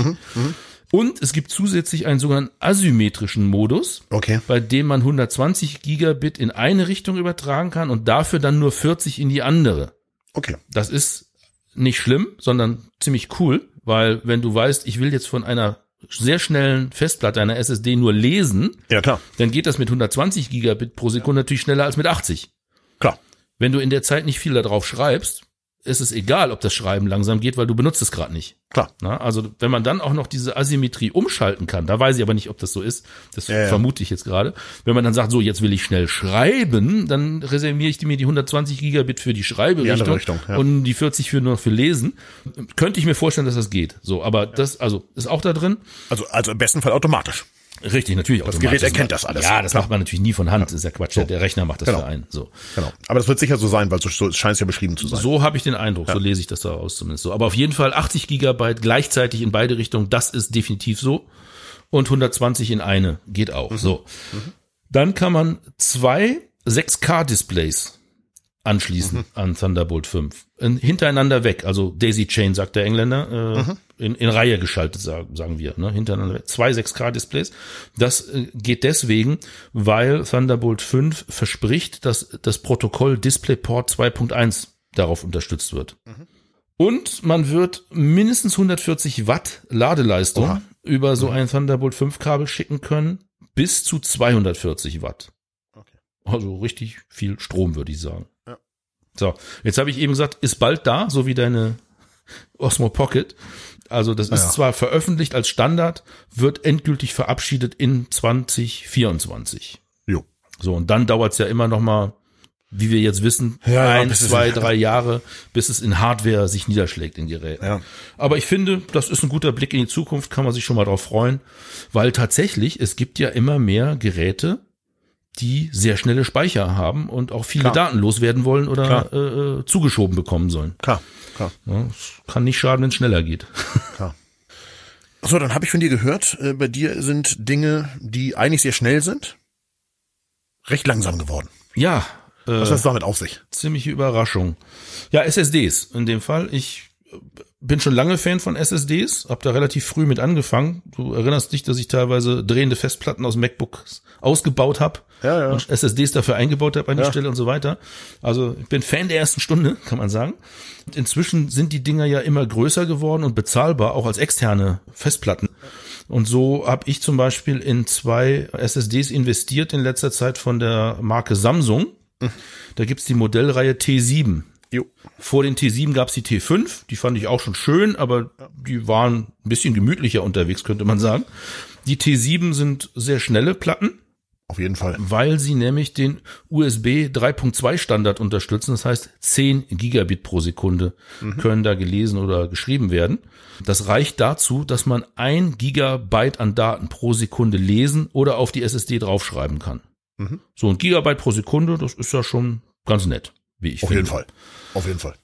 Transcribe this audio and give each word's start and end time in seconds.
Und 0.95 1.23
es 1.23 1.33
gibt 1.33 1.49
zusätzlich 1.49 2.05
einen 2.05 2.19
sogenannten 2.19 2.51
asymmetrischen 2.59 3.47
Modus, 3.47 4.03
Okay. 4.11 4.39
bei 4.45 4.59
dem 4.59 4.85
man 4.85 4.99
120 5.01 5.81
Gigabit 5.81 6.37
in 6.37 6.51
eine 6.51 6.87
Richtung 6.87 7.17
übertragen 7.17 7.71
kann 7.71 7.89
und 7.89 8.07
dafür 8.07 8.37
dann 8.37 8.59
nur 8.59 8.71
40 8.71 9.19
in 9.19 9.27
die 9.29 9.41
andere. 9.41 9.93
Okay. 10.33 10.55
Das 10.69 10.91
ist 10.91 11.31
nicht 11.73 11.97
schlimm, 11.97 12.27
sondern 12.37 12.77
ziemlich 12.99 13.39
cool, 13.39 13.67
weil 13.83 14.21
wenn 14.23 14.43
du 14.43 14.53
weißt, 14.53 14.85
ich 14.85 14.99
will 14.99 15.11
jetzt 15.11 15.27
von 15.27 15.43
einer 15.43 15.79
sehr 16.11 16.37
schnellen 16.37 16.91
Festplatte, 16.91 17.41
einer 17.41 17.57
SSD 17.57 17.95
nur 17.95 18.13
lesen, 18.13 18.77
Ja, 18.91 19.01
klar. 19.01 19.19
dann 19.39 19.49
geht 19.49 19.65
das 19.65 19.79
mit 19.79 19.87
120 19.89 20.51
Gigabit 20.51 20.95
pro 20.95 21.09
Sekunde 21.09 21.39
natürlich 21.41 21.61
schneller 21.61 21.85
als 21.85 21.97
mit 21.97 22.05
80. 22.05 22.51
Klar. 22.99 23.17
Wenn 23.57 23.71
du 23.71 23.79
in 23.79 23.89
der 23.89 24.03
Zeit 24.03 24.27
nicht 24.27 24.37
viel 24.37 24.53
darauf 24.53 24.85
schreibst, 24.85 25.41
ist 25.85 25.99
es 25.99 26.11
egal, 26.13 26.51
ob 26.51 26.61
das 26.61 26.73
Schreiben 26.73 27.07
langsam 27.07 27.39
geht, 27.41 27.57
weil 27.57 27.67
du 27.67 27.75
benutzt 27.75 28.01
es 28.01 28.11
gerade 28.11 28.31
nicht. 28.31 28.55
Klar. 28.69 28.91
Na, 29.01 29.17
also 29.17 29.51
wenn 29.59 29.69
man 29.69 29.83
dann 29.83 29.99
auch 30.01 30.13
noch 30.13 30.27
diese 30.27 30.55
Asymmetrie 30.55 31.11
umschalten 31.11 31.67
kann, 31.67 31.85
da 31.85 31.99
weiß 31.99 32.15
ich 32.17 32.23
aber 32.23 32.33
nicht, 32.33 32.49
ob 32.49 32.57
das 32.57 32.71
so 32.71 32.81
ist, 32.81 33.05
das 33.35 33.47
Ja, 33.47 33.63
ja. 33.63 33.67
vermute 33.67 34.01
ich 34.01 34.09
jetzt 34.09 34.23
gerade. 34.23 34.53
Wenn 34.85 34.95
man 34.95 35.03
dann 35.03 35.13
sagt, 35.13 35.31
so 35.31 35.41
jetzt 35.41 35.61
will 35.61 35.73
ich 35.73 35.83
schnell 35.83 36.07
schreiben, 36.07 37.07
dann 37.07 37.43
reserviere 37.43 37.89
ich 37.89 38.01
mir 38.01 38.17
die 38.17 38.23
120 38.23 38.77
Gigabit 38.77 39.19
für 39.19 39.33
die 39.33 39.43
Schreiberichtung 39.43 40.05
Die 40.05 40.11
Richtung, 40.13 40.39
ja. 40.47 40.57
und 40.57 40.85
die 40.85 40.93
40 40.93 41.29
für 41.29 41.41
nur 41.41 41.57
für 41.57 41.69
Lesen. 41.69 42.13
Könnte 42.75 42.99
ich 42.99 43.05
mir 43.05 43.15
vorstellen, 43.15 43.45
dass 43.45 43.55
das 43.55 43.69
geht. 43.69 43.95
So, 44.01 44.23
aber 44.23 44.45
das 44.47 44.79
also 44.79 45.03
ist 45.15 45.27
auch 45.27 45.41
da 45.41 45.53
drin. 45.53 45.77
Also, 46.09 46.25
also 46.29 46.51
im 46.51 46.57
besten 46.57 46.81
Fall 46.81 46.93
automatisch. 46.93 47.45
Richtig, 47.83 48.15
natürlich. 48.15 48.43
Das. 48.43 48.59
Gerät 48.59 48.81
erkennt 48.83 49.11
das 49.11 49.25
alles. 49.25 49.43
Ja, 49.43 49.61
das 49.61 49.71
Klar. 49.71 49.83
macht 49.83 49.89
man 49.89 49.99
natürlich 49.99 50.21
nie 50.21 50.33
von 50.33 50.49
Hand. 50.51 50.65
Das 50.65 50.73
ist 50.73 50.83
ja 50.83 50.91
Quatsch. 50.91 51.17
Der 51.17 51.41
Rechner 51.41 51.65
macht 51.65 51.81
das 51.81 51.87
Genau. 51.87 51.99
für 51.99 52.05
einen. 52.05 52.25
So, 52.29 52.49
Genau. 52.75 52.91
Aber 53.07 53.19
das 53.19 53.27
wird 53.27 53.39
sicher 53.39 53.57
so 53.57 53.67
sein, 53.67 53.91
weil 53.91 54.01
so, 54.01 54.09
so 54.09 54.31
scheint 54.31 54.53
es 54.53 54.59
ja 54.59 54.65
beschrieben 54.65 54.95
zu 54.97 55.07
sein. 55.07 55.19
so 55.19 55.41
habe 55.41 55.57
ich 55.57 55.63
den 55.63 55.75
Eindruck. 55.75 56.09
So 56.09 56.19
lese 56.19 56.39
ich 56.41 56.47
das 56.47 56.61
daraus 56.61 56.95
zumindest 56.95 57.23
so. 57.23 57.33
Aber 57.33 57.45
auf 57.45 57.55
jeden 57.55 57.73
Fall 57.73 57.93
80 57.93 58.27
Gigabyte 58.27 58.81
gleichzeitig 58.81 59.41
in 59.41 59.51
beide 59.51 59.77
Richtungen. 59.77 60.09
Das 60.09 60.29
ist 60.29 60.55
definitiv 60.55 60.99
so. 60.99 61.25
Und 61.89 62.07
120 62.07 62.71
in 62.71 62.81
eine 62.81 63.19
geht 63.27 63.51
auch. 63.51 63.71
Mhm. 63.71 63.77
So. 63.77 64.05
Dann 64.89 65.13
kann 65.13 65.33
man 65.33 65.59
zwei 65.77 66.37
6K-Displays 66.65 67.99
anschließen 68.65 69.19
Mhm. 69.19 69.25
an 69.33 69.55
Thunderbolt 69.55 70.07
5. 70.07 70.45
In, 70.57 70.77
hintereinander 70.77 71.43
weg. 71.43 71.65
Also 71.65 71.91
Daisy 71.97 72.27
Chain, 72.27 72.53
sagt 72.55 72.75
der 72.77 72.85
Engländer. 72.85 73.29
Äh, 73.57 73.61
Mhm. 73.63 73.77
in, 73.97 74.15
in 74.15 74.29
Reihe 74.29 74.57
geschaltet, 74.59 75.01
sagen, 75.01 75.35
sagen 75.35 75.59
wir. 75.59 75.73
Ne? 75.77 75.91
Hintereinander 75.91 76.35
weg. 76.35 76.47
Zwei 76.47 76.71
6K-Displays. 76.71 77.51
Das 77.97 78.29
äh, 78.29 78.47
geht 78.53 78.83
deswegen, 78.83 79.37
weil 79.73 80.23
Thunderbolt 80.23 80.81
5 80.81 81.25
verspricht, 81.27 82.05
dass 82.05 82.29
das 82.41 82.59
Protokoll 82.59 83.17
DisplayPort 83.17 83.91
2.1 83.91 84.69
darauf 84.95 85.23
unterstützt 85.23 85.73
wird. 85.73 85.97
Und 86.77 87.23
man 87.23 87.49
wird 87.49 87.83
mindestens 87.91 88.53
140 88.53 89.27
Watt 89.27 89.61
Ladeleistung 89.69 90.45
Oha. 90.45 90.61
über 90.83 91.15
so 91.15 91.29
ein 91.29 91.47
Thunderbolt 91.49 91.95
5 91.95 92.17
Kabel 92.19 92.47
schicken 92.47 92.81
können, 92.81 93.25
bis 93.55 93.83
zu 93.83 93.99
240 93.99 95.01
Watt. 95.01 95.31
Okay. 95.73 95.97
Also 96.25 96.57
richtig 96.57 96.99
viel 97.09 97.39
Strom, 97.39 97.75
würde 97.75 97.91
ich 97.91 97.99
sagen. 97.99 98.25
So, 99.17 99.33
jetzt 99.63 99.77
habe 99.77 99.89
ich 99.89 99.97
eben 99.99 100.13
gesagt, 100.13 100.37
ist 100.41 100.55
bald 100.55 100.87
da, 100.87 101.09
so 101.09 101.25
wie 101.25 101.33
deine 101.33 101.75
Osmo 102.57 102.89
Pocket. 102.89 103.35
Also 103.89 104.13
das 104.15 104.29
ist 104.29 104.43
Ja. 104.43 104.49
zwar 104.49 104.73
veröffentlicht 104.73 105.35
als 105.35 105.47
Standard, 105.47 106.03
wird 106.33 106.65
endgültig 106.65 107.13
verabschiedet 107.13 107.75
in 107.75 108.07
2024. 108.09 109.79
Jo. 110.07 110.25
So, 110.59 110.73
und 110.75 110.89
dann 110.89 111.05
dauert 111.05 111.33
es 111.33 111.37
ja 111.37 111.45
immer 111.45 111.67
noch 111.67 111.79
mal, 111.79 112.13
wie 112.71 112.89
wir 112.89 112.99
jetzt 112.99 113.21
wissen, 113.21 113.59
Ja, 113.67 113.87
ein, 113.89 114.11
zwei, 114.15 114.49
drei 114.49 114.73
Jahre, 114.73 115.21
bis 115.53 115.69
es 115.69 115.79
in 115.81 115.99
Hardware 115.99 116.47
sich 116.47 116.67
niederschlägt 116.67 117.19
in 117.19 117.27
Geräten. 117.27 117.83
Aber 118.17 118.37
ich 118.37 118.45
finde, 118.47 118.81
das 118.93 119.09
ist 119.09 119.21
ein 119.21 119.29
guter 119.29 119.51
Blick 119.51 119.73
in 119.73 119.81
die 119.81 119.87
Zukunft, 119.87 120.31
kann 120.31 120.43
man 120.43 120.53
sich 120.53 120.65
schon 120.65 120.75
mal 120.75 120.85
drauf 120.85 121.01
freuen, 121.03 121.39
weil 121.91 122.11
tatsächlich, 122.11 122.79
es 122.79 122.95
gibt 122.95 123.19
ja 123.19 123.29
immer 123.29 123.59
mehr 123.59 123.95
Geräte, 123.95 124.59
die 125.39 125.69
sehr 125.73 125.97
schnelle 125.97 126.23
Speicher 126.25 126.75
haben 126.75 127.09
und 127.09 127.31
auch 127.31 127.45
viele 127.45 127.63
Klar. 127.63 127.73
Daten 127.73 127.97
loswerden 127.97 128.45
wollen 128.45 128.67
oder 128.67 129.11
äh, 129.11 129.17
äh, 129.61 129.65
zugeschoben 129.65 130.15
bekommen 130.15 130.49
sollen. 130.49 130.75
Klar, 130.79 131.01
klar, 131.35 131.51
Ja, 131.65 131.87
es 131.89 132.13
kann 132.27 132.43
nicht 132.43 132.59
schaden, 132.59 132.83
wenn 132.83 132.89
es 132.89 132.95
schneller 132.95 133.23
geht. 133.23 133.47
klar. 133.95 134.13
So, 135.23 135.39
dann 135.39 135.53
habe 135.55 135.65
ich 135.65 135.71
von 135.71 135.79
dir 135.79 135.89
gehört, 135.89 136.37
äh, 136.41 136.53
bei 136.53 136.67
dir 136.67 137.01
sind 137.01 137.47
Dinge, 137.49 137.89
die 137.99 138.35
eigentlich 138.35 138.61
sehr 138.61 138.73
schnell 138.73 139.01
sind, 139.01 139.37
recht 140.67 140.85
langsam 140.87 141.17
geworden. 141.17 141.49
Ja, 141.75 141.99
äh, 142.45 142.51
Was 142.51 142.69
hat 142.69 142.77
es 142.77 142.83
damit 142.83 143.03
auf 143.03 143.17
sich? 143.17 143.39
ziemliche 143.49 143.89
Überraschung. 143.89 144.55
Ja, 145.11 145.21
SSDs 145.23 145.85
in 145.93 146.05
dem 146.05 146.21
Fall. 146.21 146.49
Ich 146.51 146.89
äh, 147.11 147.15
bin 147.65 147.79
schon 147.79 147.93
lange 147.95 148.17
Fan 148.17 148.39
von 148.41 148.55
SSDs, 148.57 149.27
hab 149.29 149.41
da 149.43 149.51
relativ 149.51 149.85
früh 149.85 150.05
mit 150.05 150.19
angefangen. 150.19 150.81
Du 150.95 151.13
erinnerst 151.13 151.53
dich, 151.53 151.63
dass 151.63 151.77
ich 151.79 151.87
teilweise 151.87 152.43
drehende 152.43 152.75
Festplatten 152.75 153.25
aus 153.25 153.35
MacBooks 153.37 154.03
ausgebaut 154.19 154.79
habe 154.81 154.99
Ja, 155.23 155.39
ja. 155.39 155.51
und 155.51 155.69
SSDs 155.69 156.11
dafür 156.11 156.35
eingebaut 156.35 156.75
habe 156.75 156.91
an 156.91 156.97
die 156.97 157.03
Ja. 157.03 157.09
Stelle 157.09 157.29
und 157.29 157.35
so 157.35 157.45
weiter. 157.45 157.77
Also 158.21 158.55
ich 158.59 158.67
bin 158.67 158.81
Fan 158.81 159.07
der 159.07 159.17
ersten 159.17 159.39
Stunde, 159.39 159.77
kann 159.85 159.97
man 159.97 160.09
sagen. 160.09 160.33
Und 160.85 160.97
inzwischen 160.97 161.49
sind 161.49 161.71
die 161.71 161.81
Dinger 161.83 162.05
ja 162.05 162.19
immer 162.19 162.45
größer 162.45 162.85
geworden 162.85 163.23
und 163.23 163.33
bezahlbar, 163.33 163.93
auch 163.95 164.05
als 164.05 164.17
externe 164.17 164.81
Festplatten. 164.91 165.47
Und 166.09 166.27
so 166.27 166.67
habe 166.67 166.89
ich 166.89 167.01
zum 167.01 167.15
Beispiel 167.15 167.59
in 167.59 167.87
zwei 167.87 168.49
SSDs 168.51 169.09
investiert 169.09 169.71
in 169.71 169.79
letzter 169.79 170.11
Zeit 170.11 170.37
von 170.37 170.59
der 170.59 170.97
Marke 171.01 171.35
Samsung. 171.37 171.87
Da 172.75 172.83
gibt's 172.85 173.05
die 173.05 173.13
Modellreihe 173.13 173.71
T7. 173.73 174.43
Jo. 174.73 174.85
Vor 175.19 175.43
den 175.43 175.55
T7 175.55 175.93
gab's 175.93 176.13
die 176.13 176.23
T5, 176.23 176.87
die 176.89 176.95
fand 176.95 177.17
ich 177.17 177.27
auch 177.27 177.39
schon 177.39 177.53
schön, 177.55 177.95
aber 177.95 178.31
die 178.67 178.87
waren 178.87 179.27
ein 179.45 179.49
bisschen 179.49 179.73
gemütlicher 179.75 180.23
unterwegs, 180.23 180.63
könnte 180.63 180.83
man 180.83 180.99
sagen. 180.99 181.25
Die 181.85 181.95
T7 181.97 182.53
sind 182.53 182.89
sehr 182.95 183.19
schnelle 183.19 183.53
Platten, 183.53 183.99
Auf 184.47 184.57
jeden 184.57 184.75
Fall. 184.75 184.95
weil 184.97 185.37
sie 185.39 185.53
nämlich 185.53 185.93
den 185.93 186.21
USB 186.49 187.07
3.2 187.11 187.77
Standard 187.77 188.19
unterstützen. 188.19 188.71
Das 188.71 188.83
heißt, 188.85 189.09
10 189.19 189.67
Gigabit 189.69 190.23
pro 190.23 190.39
Sekunde 190.39 190.93
können 191.39 191.61
da 191.63 191.75
gelesen 191.75 192.17
oder 192.17 192.47
geschrieben 192.47 192.89
werden. 192.89 193.19
Das 193.63 193.87
reicht 193.87 194.19
dazu, 194.19 194.63
dass 194.63 194.87
man 194.87 195.05
ein 195.15 195.57
Gigabyte 195.59 196.39
an 196.39 196.55
Daten 196.55 196.89
pro 196.89 197.13
Sekunde 197.13 197.57
lesen 197.59 198.09
oder 198.11 198.37
auf 198.39 198.51
die 198.51 198.63
SSD 198.63 198.97
draufschreiben 198.97 199.59
kann. 199.59 199.81
Mhm. 200.17 200.39
So 200.55 200.69
ein 200.69 200.79
Gigabyte 200.79 201.19
pro 201.19 201.29
Sekunde, 201.31 201.77
das 201.77 201.93
ist 201.93 202.11
ja 202.11 202.23
schon 202.23 202.61
ganz 202.87 203.05
nett, 203.05 203.33
wie 203.59 203.69
ich 203.69 203.83
Auf 203.83 203.89
finde. 203.89 204.01
jeden 204.01 204.07
Fall. 204.07 204.25
Auf 204.73 204.85
jeden 204.87 204.99
Fall. 204.99 205.15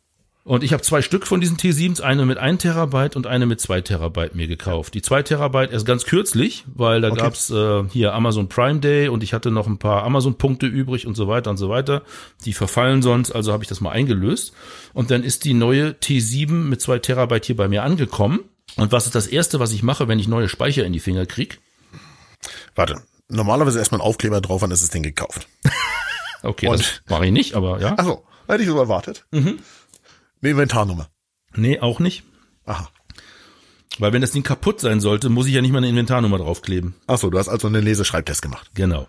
Und 0.46 0.64
ich 0.64 0.74
habe 0.74 0.82
zwei 0.82 1.02
Stück 1.04 1.28
von 1.28 1.42
diesen 1.42 1.58
T7s, 1.58 2.02
eine 2.02 2.26
mit 2.26 2.38
1 2.40 2.62
Terabyte 2.64 3.16
und 3.16 3.28
eine 3.28 3.46
mit 3.46 3.62
2 3.62 3.82
Terabyte 3.82 4.34
mir 4.36 4.48
gekauft. 4.48 4.94
Die 4.96 5.02
2 5.02 5.22
Terabyte 5.22 5.72
erst 5.72 5.86
ganz 5.86 6.06
kürzlich, 6.06 6.64
weil 6.74 7.02
da 7.02 7.10
Okay. 7.10 7.20
gab's 7.22 7.50
äh, 7.52 7.84
hier 7.92 8.14
Amazon 8.14 8.48
Prime 8.50 8.80
Day 8.80 9.10
und 9.10 9.22
ich 9.22 9.34
hatte 9.34 9.52
noch 9.52 9.68
ein 9.68 9.78
paar 9.78 10.04
Amazon-Punkte 10.04 10.66
übrig 10.66 11.06
und 11.06 11.16
so 11.16 11.28
weiter 11.28 11.52
und 11.52 11.58
so 11.58 11.70
weiter. 11.70 12.02
Die 12.46 12.54
verfallen 12.54 13.02
sonst, 13.04 13.32
also 13.32 13.52
habe 13.54 13.64
ich 13.64 13.70
das 13.70 13.82
mal 13.82 13.92
eingelöst. 13.92 14.54
Und 14.94 15.12
dann 15.12 15.24
ist 15.24 15.44
die 15.46 15.54
neue 15.54 15.90
T7 15.92 16.52
mit 16.52 16.82
2 16.82 17.00
Terabyte 17.00 17.46
hier 17.46 17.58
bei 17.58 17.68
mir 17.68 17.84
angekommen. 17.84 18.40
Und 18.76 18.92
was 18.92 19.06
ist 19.06 19.16
das 19.16 19.28
Erste, 19.28 19.60
was 19.60 19.72
ich 19.74 19.84
mache, 19.84 20.08
wenn 20.08 20.20
ich 20.20 20.28
neue 20.28 20.50
Speicher 20.50 20.84
in 20.86 20.94
die 20.94 21.00
Finger 21.00 21.26
krieg? 21.28 21.60
Warte. 22.76 23.02
Normalerweise 23.28 23.78
erstmal 23.78 24.02
ein 24.02 24.08
Aufkleber 24.08 24.42
drauf, 24.42 24.62
wann 24.64 24.72
ist 24.72 24.82
das 24.82 24.90
Ding 24.90 25.04
gekauft? 25.04 25.48
Okay, 26.42 26.68
Und- 26.68 26.80
das 26.80 27.02
mache 27.08 27.26
ich 27.28 27.32
nicht, 27.32 27.54
aber 27.54 27.80
ja. 27.82 27.94
Achso, 28.00 28.24
hätte 28.54 28.64
ich 28.64 28.70
so 28.70 28.78
erwartet. 28.78 29.26
Mhm. 29.32 29.60
Eine 30.42 30.52
Inventarnummer. 30.52 31.10
Nee, 31.56 31.80
auch 31.80 32.00
nicht. 32.00 32.24
Aha. 32.66 32.90
Weil 33.98 34.14
wenn 34.14 34.22
das 34.22 34.32
Ding 34.32 34.44
kaputt 34.44 34.80
sein 34.80 35.02
sollte, 35.02 35.30
muss 35.30 35.48
ich 35.48 35.54
ja 35.54 35.62
nicht 35.62 35.72
mal 35.72 35.80
eine 35.80 35.90
Inventarnummer 35.90 36.38
draufkleben. 36.38 36.96
Achso, 37.08 37.30
du 37.30 37.38
hast 37.38 37.50
also 37.50 37.68
einen 37.68 37.84
Leseschreibtest 37.84 38.42
gemacht. 38.42 38.72
Genau. 38.74 39.08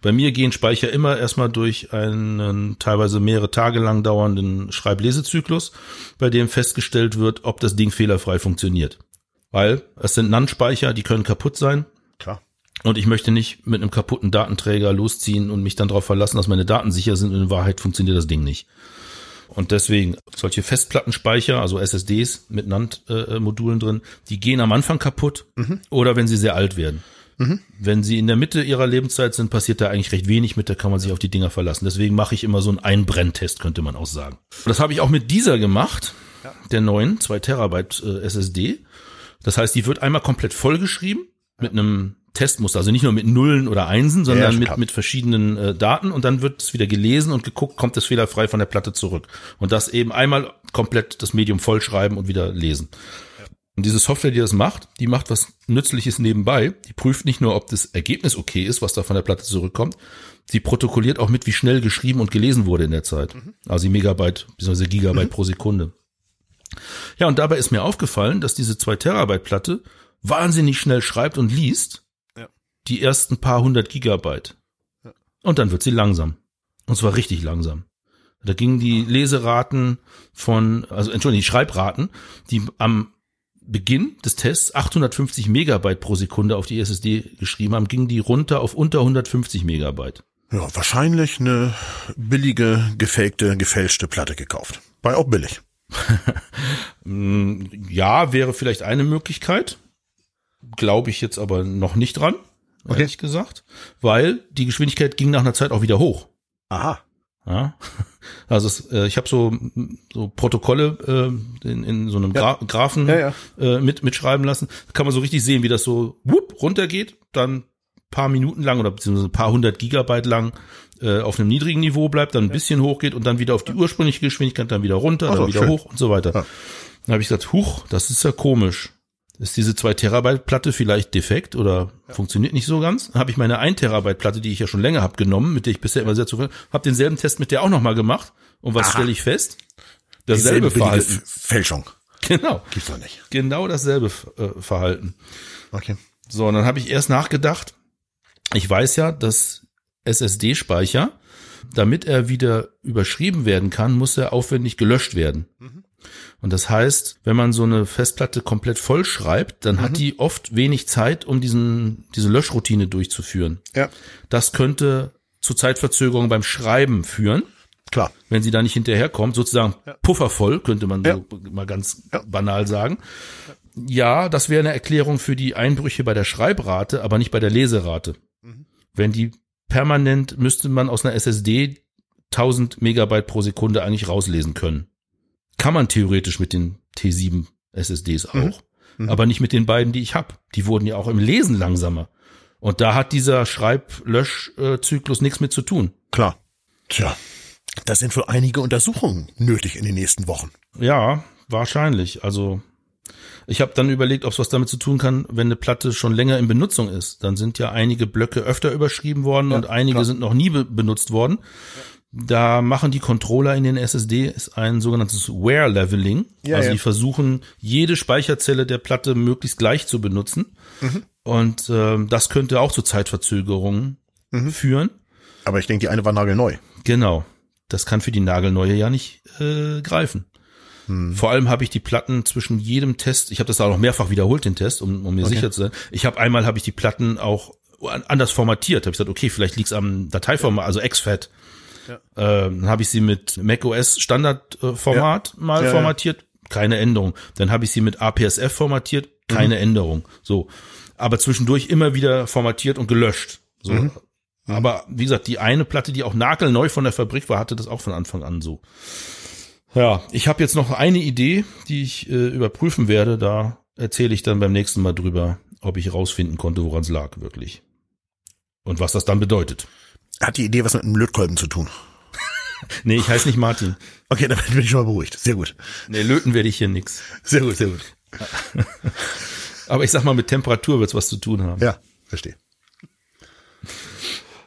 Bei 0.00 0.12
mir 0.12 0.32
gehen 0.32 0.52
Speicher 0.52 0.92
immer 0.92 1.18
erstmal 1.18 1.50
durch 1.50 1.92
einen 1.92 2.78
teilweise 2.78 3.18
mehrere 3.20 3.50
Tage 3.50 3.80
lang 3.80 4.02
dauernden 4.02 4.70
Schreiblesezyklus, 4.70 5.72
bei 6.18 6.30
dem 6.30 6.48
festgestellt 6.48 7.18
wird, 7.18 7.44
ob 7.44 7.60
das 7.60 7.74
Ding 7.74 7.90
fehlerfrei 7.90 8.38
funktioniert. 8.38 8.98
Weil 9.50 9.82
es 9.96 10.14
sind 10.14 10.30
NAND-Speicher, 10.30 10.92
die 10.94 11.02
können 11.02 11.24
kaputt 11.24 11.56
sein. 11.56 11.84
Und 12.84 12.96
ich 12.96 13.06
möchte 13.06 13.30
nicht 13.30 13.66
mit 13.66 13.82
einem 13.82 13.90
kaputten 13.90 14.30
Datenträger 14.30 14.92
losziehen 14.92 15.50
und 15.50 15.62
mich 15.62 15.76
dann 15.76 15.88
darauf 15.88 16.04
verlassen, 16.04 16.36
dass 16.36 16.48
meine 16.48 16.64
Daten 16.64 16.92
sicher 16.92 17.16
sind. 17.16 17.34
Und 17.34 17.42
in 17.42 17.50
Wahrheit 17.50 17.80
funktioniert 17.80 18.16
das 18.16 18.26
Ding 18.26 18.44
nicht. 18.44 18.66
Und 19.48 19.72
deswegen 19.72 20.16
solche 20.36 20.62
Festplattenspeicher, 20.62 21.60
also 21.60 21.78
SSDs 21.78 22.46
mit 22.50 22.68
NAND-Modulen 22.68 23.80
drin, 23.80 24.02
die 24.28 24.38
gehen 24.38 24.60
am 24.60 24.72
Anfang 24.72 24.98
kaputt 24.98 25.46
oder 25.90 26.16
wenn 26.16 26.28
sie 26.28 26.36
sehr 26.36 26.54
alt 26.54 26.76
werden. 26.76 27.02
Wenn 27.78 28.02
sie 28.02 28.18
in 28.18 28.26
der 28.26 28.36
Mitte 28.36 28.62
ihrer 28.62 28.86
Lebenszeit 28.86 29.34
sind, 29.34 29.48
passiert 29.48 29.80
da 29.80 29.88
eigentlich 29.88 30.12
recht 30.12 30.26
wenig 30.26 30.56
mit, 30.56 30.68
da 30.68 30.74
kann 30.74 30.90
man 30.90 30.98
sich 30.98 31.12
auf 31.12 31.20
die 31.20 31.30
Dinger 31.30 31.50
verlassen. 31.50 31.84
Deswegen 31.84 32.14
mache 32.14 32.34
ich 32.34 32.42
immer 32.42 32.60
so 32.62 32.70
einen 32.70 32.80
Einbrenntest, 32.80 33.60
könnte 33.60 33.80
man 33.80 33.94
auch 33.96 34.06
sagen. 34.06 34.38
Das 34.64 34.80
habe 34.80 34.92
ich 34.92 35.00
auch 35.00 35.08
mit 35.08 35.30
dieser 35.30 35.58
gemacht, 35.58 36.14
der 36.72 36.80
neuen 36.80 37.20
2 37.20 37.38
Terabyte 37.38 38.02
äh, 38.04 38.22
SSD. 38.22 38.80
Das 39.42 39.56
heißt, 39.56 39.74
die 39.74 39.86
wird 39.86 40.02
einmal 40.02 40.20
komplett 40.20 40.52
vollgeschrieben 40.52 41.28
mit 41.60 41.72
einem 41.72 42.16
Testmuster, 42.34 42.78
also 42.80 42.90
nicht 42.90 43.02
nur 43.02 43.12
mit 43.12 43.26
Nullen 43.26 43.68
oder 43.68 43.88
Einsen, 43.88 44.20
Ja, 44.20 44.26
sondern 44.26 44.52
schon 44.52 44.60
mit, 44.60 44.78
mit 44.78 44.90
verschiedenen 44.90 45.56
äh, 45.56 45.74
Daten 45.74 46.12
und 46.12 46.24
dann 46.24 46.42
wird 46.42 46.62
es 46.62 46.72
wieder 46.72 46.86
gelesen 46.86 47.32
und 47.32 47.44
geguckt, 47.44 47.76
kommt 47.76 47.96
es 47.96 48.06
fehlerfrei 48.06 48.48
von 48.48 48.58
der 48.58 48.66
Platte 48.66 48.92
zurück. 48.92 49.28
Und 49.58 49.72
das 49.72 49.88
eben 49.88 50.12
einmal 50.12 50.52
komplett 50.72 51.22
das 51.22 51.34
Medium 51.34 51.58
vollschreiben 51.58 52.18
und 52.18 52.28
wieder 52.28 52.52
lesen. 52.52 52.88
Und 53.76 53.86
diese 53.86 54.00
Software, 54.00 54.32
die 54.32 54.40
das 54.40 54.52
macht, 54.52 54.88
die 54.98 55.06
macht 55.06 55.30
was 55.30 55.52
Nützliches 55.68 56.18
nebenbei. 56.18 56.74
Die 56.88 56.92
prüft 56.92 57.24
nicht 57.24 57.40
nur, 57.40 57.54
ob 57.54 57.68
das 57.68 57.84
Ergebnis 57.84 58.36
okay 58.36 58.64
ist, 58.64 58.82
was 58.82 58.92
da 58.92 59.04
von 59.04 59.14
der 59.14 59.22
Platte 59.22 59.44
zurückkommt. 59.44 59.96
Sie 60.50 60.58
protokolliert 60.58 61.20
auch 61.20 61.28
mit, 61.28 61.46
wie 61.46 61.52
schnell 61.52 61.80
geschrieben 61.80 62.20
und 62.20 62.32
gelesen 62.32 62.66
wurde 62.66 62.84
in 62.84 62.90
der 62.90 63.04
Zeit. 63.04 63.36
Also 63.68 63.84
die 63.84 63.92
Megabyte 63.92 64.48
bzw. 64.58 64.86
Gigabyte 64.86 65.30
pro 65.30 65.44
Sekunde. 65.44 65.92
Ja, 67.18 67.28
und 67.28 67.38
dabei 67.38 67.56
ist 67.56 67.70
mir 67.70 67.82
aufgefallen, 67.82 68.40
dass 68.40 68.54
diese 68.54 68.78
2 68.78 68.96
Terabyte 68.96 69.44
Platte 69.44 69.82
wahnsinnig 70.22 70.80
schnell 70.80 71.02
schreibt 71.02 71.38
und 71.38 71.52
liest. 71.52 72.02
Die 72.88 73.02
ersten 73.02 73.38
paar 73.38 73.62
hundert 73.62 73.90
Gigabyte. 73.90 74.56
Und 75.42 75.58
dann 75.58 75.70
wird 75.70 75.82
sie 75.82 75.90
langsam. 75.90 76.36
Und 76.86 76.96
zwar 76.96 77.14
richtig 77.14 77.42
langsam. 77.42 77.84
Da 78.44 78.54
gingen 78.54 78.80
die 78.80 79.02
Leseraten 79.02 79.98
von, 80.32 80.84
also 80.86 81.10
Entschuldigung, 81.10 81.40
die 81.40 81.46
Schreibraten, 81.46 82.08
die 82.50 82.62
am 82.78 83.12
Beginn 83.60 84.16
des 84.24 84.36
Tests 84.36 84.74
850 84.74 85.48
Megabyte 85.48 86.00
pro 86.00 86.14
Sekunde 86.14 86.56
auf 86.56 86.66
die 86.66 86.80
SSD 86.80 87.32
geschrieben 87.38 87.74
haben, 87.74 87.88
gingen 87.88 88.08
die 88.08 88.20
runter 88.20 88.60
auf 88.60 88.74
unter 88.74 89.00
150 89.00 89.64
Megabyte. 89.64 90.24
Ja, 90.50 90.74
wahrscheinlich 90.74 91.40
eine 91.40 91.74
billige, 92.16 92.94
gefakte, 92.96 93.58
gefälschte 93.58 94.08
Platte 94.08 94.34
gekauft. 94.34 94.80
War 95.02 95.16
auch 95.16 95.28
billig. 95.28 95.60
Ja, 97.04 98.34
wäre 98.34 98.52
vielleicht 98.52 98.82
eine 98.82 99.04
Möglichkeit. 99.04 99.78
Glaube 100.76 101.08
ich 101.08 101.22
jetzt 101.22 101.38
aber 101.38 101.64
noch 101.64 101.96
nicht 101.96 102.18
dran, 102.18 102.34
Okay. 102.88 103.00
ehrlich 103.00 103.18
gesagt. 103.18 103.64
Weil 104.00 104.40
die 104.50 104.66
Geschwindigkeit 104.66 105.16
ging 105.16 105.30
nach 105.30 105.40
einer 105.40 105.54
Zeit 105.54 105.70
auch 105.70 105.82
wieder 105.82 105.98
hoch. 105.98 106.28
Aha. 106.68 107.00
Ja. 107.46 107.74
Also 108.46 108.66
es, 108.66 108.92
äh, 108.92 109.06
ich 109.06 109.16
habe 109.16 109.26
so, 109.26 109.56
so 110.12 110.28
Protokolle 110.28 111.32
äh, 111.64 111.68
in, 111.68 111.84
in 111.84 112.10
so 112.10 112.18
einem 112.18 112.34
Gra 112.34 112.58
Graphen 112.66 113.08
Ja, 113.08 113.18
ja. 113.18 113.34
Äh, 113.58 113.80
mit 113.80 114.02
mitschreiben 114.02 114.44
lassen. 114.44 114.68
Da 114.86 114.92
kann 114.92 115.06
man 115.06 115.14
so 115.14 115.20
richtig 115.20 115.42
sehen, 115.42 115.62
wie 115.62 115.68
das 115.68 115.82
so 115.82 116.20
whoop, 116.24 116.60
runtergeht, 116.60 117.16
dann 117.32 117.64
paar 118.10 118.28
Minuten 118.28 118.62
lang 118.62 118.80
oder 118.80 118.90
beziehungsweise 118.90 119.28
ein 119.28 119.32
paar 119.32 119.50
hundert 119.50 119.78
Gigabyte 119.78 120.26
lang 120.26 120.52
äh, 121.00 121.20
auf 121.20 121.38
einem 121.38 121.48
niedrigen 121.48 121.80
Niveau 121.80 122.08
bleibt, 122.08 122.34
dann 122.34 122.44
ein 122.44 122.50
bisschen 122.50 122.82
hochgeht 122.82 123.14
und 123.14 123.24
dann 123.26 123.38
wieder 123.38 123.54
auf 123.54 123.64
die 123.64 123.72
ursprüngliche 123.72 124.20
Geschwindigkeit, 124.20 124.70
dann 124.70 124.82
wieder 124.82 124.96
runter, 124.96 125.30
Ach 125.30 125.36
dann 125.36 125.46
wieder 125.46 125.60
schön. 125.60 125.68
hoch 125.68 125.84
und 125.86 125.98
so 125.98 126.10
weiter. 126.10 126.34
Ja. 126.34 126.46
Dann 127.06 127.12
habe 127.14 127.22
ich 127.22 127.28
gesagt, 127.28 127.52
huch, 127.52 127.86
das 127.88 128.10
ist 128.10 128.22
ja 128.24 128.32
komisch. 128.32 128.90
Ist 129.38 129.56
diese 129.56 129.76
2 129.76 129.94
Terabyte 129.94 130.46
Platte 130.46 130.72
vielleicht 130.72 131.14
defekt 131.14 131.54
oder 131.54 131.92
funktioniert 132.08 132.52
nicht 132.52 132.66
so 132.66 132.80
ganz? 132.80 133.12
Habe 133.14 133.30
ich 133.30 133.36
meine 133.36 133.60
1 133.60 133.78
Terabyte 133.78 134.18
Platte, 134.18 134.40
die 134.40 134.50
ich 134.50 134.58
ja 134.58 134.66
schon 134.66 134.80
länger 134.80 135.00
habe, 135.00 135.16
genommen, 135.16 135.54
mit 135.54 135.66
der 135.66 135.70
ich 135.70 135.80
bisher 135.80 136.02
immer 136.02 136.16
sehr 136.16 136.26
zufrieden 136.26 136.52
habe 136.72 136.82
denselben 136.82 137.16
Test 137.16 137.38
mit 137.38 137.52
der 137.52 137.62
auch 137.62 137.68
nochmal 137.68 137.94
gemacht. 137.94 138.32
Und 138.60 138.74
was 138.74 138.90
stelle 138.90 139.12
ich 139.12 139.22
fest? 139.22 139.58
Dasselbe 140.26 140.70
Verhalten. 140.70 141.22
Fälschung. 141.24 141.88
Genau. 142.26 142.62
Gibt's 142.70 142.88
doch 142.88 142.98
nicht. 142.98 143.22
Genau 143.30 143.68
dasselbe 143.68 144.10
äh, 144.36 144.60
Verhalten. 144.60 145.14
Okay. 145.70 145.96
So, 146.28 146.48
und 146.48 146.54
dann 146.54 146.64
habe 146.64 146.80
ich 146.80 146.90
erst 146.90 147.08
nachgedacht, 147.08 147.74
ich 148.54 148.68
weiß 148.68 148.96
ja, 148.96 149.12
dass 149.12 149.66
SSD-Speicher, 150.04 151.12
damit 151.74 152.06
er 152.06 152.28
wieder 152.28 152.70
überschrieben 152.82 153.44
werden 153.44 153.70
kann, 153.70 153.92
muss 153.92 154.16
er 154.16 154.32
aufwendig 154.32 154.76
gelöscht 154.76 155.14
werden. 155.14 155.46
Und 156.40 156.52
das 156.52 156.70
heißt, 156.70 157.18
wenn 157.24 157.34
man 157.36 157.52
so 157.52 157.64
eine 157.64 157.84
Festplatte 157.84 158.42
komplett 158.42 158.78
voll 158.78 159.04
schreibt, 159.04 159.64
dann 159.64 159.80
hat 159.80 159.98
die 159.98 160.18
oft 160.20 160.54
wenig 160.54 160.86
Zeit, 160.86 161.24
um 161.24 161.40
diesen, 161.40 162.04
diese 162.14 162.28
Löschroutine 162.28 162.86
durchzuführen. 162.86 163.58
Ja, 163.74 163.88
Das 164.28 164.52
könnte 164.52 165.12
zu 165.40 165.54
Zeitverzögerungen 165.54 166.28
beim 166.28 166.42
Schreiben 166.42 167.02
führen 167.04 167.42
klar. 167.90 168.12
wenn 168.28 168.42
sie 168.42 168.50
da 168.50 168.62
nicht 168.62 168.74
hinterherkommt, 168.74 169.34
sozusagen 169.34 169.74
puffervoll, 170.02 170.60
könnte 170.60 170.86
man 170.86 171.02
Ja. 171.04 171.14
so 171.16 171.26
mal 171.50 171.66
ganz 171.66 172.02
Ja. 172.12 172.22
banal 172.26 172.66
sagen. 172.66 172.98
Ja, 173.74 174.28
das 174.28 174.48
wäre 174.48 174.60
eine 174.60 174.72
Erklärung 174.72 175.18
für 175.18 175.36
die 175.36 175.54
Einbrüche 175.56 176.04
bei 176.04 176.12
der 176.14 176.24
Schreibrate, 176.24 177.02
aber 177.02 177.18
nicht 177.18 177.30
bei 177.30 177.40
der 177.40 177.50
Leserate. 177.50 178.14
Mhm. 178.42 178.66
Wenn 178.94 179.12
die 179.12 179.30
permanent, 179.68 180.38
müsste 180.38 180.68
man 180.68 180.88
aus 180.88 181.04
einer 181.04 181.14
SSD 181.14 181.82
1000 182.30 182.82
Megabyte 182.82 183.26
pro 183.26 183.40
Sekunde 183.42 183.82
eigentlich 183.82 184.08
rauslesen 184.08 184.54
können. 184.54 184.88
Kann 185.58 185.74
man 185.74 185.88
theoretisch 185.88 186.40
mit 186.40 186.52
den 186.52 186.78
T7 186.96 187.46
SSDs 187.72 188.26
auch, 188.26 188.62
Mhm. 188.96 189.08
aber 189.10 189.26
nicht 189.26 189.40
mit 189.40 189.52
den 189.52 189.66
beiden, 189.66 189.92
die 189.92 190.00
ich 190.00 190.14
habe. 190.14 190.34
Die 190.54 190.66
wurden 190.66 190.86
ja 190.86 190.96
auch 190.96 191.06
im 191.08 191.18
Lesen 191.18 191.56
langsamer. 191.56 192.08
Und 192.60 192.80
da 192.80 192.94
hat 192.94 193.12
dieser 193.12 193.46
Schreib-Lösch-Zyklus 193.46 195.20
nichts 195.20 195.40
mit 195.40 195.52
zu 195.52 195.62
tun. 195.62 195.92
Klar. 196.10 196.36
Tja, 196.88 197.16
das 197.84 197.98
sind 198.00 198.12
für 198.12 198.28
einige 198.28 198.60
Untersuchungen 198.60 199.30
nötig 199.36 199.76
in 199.76 199.84
den 199.84 199.94
nächsten 199.94 200.26
Wochen. 200.26 200.50
Ja, 200.78 201.22
wahrscheinlich. 201.48 202.24
Also 202.24 202.60
ich 203.46 203.60
habe 203.60 203.72
dann 203.74 203.90
überlegt, 203.90 204.24
ob 204.24 204.32
es 204.32 204.38
was 204.38 204.48
damit 204.48 204.68
zu 204.68 204.76
tun 204.76 204.98
kann, 204.98 205.24
wenn 205.28 205.46
eine 205.48 205.56
Platte 205.56 205.92
schon 205.92 206.12
länger 206.14 206.38
in 206.38 206.48
Benutzung 206.48 206.88
ist. 206.88 207.22
Dann 207.22 207.36
sind 207.36 207.58
ja 207.58 207.70
einige 207.70 208.06
Blöcke 208.06 208.40
öfter 208.40 208.72
überschrieben 208.72 209.24
worden 209.24 209.52
und 209.52 209.66
einige 209.66 209.96
klar. 209.96 210.04
sind 210.04 210.20
noch 210.20 210.34
nie 210.34 210.50
be 210.50 210.64
benutzt 210.64 211.10
worden. 211.10 211.38
Da 212.10 212.62
machen 212.62 212.90
die 212.90 213.00
Controller 213.00 213.54
in 213.54 213.64
den 213.64 213.76
SSD 213.76 214.32
ein 214.54 214.80
sogenanntes 214.80 215.28
Wear 215.28 215.68
Leveling. 215.68 216.24
Ja, 216.42 216.56
also 216.56 216.68
ja. 216.68 216.72
die 216.72 216.78
versuchen, 216.78 217.42
jede 217.58 217.96
Speicherzelle 217.96 218.64
der 218.64 218.78
Platte 218.78 219.14
möglichst 219.14 219.58
gleich 219.58 219.86
zu 219.86 220.00
benutzen. 220.00 220.56
Mhm. 220.80 221.02
Und 221.22 221.68
ähm, 221.70 222.08
das 222.08 222.30
könnte 222.30 222.60
auch 222.60 222.72
zu 222.72 222.82
Zeitverzögerungen 222.82 223.98
Mhm. 224.30 224.50
führen. 224.52 224.90
Aber 225.44 225.58
ich 225.58 225.66
denke, 225.66 225.80
die 225.80 225.88
eine 225.88 226.04
war 226.04 226.12
nagelneu. 226.12 226.56
Genau. 226.84 227.24
Das 227.68 227.86
kann 227.86 228.00
für 228.02 228.12
die 228.12 228.20
nagelneue 228.20 228.74
ja 228.74 228.90
nicht 228.90 229.22
äh, 229.40 229.80
greifen. 229.82 230.26
Hm. 230.86 231.14
Vor 231.14 231.30
allem 231.30 231.48
habe 231.48 231.64
ich 231.64 231.70
die 231.70 231.80
Platten 231.80 232.24
zwischen 232.26 232.58
jedem 232.58 232.96
Test, 232.96 233.30
ich 233.30 233.40
habe 233.40 233.46
das 233.48 233.60
auch 233.60 233.68
noch 233.70 233.78
mehrfach 233.78 234.08
wiederholt, 234.10 234.44
den 234.46 234.54
Test, 234.54 234.80
um, 234.82 235.04
um 235.06 235.14
mir 235.14 235.24
Okay. 235.26 235.34
sicher 235.34 235.50
zu 235.50 235.62
sein. 235.62 235.70
Ich 235.90 236.04
habe 236.06 236.18
einmal 236.18 236.44
habe 236.46 236.56
ich 236.58 236.64
die 236.64 236.72
Platten 236.72 237.18
auch 237.18 237.54
anders 238.06 238.30
formatiert. 238.30 238.84
Habe 238.86 238.90
ich 238.92 238.98
gesagt, 238.98 239.10
okay, 239.10 239.28
vielleicht 239.30 239.56
liegt's 239.56 239.72
am 239.72 240.08
Dateiformat, 240.10 240.64
also 240.66 240.80
exFAT. 240.80 241.30
Ja. 241.88 241.94
Äh, 242.16 242.50
dann 242.50 242.68
habe 242.68 242.82
ich 242.82 242.88
sie 242.88 243.00
mit 243.00 243.38
macOS 243.38 243.98
Standardformat 243.98 245.34
äh, 245.36 245.40
mal 245.40 245.64
ja, 245.64 245.70
formatiert, 245.70 246.24
keine 246.48 246.78
Änderung. 246.78 247.14
Dann 247.36 247.50
habe 247.50 247.64
ich 247.64 247.70
sie 247.70 247.80
mit 247.80 248.00
APSF 248.00 248.52
formatiert, 248.52 249.08
keine 249.26 249.56
mhm. 249.56 249.62
Änderung. 249.62 250.08
So, 250.22 250.48
aber 250.96 251.18
zwischendurch 251.18 251.68
immer 251.68 251.94
wieder 251.94 252.26
formatiert 252.26 252.78
und 252.78 252.86
gelöscht. 252.86 253.40
So. 253.62 253.72
Mhm. 253.72 253.90
Aber 254.46 254.84
wie 254.88 255.04
gesagt, 255.04 255.26
die 255.26 255.38
eine 255.38 255.64
Platte, 255.64 255.92
die 255.92 256.02
auch 256.02 256.14
nagelneu 256.14 256.68
von 256.68 256.84
der 256.84 256.92
Fabrik 256.92 257.28
war, 257.28 257.38
hatte 257.38 257.54
das 257.54 257.68
auch 257.68 257.80
von 257.80 257.92
Anfang 257.92 258.22
an 258.22 258.40
so. 258.40 258.60
Ja, 259.74 260.02
ich 260.10 260.28
habe 260.28 260.42
jetzt 260.42 260.56
noch 260.56 260.70
eine 260.70 260.98
Idee, 260.98 261.44
die 261.68 261.82
ich 261.82 262.08
äh, 262.08 262.28
überprüfen 262.28 262.88
werde. 262.88 263.18
Da 263.18 263.58
erzähle 263.76 264.14
ich 264.14 264.22
dann 264.22 264.40
beim 264.40 264.52
nächsten 264.52 264.80
Mal 264.80 264.94
drüber, 264.94 265.38
ob 265.60 265.76
ich 265.76 265.92
rausfinden 265.92 266.38
konnte, 266.38 266.64
woran 266.64 266.80
es 266.80 266.88
lag 266.88 267.20
wirklich. 267.20 267.62
Und 268.64 268.80
was 268.80 268.92
das 268.92 269.04
dann 269.04 269.20
bedeutet. 269.20 269.68
Hat 270.20 270.36
die 270.36 270.44
Idee 270.44 270.64
was 270.64 270.74
mit 270.74 270.84
einem 270.84 270.96
Lötkolben 270.96 271.36
zu 271.36 271.46
tun? 271.46 271.68
nee, 272.84 272.96
ich 272.96 273.08
heiße 273.08 273.28
nicht 273.28 273.36
Martin. 273.36 273.76
Okay, 274.08 274.28
dann 274.28 274.38
bin 274.48 274.60
ich 274.60 274.70
schon 274.70 274.80
mal 274.80 274.86
beruhigt. 274.86 275.18
Sehr 275.18 275.34
gut. 275.34 275.54
Nee, 275.88 276.02
löten 276.02 276.34
werde 276.34 276.48
ich 276.48 276.58
hier 276.58 276.68
nix. 276.68 277.02
Sehr 277.22 277.42
gut, 277.42 277.56
sehr 277.56 277.68
gut. 277.68 277.80
Aber 279.68 279.84
ich 279.84 279.90
sag 279.90 280.04
mal, 280.04 280.14
mit 280.14 280.28
Temperatur 280.28 280.80
wird's 280.80 280.94
was 280.94 281.08
zu 281.08 281.18
tun 281.18 281.42
haben. 281.42 281.62
Ja, 281.62 281.78
verstehe. 282.06 282.36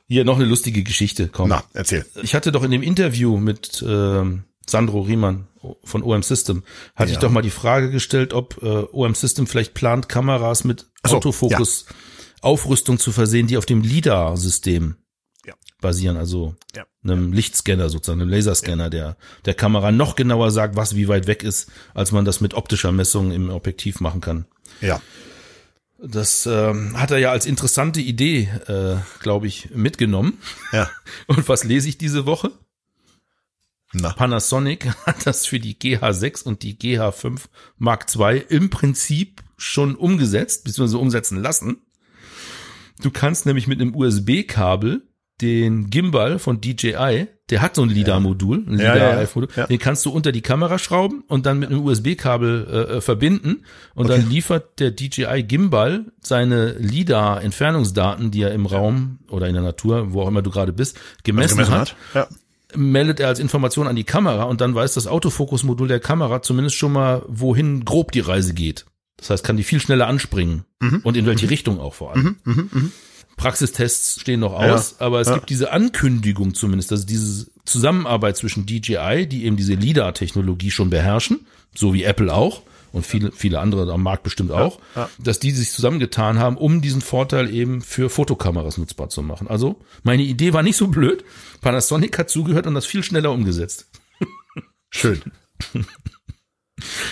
Hier 0.07 0.25
noch 0.25 0.35
eine 0.35 0.45
lustige 0.45 0.83
Geschichte. 0.83 1.29
Komm. 1.29 1.49
Na, 1.49 1.63
erzähl. 1.73 2.05
Ich 2.21 2.35
hatte 2.35 2.51
doch 2.51 2.63
in 2.63 2.71
dem 2.71 2.83
Interview 2.83 3.37
mit 3.37 3.83
ähm, 3.87 4.43
Sandro 4.67 5.01
Riemann 5.01 5.47
von 5.83 6.03
OM 6.03 6.23
System, 6.23 6.63
hatte 6.95 7.11
ja. 7.11 7.17
ich 7.17 7.21
doch 7.21 7.29
mal 7.29 7.41
die 7.41 7.49
Frage 7.49 7.91
gestellt, 7.91 8.33
ob 8.33 8.61
äh, 8.63 8.83
OM 8.91 9.13
System 9.13 9.47
vielleicht 9.47 9.73
plant, 9.73 10.09
Kameras 10.09 10.63
mit 10.63 10.87
so, 11.05 11.17
Autofokus 11.17 11.85
ja. 11.87 11.95
Aufrüstung 12.41 12.97
zu 12.97 13.11
versehen, 13.11 13.47
die 13.47 13.57
auf 13.57 13.65
dem 13.65 13.81
LIDAR-System. 13.81 14.95
Basieren, 15.81 16.17
also 16.17 16.55
ja. 16.75 16.85
einem 17.03 17.33
Lichtscanner 17.33 17.89
sozusagen, 17.89 18.21
einem 18.21 18.29
Laserscanner, 18.29 18.89
der 18.89 19.17
der 19.45 19.53
Kamera 19.53 19.91
noch 19.91 20.15
genauer 20.15 20.51
sagt, 20.51 20.75
was 20.75 20.95
wie 20.95 21.07
weit 21.07 21.27
weg 21.27 21.43
ist, 21.43 21.71
als 21.93 22.11
man 22.11 22.25
das 22.25 22.39
mit 22.41 22.53
optischer 22.53 22.91
Messung 22.91 23.31
im 23.31 23.49
Objektiv 23.49 23.99
machen 23.99 24.21
kann. 24.21 24.45
Ja. 24.79 25.01
Das 26.03 26.47
ähm, 26.47 26.99
hat 26.99 27.11
er 27.11 27.19
ja 27.19 27.31
als 27.31 27.45
interessante 27.45 28.01
Idee, 28.01 28.49
äh, 28.67 28.95
glaube 29.19 29.47
ich, 29.47 29.69
mitgenommen. 29.71 30.39
Ja. 30.71 30.89
Und 31.27 31.47
was 31.47 31.63
lese 31.63 31.89
ich 31.89 31.97
diese 31.97 32.25
Woche? 32.25 32.51
Na. 33.93 34.13
Panasonic 34.13 34.87
hat 35.05 35.25
das 35.27 35.45
für 35.45 35.59
die 35.59 35.75
GH6 35.75 36.43
und 36.45 36.63
die 36.63 36.77
GH5 36.77 37.41
Mark 37.77 38.05
II 38.15 38.41
im 38.47 38.69
Prinzip 38.69 39.43
schon 39.57 39.95
umgesetzt, 39.95 40.63
beziehungsweise 40.63 40.97
umsetzen 40.97 41.41
lassen. 41.41 41.81
Du 43.01 43.11
kannst 43.11 43.45
nämlich 43.45 43.67
mit 43.67 43.81
einem 43.81 43.95
USB-Kabel 43.95 45.07
den 45.41 45.89
Gimbal 45.89 46.39
von 46.39 46.61
DJI, 46.61 47.27
der 47.49 47.61
hat 47.61 47.75
so 47.75 47.81
ein 47.81 47.89
LIDAR-Modul, 47.89 48.63
ein 48.65 48.77
LIDAR-Modul, 48.77 49.49
ja, 49.55 49.63
ja, 49.63 49.67
den 49.67 49.79
kannst 49.79 50.05
du 50.05 50.11
unter 50.11 50.31
die 50.31 50.41
Kamera 50.41 50.79
schrauben 50.79 51.23
und 51.27 51.45
dann 51.45 51.59
mit 51.59 51.69
einem 51.69 51.83
USB-Kabel 51.83 52.67
äh, 52.69 52.77
äh, 52.97 53.01
verbinden 53.01 53.65
und 53.93 54.05
okay. 54.05 54.19
dann 54.21 54.29
liefert 54.29 54.79
der 54.79 54.91
DJI 54.91 55.43
Gimbal 55.43 56.05
seine 56.21 56.73
LIDAR-Entfernungsdaten, 56.73 58.31
die 58.31 58.43
er 58.43 58.53
im 58.53 58.65
Raum 58.65 59.19
oder 59.29 59.47
in 59.47 59.53
der 59.53 59.63
Natur, 59.63 60.13
wo 60.13 60.21
auch 60.21 60.27
immer 60.27 60.41
du 60.41 60.49
gerade 60.49 60.71
bist, 60.71 60.97
gemessen, 61.23 61.59
also 61.59 61.71
gemessen 61.71 61.95
hat. 62.13 62.29
hat. 62.29 62.77
meldet 62.77 63.19
er 63.19 63.27
als 63.27 63.39
Information 63.39 63.87
an 63.87 63.95
die 63.95 64.05
Kamera 64.05 64.43
und 64.43 64.61
dann 64.61 64.73
weiß 64.73 64.93
das 64.93 65.07
Autofokus-Modul 65.07 65.87
der 65.87 65.99
Kamera 65.99 66.41
zumindest 66.41 66.77
schon 66.77 66.93
mal, 66.93 67.23
wohin 67.27 67.83
grob 67.83 68.11
die 68.13 68.21
Reise 68.21 68.53
geht. 68.53 68.85
Das 69.17 69.29
heißt, 69.29 69.43
kann 69.43 69.57
die 69.57 69.63
viel 69.63 69.79
schneller 69.79 70.07
anspringen 70.07 70.65
mhm. 70.79 71.01
und 71.03 71.15
in 71.15 71.25
welche 71.25 71.45
mhm. 71.45 71.49
Richtung 71.49 71.79
auch 71.79 71.93
vor 71.93 72.13
allem. 72.13 72.37
Mhm. 72.43 72.91
Praxistests 73.41 74.21
stehen 74.21 74.39
noch 74.39 74.53
aus, 74.53 74.95
ja, 74.99 75.05
aber 75.05 75.19
es 75.19 75.27
ja. 75.27 75.35
gibt 75.35 75.49
diese 75.49 75.71
Ankündigung 75.71 76.53
zumindest, 76.53 76.91
dass 76.91 77.05
diese 77.05 77.47
Zusammenarbeit 77.65 78.37
zwischen 78.37 78.65
DJI, 78.65 79.27
die 79.27 79.45
eben 79.45 79.57
diese 79.57 79.73
LIDAR-Technologie 79.73 80.69
schon 80.69 80.89
beherrschen, 80.89 81.47
so 81.73 81.93
wie 81.93 82.03
Apple 82.03 82.33
auch 82.33 82.61
und 82.91 83.05
viele, 83.05 83.31
viele 83.31 83.59
andere 83.59 83.91
am 83.91 84.03
Markt 84.03 84.23
bestimmt 84.23 84.51
auch, 84.51 84.79
ja, 84.95 85.09
dass 85.17 85.39
die 85.39 85.51
sich 85.51 85.71
zusammengetan 85.71 86.39
haben, 86.39 86.57
um 86.57 86.81
diesen 86.81 87.01
Vorteil 87.01 87.49
eben 87.53 87.81
für 87.81 88.09
Fotokameras 88.09 88.77
nutzbar 88.77 89.09
zu 89.09 89.21
machen. 89.21 89.47
Also 89.47 89.79
meine 90.03 90.23
Idee 90.23 90.53
war 90.53 90.63
nicht 90.63 90.77
so 90.77 90.87
blöd. 90.87 91.23
Panasonic 91.61 92.17
hat 92.19 92.29
zugehört 92.29 92.67
und 92.67 92.75
das 92.75 92.85
viel 92.85 93.03
schneller 93.03 93.31
umgesetzt. 93.31 93.87
Schön. 94.89 95.21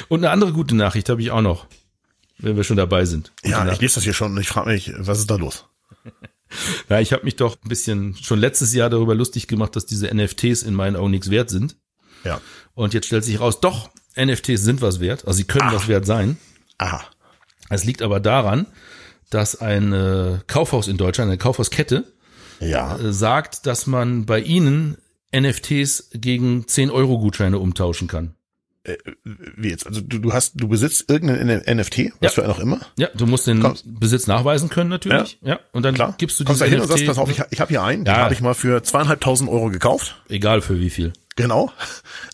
Und 0.10 0.20
eine 0.20 0.32
andere 0.32 0.54
gute 0.54 0.76
Nachricht 0.76 1.10
habe 1.10 1.22
ich 1.22 1.32
auch 1.32 1.42
noch, 1.42 1.68
wenn 2.38 2.56
wir 2.56 2.64
schon 2.64 2.78
dabei 2.78 3.06
sind. 3.06 3.32
Gute 3.42 3.52
ja, 3.52 3.72
ich 3.72 3.80
lese 3.80 3.96
das 3.96 4.04
hier 4.04 4.14
schon 4.14 4.34
und 4.34 4.42
ich 4.42 4.50
frage 4.50 4.70
mich, 4.70 4.94
was 4.98 5.20
ist 5.20 5.30
da 5.32 5.36
los? 5.36 5.69
Ja, 6.90 7.00
ich 7.00 7.14
habe 7.14 7.26
mich 7.26 7.36
doch 7.36 7.58
ein 7.64 7.70
bisschen 7.70 8.16
schon 8.16 8.40
letztes 8.40 8.74
Jahr 8.74 8.90
darüber 8.90 9.14
lustig 9.14 9.48
gemacht, 9.48 9.76
dass 9.76 9.86
diese 9.86 10.14
NFTs 10.14 10.64
in 10.64 10.74
meinen 10.74 10.96
Augen 10.96 11.12
nichts 11.12 11.30
wert 11.30 11.50
sind. 11.50 11.78
Ja. 12.24 12.42
Und 12.74 12.94
jetzt 12.94 13.06
stellt 13.08 13.24
sich 13.24 13.40
raus, 13.40 13.60
doch, 13.60 13.90
NFTs 14.16 14.62
sind 14.62 14.82
was 14.82 15.00
wert. 15.00 15.26
Also 15.26 15.38
sie 15.38 15.44
können 15.44 15.70
Ach. 15.70 15.76
was 15.76 15.88
wert 15.88 16.06
sein. 16.06 16.38
Aha. 16.80 17.04
Es 17.70 17.84
liegt 17.84 18.02
aber 18.02 18.20
daran, 18.20 18.66
dass 19.30 19.62
ein 19.62 19.94
äh, 19.94 20.40
Kaufhaus 20.48 20.88
in 20.88 20.98
Deutschland, 20.98 21.30
eine 21.30 21.38
Kaufhauskette, 21.38 22.12
ja. 22.60 22.98
äh, 22.98 23.14
sagt, 23.14 23.68
dass 23.68 23.86
man 23.86 24.26
bei 24.26 24.40
ihnen 24.40 24.98
NFTs 25.36 26.10
gegen 26.14 26.68
10 26.68 26.90
Euro 26.90 27.20
Gutscheine 27.20 27.60
umtauschen 27.60 28.08
kann. 28.08 28.36
Äh, 28.84 28.98
wie 29.24 29.70
jetzt? 29.70 29.86
Also 29.86 30.02
du, 30.02 30.20
du 30.20 30.34
hast, 30.34 30.54
du 30.56 30.68
besitzt 30.68 31.10
irgendeinen 31.10 31.60
NFT, 31.60 32.14
was 32.20 32.22
ja. 32.22 32.30
für 32.30 32.50
auch 32.50 32.60
immer? 32.60 32.80
Ja, 32.98 33.10
du 33.14 33.26
musst 33.26 33.48
den 33.48 33.62
Kommst. 33.62 33.84
Besitz 33.86 34.28
nachweisen 34.28 34.70
können 34.70 34.90
natürlich. 34.90 35.38
Ja, 35.42 35.50
ja. 35.50 35.60
und 35.74 35.84
dann 35.84 35.96
Klar. 35.96 36.16
gibst 36.18 36.40
du 36.40 36.46
Kommst 36.46 36.62
da 36.62 36.66
hin 36.66 36.80
und 36.80 36.88
sagst, 36.88 37.06
pass 37.06 37.18
auf, 37.18 37.30
ich, 37.30 37.42
ich 37.50 37.60
habe 37.60 37.70
hier 37.70 37.84
einen, 37.84 38.06
ja. 38.06 38.14
den 38.14 38.24
habe 38.24 38.34
ich 38.34 38.42
mal 38.42 38.54
für 38.54 38.82
zweieinhalbtausend 38.82 39.50
Euro 39.50 39.70
gekauft. 39.70 40.22
Egal 40.30 40.62
für 40.62 40.80
wie 40.80 40.90
viel. 40.90 41.14
Genau. 41.36 41.72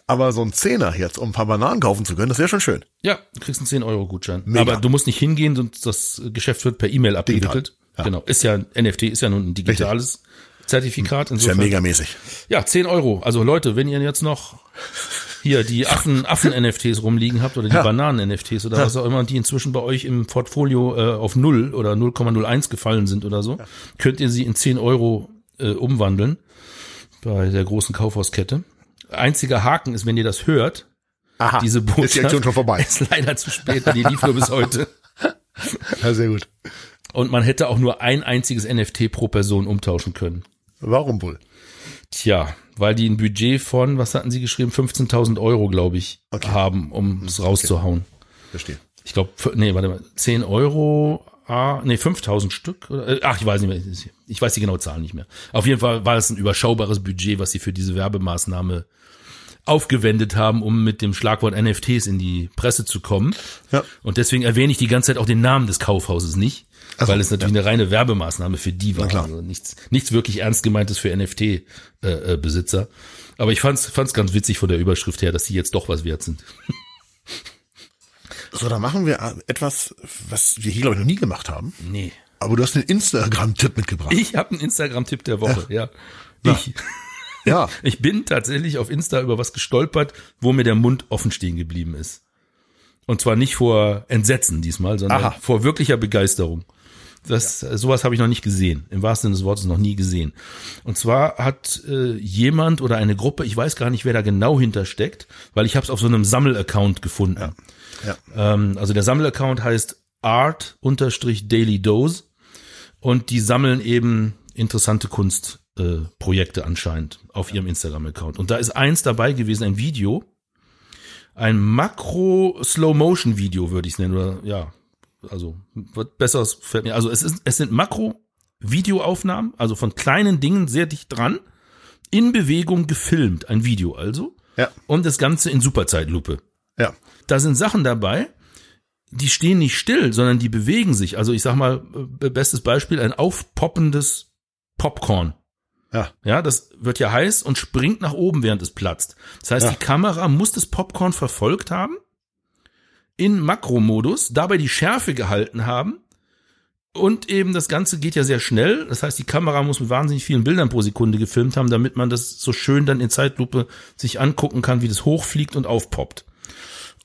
Aber 0.08 0.32
so 0.32 0.42
ein 0.42 0.52
Zehner 0.52 0.96
jetzt, 0.96 1.20
um 1.20 1.30
ein 1.30 1.32
paar 1.32 1.46
Bananen 1.46 1.80
kaufen 1.80 2.06
zu 2.06 2.16
können, 2.16 2.30
das 2.30 2.40
wäre 2.40 2.50
schon 2.50 2.62
schön. 2.62 2.86
Ja, 3.04 3.20
du 3.34 3.40
kriegst 3.40 3.62
einen 3.62 3.84
10-Euro-Gutschein. 3.84 4.44
Aber 4.58 4.78
du 4.78 4.90
musst 4.90 5.06
nicht 5.06 5.20
hingehen, 5.20 5.56
sonst 5.56 5.86
das 5.86 6.22
Geschäft 6.34 6.66
wird 6.66 6.78
per 6.80 6.90
E-Mail 6.90 7.16
abgewickelt. 7.16 7.76
Ja. 7.98 8.04
Genau. 8.04 8.24
Ist 8.26 8.44
ja, 8.44 8.58
NFT 8.58 9.04
ist 9.04 9.22
ja 9.22 9.30
nun 9.30 9.50
ein 9.50 9.54
digitales 9.54 10.16
Richtig. 10.24 10.68
Zertifikat. 10.68 11.32
Insofern. 11.32 11.52
Ist 11.52 11.58
ja 11.58 11.64
megamäßig. 11.64 12.16
Ja, 12.50 12.66
10 12.66 12.88
Euro. 12.88 13.20
Also 13.20 13.44
Leute, 13.44 13.76
wenn 13.76 13.88
ihr 13.88 14.00
jetzt 14.00 14.24
noch 14.24 14.65
hier 15.42 15.64
die 15.64 15.86
Affen, 15.86 16.26
Affen-NFTs 16.26 17.04
rumliegen 17.04 17.42
habt 17.42 17.58
oder 17.58 17.70
die 17.70 17.76
ja. 17.76 17.84
Bananen-NFTs 17.84 18.66
oder 18.66 18.80
ja. 18.80 18.86
was 18.86 18.98
auch 18.98 19.06
immer, 19.06 19.24
die 19.24 19.38
inzwischen 19.38 19.72
bei 19.72 19.80
euch 19.80 20.06
im 20.06 20.26
Portfolio 20.26 20.96
äh, 20.96 21.14
auf 21.16 21.36
0 21.36 21.74
oder 21.74 21.94
0,01 21.94 22.70
gefallen 22.70 23.08
sind 23.08 23.26
oder 23.26 23.44
so, 23.44 23.58
ja. 23.58 23.66
könnt 23.98 24.20
ihr 24.20 24.30
sie 24.30 24.44
in 24.44 24.56
10 24.56 24.78
Euro 24.78 25.30
äh, 25.60 25.70
umwandeln 25.72 26.38
bei 27.24 27.50
der 27.50 27.64
großen 27.64 27.94
Kaufhauskette. 27.94 28.64
Einziger 29.12 29.64
Haken 29.64 29.94
ist, 29.94 30.06
wenn 30.06 30.18
ihr 30.18 30.24
das 30.24 30.48
hört, 30.48 30.88
Aha, 31.38 31.60
diese 31.60 31.82
Botschaft 31.82 32.06
ist 32.06 32.16
die 32.16 32.22
Aktion 32.22 32.44
schon 32.44 32.54
vorbei. 32.54 32.80
Ist 32.88 33.10
leider 33.10 33.36
zu 33.36 33.52
spät, 33.52 33.86
weil 33.86 33.94
die 33.94 34.04
lief 34.04 34.22
nur 34.22 34.34
bis 34.34 34.50
heute. 34.50 34.88
Ja, 36.04 36.14
sehr 36.14 36.28
gut. 36.28 36.50
Und 37.14 37.32
man 37.32 37.42
hätte 37.42 37.70
auch 37.70 37.78
nur 37.78 38.02
ein 38.02 38.24
einziges 38.24 38.68
NFT 38.68 39.10
pro 39.10 39.30
Person 39.30 39.68
umtauschen 39.68 40.14
können. 40.14 40.44
Warum 40.82 41.22
wohl? 41.22 41.40
Tja, 42.12 42.54
weil 42.78 42.96
die 42.96 43.10
ein 43.10 43.18
Budget 43.18 43.62
von, 43.62 43.98
was 43.98 44.16
hatten 44.16 44.32
sie 44.32 44.42
geschrieben, 44.42 44.72
15.000 44.72 45.40
Euro, 45.40 45.68
glaube 45.68 45.98
ich, 45.98 46.20
okay. 46.32 46.50
haben, 46.50 46.92
um 46.92 47.24
es 47.26 47.42
rauszuhauen. 47.42 48.00
Okay. 48.00 48.28
Verstehe. 48.52 48.78
Ich 49.04 49.14
glaube, 49.14 49.32
nee, 49.56 49.74
warte 49.74 49.88
mal, 49.88 50.02
10 50.16 50.44
Euro, 50.44 51.26
ah, 51.48 51.82
nee, 51.84 51.96
5.000 51.96 52.52
Stück. 52.52 52.90
Äh, 52.90 53.20
ach, 53.22 53.40
ich 53.40 53.46
weiß 53.46 53.62
nicht 53.62 53.70
mehr. 53.70 54.14
Ich 54.28 54.42
weiß 54.42 54.54
die 54.54 54.62
genaue 54.62 54.80
Zahl 54.80 55.00
nicht 55.00 55.14
mehr. 55.14 55.28
Auf 55.54 55.68
jeden 55.68 55.80
Fall 55.80 56.06
war 56.06 56.18
es 56.18 56.30
ein 56.30 56.38
überschaubares 56.38 57.04
Budget, 57.04 57.40
was 57.40 57.52
sie 57.52 57.60
für 57.60 57.74
diese 57.74 57.96
Werbemaßnahme 57.96 58.86
aufgewendet 59.66 60.36
haben, 60.36 60.62
um 60.62 60.84
mit 60.84 61.02
dem 61.02 61.14
Schlagwort 61.14 61.56
NFTs 61.60 62.08
in 62.08 62.20
die 62.20 62.50
Presse 62.56 62.86
zu 62.86 63.00
kommen. 63.00 63.36
Ja. 63.72 63.84
Und 64.04 64.18
deswegen 64.18 64.44
erwähne 64.44 64.72
ich 64.72 64.78
die 64.78 64.88
ganze 64.88 65.08
Zeit 65.08 65.18
auch 65.18 65.26
den 65.26 65.42
Namen 65.42 65.68
des 65.68 65.80
Kaufhauses 65.80 66.36
nicht, 66.36 66.68
also, 66.98 67.12
weil 67.12 67.20
es 67.20 67.32
natürlich 67.32 67.54
ja. 67.54 67.62
eine 67.62 67.70
reine 67.70 67.92
Werbemaßnahme 67.92 68.58
für 68.58 68.72
die 68.72 68.98
war. 68.98 69.14
Also 69.14 69.42
nichts, 69.42 69.76
nichts 69.90 70.12
wirklich 70.12 70.42
ernst 70.42 70.64
gemeintes 70.64 70.98
für 70.98 71.16
NFT-Besitzer. 71.16 72.80
Äh, 72.80 72.84
äh, 72.84 72.88
Aber 73.38 73.52
ich 73.52 73.62
fand's, 73.62 73.86
fand's 73.88 74.14
ganz 74.14 74.34
witzig 74.34 74.58
von 74.58 74.70
der 74.70 74.78
Überschrift 74.78 75.22
her, 75.22 75.32
dass 75.32 75.46
sie 75.46 75.54
jetzt 75.54 75.76
doch 75.76 75.90
was 75.90 76.04
wert 76.04 76.24
sind. 76.24 76.44
So, 78.58 78.70
da 78.70 78.80
machen 78.80 79.06
wir 79.06 79.36
etwas, 79.48 79.96
was 80.30 80.64
wir 80.64 80.72
hier, 80.72 80.84
glaube 80.84 80.96
ich, 80.96 81.00
noch 81.00 81.06
nie 81.06 81.16
gemacht 81.16 81.50
haben. 81.50 81.74
Nee. 81.92 82.14
Aber 82.40 82.56
du 82.56 82.64
hast 82.64 82.76
einen 82.76 82.86
Instagram-Tipp 82.86 83.76
mitgebracht. 83.76 84.14
Ich 84.14 84.36
habe 84.36 84.52
einen 84.52 84.62
Instagram-Tipp 84.62 85.24
der 85.26 85.42
Woche, 85.42 85.66
ja. 85.68 85.90
ja. 86.46 86.54
Ich. 86.54 86.74
Ja. 87.44 87.70
Ich 87.84 88.02
bin 88.02 88.26
tatsächlich 88.26 88.78
auf 88.78 88.90
Insta 88.90 89.22
über 89.22 89.38
was 89.38 89.54
gestolpert, 89.54 90.14
wo 90.40 90.54
mir 90.54 90.64
der 90.64 90.76
Mund 90.76 91.06
offen 91.10 91.32
stehen 91.32 91.58
geblieben 91.58 91.96
ist. 91.96 92.24
Und 93.06 93.22
zwar 93.22 93.36
nicht 93.36 93.56
vor 93.56 94.06
Entsetzen 94.08 94.62
diesmal, 94.62 94.98
sondern 94.98 95.24
Aha. 95.24 95.36
vor 95.40 95.64
wirklicher 95.64 95.98
Begeisterung. 95.98 96.66
Das, 97.28 97.62
ja. 97.62 97.78
sowas 97.78 98.04
habe 98.04 98.16
ich 98.16 98.22
noch 98.22 98.28
nicht 98.28 98.42
gesehen. 98.42 98.86
Im 98.90 99.02
wahrsten 99.02 99.30
Sinne 99.30 99.36
des 99.36 99.46
Wortes 99.46 99.66
noch 99.66 99.78
nie 99.78 99.96
gesehen. 99.96 100.34
Und 100.84 100.98
zwar 100.98 101.38
hat 101.38 101.82
äh, 101.88 102.16
jemand 102.18 102.82
oder 102.82 102.98
eine 102.98 103.16
Gruppe, 103.16 103.46
ich 103.46 103.56
weiß 103.56 103.76
gar 103.76 103.90
nicht, 103.90 104.06
wer 104.06 104.14
da 104.14 104.22
genau 104.22 104.60
hintersteckt, 104.60 105.28
weil 105.54 105.66
ich 105.66 105.76
habe 105.76 105.84
es 105.84 105.90
auf 105.90 106.00
so 106.00 106.08
einem 106.08 106.26
Sammelaccount 106.26 107.02
gefunden. 107.02 107.40
Ja. 107.40 107.54
Ja. 108.06 108.54
Ähm, 108.54 108.78
also 108.78 108.94
der 108.94 109.04
Sammelaccount 109.04 109.64
heißt 109.64 110.02
art-daily 110.22 111.82
dose 111.82 112.24
Und 113.00 113.30
die 113.30 113.40
sammeln 113.40 113.80
eben 113.82 114.34
interessante 114.54 115.08
Kunstprojekte 115.08 116.62
äh, 116.62 116.64
anscheinend 116.64 117.20
auf 117.34 117.54
ihrem 117.54 117.68
Instagram-Account. 117.68 118.40
Und 118.40 118.52
da 118.52 118.58
ist 118.58 118.72
eins 118.72 119.04
dabei 119.04 119.32
gewesen, 119.34 119.64
ein 119.64 119.78
Video, 119.78 120.24
ein 121.36 121.60
Makro-Slow-Motion-Video, 121.60 123.72
würde 123.72 123.88
ich 123.88 123.94
es 123.96 124.00
nennen, 124.00 124.16
oder 124.16 124.40
ja, 124.44 124.74
also 125.32 125.58
wird 125.74 126.18
besseres 126.18 126.54
fällt 126.54 126.84
mir. 126.86 126.96
Also 126.96 127.10
es 127.10 127.24
ist, 127.24 127.42
es 127.44 127.58
sind 127.58 127.72
Makro-Videoaufnahmen, 127.72 129.54
also 129.58 129.76
von 129.76 129.96
kleinen 129.96 130.40
Dingen 130.40 130.68
sehr 130.68 130.86
dicht 130.86 131.16
dran, 131.16 131.40
in 132.12 132.32
Bewegung 132.32 132.88
gefilmt, 132.88 133.50
ein 133.50 133.66
Video 133.66 133.94
also. 133.94 134.36
Ja. 134.58 134.70
Und 134.88 135.06
das 135.06 135.18
Ganze 135.18 135.50
in 135.50 135.62
Superzeitlupe. 135.62 136.38
Ja. 136.78 136.94
Da 137.28 137.40
sind 137.40 137.56
Sachen 137.56 137.84
dabei, 137.84 138.30
die 139.12 139.30
stehen 139.30 139.60
nicht 139.60 139.78
still, 139.78 140.14
sondern 140.14 140.40
die 140.40 140.50
bewegen 140.50 140.94
sich. 140.94 141.18
Also 141.18 141.34
ich 141.34 141.42
sag 141.42 141.56
mal, 141.56 141.84
äh, 142.22 142.30
bestes 142.30 142.62
Beispiel, 142.62 143.00
ein 143.00 143.14
aufpoppendes 143.14 144.32
Popcorn. 144.78 145.34
Ja. 145.94 146.10
Ja, 146.26 146.42
das 146.42 146.70
wird 146.78 147.00
ja 147.00 147.12
heiß 147.12 147.44
und 147.44 147.58
springt 147.58 148.02
nach 148.02 148.14
oben, 148.14 148.44
während 148.44 148.62
es 148.62 148.72
platzt. 148.72 149.16
Das 149.42 149.52
heißt, 149.52 149.66
Ja. 149.66 149.72
die 149.72 149.78
Kamera 149.78 150.28
muss 150.28 150.52
das 150.52 150.66
Popcorn 150.66 151.14
verfolgt 151.14 151.72
haben, 151.72 151.98
in 153.18 153.40
Makromodus, 153.40 154.30
dabei 154.34 154.58
die 154.58 154.70
Schärfe 154.70 155.14
gehalten 155.14 155.66
haben 155.66 156.00
und 156.94 157.30
eben 157.30 157.54
das 157.54 157.68
Ganze 157.68 158.00
geht 158.00 158.16
ja 158.16 158.24
sehr 158.24 158.40
schnell. 158.40 158.86
Das 158.88 159.04
heißt, 159.04 159.20
die 159.20 159.26
Kamera 159.26 159.64
muss 159.64 159.80
mit 159.80 159.90
wahnsinnig 159.90 160.24
vielen 160.24 160.44
Bildern 160.44 160.70
pro 160.70 160.82
Sekunde 160.82 161.18
gefilmt 161.18 161.58
haben, 161.58 161.70
damit 161.70 161.98
man 161.98 162.10
das 162.10 162.40
so 162.40 162.54
schön 162.54 162.86
dann 162.86 163.02
in 163.02 163.10
Zeitlupe 163.10 163.68
sich 163.98 164.20
angucken 164.20 164.62
kann, 164.62 164.82
wie 164.82 164.88
das 164.88 165.06
hochfliegt 165.06 165.56
und 165.56 165.68
aufpoppt. 165.68 166.26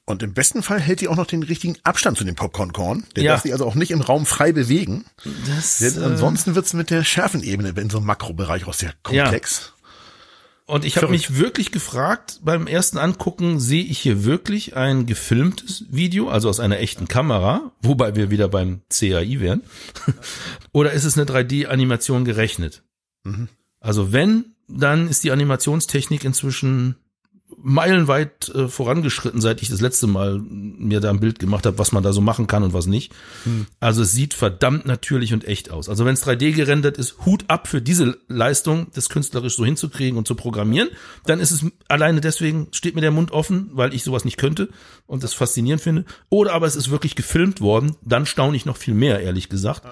Und 0.04 0.22
im 0.22 0.32
besten 0.34 0.62
Fall 0.62 0.80
hält 0.80 1.00
die 1.00 1.08
auch 1.08 1.16
noch 1.16 1.26
den 1.26 1.42
richtigen 1.42 1.76
Abstand 1.84 2.18
zu 2.18 2.24
dem 2.24 2.34
Popcornkorn. 2.34 3.04
Der 3.14 3.22
Ja. 3.22 3.32
darf 3.32 3.42
sich 3.42 3.52
also 3.52 3.64
auch 3.64 3.76
nicht 3.76 3.92
im 3.92 4.00
Raum 4.00 4.26
frei 4.26 4.52
bewegen. 4.52 5.04
Das, 5.46 5.78
Denn 5.78 6.02
ansonsten 6.02 6.54
wird's 6.56 6.72
mit 6.72 6.90
der 6.90 7.04
Schärfenebene 7.04 7.70
in 7.80 7.90
so 7.90 7.98
einem 7.98 8.06
Makrobereich 8.06 8.66
auch 8.66 8.74
sehr 8.74 8.92
komplex. 9.02 9.72
Und 10.70 10.84
ich 10.84 10.96
habe 10.96 11.08
mich 11.08 11.36
wirklich 11.36 11.72
gefragt, 11.72 12.40
beim 12.44 12.68
ersten 12.68 12.96
Angucken, 12.96 13.58
sehe 13.58 13.82
ich 13.82 13.98
hier 13.98 14.24
wirklich 14.24 14.76
ein 14.76 15.04
gefilmtes 15.04 15.84
Video, 15.90 16.28
also 16.28 16.48
aus 16.48 16.60
einer 16.60 16.78
echten 16.78 17.08
Kamera, 17.08 17.72
wobei 17.82 18.14
wir 18.14 18.30
wieder 18.30 18.48
beim 18.48 18.82
CAI 18.88 19.40
wären, 19.40 19.62
oder 20.72 20.92
ist 20.92 21.04
es 21.04 21.18
eine 21.18 21.26
3D-Animation 21.26 22.24
gerechnet? 22.24 22.84
Also 23.80 24.12
wenn, 24.12 24.54
dann 24.68 25.08
ist 25.08 25.24
die 25.24 25.32
Animationstechnik 25.32 26.24
inzwischen 26.24 26.94
meilenweit 27.62 28.48
äh, 28.54 28.68
vorangeschritten, 28.68 29.40
seit 29.40 29.62
ich 29.62 29.68
das 29.68 29.80
letzte 29.80 30.06
Mal 30.06 30.38
mir 30.38 31.00
da 31.00 31.10
ein 31.10 31.20
Bild 31.20 31.38
gemacht 31.38 31.66
habe, 31.66 31.78
was 31.78 31.92
man 31.92 32.02
da 32.02 32.12
so 32.12 32.20
machen 32.20 32.46
kann 32.46 32.62
und 32.62 32.72
was 32.72 32.86
nicht. 32.86 33.12
Also 33.80 34.02
es 34.02 34.12
sieht 34.12 34.34
verdammt 34.34 34.86
natürlich 34.86 35.32
und 35.32 35.46
echt 35.46 35.70
aus. 35.70 35.88
Also 35.88 36.04
wenn 36.04 36.14
es 36.14 36.26
3D 36.26 36.52
gerendert 36.52 36.98
ist, 36.98 37.26
Hut 37.26 37.44
ab 37.48 37.68
für 37.68 37.82
diese 37.82 38.18
Leistung, 38.28 38.88
das 38.94 39.08
künstlerisch 39.08 39.56
so 39.56 39.64
hinzukriegen 39.64 40.18
und 40.18 40.26
zu 40.26 40.34
programmieren, 40.34 40.88
dann 41.26 41.40
ist 41.40 41.50
es 41.50 41.64
alleine 41.88 42.20
deswegen, 42.20 42.68
steht 42.72 42.94
mir 42.94 43.00
der 43.00 43.10
Mund 43.10 43.32
offen, 43.32 43.70
weil 43.72 43.94
ich 43.94 44.04
sowas 44.04 44.24
nicht 44.24 44.36
könnte 44.36 44.68
und 45.06 45.22
das 45.22 45.34
faszinierend 45.34 45.82
finde. 45.82 46.04
Oder 46.28 46.52
aber 46.52 46.66
es 46.66 46.76
ist 46.76 46.90
wirklich 46.90 47.16
gefilmt 47.16 47.60
worden, 47.60 47.96
dann 48.02 48.26
staune 48.26 48.56
ich 48.56 48.66
noch 48.66 48.76
viel 48.76 48.94
mehr, 48.94 49.20
ehrlich 49.20 49.48
gesagt. 49.48 49.82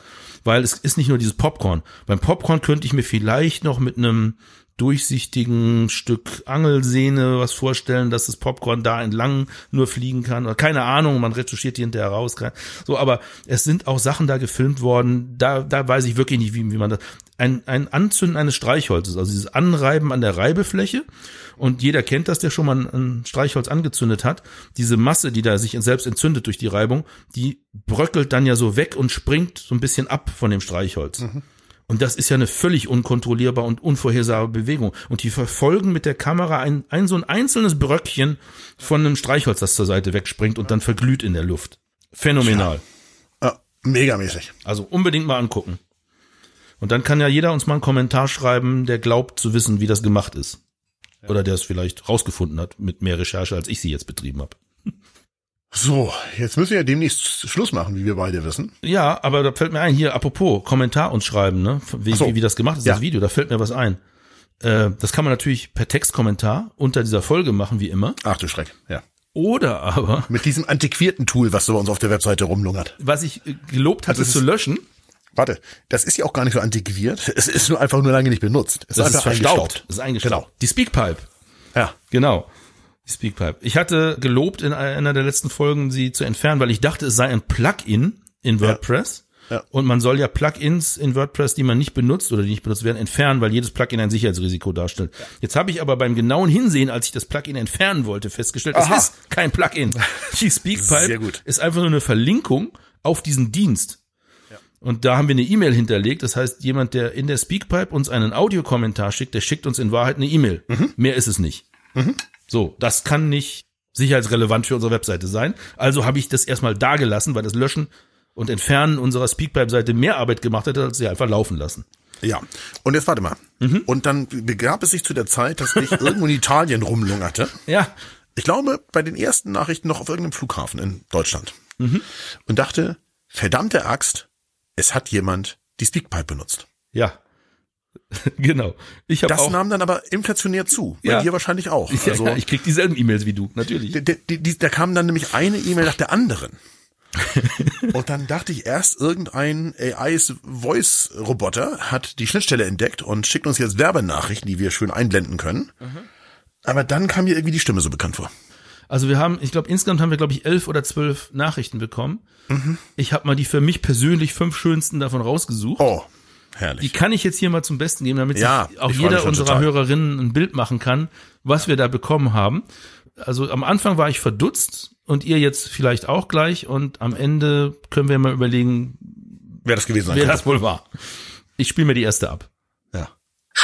Weil 0.44 0.62
es 0.62 0.74
ist 0.74 0.96
nicht 0.96 1.08
nur 1.08 1.18
dieses 1.18 1.34
Popcorn. 1.34 1.82
Beim 2.06 2.20
Popcorn 2.20 2.60
könnte 2.60 2.86
ich 2.86 2.92
mir 2.92 3.02
vielleicht 3.02 3.64
noch 3.64 3.78
mit 3.80 3.98
einem 3.98 4.34
durchsichtigen 4.78 5.88
Stück 5.90 6.42
Angelsehne 6.46 7.38
was 7.40 7.52
vorstellen, 7.52 8.10
dass 8.10 8.26
das 8.26 8.36
Popcorn 8.36 8.82
da 8.82 9.02
entlang 9.02 9.48
nur 9.70 9.86
fliegen 9.86 10.22
kann 10.22 10.46
oder 10.46 10.54
keine 10.54 10.82
Ahnung, 10.82 11.20
man 11.20 11.32
retuschiert 11.32 11.76
die 11.76 11.82
hinterher 11.82 12.08
raus. 12.08 12.36
So, 12.86 12.96
aber 12.96 13.20
es 13.46 13.64
sind 13.64 13.86
auch 13.88 13.98
Sachen 13.98 14.26
da 14.26 14.38
gefilmt 14.38 14.80
worden, 14.80 15.34
da, 15.36 15.60
da 15.60 15.86
weiß 15.86 16.04
ich 16.06 16.16
wirklich 16.16 16.38
nicht, 16.38 16.54
wie, 16.54 16.70
wie 16.70 16.76
man 16.78 16.90
das, 16.90 17.00
ein, 17.38 17.62
ein 17.66 17.92
Anzünden 17.92 18.36
eines 18.36 18.54
Streichholzes, 18.54 19.16
also 19.16 19.30
dieses 19.30 19.48
Anreiben 19.48 20.12
an 20.12 20.20
der 20.20 20.36
Reibefläche 20.36 21.04
und 21.56 21.82
jeder 21.82 22.04
kennt 22.04 22.28
das, 22.28 22.38
der 22.38 22.50
schon 22.50 22.66
mal 22.66 22.88
ein, 22.88 23.24
Streichholz 23.26 23.66
angezündet 23.66 24.24
hat, 24.24 24.44
diese 24.76 24.96
Masse, 24.96 25.32
die 25.32 25.42
da 25.42 25.58
sich 25.58 25.76
selbst 25.80 26.06
entzündet 26.06 26.46
durch 26.46 26.58
die 26.58 26.68
Reibung, 26.68 27.04
die 27.34 27.62
bröckelt 27.72 28.32
dann 28.32 28.46
ja 28.46 28.54
so 28.54 28.76
weg 28.76 28.94
und 28.96 29.10
springt 29.10 29.58
so 29.58 29.74
ein 29.74 29.80
bisschen 29.80 30.06
ab 30.06 30.30
von 30.30 30.52
dem 30.52 30.60
Streichholz. 30.60 31.20
Und 31.88 32.02
das 32.02 32.16
ist 32.16 32.28
ja 32.28 32.34
eine 32.34 32.46
völlig 32.46 32.86
unkontrollierbare 32.86 33.66
und 33.66 33.82
unvorhersehbare 33.82 34.48
Bewegung. 34.48 34.94
Und 35.08 35.22
die 35.22 35.30
verfolgen 35.30 35.90
mit 35.90 36.04
der 36.04 36.14
Kamera 36.14 36.60
ein, 36.60 36.84
ein 36.90 37.08
so 37.08 37.16
ein 37.16 37.24
einzelnes 37.24 37.78
Bröckchen 37.78 38.36
von 38.76 39.00
einem 39.00 39.16
Streichholz, 39.16 39.60
das 39.60 39.74
zur 39.74 39.86
Seite 39.86 40.12
wegspringt 40.12 40.58
und 40.58 40.70
dann 40.70 40.82
verglüht 40.82 41.22
in 41.22 41.32
der 41.32 41.44
Luft. 41.44 41.80
Phänomenal. 42.12 42.80
Ja, 43.42 43.58
megamäßig. 43.82 44.52
Also 44.64 44.82
unbedingt 44.82 45.26
mal 45.26 45.38
angucken. 45.38 45.78
Und 46.78 46.92
dann 46.92 47.02
kann 47.02 47.20
ja 47.20 47.26
jeder 47.26 47.54
uns 47.54 47.66
mal 47.66 47.74
einen 47.74 47.80
Kommentar 47.80 48.28
schreiben, 48.28 48.84
der 48.84 48.98
glaubt 48.98 49.40
zu 49.40 49.54
wissen, 49.54 49.80
wie 49.80 49.86
das 49.86 50.02
gemacht 50.02 50.34
ist. 50.34 50.60
Oder 51.26 51.42
der 51.42 51.54
es 51.54 51.62
vielleicht 51.62 52.08
rausgefunden 52.08 52.60
hat 52.60 52.78
mit 52.78 53.02
mehr 53.02 53.18
Recherche, 53.18 53.56
als 53.56 53.66
ich 53.66 53.80
sie 53.80 53.90
jetzt 53.90 54.06
betrieben 54.06 54.42
habe. 54.42 54.56
So, 55.70 56.12
jetzt 56.38 56.56
müssen 56.56 56.70
wir 56.70 56.78
ja 56.78 56.82
demnächst 56.82 57.48
Schluss 57.48 57.72
machen, 57.72 57.94
wie 57.94 58.04
wir 58.04 58.16
beide 58.16 58.42
wissen. 58.44 58.72
Ja, 58.82 59.22
aber 59.22 59.42
da 59.42 59.52
fällt 59.52 59.72
mir 59.72 59.80
ein, 59.80 59.94
hier, 59.94 60.14
apropos, 60.14 60.64
Kommentar 60.64 61.12
uns 61.12 61.24
schreiben, 61.24 61.62
ne? 61.62 61.80
Wie, 61.96 62.14
so. 62.14 62.26
wie, 62.26 62.34
wie 62.36 62.40
das 62.40 62.56
gemacht 62.56 62.78
ist, 62.78 62.86
Ja. 62.86 62.94
das 62.94 63.02
Video, 63.02 63.20
da 63.20 63.28
fällt 63.28 63.50
mir 63.50 63.60
was 63.60 63.70
ein. 63.70 63.98
Äh, 64.60 64.90
das 64.98 65.12
kann 65.12 65.24
man 65.24 65.32
natürlich 65.32 65.74
per 65.74 65.86
Textkommentar 65.86 66.70
unter 66.76 67.02
dieser 67.02 67.22
Folge 67.22 67.52
machen, 67.52 67.80
wie 67.80 67.90
immer. 67.90 68.14
Ach 68.24 68.38
du 68.38 68.48
Schreck, 68.48 68.74
ja. 68.88 69.02
Oder 69.34 69.80
aber, 69.82 70.24
Mit 70.30 70.46
diesem 70.46 70.68
antiquierten 70.68 71.26
Tool, 71.26 71.52
was 71.52 71.66
so 71.66 71.74
bei 71.74 71.78
uns 71.80 71.90
auf 71.90 71.98
der 71.98 72.10
Webseite 72.10 72.44
rumlungert. 72.44 72.96
was 72.98 73.22
ich 73.22 73.46
äh, 73.46 73.54
gelobt 73.70 74.08
hatte 74.08 74.18
Also 74.20 74.22
es 74.22 74.32
zu 74.32 74.38
ist- 74.38 74.44
löschen, 74.44 74.78
Warte, 75.34 75.60
das 75.88 76.02
ist 76.02 76.16
ja 76.16 76.24
auch 76.24 76.32
gar 76.32 76.44
nicht 76.44 76.54
so 76.54 76.60
antiquiert. 76.60 77.30
Es 77.36 77.46
ist 77.46 77.68
nur 77.68 77.80
einfach 77.80 78.02
nur 78.02 78.10
lange 78.10 78.30
nicht 78.30 78.40
benutzt. 78.40 78.86
Es 78.88 78.96
das 78.96 79.10
ist 79.10 79.14
einfach 79.16 79.22
verstaubt. 79.30 79.84
Das 79.86 79.96
ist 79.98 80.00
eingestaubt. 80.02 80.34
Genau. 80.34 80.48
Die 80.60 80.66
Speakpipe. 80.66 81.18
Ja. 81.76 81.94
Genau. 82.10 82.50
Die 83.08 83.12
Speakpipe. 83.12 83.56
Ich 83.62 83.76
hatte 83.76 84.18
gelobt 84.20 84.62
in 84.62 84.72
einer 84.72 85.14
der 85.14 85.22
letzten 85.22 85.48
Folgen, 85.48 85.90
sie 85.90 86.12
zu 86.12 86.24
entfernen, 86.24 86.60
weil 86.60 86.70
ich 86.70 86.80
dachte, 86.80 87.06
es 87.06 87.16
sei 87.16 87.26
ein 87.28 87.40
Plugin 87.40 88.20
in 88.42 88.60
WordPress. 88.60 89.24
Ja. 89.50 89.64
Und 89.70 89.86
man 89.86 90.00
soll 90.00 90.18
ja 90.18 90.28
Plugins 90.28 90.98
in 90.98 91.14
WordPress, 91.14 91.54
die 91.54 91.62
man 91.62 91.78
nicht 91.78 91.94
benutzt 91.94 92.30
oder 92.32 92.42
die 92.42 92.50
nicht 92.50 92.62
benutzt 92.62 92.84
werden, 92.84 92.98
entfernen, 92.98 93.40
weil 93.40 93.50
jedes 93.50 93.70
Plugin 93.70 93.98
ein 93.98 94.10
Sicherheitsrisiko 94.10 94.72
darstellt. 94.72 95.10
Jetzt 95.40 95.56
habe 95.56 95.70
ich 95.70 95.80
aber 95.80 95.96
beim 95.96 96.14
genauen 96.14 96.50
Hinsehen, 96.50 96.90
als 96.90 97.06
ich 97.06 97.12
das 97.12 97.24
Plugin 97.24 97.56
entfernen 97.56 98.04
wollte, 98.04 98.28
festgestellt, 98.28 98.76
Aha. 98.76 98.94
es 98.94 99.04
ist 99.04 99.30
kein 99.30 99.50
Plugin. 99.50 99.90
Die 100.40 100.50
Speakpipe 100.50 101.32
ist 101.46 101.60
einfach 101.60 101.78
nur 101.78 101.86
eine 101.86 102.02
Verlinkung 102.02 102.76
auf 103.02 103.22
diesen 103.22 103.52
Dienst. 103.52 104.04
Und 104.80 105.04
da 105.04 105.16
haben 105.16 105.26
wir 105.26 105.34
eine 105.34 105.42
E-Mail 105.42 105.74
hinterlegt. 105.74 106.22
Das 106.22 106.36
heißt, 106.36 106.62
jemand, 106.62 106.94
der 106.94 107.12
in 107.12 107.26
der 107.26 107.36
Speakpipe 107.36 107.92
uns 107.92 108.08
einen 108.08 108.32
Audiokommentar 108.32 109.10
schickt, 109.10 109.34
der 109.34 109.40
schickt 109.40 109.66
uns 109.66 109.78
in 109.78 109.90
Wahrheit 109.90 110.16
eine 110.16 110.26
E-Mail. 110.26 110.62
Mhm. 110.68 110.92
Mehr 110.96 111.16
ist 111.16 111.26
es 111.26 111.38
nicht. 111.38 111.66
So, 112.48 112.74
das 112.78 113.04
kann 113.04 113.28
nicht 113.28 113.66
sicherheitsrelevant 113.92 114.66
für 114.66 114.74
unsere 114.74 114.92
Webseite 114.92 115.26
sein. 115.26 115.54
Also 115.76 116.04
habe 116.04 116.18
ich 116.18 116.28
das 116.28 116.44
erstmal 116.44 116.74
da 116.74 116.96
gelassen, 116.96 117.34
weil 117.34 117.42
das 117.42 117.54
Löschen 117.54 117.88
und 118.34 118.48
Entfernen 118.50 118.98
unserer 118.98 119.28
Speakpipe-Seite 119.28 119.92
mehr 119.94 120.16
Arbeit 120.16 120.42
gemacht 120.42 120.66
hätte, 120.66 120.84
als 120.84 120.98
sie 120.98 121.08
einfach 121.08 121.28
laufen 121.28 121.56
lassen. 121.56 121.84
Ja. 122.22 122.40
Und 122.84 122.94
jetzt 122.94 123.06
warte 123.06 123.22
mal. 123.22 123.36
Mhm. 123.58 123.82
Und 123.86 124.06
dann 124.06 124.26
begab 124.28 124.82
es 124.82 124.90
sich 124.90 125.04
zu 125.04 125.14
der 125.14 125.26
Zeit, 125.26 125.60
dass 125.60 125.76
ich 125.76 125.90
irgendwo 126.00 126.26
in 126.26 126.34
Italien 126.34 126.82
rumlungerte. 126.82 127.48
Ja, 127.66 127.88
Ich 128.36 128.44
glaube, 128.44 128.84
bei 128.92 129.02
den 129.02 129.16
ersten 129.16 129.50
Nachrichten 129.52 129.88
noch 129.88 130.00
auf 130.00 130.08
irgendeinem 130.08 130.32
Flughafen 130.32 130.78
in 130.80 131.04
Deutschland. 131.10 131.52
Mhm. 131.78 132.00
Und 132.46 132.58
dachte, 132.58 132.96
verdammte 133.26 133.84
Axt, 133.86 134.28
es 134.76 134.94
hat 134.94 135.08
jemand 135.10 135.58
die 135.80 135.86
Speakpipe 135.86 136.24
benutzt. 136.24 136.66
ja. 136.92 137.12
genau. 138.38 138.74
Ich 139.06 139.20
Das 139.20 139.40
auch. 139.40 139.50
nahm 139.50 139.68
dann 139.70 139.82
aber 139.82 140.10
inflationär 140.12 140.64
zu. 140.66 140.96
Bei 141.04 141.12
Ja. 141.12 141.22
dir 141.22 141.32
wahrscheinlich 141.32 141.68
auch. 141.68 141.90
ja, 142.06 142.12
Also, 142.12 142.26
ja, 142.26 142.36
ich 142.36 142.46
krieg 142.46 142.62
dieselben 142.64 142.96
E-Mails 142.96 143.26
wie 143.26 143.32
du, 143.34 143.50
natürlich. 143.54 143.92
die, 144.28 144.58
da 144.58 144.68
kam 144.68 144.94
dann 144.94 145.06
nämlich 145.06 145.34
eine 145.34 145.58
E-Mail 145.58 145.84
nach 145.84 145.94
der 145.94 146.10
anderen. 146.12 146.52
und 147.94 148.10
dann 148.10 148.26
dachte 148.26 148.52
ich 148.52 148.66
erst, 148.66 149.00
irgendein 149.00 149.74
AIs 149.78 150.34
Voice-Roboter 150.42 151.78
hat 151.90 152.18
die 152.18 152.26
Schnittstelle 152.26 152.64
entdeckt 152.64 153.02
und 153.02 153.26
schickt 153.26 153.46
uns 153.46 153.58
jetzt 153.58 153.78
Werbenachrichten, 153.78 154.46
die 154.48 154.58
wir 154.58 154.70
schön 154.70 154.90
einblenden 154.90 155.36
können. 155.36 155.72
Aber 156.64 156.84
dann 156.84 157.06
kam 157.08 157.24
mir 157.24 157.34
irgendwie 157.34 157.52
die 157.52 157.60
Stimme 157.60 157.80
so 157.80 157.90
bekannt 157.90 158.16
vor. 158.16 158.30
Also 158.88 159.08
wir 159.08 159.18
haben, 159.18 159.38
ich 159.42 159.52
glaube, 159.52 159.68
insgesamt 159.68 160.00
haben 160.00 160.10
wir, 160.10 160.16
glaube 160.16 160.32
ich, 160.32 160.44
elf 160.46 160.66
oder 160.68 160.82
zwölf 160.84 161.30
Nachrichten 161.32 161.78
bekommen. 161.78 162.20
Mhm. 162.48 162.78
Ich 162.96 163.12
habe 163.12 163.26
mal 163.26 163.36
die 163.36 163.44
für 163.44 163.60
mich 163.60 163.82
persönlich 163.82 164.32
fünf 164.34 164.56
schönsten 164.56 164.98
davon 165.00 165.20
rausgesucht. 165.20 165.80
Oh, 165.80 166.02
Die 166.58 166.64
herrlich. 166.64 166.92
kann 166.92 167.12
ich 167.12 167.24
jetzt 167.24 167.38
hier 167.38 167.50
mal 167.50 167.62
zum 167.62 167.78
Besten 167.78 168.04
geben, 168.04 168.18
damit 168.18 168.38
Ja, 168.38 168.66
sich 168.68 168.80
auch 168.80 168.90
jeder 168.90 169.24
unserer 169.24 169.46
total. 169.46 169.62
Hörerinnen 169.62 170.18
ein 170.18 170.32
Bild 170.32 170.54
machen 170.54 170.78
kann, 170.78 171.08
was 171.44 171.68
wir 171.68 171.76
da 171.76 171.88
bekommen 171.88 172.32
haben. 172.32 172.64
Also 173.16 173.50
am 173.50 173.64
Anfang 173.64 173.96
war 173.98 174.08
ich 174.08 174.20
verdutzt 174.20 174.96
und 175.04 175.24
ihr 175.24 175.38
jetzt 175.38 175.68
vielleicht 175.68 176.08
auch 176.08 176.28
gleich 176.28 176.66
und 176.66 177.00
am 177.00 177.14
Ende 177.14 177.76
können 177.90 178.08
wir 178.08 178.18
mal 178.18 178.32
überlegen, 178.32 178.98
Wer 179.64 179.76
das 179.76 179.86
gewesen 179.86 180.06
sein 180.06 180.16
wer 180.16 180.26
das 180.26 180.46
wohl 180.46 180.62
war. 180.62 180.84
Ich 181.56 181.68
spiele 181.68 181.86
mir 181.86 181.94
die 181.94 182.02
erste 182.02 182.30
ab. 182.30 182.48
Ja. 182.94 183.08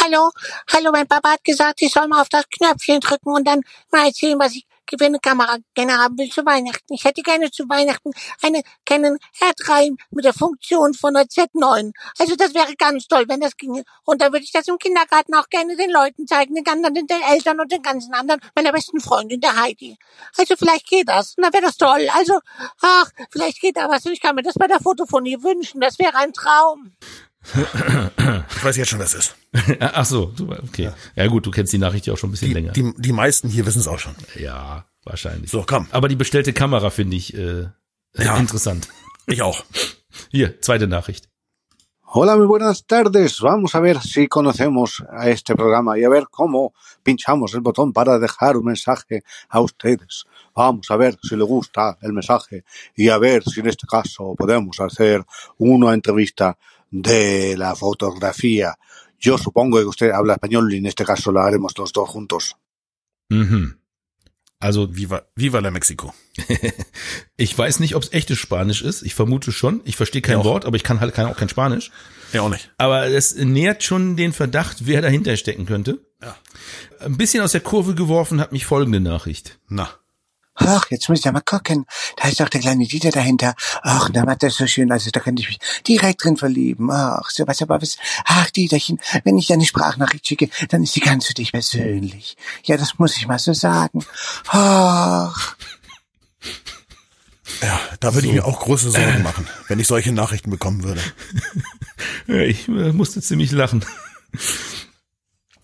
Hallo, 0.03 0.31
hallo, 0.73 0.91
mein 0.93 1.07
Papa 1.07 1.31
hat 1.33 1.45
gesagt, 1.45 1.81
ich 1.83 1.93
soll 1.93 2.09
mal 2.09 2.21
auf 2.21 2.29
das 2.29 2.45
Knöpfchen 2.51 3.01
drücken 3.01 3.31
und 3.33 3.47
dann 3.47 3.61
mal 3.93 4.07
erzählen, 4.07 4.39
was 4.39 4.55
ich 4.55 4.67
für 4.99 5.07
eine 5.07 5.19
Kamera 5.19 5.59
will 5.77 6.31
zu 6.31 6.45
Weihnachten. 6.45 6.95
Ich 6.95 7.05
hätte 7.05 7.23
gerne 7.23 7.51
zu 7.51 7.69
Weihnachten 7.69 8.11
eine 8.43 8.63
Canon 8.85 9.19
R3 9.41 9.97
mit 10.11 10.25
der 10.25 10.35
Funktion 10.35 10.95
von 10.95 11.15
der 11.15 11.25
Z9. 11.25 11.93
Also 12.19 12.37
das 12.37 12.55
wäre 12.55 12.75
ganz 12.77 13.07
toll, 13.07 13.25
wenn 13.29 13.41
das 13.41 13.57
ginge. 13.57 13.85
Und 14.05 14.21
dann 14.21 14.33
würde 14.33 14.45
ich 14.45 14.53
das 14.53 14.69
im 14.69 14.79
Kindergarten 14.79 15.35
auch 15.35 15.49
gerne 15.49 15.77
den 15.77 15.91
Leuten 15.91 16.27
zeigen, 16.27 16.55
den 16.55 16.67
anderen, 16.67 16.95
den 16.95 17.23
Eltern 17.31 17.61
und 17.61 17.71
den 17.71 17.83
ganzen 17.83 18.15
anderen, 18.15 18.41
meiner 18.55 18.73
besten 18.73 19.01
Freundin, 19.01 19.41
der 19.41 19.61
Heidi. 19.61 19.97
Also 20.37 20.55
vielleicht 20.57 20.87
geht 20.89 21.09
das. 21.09 21.35
Na, 21.37 21.53
wäre 21.53 21.65
das 21.65 21.77
toll. 21.77 22.09
Also, 22.13 22.39
ach, 22.81 23.11
vielleicht 23.31 23.61
geht 23.61 23.77
da 23.77 23.89
was. 23.89 24.05
Und 24.07 24.13
ich 24.13 24.21
kann 24.21 24.35
mir 24.35 24.43
das 24.43 24.55
bei 24.55 24.67
der 24.67 24.81
Fotophonie 24.81 25.43
wünschen. 25.43 25.81
Das 25.81 25.99
wäre 25.99 26.17
ein 26.17 26.33
Traum. 26.33 26.93
Ich 27.45 28.65
weiß 28.65 28.77
jetzt 28.77 28.89
schon, 28.91 28.99
was 28.99 29.15
es 29.15 29.27
ist. 29.53 29.77
Ach 29.81 30.05
so, 30.05 30.33
super, 30.35 30.61
okay. 30.67 30.91
Ja. 31.15 31.27
gut, 31.27 31.47
du 31.47 31.51
kennst 31.51 31.73
die 31.73 31.79
Nachricht 31.79 32.07
ja 32.07 32.15
auch 32.15 32.19
schon 32.19 32.31
ein 32.31 32.33
bisschen 32.33 32.49
Die, 32.49 32.55
länger. 32.55 32.73
die, 32.73 32.93
die 32.97 33.13
meisten 33.13 33.49
hier 33.49 33.67
wissen 33.67 33.81
es 33.81 33.89
auch 33.89 33.99
schon. 33.99 34.15
ja, 34.39 34.87
wahrscheinlich. 35.05 35.51
So, 35.51 35.65
komm. 35.67 35.87
Aber 35.91 36.09
die 36.09 36.17
bestellte 36.17 36.53
Kamera 36.53 36.91
finde 36.91 37.17
ich 37.17 37.35
äh, 37.35 37.67
Ja. 38.17 38.37
interessant. 38.39 38.89
Ich 39.27 39.43
auch. 39.43 39.65
Hier, 40.31 40.61
zweite 40.61 40.87
Nachricht. 40.87 41.29
Hola, 42.07 42.37
muy 42.37 42.47
buenas 42.47 42.87
tardes. 42.87 43.41
Vamos 43.43 43.75
a 43.75 43.81
ver 43.81 44.01
si 44.01 44.29
conocemos 44.29 45.03
a 45.11 45.29
este 45.31 45.57
programa 45.57 45.99
y 45.99 46.05
a 46.05 46.09
ver 46.09 46.27
cómo 46.31 46.73
pinchamos 47.03 47.55
el 47.55 47.61
botón 47.61 47.93
para 47.93 48.21
dejar 48.21 48.57
un 48.57 48.67
mensaje 48.67 49.25
a 49.49 49.61
ustedes. 49.61 50.25
Vamos 50.55 50.89
a 50.93 50.97
ver 50.97 51.19
si 51.23 51.35
le 51.35 51.43
gusta 51.43 51.99
el 52.03 52.13
mensaje 52.13 52.63
y 52.95 53.09
a 53.09 53.19
ver 53.19 53.43
si 53.43 53.59
en 53.61 53.67
este 53.67 53.89
caso 53.89 54.37
podemos 54.37 54.79
hacer 54.79 55.25
una 55.59 55.93
entrevista 55.93 56.57
de 56.95 57.57
la 57.57 57.75
fotografía. 57.75 58.77
Yo 59.19 59.37
supongo 59.37 59.79
que 59.79 59.87
usted 59.87 60.11
habla 60.13 60.35
español 60.35 60.73
y 60.73 60.77
en 60.79 60.87
este 60.87 61.05
caso 61.05 61.33
la 61.33 61.45
haremos 61.45 61.77
los 61.77 61.93
dos 61.93 62.09
juntos. 62.09 62.57
Mhm. 63.31 63.79
Also 64.61 64.87
Viva, 64.89 65.27
viva 65.35 65.61
la 65.61 65.71
Mexico. 65.71 66.15
ich 67.37 67.57
weiß 67.59 67.81
nicht, 67.81 67.97
ob 67.97 68.05
es 68.05 68.13
echtes 68.13 68.39
Spanisch 68.39 68.83
ist. 68.83 69.03
Ich 69.03 69.15
vermute 69.15 69.51
schon. 69.53 69.81
Ich 69.85 69.97
verstehe 69.97 70.23
kein 70.23 70.35
Ja, 70.35 70.39
auch. 70.39 70.45
Wort, 70.45 70.65
aber 70.65 70.77
ich 70.77 70.85
kann 70.85 71.01
halt 71.01 71.15
kann 71.15 71.27
auch 71.27 71.37
kein 71.37 71.49
Spanisch. 71.49 71.91
Ja, 72.33 72.43
auch 72.43 72.49
nicht. 72.49 72.73
Aber 72.79 73.07
es 73.07 73.35
nährt 73.35 73.83
schon 73.83 74.17
den 74.17 74.33
Verdacht, 74.33 74.87
wer 74.87 75.03
dahinter 75.03 75.37
stecken 75.37 75.67
könnte. 75.67 76.07
Ja. 76.23 76.37
Ein 77.01 77.17
bisschen 77.17 77.43
aus 77.43 77.53
der 77.53 77.61
Kurve 77.61 77.95
geworfen 77.95 78.41
hat 78.41 78.53
mich 78.53 78.65
folgende 78.67 79.01
Nachricht. 79.01 79.59
Na. 79.69 79.91
Ach, 80.57 80.91
jetzt 80.91 81.09
muss 81.09 81.19
ich 81.19 81.25
ja 81.25 81.33
mal 81.33 81.41
gucken. 81.41 81.87
Da 82.17 82.29
ist 82.29 82.41
doch 82.41 82.49
der 82.49 82.61
kleine 82.61 82.87
Dieter 82.87 83.11
dahinter. 83.11 83.55
Ach, 83.83 84.09
na, 84.13 84.25
macht 84.25 84.43
das 84.43 84.57
so 84.57 84.67
schön. 84.67 84.93
Also, 84.93 85.11
da 85.11 85.21
könnte 85.21 85.43
ich 85.43 85.49
mich 85.49 85.59
direkt 85.87 86.25
drin 86.25 86.37
verlieben. 86.37 86.91
Ach, 86.91 87.29
so 87.31 87.47
was 87.47 87.61
aber 87.63 87.83
was. 87.83 87.97
Ach, 88.25 88.51
Dieterchen, 88.51 89.01
wenn 89.25 89.37
ich 89.37 89.49
deine 89.49 89.67
Sprachnachricht 89.67 90.27
schicke, 90.27 90.49
dann 90.69 90.83
ist 90.83 90.95
die 90.95 91.01
ganz 91.01 91.27
für 91.27 91.35
dich 91.35 91.53
persönlich. 91.53 92.37
Ja, 92.65 92.77
das 92.77 92.99
muss 92.99 93.17
ich 93.17 93.27
mal 93.27 93.39
so 93.39 93.53
sagen. 93.53 94.05
Ach. 94.49 95.57
Ja, 97.63 97.81
da 98.01 98.15
würde 98.15 98.27
ich 98.27 98.33
mir 98.33 98.45
auch 98.45 98.61
große 98.61 98.91
Sorgen 98.91 99.23
machen, 99.23 99.49
wenn 99.69 99.79
ich 99.79 99.87
solche 99.87 100.13
Nachrichten 100.13 100.51
bekommen 100.51 100.85
würde. 100.85 101.01
Ich 102.27 102.69
äh, 102.69 102.93
musste 102.93 103.21
ziemlich 103.21 103.53
lachen. 103.53 103.85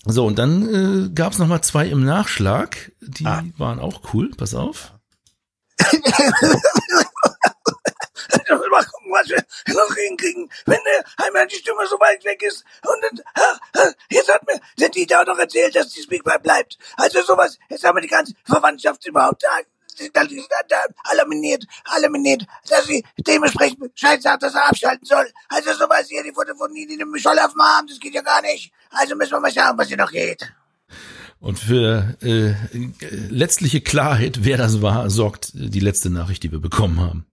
So, 0.06 0.26
und 0.26 0.38
dann 0.38 1.06
äh, 1.06 1.10
gab 1.10 1.32
es 1.32 1.38
nochmal 1.38 1.62
zwei 1.62 1.86
im 1.86 2.04
Nachschlag. 2.04 2.92
Die 3.00 3.26
Ah. 3.26 3.42
waren 3.58 3.78
auch 3.78 4.00
cool. 4.14 4.30
Pass 4.36 4.54
auf. 4.54 4.92
mal 8.70 8.84
gucken, 8.84 9.10
was 9.12 9.28
wir 9.28 9.44
noch 9.74 9.94
hinkriegen, 9.94 10.48
wenn 10.66 10.78
äh, 10.78 11.02
einmal 11.24 11.46
die 11.46 11.56
Stimme 11.56 11.86
so 11.88 11.98
weit 11.98 12.24
weg 12.24 12.42
ist. 12.42 12.64
Und 12.86 13.22
ah, 13.34 13.58
jetzt 14.10 14.32
hat 14.32 14.46
mir 14.46 14.60
der 14.78 14.88
Dieter 14.88 15.20
auch 15.22 15.26
noch 15.26 15.38
erzählt, 15.38 15.74
dass 15.74 15.88
die 15.90 16.02
Speakpipe 16.02 16.38
bleibt. 16.40 16.78
Also 16.96 17.22
sowas, 17.22 17.58
jetzt 17.68 17.84
haben 17.84 17.96
wir 17.96 18.02
die 18.02 18.08
ganze 18.08 18.34
Verwandtschaft 18.44 19.06
überhaupt 19.06 19.42
da. 19.42 19.48
Alaminiert, 21.04 21.64
alaminiert, 21.84 22.46
dass 22.68 22.86
sie 22.86 23.04
dementsprechend 23.18 23.92
Bescheid 23.92 24.22
sagt, 24.22 24.42
dass 24.42 24.54
er 24.54 24.68
abschalten 24.68 25.04
soll. 25.06 25.30
Also 25.48 25.72
sowas 25.72 26.08
hier, 26.08 26.22
die 26.22 26.32
Fotophonie, 26.32 26.86
die 26.86 26.96
nimmt 26.96 27.12
mich 27.12 27.22
voll 27.22 27.38
auf 27.38 27.52
den 27.52 27.60
Arm, 27.60 27.86
das 27.86 28.00
geht 28.00 28.14
ja 28.14 28.22
gar 28.22 28.42
nicht. 28.42 28.72
Also 28.90 29.14
müssen 29.16 29.32
wir 29.32 29.40
mal 29.40 29.52
schauen, 29.52 29.76
was 29.76 29.88
hier 29.88 29.96
noch 29.96 30.10
geht. 30.10 30.52
Und 31.40 31.58
für 31.58 32.16
äh, 32.20 32.52
letztliche 33.30 33.80
Klarheit, 33.80 34.44
wer 34.44 34.58
das 34.58 34.82
war, 34.82 35.08
sorgt 35.08 35.52
die 35.54 35.80
letzte 35.80 36.10
Nachricht, 36.10 36.42
die 36.42 36.52
wir 36.52 36.60
bekommen 36.60 37.00
haben. 37.00 37.26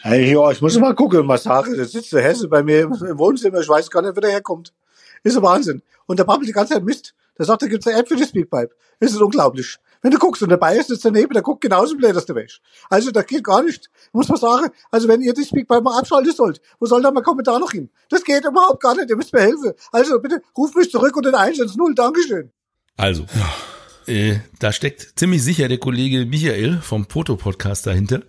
Hey, 0.00 0.32
ja, 0.32 0.50
ich 0.50 0.60
muss 0.62 0.78
mal 0.78 0.94
gucken, 0.94 1.28
was 1.28 1.42
Sache. 1.42 1.76
Jetzt 1.76 1.92
sitzt 1.92 2.12
der 2.12 2.22
Hesse 2.22 2.48
bei 2.48 2.62
mir 2.62 2.82
im 2.82 2.92
im 2.92 3.18
Wohnzimmer. 3.18 3.60
Ich 3.60 3.68
weiß 3.68 3.90
gar 3.90 4.02
nicht, 4.02 4.14
wer 4.14 4.22
der 4.22 4.30
herkommt. 4.30 4.72
Ist 5.22 5.36
ein 5.36 5.42
Wahnsinn. 5.42 5.82
Und 6.06 6.18
der 6.18 6.24
babbelt 6.24 6.48
die 6.48 6.52
ganze 6.52 6.74
Zeit 6.74 6.84
Mist. 6.84 7.14
Der 7.38 7.44
sagt, 7.44 7.62
da 7.62 7.66
gibt's 7.66 7.86
eine 7.86 7.98
App 7.98 8.08
für 8.08 8.16
die 8.16 8.24
Speakpipe. 8.24 8.70
Das 9.00 9.12
ist 9.12 9.20
unglaublich. 9.20 9.76
Wenn 10.06 10.12
du 10.12 10.18
guckst 10.20 10.40
und 10.40 10.50
der 10.50 10.56
Bayer 10.56 10.84
sitzt 10.84 11.04
daneben, 11.04 11.32
der 11.32 11.42
guckt 11.42 11.62
genauso 11.62 11.96
blöd, 11.96 12.14
dass 12.14 12.26
du 12.26 12.34
wäschst. 12.36 12.60
Also, 12.88 13.10
das 13.10 13.26
geht 13.26 13.42
gar 13.42 13.64
nicht. 13.64 13.90
Muss 14.12 14.28
man 14.28 14.38
sagen, 14.38 14.70
also 14.92 15.08
wenn 15.08 15.20
ihr 15.20 15.34
die 15.34 15.42
Speakpipe 15.42 15.80
mal 15.80 15.98
abschalten 15.98 16.32
sollt, 16.32 16.60
wo 16.78 16.86
soll 16.86 17.02
da 17.02 17.10
mein 17.10 17.24
Kommentar 17.24 17.58
noch 17.58 17.72
hin? 17.72 17.90
Das 18.08 18.22
geht 18.22 18.44
überhaupt 18.44 18.80
gar 18.80 18.94
nicht. 18.94 19.10
Ihr 19.10 19.16
müsst 19.16 19.32
mir 19.32 19.40
helfen. 19.40 19.72
Also, 19.90 20.20
bitte, 20.20 20.40
ruft 20.56 20.76
mich 20.76 20.92
zurück 20.92 21.16
unter 21.16 21.32
den 21.32 21.40
110. 21.40 21.96
Dankeschön. 21.96 22.52
Also, 22.96 23.26
äh, 24.06 24.36
da 24.60 24.70
steckt 24.70 25.18
ziemlich 25.18 25.42
sicher 25.42 25.66
der 25.66 25.78
Kollege 25.78 26.24
Michael 26.24 26.78
vom 26.82 27.08
Foto-Podcast 27.08 27.88
dahinter. 27.88 28.22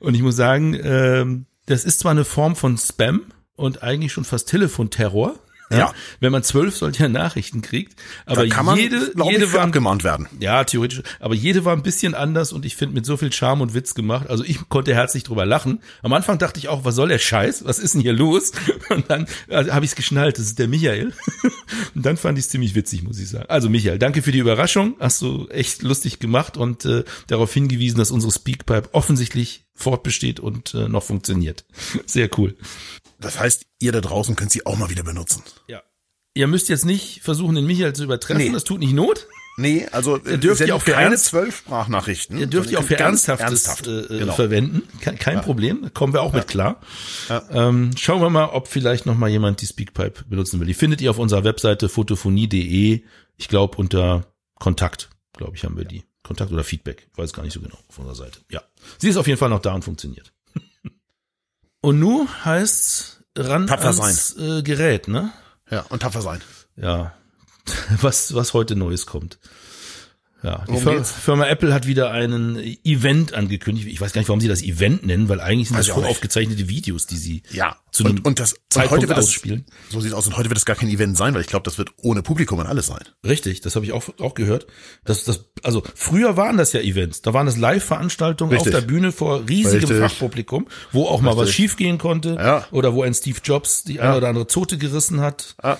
Und 0.00 0.16
ich 0.16 0.22
muss 0.22 0.34
sagen, 0.34 0.76
ähm, 0.82 1.46
das 1.66 1.84
ist 1.84 2.00
zwar 2.00 2.10
eine 2.10 2.24
Form 2.24 2.56
von 2.56 2.76
Spam 2.78 3.26
und 3.54 3.84
eigentlich 3.84 4.12
schon 4.12 4.24
fast 4.24 4.48
Telefonterror. 4.48 5.38
Ja. 5.70 5.92
Wenn 6.20 6.32
man 6.32 6.42
zwölf 6.42 6.76
solcher 6.76 7.08
Nachrichten 7.08 7.62
kriegt. 7.62 7.98
Aber 8.24 8.46
man, 8.62 8.78
jede, 8.78 9.12
jede 9.24 9.52
war 9.52 9.62
abgemahnt 9.62 10.04
werden. 10.04 10.28
Ja, 10.38 10.64
theoretisch. 10.64 11.02
Aber 11.20 11.34
jede 11.34 11.64
war 11.64 11.74
ein 11.74 11.82
bisschen 11.82 12.14
anders 12.14 12.52
und 12.52 12.64
ich 12.64 12.76
finde 12.76 12.94
mit 12.94 13.06
so 13.06 13.16
viel 13.16 13.32
Charme 13.32 13.62
und 13.62 13.74
Witz 13.74 13.94
gemacht. 13.94 14.28
Also 14.30 14.44
ich 14.44 14.68
konnte 14.68 14.94
herzlich 14.94 15.24
drüber 15.24 15.46
lachen. 15.46 15.80
Am 16.02 16.12
Anfang 16.12 16.38
dachte 16.38 16.58
ich 16.58 16.68
auch, 16.68 16.84
was 16.84 16.94
soll 16.94 17.08
der 17.08 17.18
Scheiß? 17.18 17.64
Was 17.64 17.78
ist 17.78 17.94
denn 17.94 18.00
hier 18.00 18.12
los? 18.12 18.52
Und 18.90 19.10
dann 19.10 19.26
also, 19.48 19.72
habe 19.72 19.84
ich 19.84 19.92
es 19.92 19.96
geschnallt. 19.96 20.38
Das 20.38 20.46
ist 20.46 20.58
der 20.58 20.68
Michael. 20.68 21.12
Und 21.94 22.06
dann 22.06 22.16
fand 22.16 22.38
ich 22.38 22.44
es 22.44 22.50
ziemlich 22.50 22.74
witzig, 22.74 23.02
muss 23.02 23.18
ich 23.18 23.28
sagen. 23.28 23.46
Also 23.48 23.68
Michael, 23.68 23.98
danke 23.98 24.22
für 24.22 24.32
die 24.32 24.38
Überraschung. 24.38 24.94
Hast 25.00 25.22
du 25.22 25.48
echt 25.48 25.82
lustig 25.82 26.18
gemacht 26.18 26.56
und 26.56 26.84
äh, 26.84 27.04
darauf 27.26 27.52
hingewiesen, 27.52 27.98
dass 27.98 28.10
unsere 28.10 28.32
Speakpipe 28.32 28.88
offensichtlich 28.92 29.64
fortbesteht 29.74 30.40
und 30.40 30.74
äh, 30.74 30.88
noch 30.88 31.02
funktioniert. 31.02 31.64
Sehr 32.06 32.28
cool. 32.38 32.56
Das 33.18 33.38
heißt, 33.38 33.66
ihr 33.80 33.92
da 33.92 34.00
draußen 34.00 34.36
könnt 34.36 34.52
sie 34.52 34.66
auch 34.66 34.76
mal 34.76 34.90
wieder 34.90 35.02
benutzen. 35.02 35.42
Ja. 35.68 35.82
Ihr 36.34 36.46
müsst 36.46 36.68
jetzt 36.68 36.84
nicht 36.84 37.22
versuchen, 37.22 37.54
den 37.54 37.66
Michael 37.66 37.94
zu 37.94 38.04
übertreffen. 38.04 38.42
Nee. 38.42 38.52
Das 38.52 38.64
tut 38.64 38.80
nicht 38.80 38.92
Not. 38.92 39.26
Nee, 39.58 39.86
also 39.90 40.18
Ihr 40.18 40.36
dürft 40.36 40.60
ja 40.60 40.74
auch 40.74 40.82
für 40.82 40.92
keine 40.92 41.16
zwölf 41.16 41.56
Sprachnachrichten. 41.56 42.38
Ihr 42.38 42.46
dürft 42.46 42.70
ja 42.70 42.78
auch 42.78 42.84
für 42.84 42.98
Ernsthaftes 42.98 43.66
ernsthaft. 43.66 43.86
äh, 43.86 44.18
genau. 44.18 44.34
verwenden. 44.34 44.82
Kein, 45.00 45.18
kein 45.18 45.40
Problem. 45.40 45.80
Da 45.82 45.88
kommen 45.88 46.12
wir 46.12 46.20
auch 46.20 46.34
mit 46.34 46.46
klar. 46.46 46.78
Ähm, 47.50 47.92
schauen 47.96 48.20
wir 48.20 48.28
mal, 48.28 48.50
ob 48.50 48.68
vielleicht 48.68 49.06
noch 49.06 49.16
mal 49.16 49.30
jemand 49.30 49.62
die 49.62 49.66
Speakpipe 49.66 50.24
benutzen 50.28 50.60
will. 50.60 50.66
Die 50.66 50.74
findet 50.74 51.00
ihr 51.00 51.08
auf 51.10 51.18
unserer 51.18 51.42
Webseite 51.44 51.88
fotophonie.de. 51.88 53.02
Ich 53.38 53.48
glaube, 53.48 53.78
unter 53.78 54.26
Kontakt, 54.56 55.08
glaube 55.32 55.56
ich, 55.56 55.64
haben 55.64 55.78
wir 55.78 55.84
die. 55.86 56.04
Kontakt 56.22 56.52
oder 56.52 56.64
Feedback. 56.64 57.08
Ich 57.12 57.16
weiß 57.18 57.32
gar 57.32 57.44
nicht 57.44 57.52
so 57.52 57.60
genau 57.60 57.78
auf 57.88 57.98
unserer 57.98 58.16
Seite. 58.16 58.40
Ja. 58.50 58.60
Sie 58.98 59.08
ist 59.08 59.16
auf 59.16 59.26
jeden 59.26 59.38
Fall 59.38 59.48
noch 59.48 59.60
da 59.60 59.72
und 59.74 59.84
funktioniert. 59.84 60.32
Und 61.86 62.00
nu 62.00 62.26
heißt's 62.44 63.22
ran 63.36 63.68
Tapfer 63.68 64.02
ans 64.02 64.36
äh, 64.36 64.62
Gerät, 64.62 65.06
ne? 65.06 65.30
Ja, 65.70 65.82
und 65.88 66.02
tapfer 66.02 66.20
sein. 66.20 66.40
ja, 66.76 67.14
was, 68.00 68.34
was 68.34 68.54
heute 68.54 68.74
Neues 68.74 69.06
kommt. 69.06 69.38
Ja, 70.46 70.62
die 70.64 70.68
Worum 70.68 70.82
Fir 70.82 70.94
geht's? 70.94 71.10
Firma 71.10 71.46
Apple 71.48 71.74
hat 71.74 71.86
wieder 71.88 72.12
einen 72.12 72.56
Event 72.84 73.34
angekündigt. 73.34 73.88
Ich 73.88 74.00
weiß 74.00 74.12
gar 74.12 74.20
nicht, 74.20 74.28
warum 74.28 74.40
sie 74.40 74.46
das 74.46 74.62
Event 74.62 75.04
nennen, 75.04 75.28
weil 75.28 75.40
eigentlich 75.40 75.68
sind 75.68 75.76
Weiß 75.76 75.86
das 75.86 75.94
voraufgezeichnete 75.96 76.68
Videos, 76.68 77.06
die 77.06 77.16
sie 77.16 77.42
Ja, 77.50 77.76
zu 77.90 78.04
einem 78.04 78.18
und, 78.18 78.24
und 78.26 78.38
das 78.38 78.52
und 78.52 78.60
Zeitpunkt 78.70 78.92
heute 79.02 79.08
wird 79.08 79.18
das, 79.18 79.24
ausspielen. 79.26 79.64
so 79.90 80.00
sieht 80.00 80.12
es 80.12 80.14
aus 80.16 80.26
und 80.28 80.36
heute 80.36 80.48
wird 80.48 80.58
es 80.58 80.64
gar 80.64 80.76
kein 80.76 80.88
Event 80.88 81.16
sein, 81.16 81.34
weil 81.34 81.40
ich 81.40 81.48
glaube, 81.48 81.64
das 81.64 81.78
wird 81.78 81.90
ohne 81.96 82.22
Publikum 82.22 82.60
und 82.60 82.66
alles 82.68 82.86
sein. 82.86 83.00
Richtig, 83.26 83.60
das 83.60 83.74
habe 83.74 83.84
ich 83.86 83.92
auch, 83.92 84.04
auch 84.20 84.34
gehört. 84.34 84.66
Das, 85.04 85.24
das, 85.24 85.46
also 85.64 85.82
früher 85.96 86.36
waren 86.36 86.56
das 86.56 86.72
ja 86.72 86.80
Events. 86.80 87.22
Da 87.22 87.34
waren 87.34 87.46
das 87.46 87.56
Live-Veranstaltungen 87.56 88.52
auf 88.52 88.64
Richtig. 88.64 88.72
der 88.80 88.86
Bühne 88.86 89.10
vor 89.10 89.48
riesigem 89.48 89.80
Richtig. 89.88 89.98
Fachpublikum, 89.98 90.68
wo 90.92 91.06
auch 91.06 91.20
mal 91.20 91.36
was 91.36 91.48
Richtig. 91.48 91.56
schiefgehen 91.56 91.98
konnte 91.98 92.34
Ja. 92.38 92.66
oder 92.70 92.94
wo 92.94 93.02
ein 93.02 93.14
Steve 93.14 93.38
Jobs 93.42 93.82
die 93.82 93.98
eine 94.00 94.16
oder 94.16 94.28
andere 94.28 94.46
Zote 94.46 94.78
gerissen 94.78 95.20
hat. 95.20 95.56
Ja. 95.62 95.78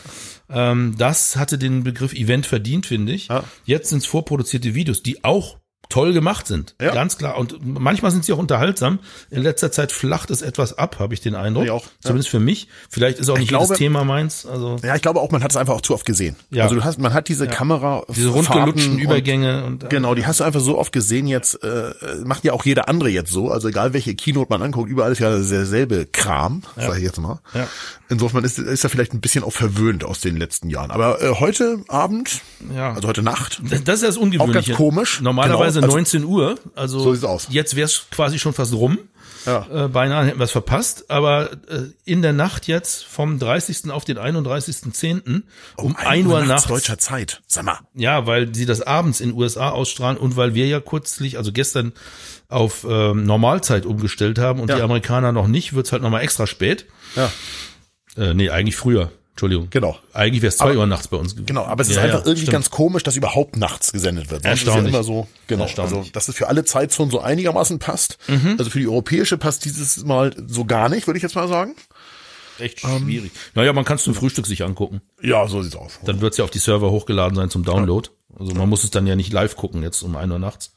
Ähm, 0.48 0.94
das 0.97 1.36
hatte 1.36 1.59
den 1.59 1.82
Begriff 1.82 2.12
Event 2.12 2.47
verdient, 2.47 2.86
finde 2.86 3.12
ich. 3.12 3.28
Ja. 3.28 3.44
Jetzt 3.64 3.90
sind 3.90 3.98
es 3.98 4.06
vorproduzierte 4.06 4.74
Videos, 4.74 5.02
die 5.02 5.24
auch 5.24 5.59
toll 5.89 6.13
gemacht 6.13 6.47
sind. 6.47 6.75
Ja. 6.81 6.93
Ganz 6.93 7.17
klar. 7.19 7.37
Und 7.39 7.59
manchmal 7.65 8.11
sind 8.11 8.25
sie 8.25 8.33
auch 8.33 8.39
unterhaltsam. 8.39 8.99
In 9.31 9.43
letzter 9.43 9.71
Zeit 9.73 9.93
flacht 9.93 10.31
es 10.31 10.43
etwas 10.43 10.77
ab, 10.79 10.97
habe 10.99 11.15
ich 11.15 11.21
den 11.21 11.35
Eindruck. 11.35 11.65
Ich 11.65 11.71
auch, 11.71 11.85
ja. 11.85 11.91
Zumindest 12.01 12.29
für 12.31 12.41
mich. 12.41 12.69
Vielleicht 12.91 13.19
ist 13.19 13.29
auch 13.29 13.39
nicht 13.39 13.49
glaube- 13.49 13.65
jedes 13.67 13.79
Thema 13.79 14.05
meins. 14.05 14.47
Also 14.47 14.77
Ja, 14.83 14.95
ich 14.97 15.03
glaube 15.03 15.21
auch, 15.21 15.31
man 15.31 15.43
hat 15.43 15.51
es 15.51 15.57
einfach 15.57 15.75
auch 15.75 15.81
zu 15.81 15.95
oft 15.95 16.05
gesehen. 16.07 16.37
Ja. 16.51 16.65
Also 16.65 16.75
du 16.77 16.85
hast, 16.85 16.99
man 16.99 17.13
hat 17.15 17.29
diese 17.29 17.47
Kamera, 17.47 18.03
diese 18.09 18.29
rundgelutschten 18.29 18.81
Fahrten 18.83 18.93
und- 18.97 18.99
Übergänge 19.03 19.65
und, 19.65 19.85
äh, 19.85 19.89
Genau, 19.89 20.15
die 20.15 20.27
hast 20.27 20.41
du 20.41 20.45
einfach 20.45 20.61
so 20.61 20.79
oft 20.79 20.93
gesehen. 20.93 21.27
Jetzt 21.27 21.63
äh, 21.63 21.93
macht 22.25 22.45
ja 22.45 22.53
auch 22.53 22.65
jeder 22.65 22.89
andere 22.89 23.09
jetzt 23.09 23.31
so. 23.33 23.51
Also 23.51 23.69
egal 23.69 23.93
welche 23.93 24.15
Keynote 24.15 24.49
man 24.51 24.63
anguckt, 24.63 24.91
überall 24.91 25.13
ist 25.13 25.19
ja 25.21 25.31
derselbe 25.31 26.07
Kram, 26.07 26.63
sag 26.77 26.97
ich 26.99 27.03
jetzt 27.05 27.21
mal. 27.21 27.41
Ja. 27.55 27.67
Insofern 28.09 28.45
ist, 28.45 28.59
ist 28.59 28.85
er 28.85 28.91
vielleicht 28.91 29.13
ein 29.15 29.21
bisschen 29.21 29.43
auch 29.43 29.53
verwöhnt 29.53 30.05
aus 30.05 30.21
den 30.21 30.37
letzten 30.37 30.71
Jahren. 30.71 30.91
Aber 30.91 31.21
äh, 31.21 31.35
heute 31.41 31.81
Abend, 31.89 32.41
Ja. 32.75 32.93
also 32.93 33.09
heute 33.09 33.23
Nacht, 33.23 33.61
Das 33.69 33.83
das 33.85 33.97
ist 33.97 34.03
ja 34.03 34.09
das 34.09 34.17
Ungewöhnliche. 34.17 34.61
Auch 34.61 34.67
ganz 34.67 34.77
komisch. 34.77 35.21
Normalerweise 35.21 35.76
Genau, 35.76 35.76
also- 35.85 35.97
19 35.97 36.24
Uhr. 36.24 36.57
Also 36.74 36.98
So 37.01 37.12
sieht's 37.15 37.24
aus. 37.24 37.47
jetzt 37.51 37.77
wäre 37.77 37.86
es 37.86 38.07
quasi 38.11 38.39
schon 38.39 38.53
fast 38.53 38.73
rum. 38.74 38.98
Ja. 39.44 39.85
Äh, 39.85 39.89
beinahe 39.89 40.27
hätten 40.27 40.39
wir 40.40 40.44
es 40.44 40.51
verpasst. 40.51 41.09
Aber 41.09 41.53
äh, 41.69 41.82
in 42.05 42.20
der 42.20 42.32
Nacht 42.32 42.66
jetzt 42.66 43.05
vom 43.05 43.39
30. 43.39 43.90
auf 43.93 44.05
den 44.05 44.19
31.10. 44.19 45.43
um, 45.77 45.94
1 45.97 46.27
Uhr 46.27 46.43
nachts. 46.44 46.66
deutscher 46.66 46.98
Zeit. 46.98 47.43
Sag 47.47 47.65
mal. 47.65 47.78
Ja, 47.94 48.27
weil 48.27 48.53
sie 48.55 48.66
das 48.66 48.82
abends 48.82 49.20
in 49.20 49.32
USA 49.32 49.70
ausstrahlen 49.70 50.16
und 50.19 50.36
weil 50.36 50.55
wir 50.55 50.66
ja 50.66 50.81
kürzlich, 50.81 51.39
also 51.39 51.53
gestern 51.53 51.93
auf 52.48 52.85
ähm, 52.89 53.24
Normalzeit 53.24 53.86
umgestellt 53.86 54.39
haben 54.40 54.59
und 54.61 54.69
Ja. 54.69 54.77
die 54.77 54.82
Amerikaner 54.82 55.31
noch 55.32 55.47
nicht, 55.47 55.74
wird's 55.74 55.93
halt 55.93 56.03
nochmal 56.03 56.23
extra 56.23 56.47
spät. 56.48 56.86
Ja. 57.15 57.31
Äh, 58.16 58.35
nee, 58.35 58.51
eigentlich 58.51 58.77
früher. 58.77 59.12
Entschuldigung. 59.37 59.69
Genau. 59.69 59.99
Eigentlich 60.15 60.41
wäre 60.41 60.49
es 60.49 60.57
zwei 60.57 60.79
Uhr 60.79 60.87
nachts 60.87 61.09
bei 61.09 61.19
uns 61.19 61.33
gewesen. 61.35 61.45
Genau, 61.45 61.67
aber 61.67 61.83
es 61.83 61.91
ist 61.91 61.97
Ja, 61.97 62.03
einfach 62.05 62.21
ja, 62.21 62.25
irgendwie 62.25 62.41
stimmt. 62.47 62.53
ganz 62.53 62.71
komisch, 62.71 63.03
dass 63.03 63.17
überhaupt 63.17 63.59
nachts 63.59 63.93
gesendet 63.93 64.31
wird. 64.31 64.47
Erstaunlich. 64.47 64.87
Ist 64.87 64.93
ja 64.95 64.99
immer 64.99 65.05
so, 65.05 65.29
genau. 65.47 65.65
Erstaunlich. 65.65 65.99
Also, 65.99 66.11
dass 66.13 66.29
es 66.29 66.35
für 66.37 66.49
alle 66.49 66.65
Zeitzonen 66.65 67.11
so 67.11 67.21
einigermaßen 67.21 67.79
passt. 67.79 68.17
Mhm. 68.29 68.57
Also 68.59 68.71
für 68.71 68.79
die 68.79 68.89
europäische 68.89 69.37
passt 69.37 69.67
dieses 69.67 70.05
Mal 70.07 70.35
so 70.47 70.65
gar 70.65 70.89
nicht, 70.89 71.07
würde 71.07 71.19
ich 71.19 71.23
jetzt 71.23 71.35
mal 71.35 71.49
sagen. 71.49 71.75
echt 72.59 72.83
Ähm. 72.85 73.03
schwierig. 73.05 73.31
Naja, 73.55 73.75
man 73.75 73.85
kann 73.85 73.97
es 73.97 74.05
zum 74.05 74.15
Frühstück 74.15 74.47
sich 74.47 74.65
angucken. 74.65 75.03
Ja, 75.23 75.47
so 75.49 75.61
sieht's 75.63 75.77
aus. 75.77 76.01
Dann 76.07 76.23
wird's 76.23 76.39
ja 76.39 76.45
auf 76.45 76.51
die 76.51 76.59
Server 76.59 76.91
hochgeladen 76.91 77.37
sein 77.37 77.51
zum 77.51 77.63
Download. 77.63 78.09
Also 78.39 78.55
man 78.55 78.69
muss 78.71 78.85
es 78.85 78.91
dann 78.91 79.07
ja 79.07 79.17
nicht 79.17 79.35
live 79.35 79.55
gucken 79.57 79.83
jetzt 79.83 80.01
um 80.03 80.17
1 80.17 80.33
Uhr 80.33 80.39
nachts. 80.39 80.75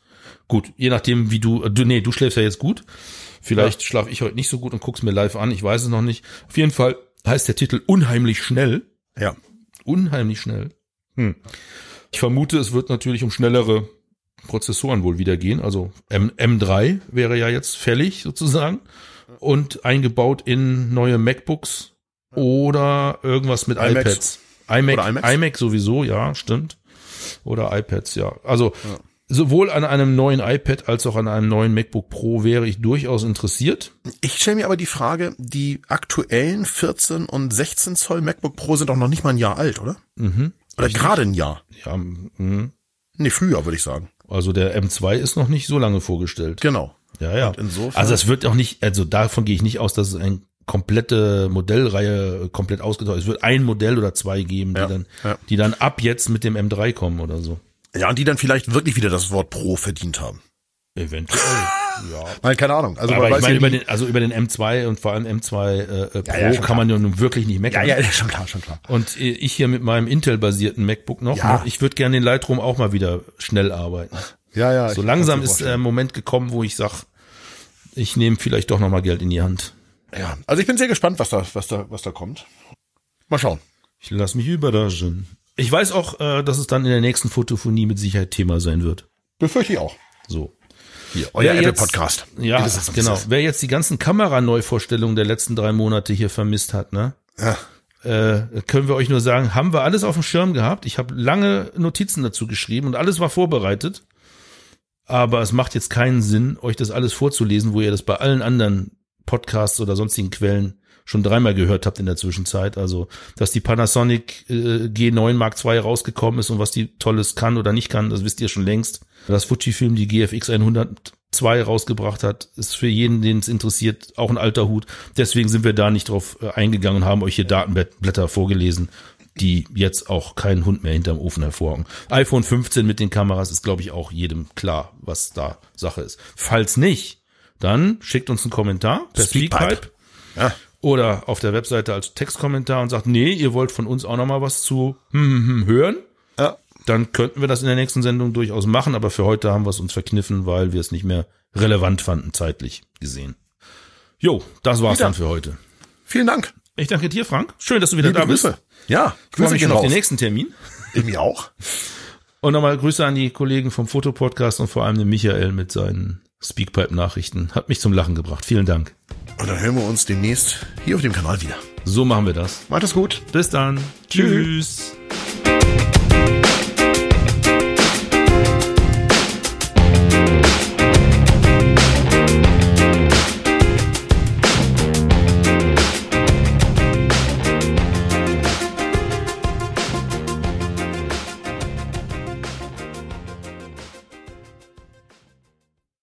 Gut, 0.49 0.71
je 0.75 0.89
nachdem, 0.89 1.31
wie 1.31 1.39
du, 1.39 1.63
äh, 1.63 1.71
du 1.71 1.85
nee, 1.85 2.01
du 2.01 2.11
schläfst 2.11 2.35
ja 2.35 2.43
jetzt 2.43 2.59
gut. 2.59 2.83
Vielleicht 3.41 3.83
schlafe 3.83 4.09
ich 4.09 4.21
heute 4.21 4.35
nicht 4.35 4.49
so 4.49 4.59
gut 4.59 4.73
und 4.73 4.81
guck's 4.81 5.01
mir 5.01 5.11
live 5.11 5.37
an. 5.37 5.49
Ich 5.51 5.63
weiß 5.63 5.83
es 5.83 5.87
noch 5.87 6.01
nicht. 6.01 6.25
Auf 6.49 6.57
jeden 6.57 6.71
Fall 6.71 6.97
heißt 7.27 7.47
der 7.47 7.55
Titel 7.55 7.81
unheimlich 7.85 8.41
schnell. 8.41 8.83
Ja. 9.17 9.35
Unheimlich 9.83 10.39
schnell. 10.39 10.69
Hm. 11.15 11.35
Ich 12.11 12.19
vermute, 12.19 12.57
es 12.57 12.71
wird 12.71 12.89
natürlich 12.89 13.23
um 13.23 13.31
schnellere 13.31 13.87
Prozessoren 14.47 15.03
wohl 15.03 15.17
wieder 15.17 15.37
gehen. 15.37 15.59
Also 15.61 15.91
M 16.09 16.31
M3 16.37 17.01
wäre 17.07 17.37
ja 17.37 17.49
jetzt 17.49 17.77
fällig 17.77 18.23
sozusagen 18.23 18.79
und 19.39 19.85
eingebaut 19.85 20.41
in 20.45 20.93
neue 20.93 21.17
MacBooks 21.17 21.91
oder 22.35 23.19
irgendwas 23.23 23.67
mit 23.67 23.77
iMacs. 23.77 23.99
iPads. 23.99 24.39
iMac, 24.69 25.33
iMac 25.33 25.57
sowieso, 25.57 26.03
ja, 26.03 26.35
stimmt. 26.35 26.77
Oder 27.43 27.77
iPads, 27.77 28.15
ja. 28.15 28.35
Also 28.43 28.73
sowohl 29.29 29.69
an 29.69 29.85
einem 29.85 30.15
neuen 30.15 30.39
iPad 30.41 30.89
als 30.89 31.05
auch 31.05 31.15
an 31.15 31.27
einem 31.27 31.47
neuen 31.47 31.73
MacBook 31.73 32.09
Pro 32.09 32.43
wäre 32.43 32.67
ich 32.67 32.81
durchaus 32.81 33.23
interessiert. 33.23 33.93
Ich 34.21 34.37
stelle 34.37 34.57
mir 34.57 34.65
aber 34.65 34.75
die 34.77 34.85
Frage, 34.87 35.35
die 35.37 35.81
aktuellen 35.87 36.65
14 36.65 37.25
und 37.27 37.53
16 37.53 37.95
Zoll 37.95 38.21
MacBook 38.21 38.55
Pro 38.55 38.75
sind 38.75 38.89
doch 38.89 38.95
noch 38.95 39.07
nicht 39.07 39.23
mal 39.23 39.29
ein 39.29 39.37
Jahr 39.37 39.57
alt, 39.57 39.79
oder? 39.79 39.95
Mhm. 40.15 40.53
Oder 40.77 40.89
gerade 40.89 41.21
ein 41.21 41.33
Jahr. 41.33 41.61
Ja, 41.85 41.95
mhm. 41.95 42.71
Nee, 43.17 43.29
früher, 43.29 43.65
würde 43.65 43.75
ich 43.75 43.83
sagen. 43.83 44.09
also 44.27 44.51
der 44.53 44.81
M2 44.81 45.15
ist 45.17 45.35
noch 45.35 45.47
nicht 45.47 45.67
so 45.67 45.77
lange 45.77 46.01
vorgestellt. 46.01 46.61
Genau. 46.61 46.95
Ja, 47.19 47.37
ja. 47.37 47.51
Also 47.95 48.13
es 48.13 48.27
wird 48.27 48.45
auch 48.45 48.53
nicht, 48.55 48.81
also 48.81 49.03
davon 49.05 49.43
gehe 49.45 49.55
ich 49.55 49.61
nicht 49.61 49.79
aus, 49.79 49.93
dass 49.93 50.09
es 50.09 50.15
eine 50.15 50.41
komplette 50.65 51.49
Modellreihe 51.49 52.43
äh, 52.45 52.49
komplett 52.49 52.79
ausgetauscht 52.79 53.17
ist. 53.17 53.23
Es 53.23 53.27
wird 53.27 53.43
ein 53.43 53.63
Modell 53.63 53.97
oder 53.97 54.13
zwei 54.13 54.43
geben, 54.43 54.73
die 54.73 54.79
Ja, 54.81 54.87
dann, 54.87 55.05
ja. 55.23 55.37
die 55.49 55.55
dann 55.57 55.73
ab 55.73 56.01
jetzt 56.01 56.29
mit 56.29 56.43
dem 56.43 56.55
M3 56.55 56.93
kommen 56.93 57.19
oder 57.19 57.39
so. 57.39 57.59
Ja, 57.95 58.09
und 58.09 58.19
die 58.19 58.23
dann 58.23 58.37
vielleicht 58.37 58.73
wirklich 58.73 58.95
wieder 58.95 59.09
das 59.09 59.31
Wort 59.31 59.49
Pro 59.49 59.75
verdient 59.75 60.21
haben. 60.21 60.41
Eventuell. 60.95 61.41
ja. 62.11 62.25
Nein, 62.43 62.57
keine 62.57 62.73
Ahnung. 62.73 62.97
Also 62.97 63.13
Aber 63.13 63.29
ich 63.29 63.41
meine, 63.41 63.53
ja 63.53 63.57
über 63.57 63.69
den, 63.69 63.87
also 63.87 64.05
über 64.05 64.19
den 64.19 64.33
M2 64.33 64.87
und 64.87 64.99
vor 64.99 65.13
allem 65.13 65.25
M2 65.25 65.69
äh, 65.69 65.81
äh, 65.81 66.23
Pro 66.23 66.37
ja, 66.37 66.53
schon 66.53 66.63
kann 66.63 66.77
man 66.77 66.89
ja 66.89 66.97
nun 66.97 67.19
wirklich 67.19 67.47
nicht 67.47 67.55
ja, 67.55 67.61
meckern. 67.61 67.87
ja, 67.87 68.03
schon 68.03 68.27
klar, 68.27 68.47
schon 68.47 68.61
klar. 68.61 68.79
Und 68.87 69.17
äh, 69.19 69.29
ich 69.29 69.53
hier 69.53 69.67
mit 69.67 69.81
meinem 69.81 70.07
Intel-basierten 70.07 70.85
MacBook 70.85 71.21
noch, 71.21 71.37
Ja. 71.37 71.61
ich 71.65 71.81
würde 71.81 71.95
gerne 71.95 72.17
in 72.17 72.23
Lightroom 72.23 72.59
auch 72.59 72.77
mal 72.77 72.91
wieder 72.91 73.21
schnell 73.37 73.71
arbeiten. 73.71 74.17
Ja, 74.53 74.73
ja. 74.73 74.89
So 74.89 75.01
langsam 75.01 75.41
ist 75.41 75.59
der 75.59 75.67
vorstellen. 75.67 75.81
Moment 75.81 76.13
gekommen, 76.13 76.51
wo 76.51 76.63
ich 76.63 76.75
sag, 76.75 77.03
ich 77.95 78.17
nehme 78.17 78.37
vielleicht 78.37 78.71
doch 78.71 78.79
noch 78.79 78.89
mal 78.89 79.01
Geld 79.01 79.21
in 79.21 79.29
die 79.29 79.41
Hand. 79.41 79.73
Ja, 80.17 80.37
also 80.47 80.59
ich 80.59 80.67
bin 80.67 80.77
sehr 80.77 80.87
gespannt, 80.87 81.19
was 81.19 81.29
da, 81.29 81.45
was 81.53 81.67
da, 81.67 81.85
was 81.89 82.01
da 82.01 82.11
kommt. 82.11 82.45
Mal 83.27 83.37
schauen. 83.37 83.59
Ich 83.99 84.09
lass 84.09 84.33
mich 84.33 84.47
überraschen. 84.47 85.27
Ich 85.59 85.71
weiß 85.71 85.91
auch, 85.91 86.19
äh, 86.19 86.43
dass 86.43 86.57
es 86.57 86.67
dann 86.67 86.85
in 86.85 86.91
der 86.91 87.01
nächsten 87.01 87.29
Fotophonie 87.29 87.85
mit 87.85 87.99
Sicherheit 87.99 88.31
Thema 88.31 88.59
sein 88.59 88.83
wird. 88.83 89.07
Befürchte 89.39 89.73
ich 89.73 89.79
auch. 89.79 89.95
So. 90.27 90.55
Hier, 91.13 91.27
euer 91.33 91.43
Wer 91.45 91.53
Apple 91.55 91.67
jetzt- 91.69 91.79
Podcast. 91.79 92.27
Ja, 92.37 92.65
genau. 92.93 93.09
das. 93.11 93.29
Wer 93.29 93.41
jetzt 93.41 93.61
die 93.61 93.67
ganzen 93.67 93.97
Kameraneuvorstellungen 93.99 95.15
der 95.15 95.25
letzten 95.25 95.55
drei 95.55 95.71
Monate 95.71 96.13
hier 96.13 96.29
vermisst 96.29 96.73
hat, 96.73 96.93
ne? 96.93 97.13
Ja. 97.37 97.57
Äh, 98.03 98.61
können 98.67 98.87
wir 98.87 98.95
euch 98.95 99.09
nur 99.09 99.19
sagen, 99.19 99.55
haben 99.55 99.73
wir 99.73 99.81
alles 99.81 100.03
auf 100.03 100.15
dem 100.15 100.23
Schirm 100.23 100.53
gehabt. 100.53 100.85
Ich 100.85 100.97
habe 100.97 101.13
lange 101.15 101.71
Notizen 101.75 102.23
dazu 102.23 102.47
geschrieben 102.47 102.87
und 102.87 102.95
alles 102.95 103.19
war 103.19 103.29
vorbereitet. 103.29 104.03
Aber 105.05 105.41
es 105.41 105.51
macht 105.51 105.73
jetzt 105.73 105.89
keinen 105.89 106.21
Sinn, 106.21 106.57
euch 106.61 106.75
das 106.75 106.91
alles 106.91 107.13
vorzulesen, 107.13 107.73
wo 107.73 107.81
ihr 107.81 107.91
das 107.91 108.03
bei 108.03 108.15
allen 108.15 108.41
anderen 108.43 108.91
Podcasts 109.25 109.79
oder 109.81 109.95
sonstigen 109.95 110.29
Quellen 110.29 110.79
schon 111.09 111.23
dreimal 111.23 111.55
gehört 111.55 111.87
habt 111.87 111.97
in 111.97 112.05
der 112.05 112.17
Zwischenzeit. 112.17 112.77
Also, 112.77 113.07
dass 113.35 113.49
die 113.49 113.61
Panasonic 113.61 114.45
äh, 114.47 114.53
G9 114.85 115.33
Mark 115.33 115.55
II 115.65 115.79
rausgekommen 115.79 116.39
ist 116.39 116.51
und 116.51 116.59
was 116.59 116.69
die 116.69 116.95
Tolles 116.99 117.33
kann 117.33 117.57
oder 117.57 117.73
nicht 117.73 117.89
kann, 117.89 118.11
das 118.11 118.23
wisst 118.23 118.39
ihr 118.41 118.47
schon 118.47 118.63
längst. 118.63 119.01
Dass 119.27 119.45
Fujifilm 119.45 119.95
die 119.95 120.07
GFX 120.07 120.51
102 120.51 121.63
rausgebracht 121.63 122.21
hat, 122.21 122.49
ist 122.57 122.75
für 122.75 122.85
jeden, 122.85 123.23
den 123.23 123.39
es 123.39 123.47
interessiert, 123.47 124.13
auch 124.17 124.29
ein 124.29 124.37
alter 124.37 124.67
Hut. 124.67 124.85
Deswegen 125.17 125.49
sind 125.49 125.63
wir 125.63 125.73
da 125.73 125.89
nicht 125.89 126.09
drauf 126.09 126.37
äh, 126.43 126.49
eingegangen 126.51 127.01
und 127.01 127.09
haben 127.09 127.23
euch 127.23 127.33
hier 127.33 127.45
Datenblätter 127.45 128.27
vorgelesen, 128.27 128.89
die 129.35 129.65
jetzt 129.73 130.11
auch 130.11 130.35
keinen 130.35 130.63
Hund 130.63 130.83
mehr 130.83 130.93
hinterm 130.93 131.17
Ofen 131.17 131.41
hervorragen. 131.41 131.87
iPhone 132.09 132.43
15 132.43 132.85
mit 132.85 132.99
den 132.99 133.09
Kameras 133.09 133.49
ist, 133.49 133.63
glaube 133.63 133.81
ich, 133.81 133.89
auch 133.89 134.11
jedem 134.11 134.45
klar, 134.53 134.93
was 135.01 135.31
da 135.31 135.57
Sache 135.75 136.01
ist. 136.01 136.19
Falls 136.35 136.77
nicht, 136.77 137.23
dann 137.59 137.97
schickt 138.01 138.29
uns 138.29 138.43
einen 138.43 138.51
Kommentar 138.51 139.07
per 139.11 139.25
Speakpipe. 139.25 139.65
Speakpipe 139.65 139.91
Ja. 140.35 140.53
Oder 140.81 141.27
auf 141.27 141.39
der 141.39 141.53
Webseite 141.53 141.93
als 141.93 142.13
Textkommentar 142.13 142.81
und 142.81 142.89
sagt, 142.89 143.05
nee, 143.07 143.33
ihr 143.33 143.53
wollt 143.53 143.71
von 143.71 143.87
uns 143.87 144.05
auch 144.05 144.17
noch 144.17 144.25
mal 144.25 144.41
was 144.41 144.61
zu 144.63 144.95
hm, 145.11 145.21
hm, 145.21 145.47
hm, 145.47 145.65
hören, 145.65 145.97
Ja. 146.37 146.57
dann 146.85 147.11
könnten 147.11 147.41
wir 147.41 147.47
das 147.47 147.61
in 147.61 147.67
der 147.67 147.75
nächsten 147.75 148.01
Sendung 148.01 148.33
durchaus 148.33 148.65
machen, 148.65 148.95
aber 148.95 149.09
für 149.09 149.25
heute 149.25 149.51
haben 149.51 149.65
wir 149.65 149.71
es 149.71 149.79
uns 149.79 149.93
verkniffen, 149.93 150.45
weil 150.45 150.71
wir 150.73 150.79
es 150.79 150.91
nicht 150.91 151.03
mehr 151.03 151.27
relevant 151.55 152.01
fanden, 152.01 152.33
zeitlich 152.33 152.83
gesehen. 152.99 153.35
Jo, 154.19 154.43
das 154.63 154.81
war's 154.81 154.97
Wieder. 154.99 155.05
dann 155.05 155.13
für 155.13 155.27
heute. 155.27 155.57
Vielen 156.05 156.27
Dank. 156.27 156.53
Ich 156.75 156.87
danke 156.87 157.09
dir, 157.09 157.25
Frank. 157.25 157.53
Schön, 157.57 157.81
dass 157.81 157.91
du 157.91 157.97
wieder 157.97 158.09
Liebe 158.09 158.19
da 158.19 158.25
bist. 158.25 158.43
Grüße. 158.43 158.57
Ja, 158.87 159.15
Ich 159.31 159.35
freue 159.35 159.45
Grüße 159.47 159.53
mich 159.53 159.61
schon 159.63 159.71
auf 159.71 159.81
den 159.81 159.91
nächsten 159.91 160.17
Termin. 160.17 160.53
Ich 160.93 161.03
mir 161.03 161.21
auch. 161.21 161.51
Und 162.41 162.53
nochmal 162.53 162.77
Grüße 162.77 163.05
an 163.05 163.15
die 163.15 163.29
Kollegen 163.31 163.69
vom 163.69 163.87
Fotopodcast 163.87 164.61
und 164.61 164.67
vor 164.69 164.85
allem 164.85 164.97
den 164.97 165.09
Michael 165.09 165.51
mit 165.51 165.71
seinen 165.71 166.21
Speakpipe-Nachrichten. 166.41 167.51
Hat 167.53 167.69
mich 167.69 167.79
zum 167.79 167.93
Lachen 167.93 168.15
gebracht. 168.15 168.45
Vielen 168.45 168.65
Dank. 168.65 168.95
Und 169.39 169.49
dann 169.49 169.59
hören 169.59 169.75
wir 169.75 169.83
uns 169.83 170.05
demnächst 170.05 170.65
hier 170.85 170.95
auf 170.95 171.01
dem 171.01 171.11
Kanal 171.11 171.41
wieder. 171.41 171.55
So 171.85 172.05
machen 172.05 172.25
wir 172.25 172.33
das. 172.33 172.69
Macht 172.69 172.83
es 172.83 172.93
gut. 172.93 173.21
Bis 173.31 173.49
dann. 173.49 173.77
Tschüss. 174.09 174.89
Tschüss. 174.89 174.98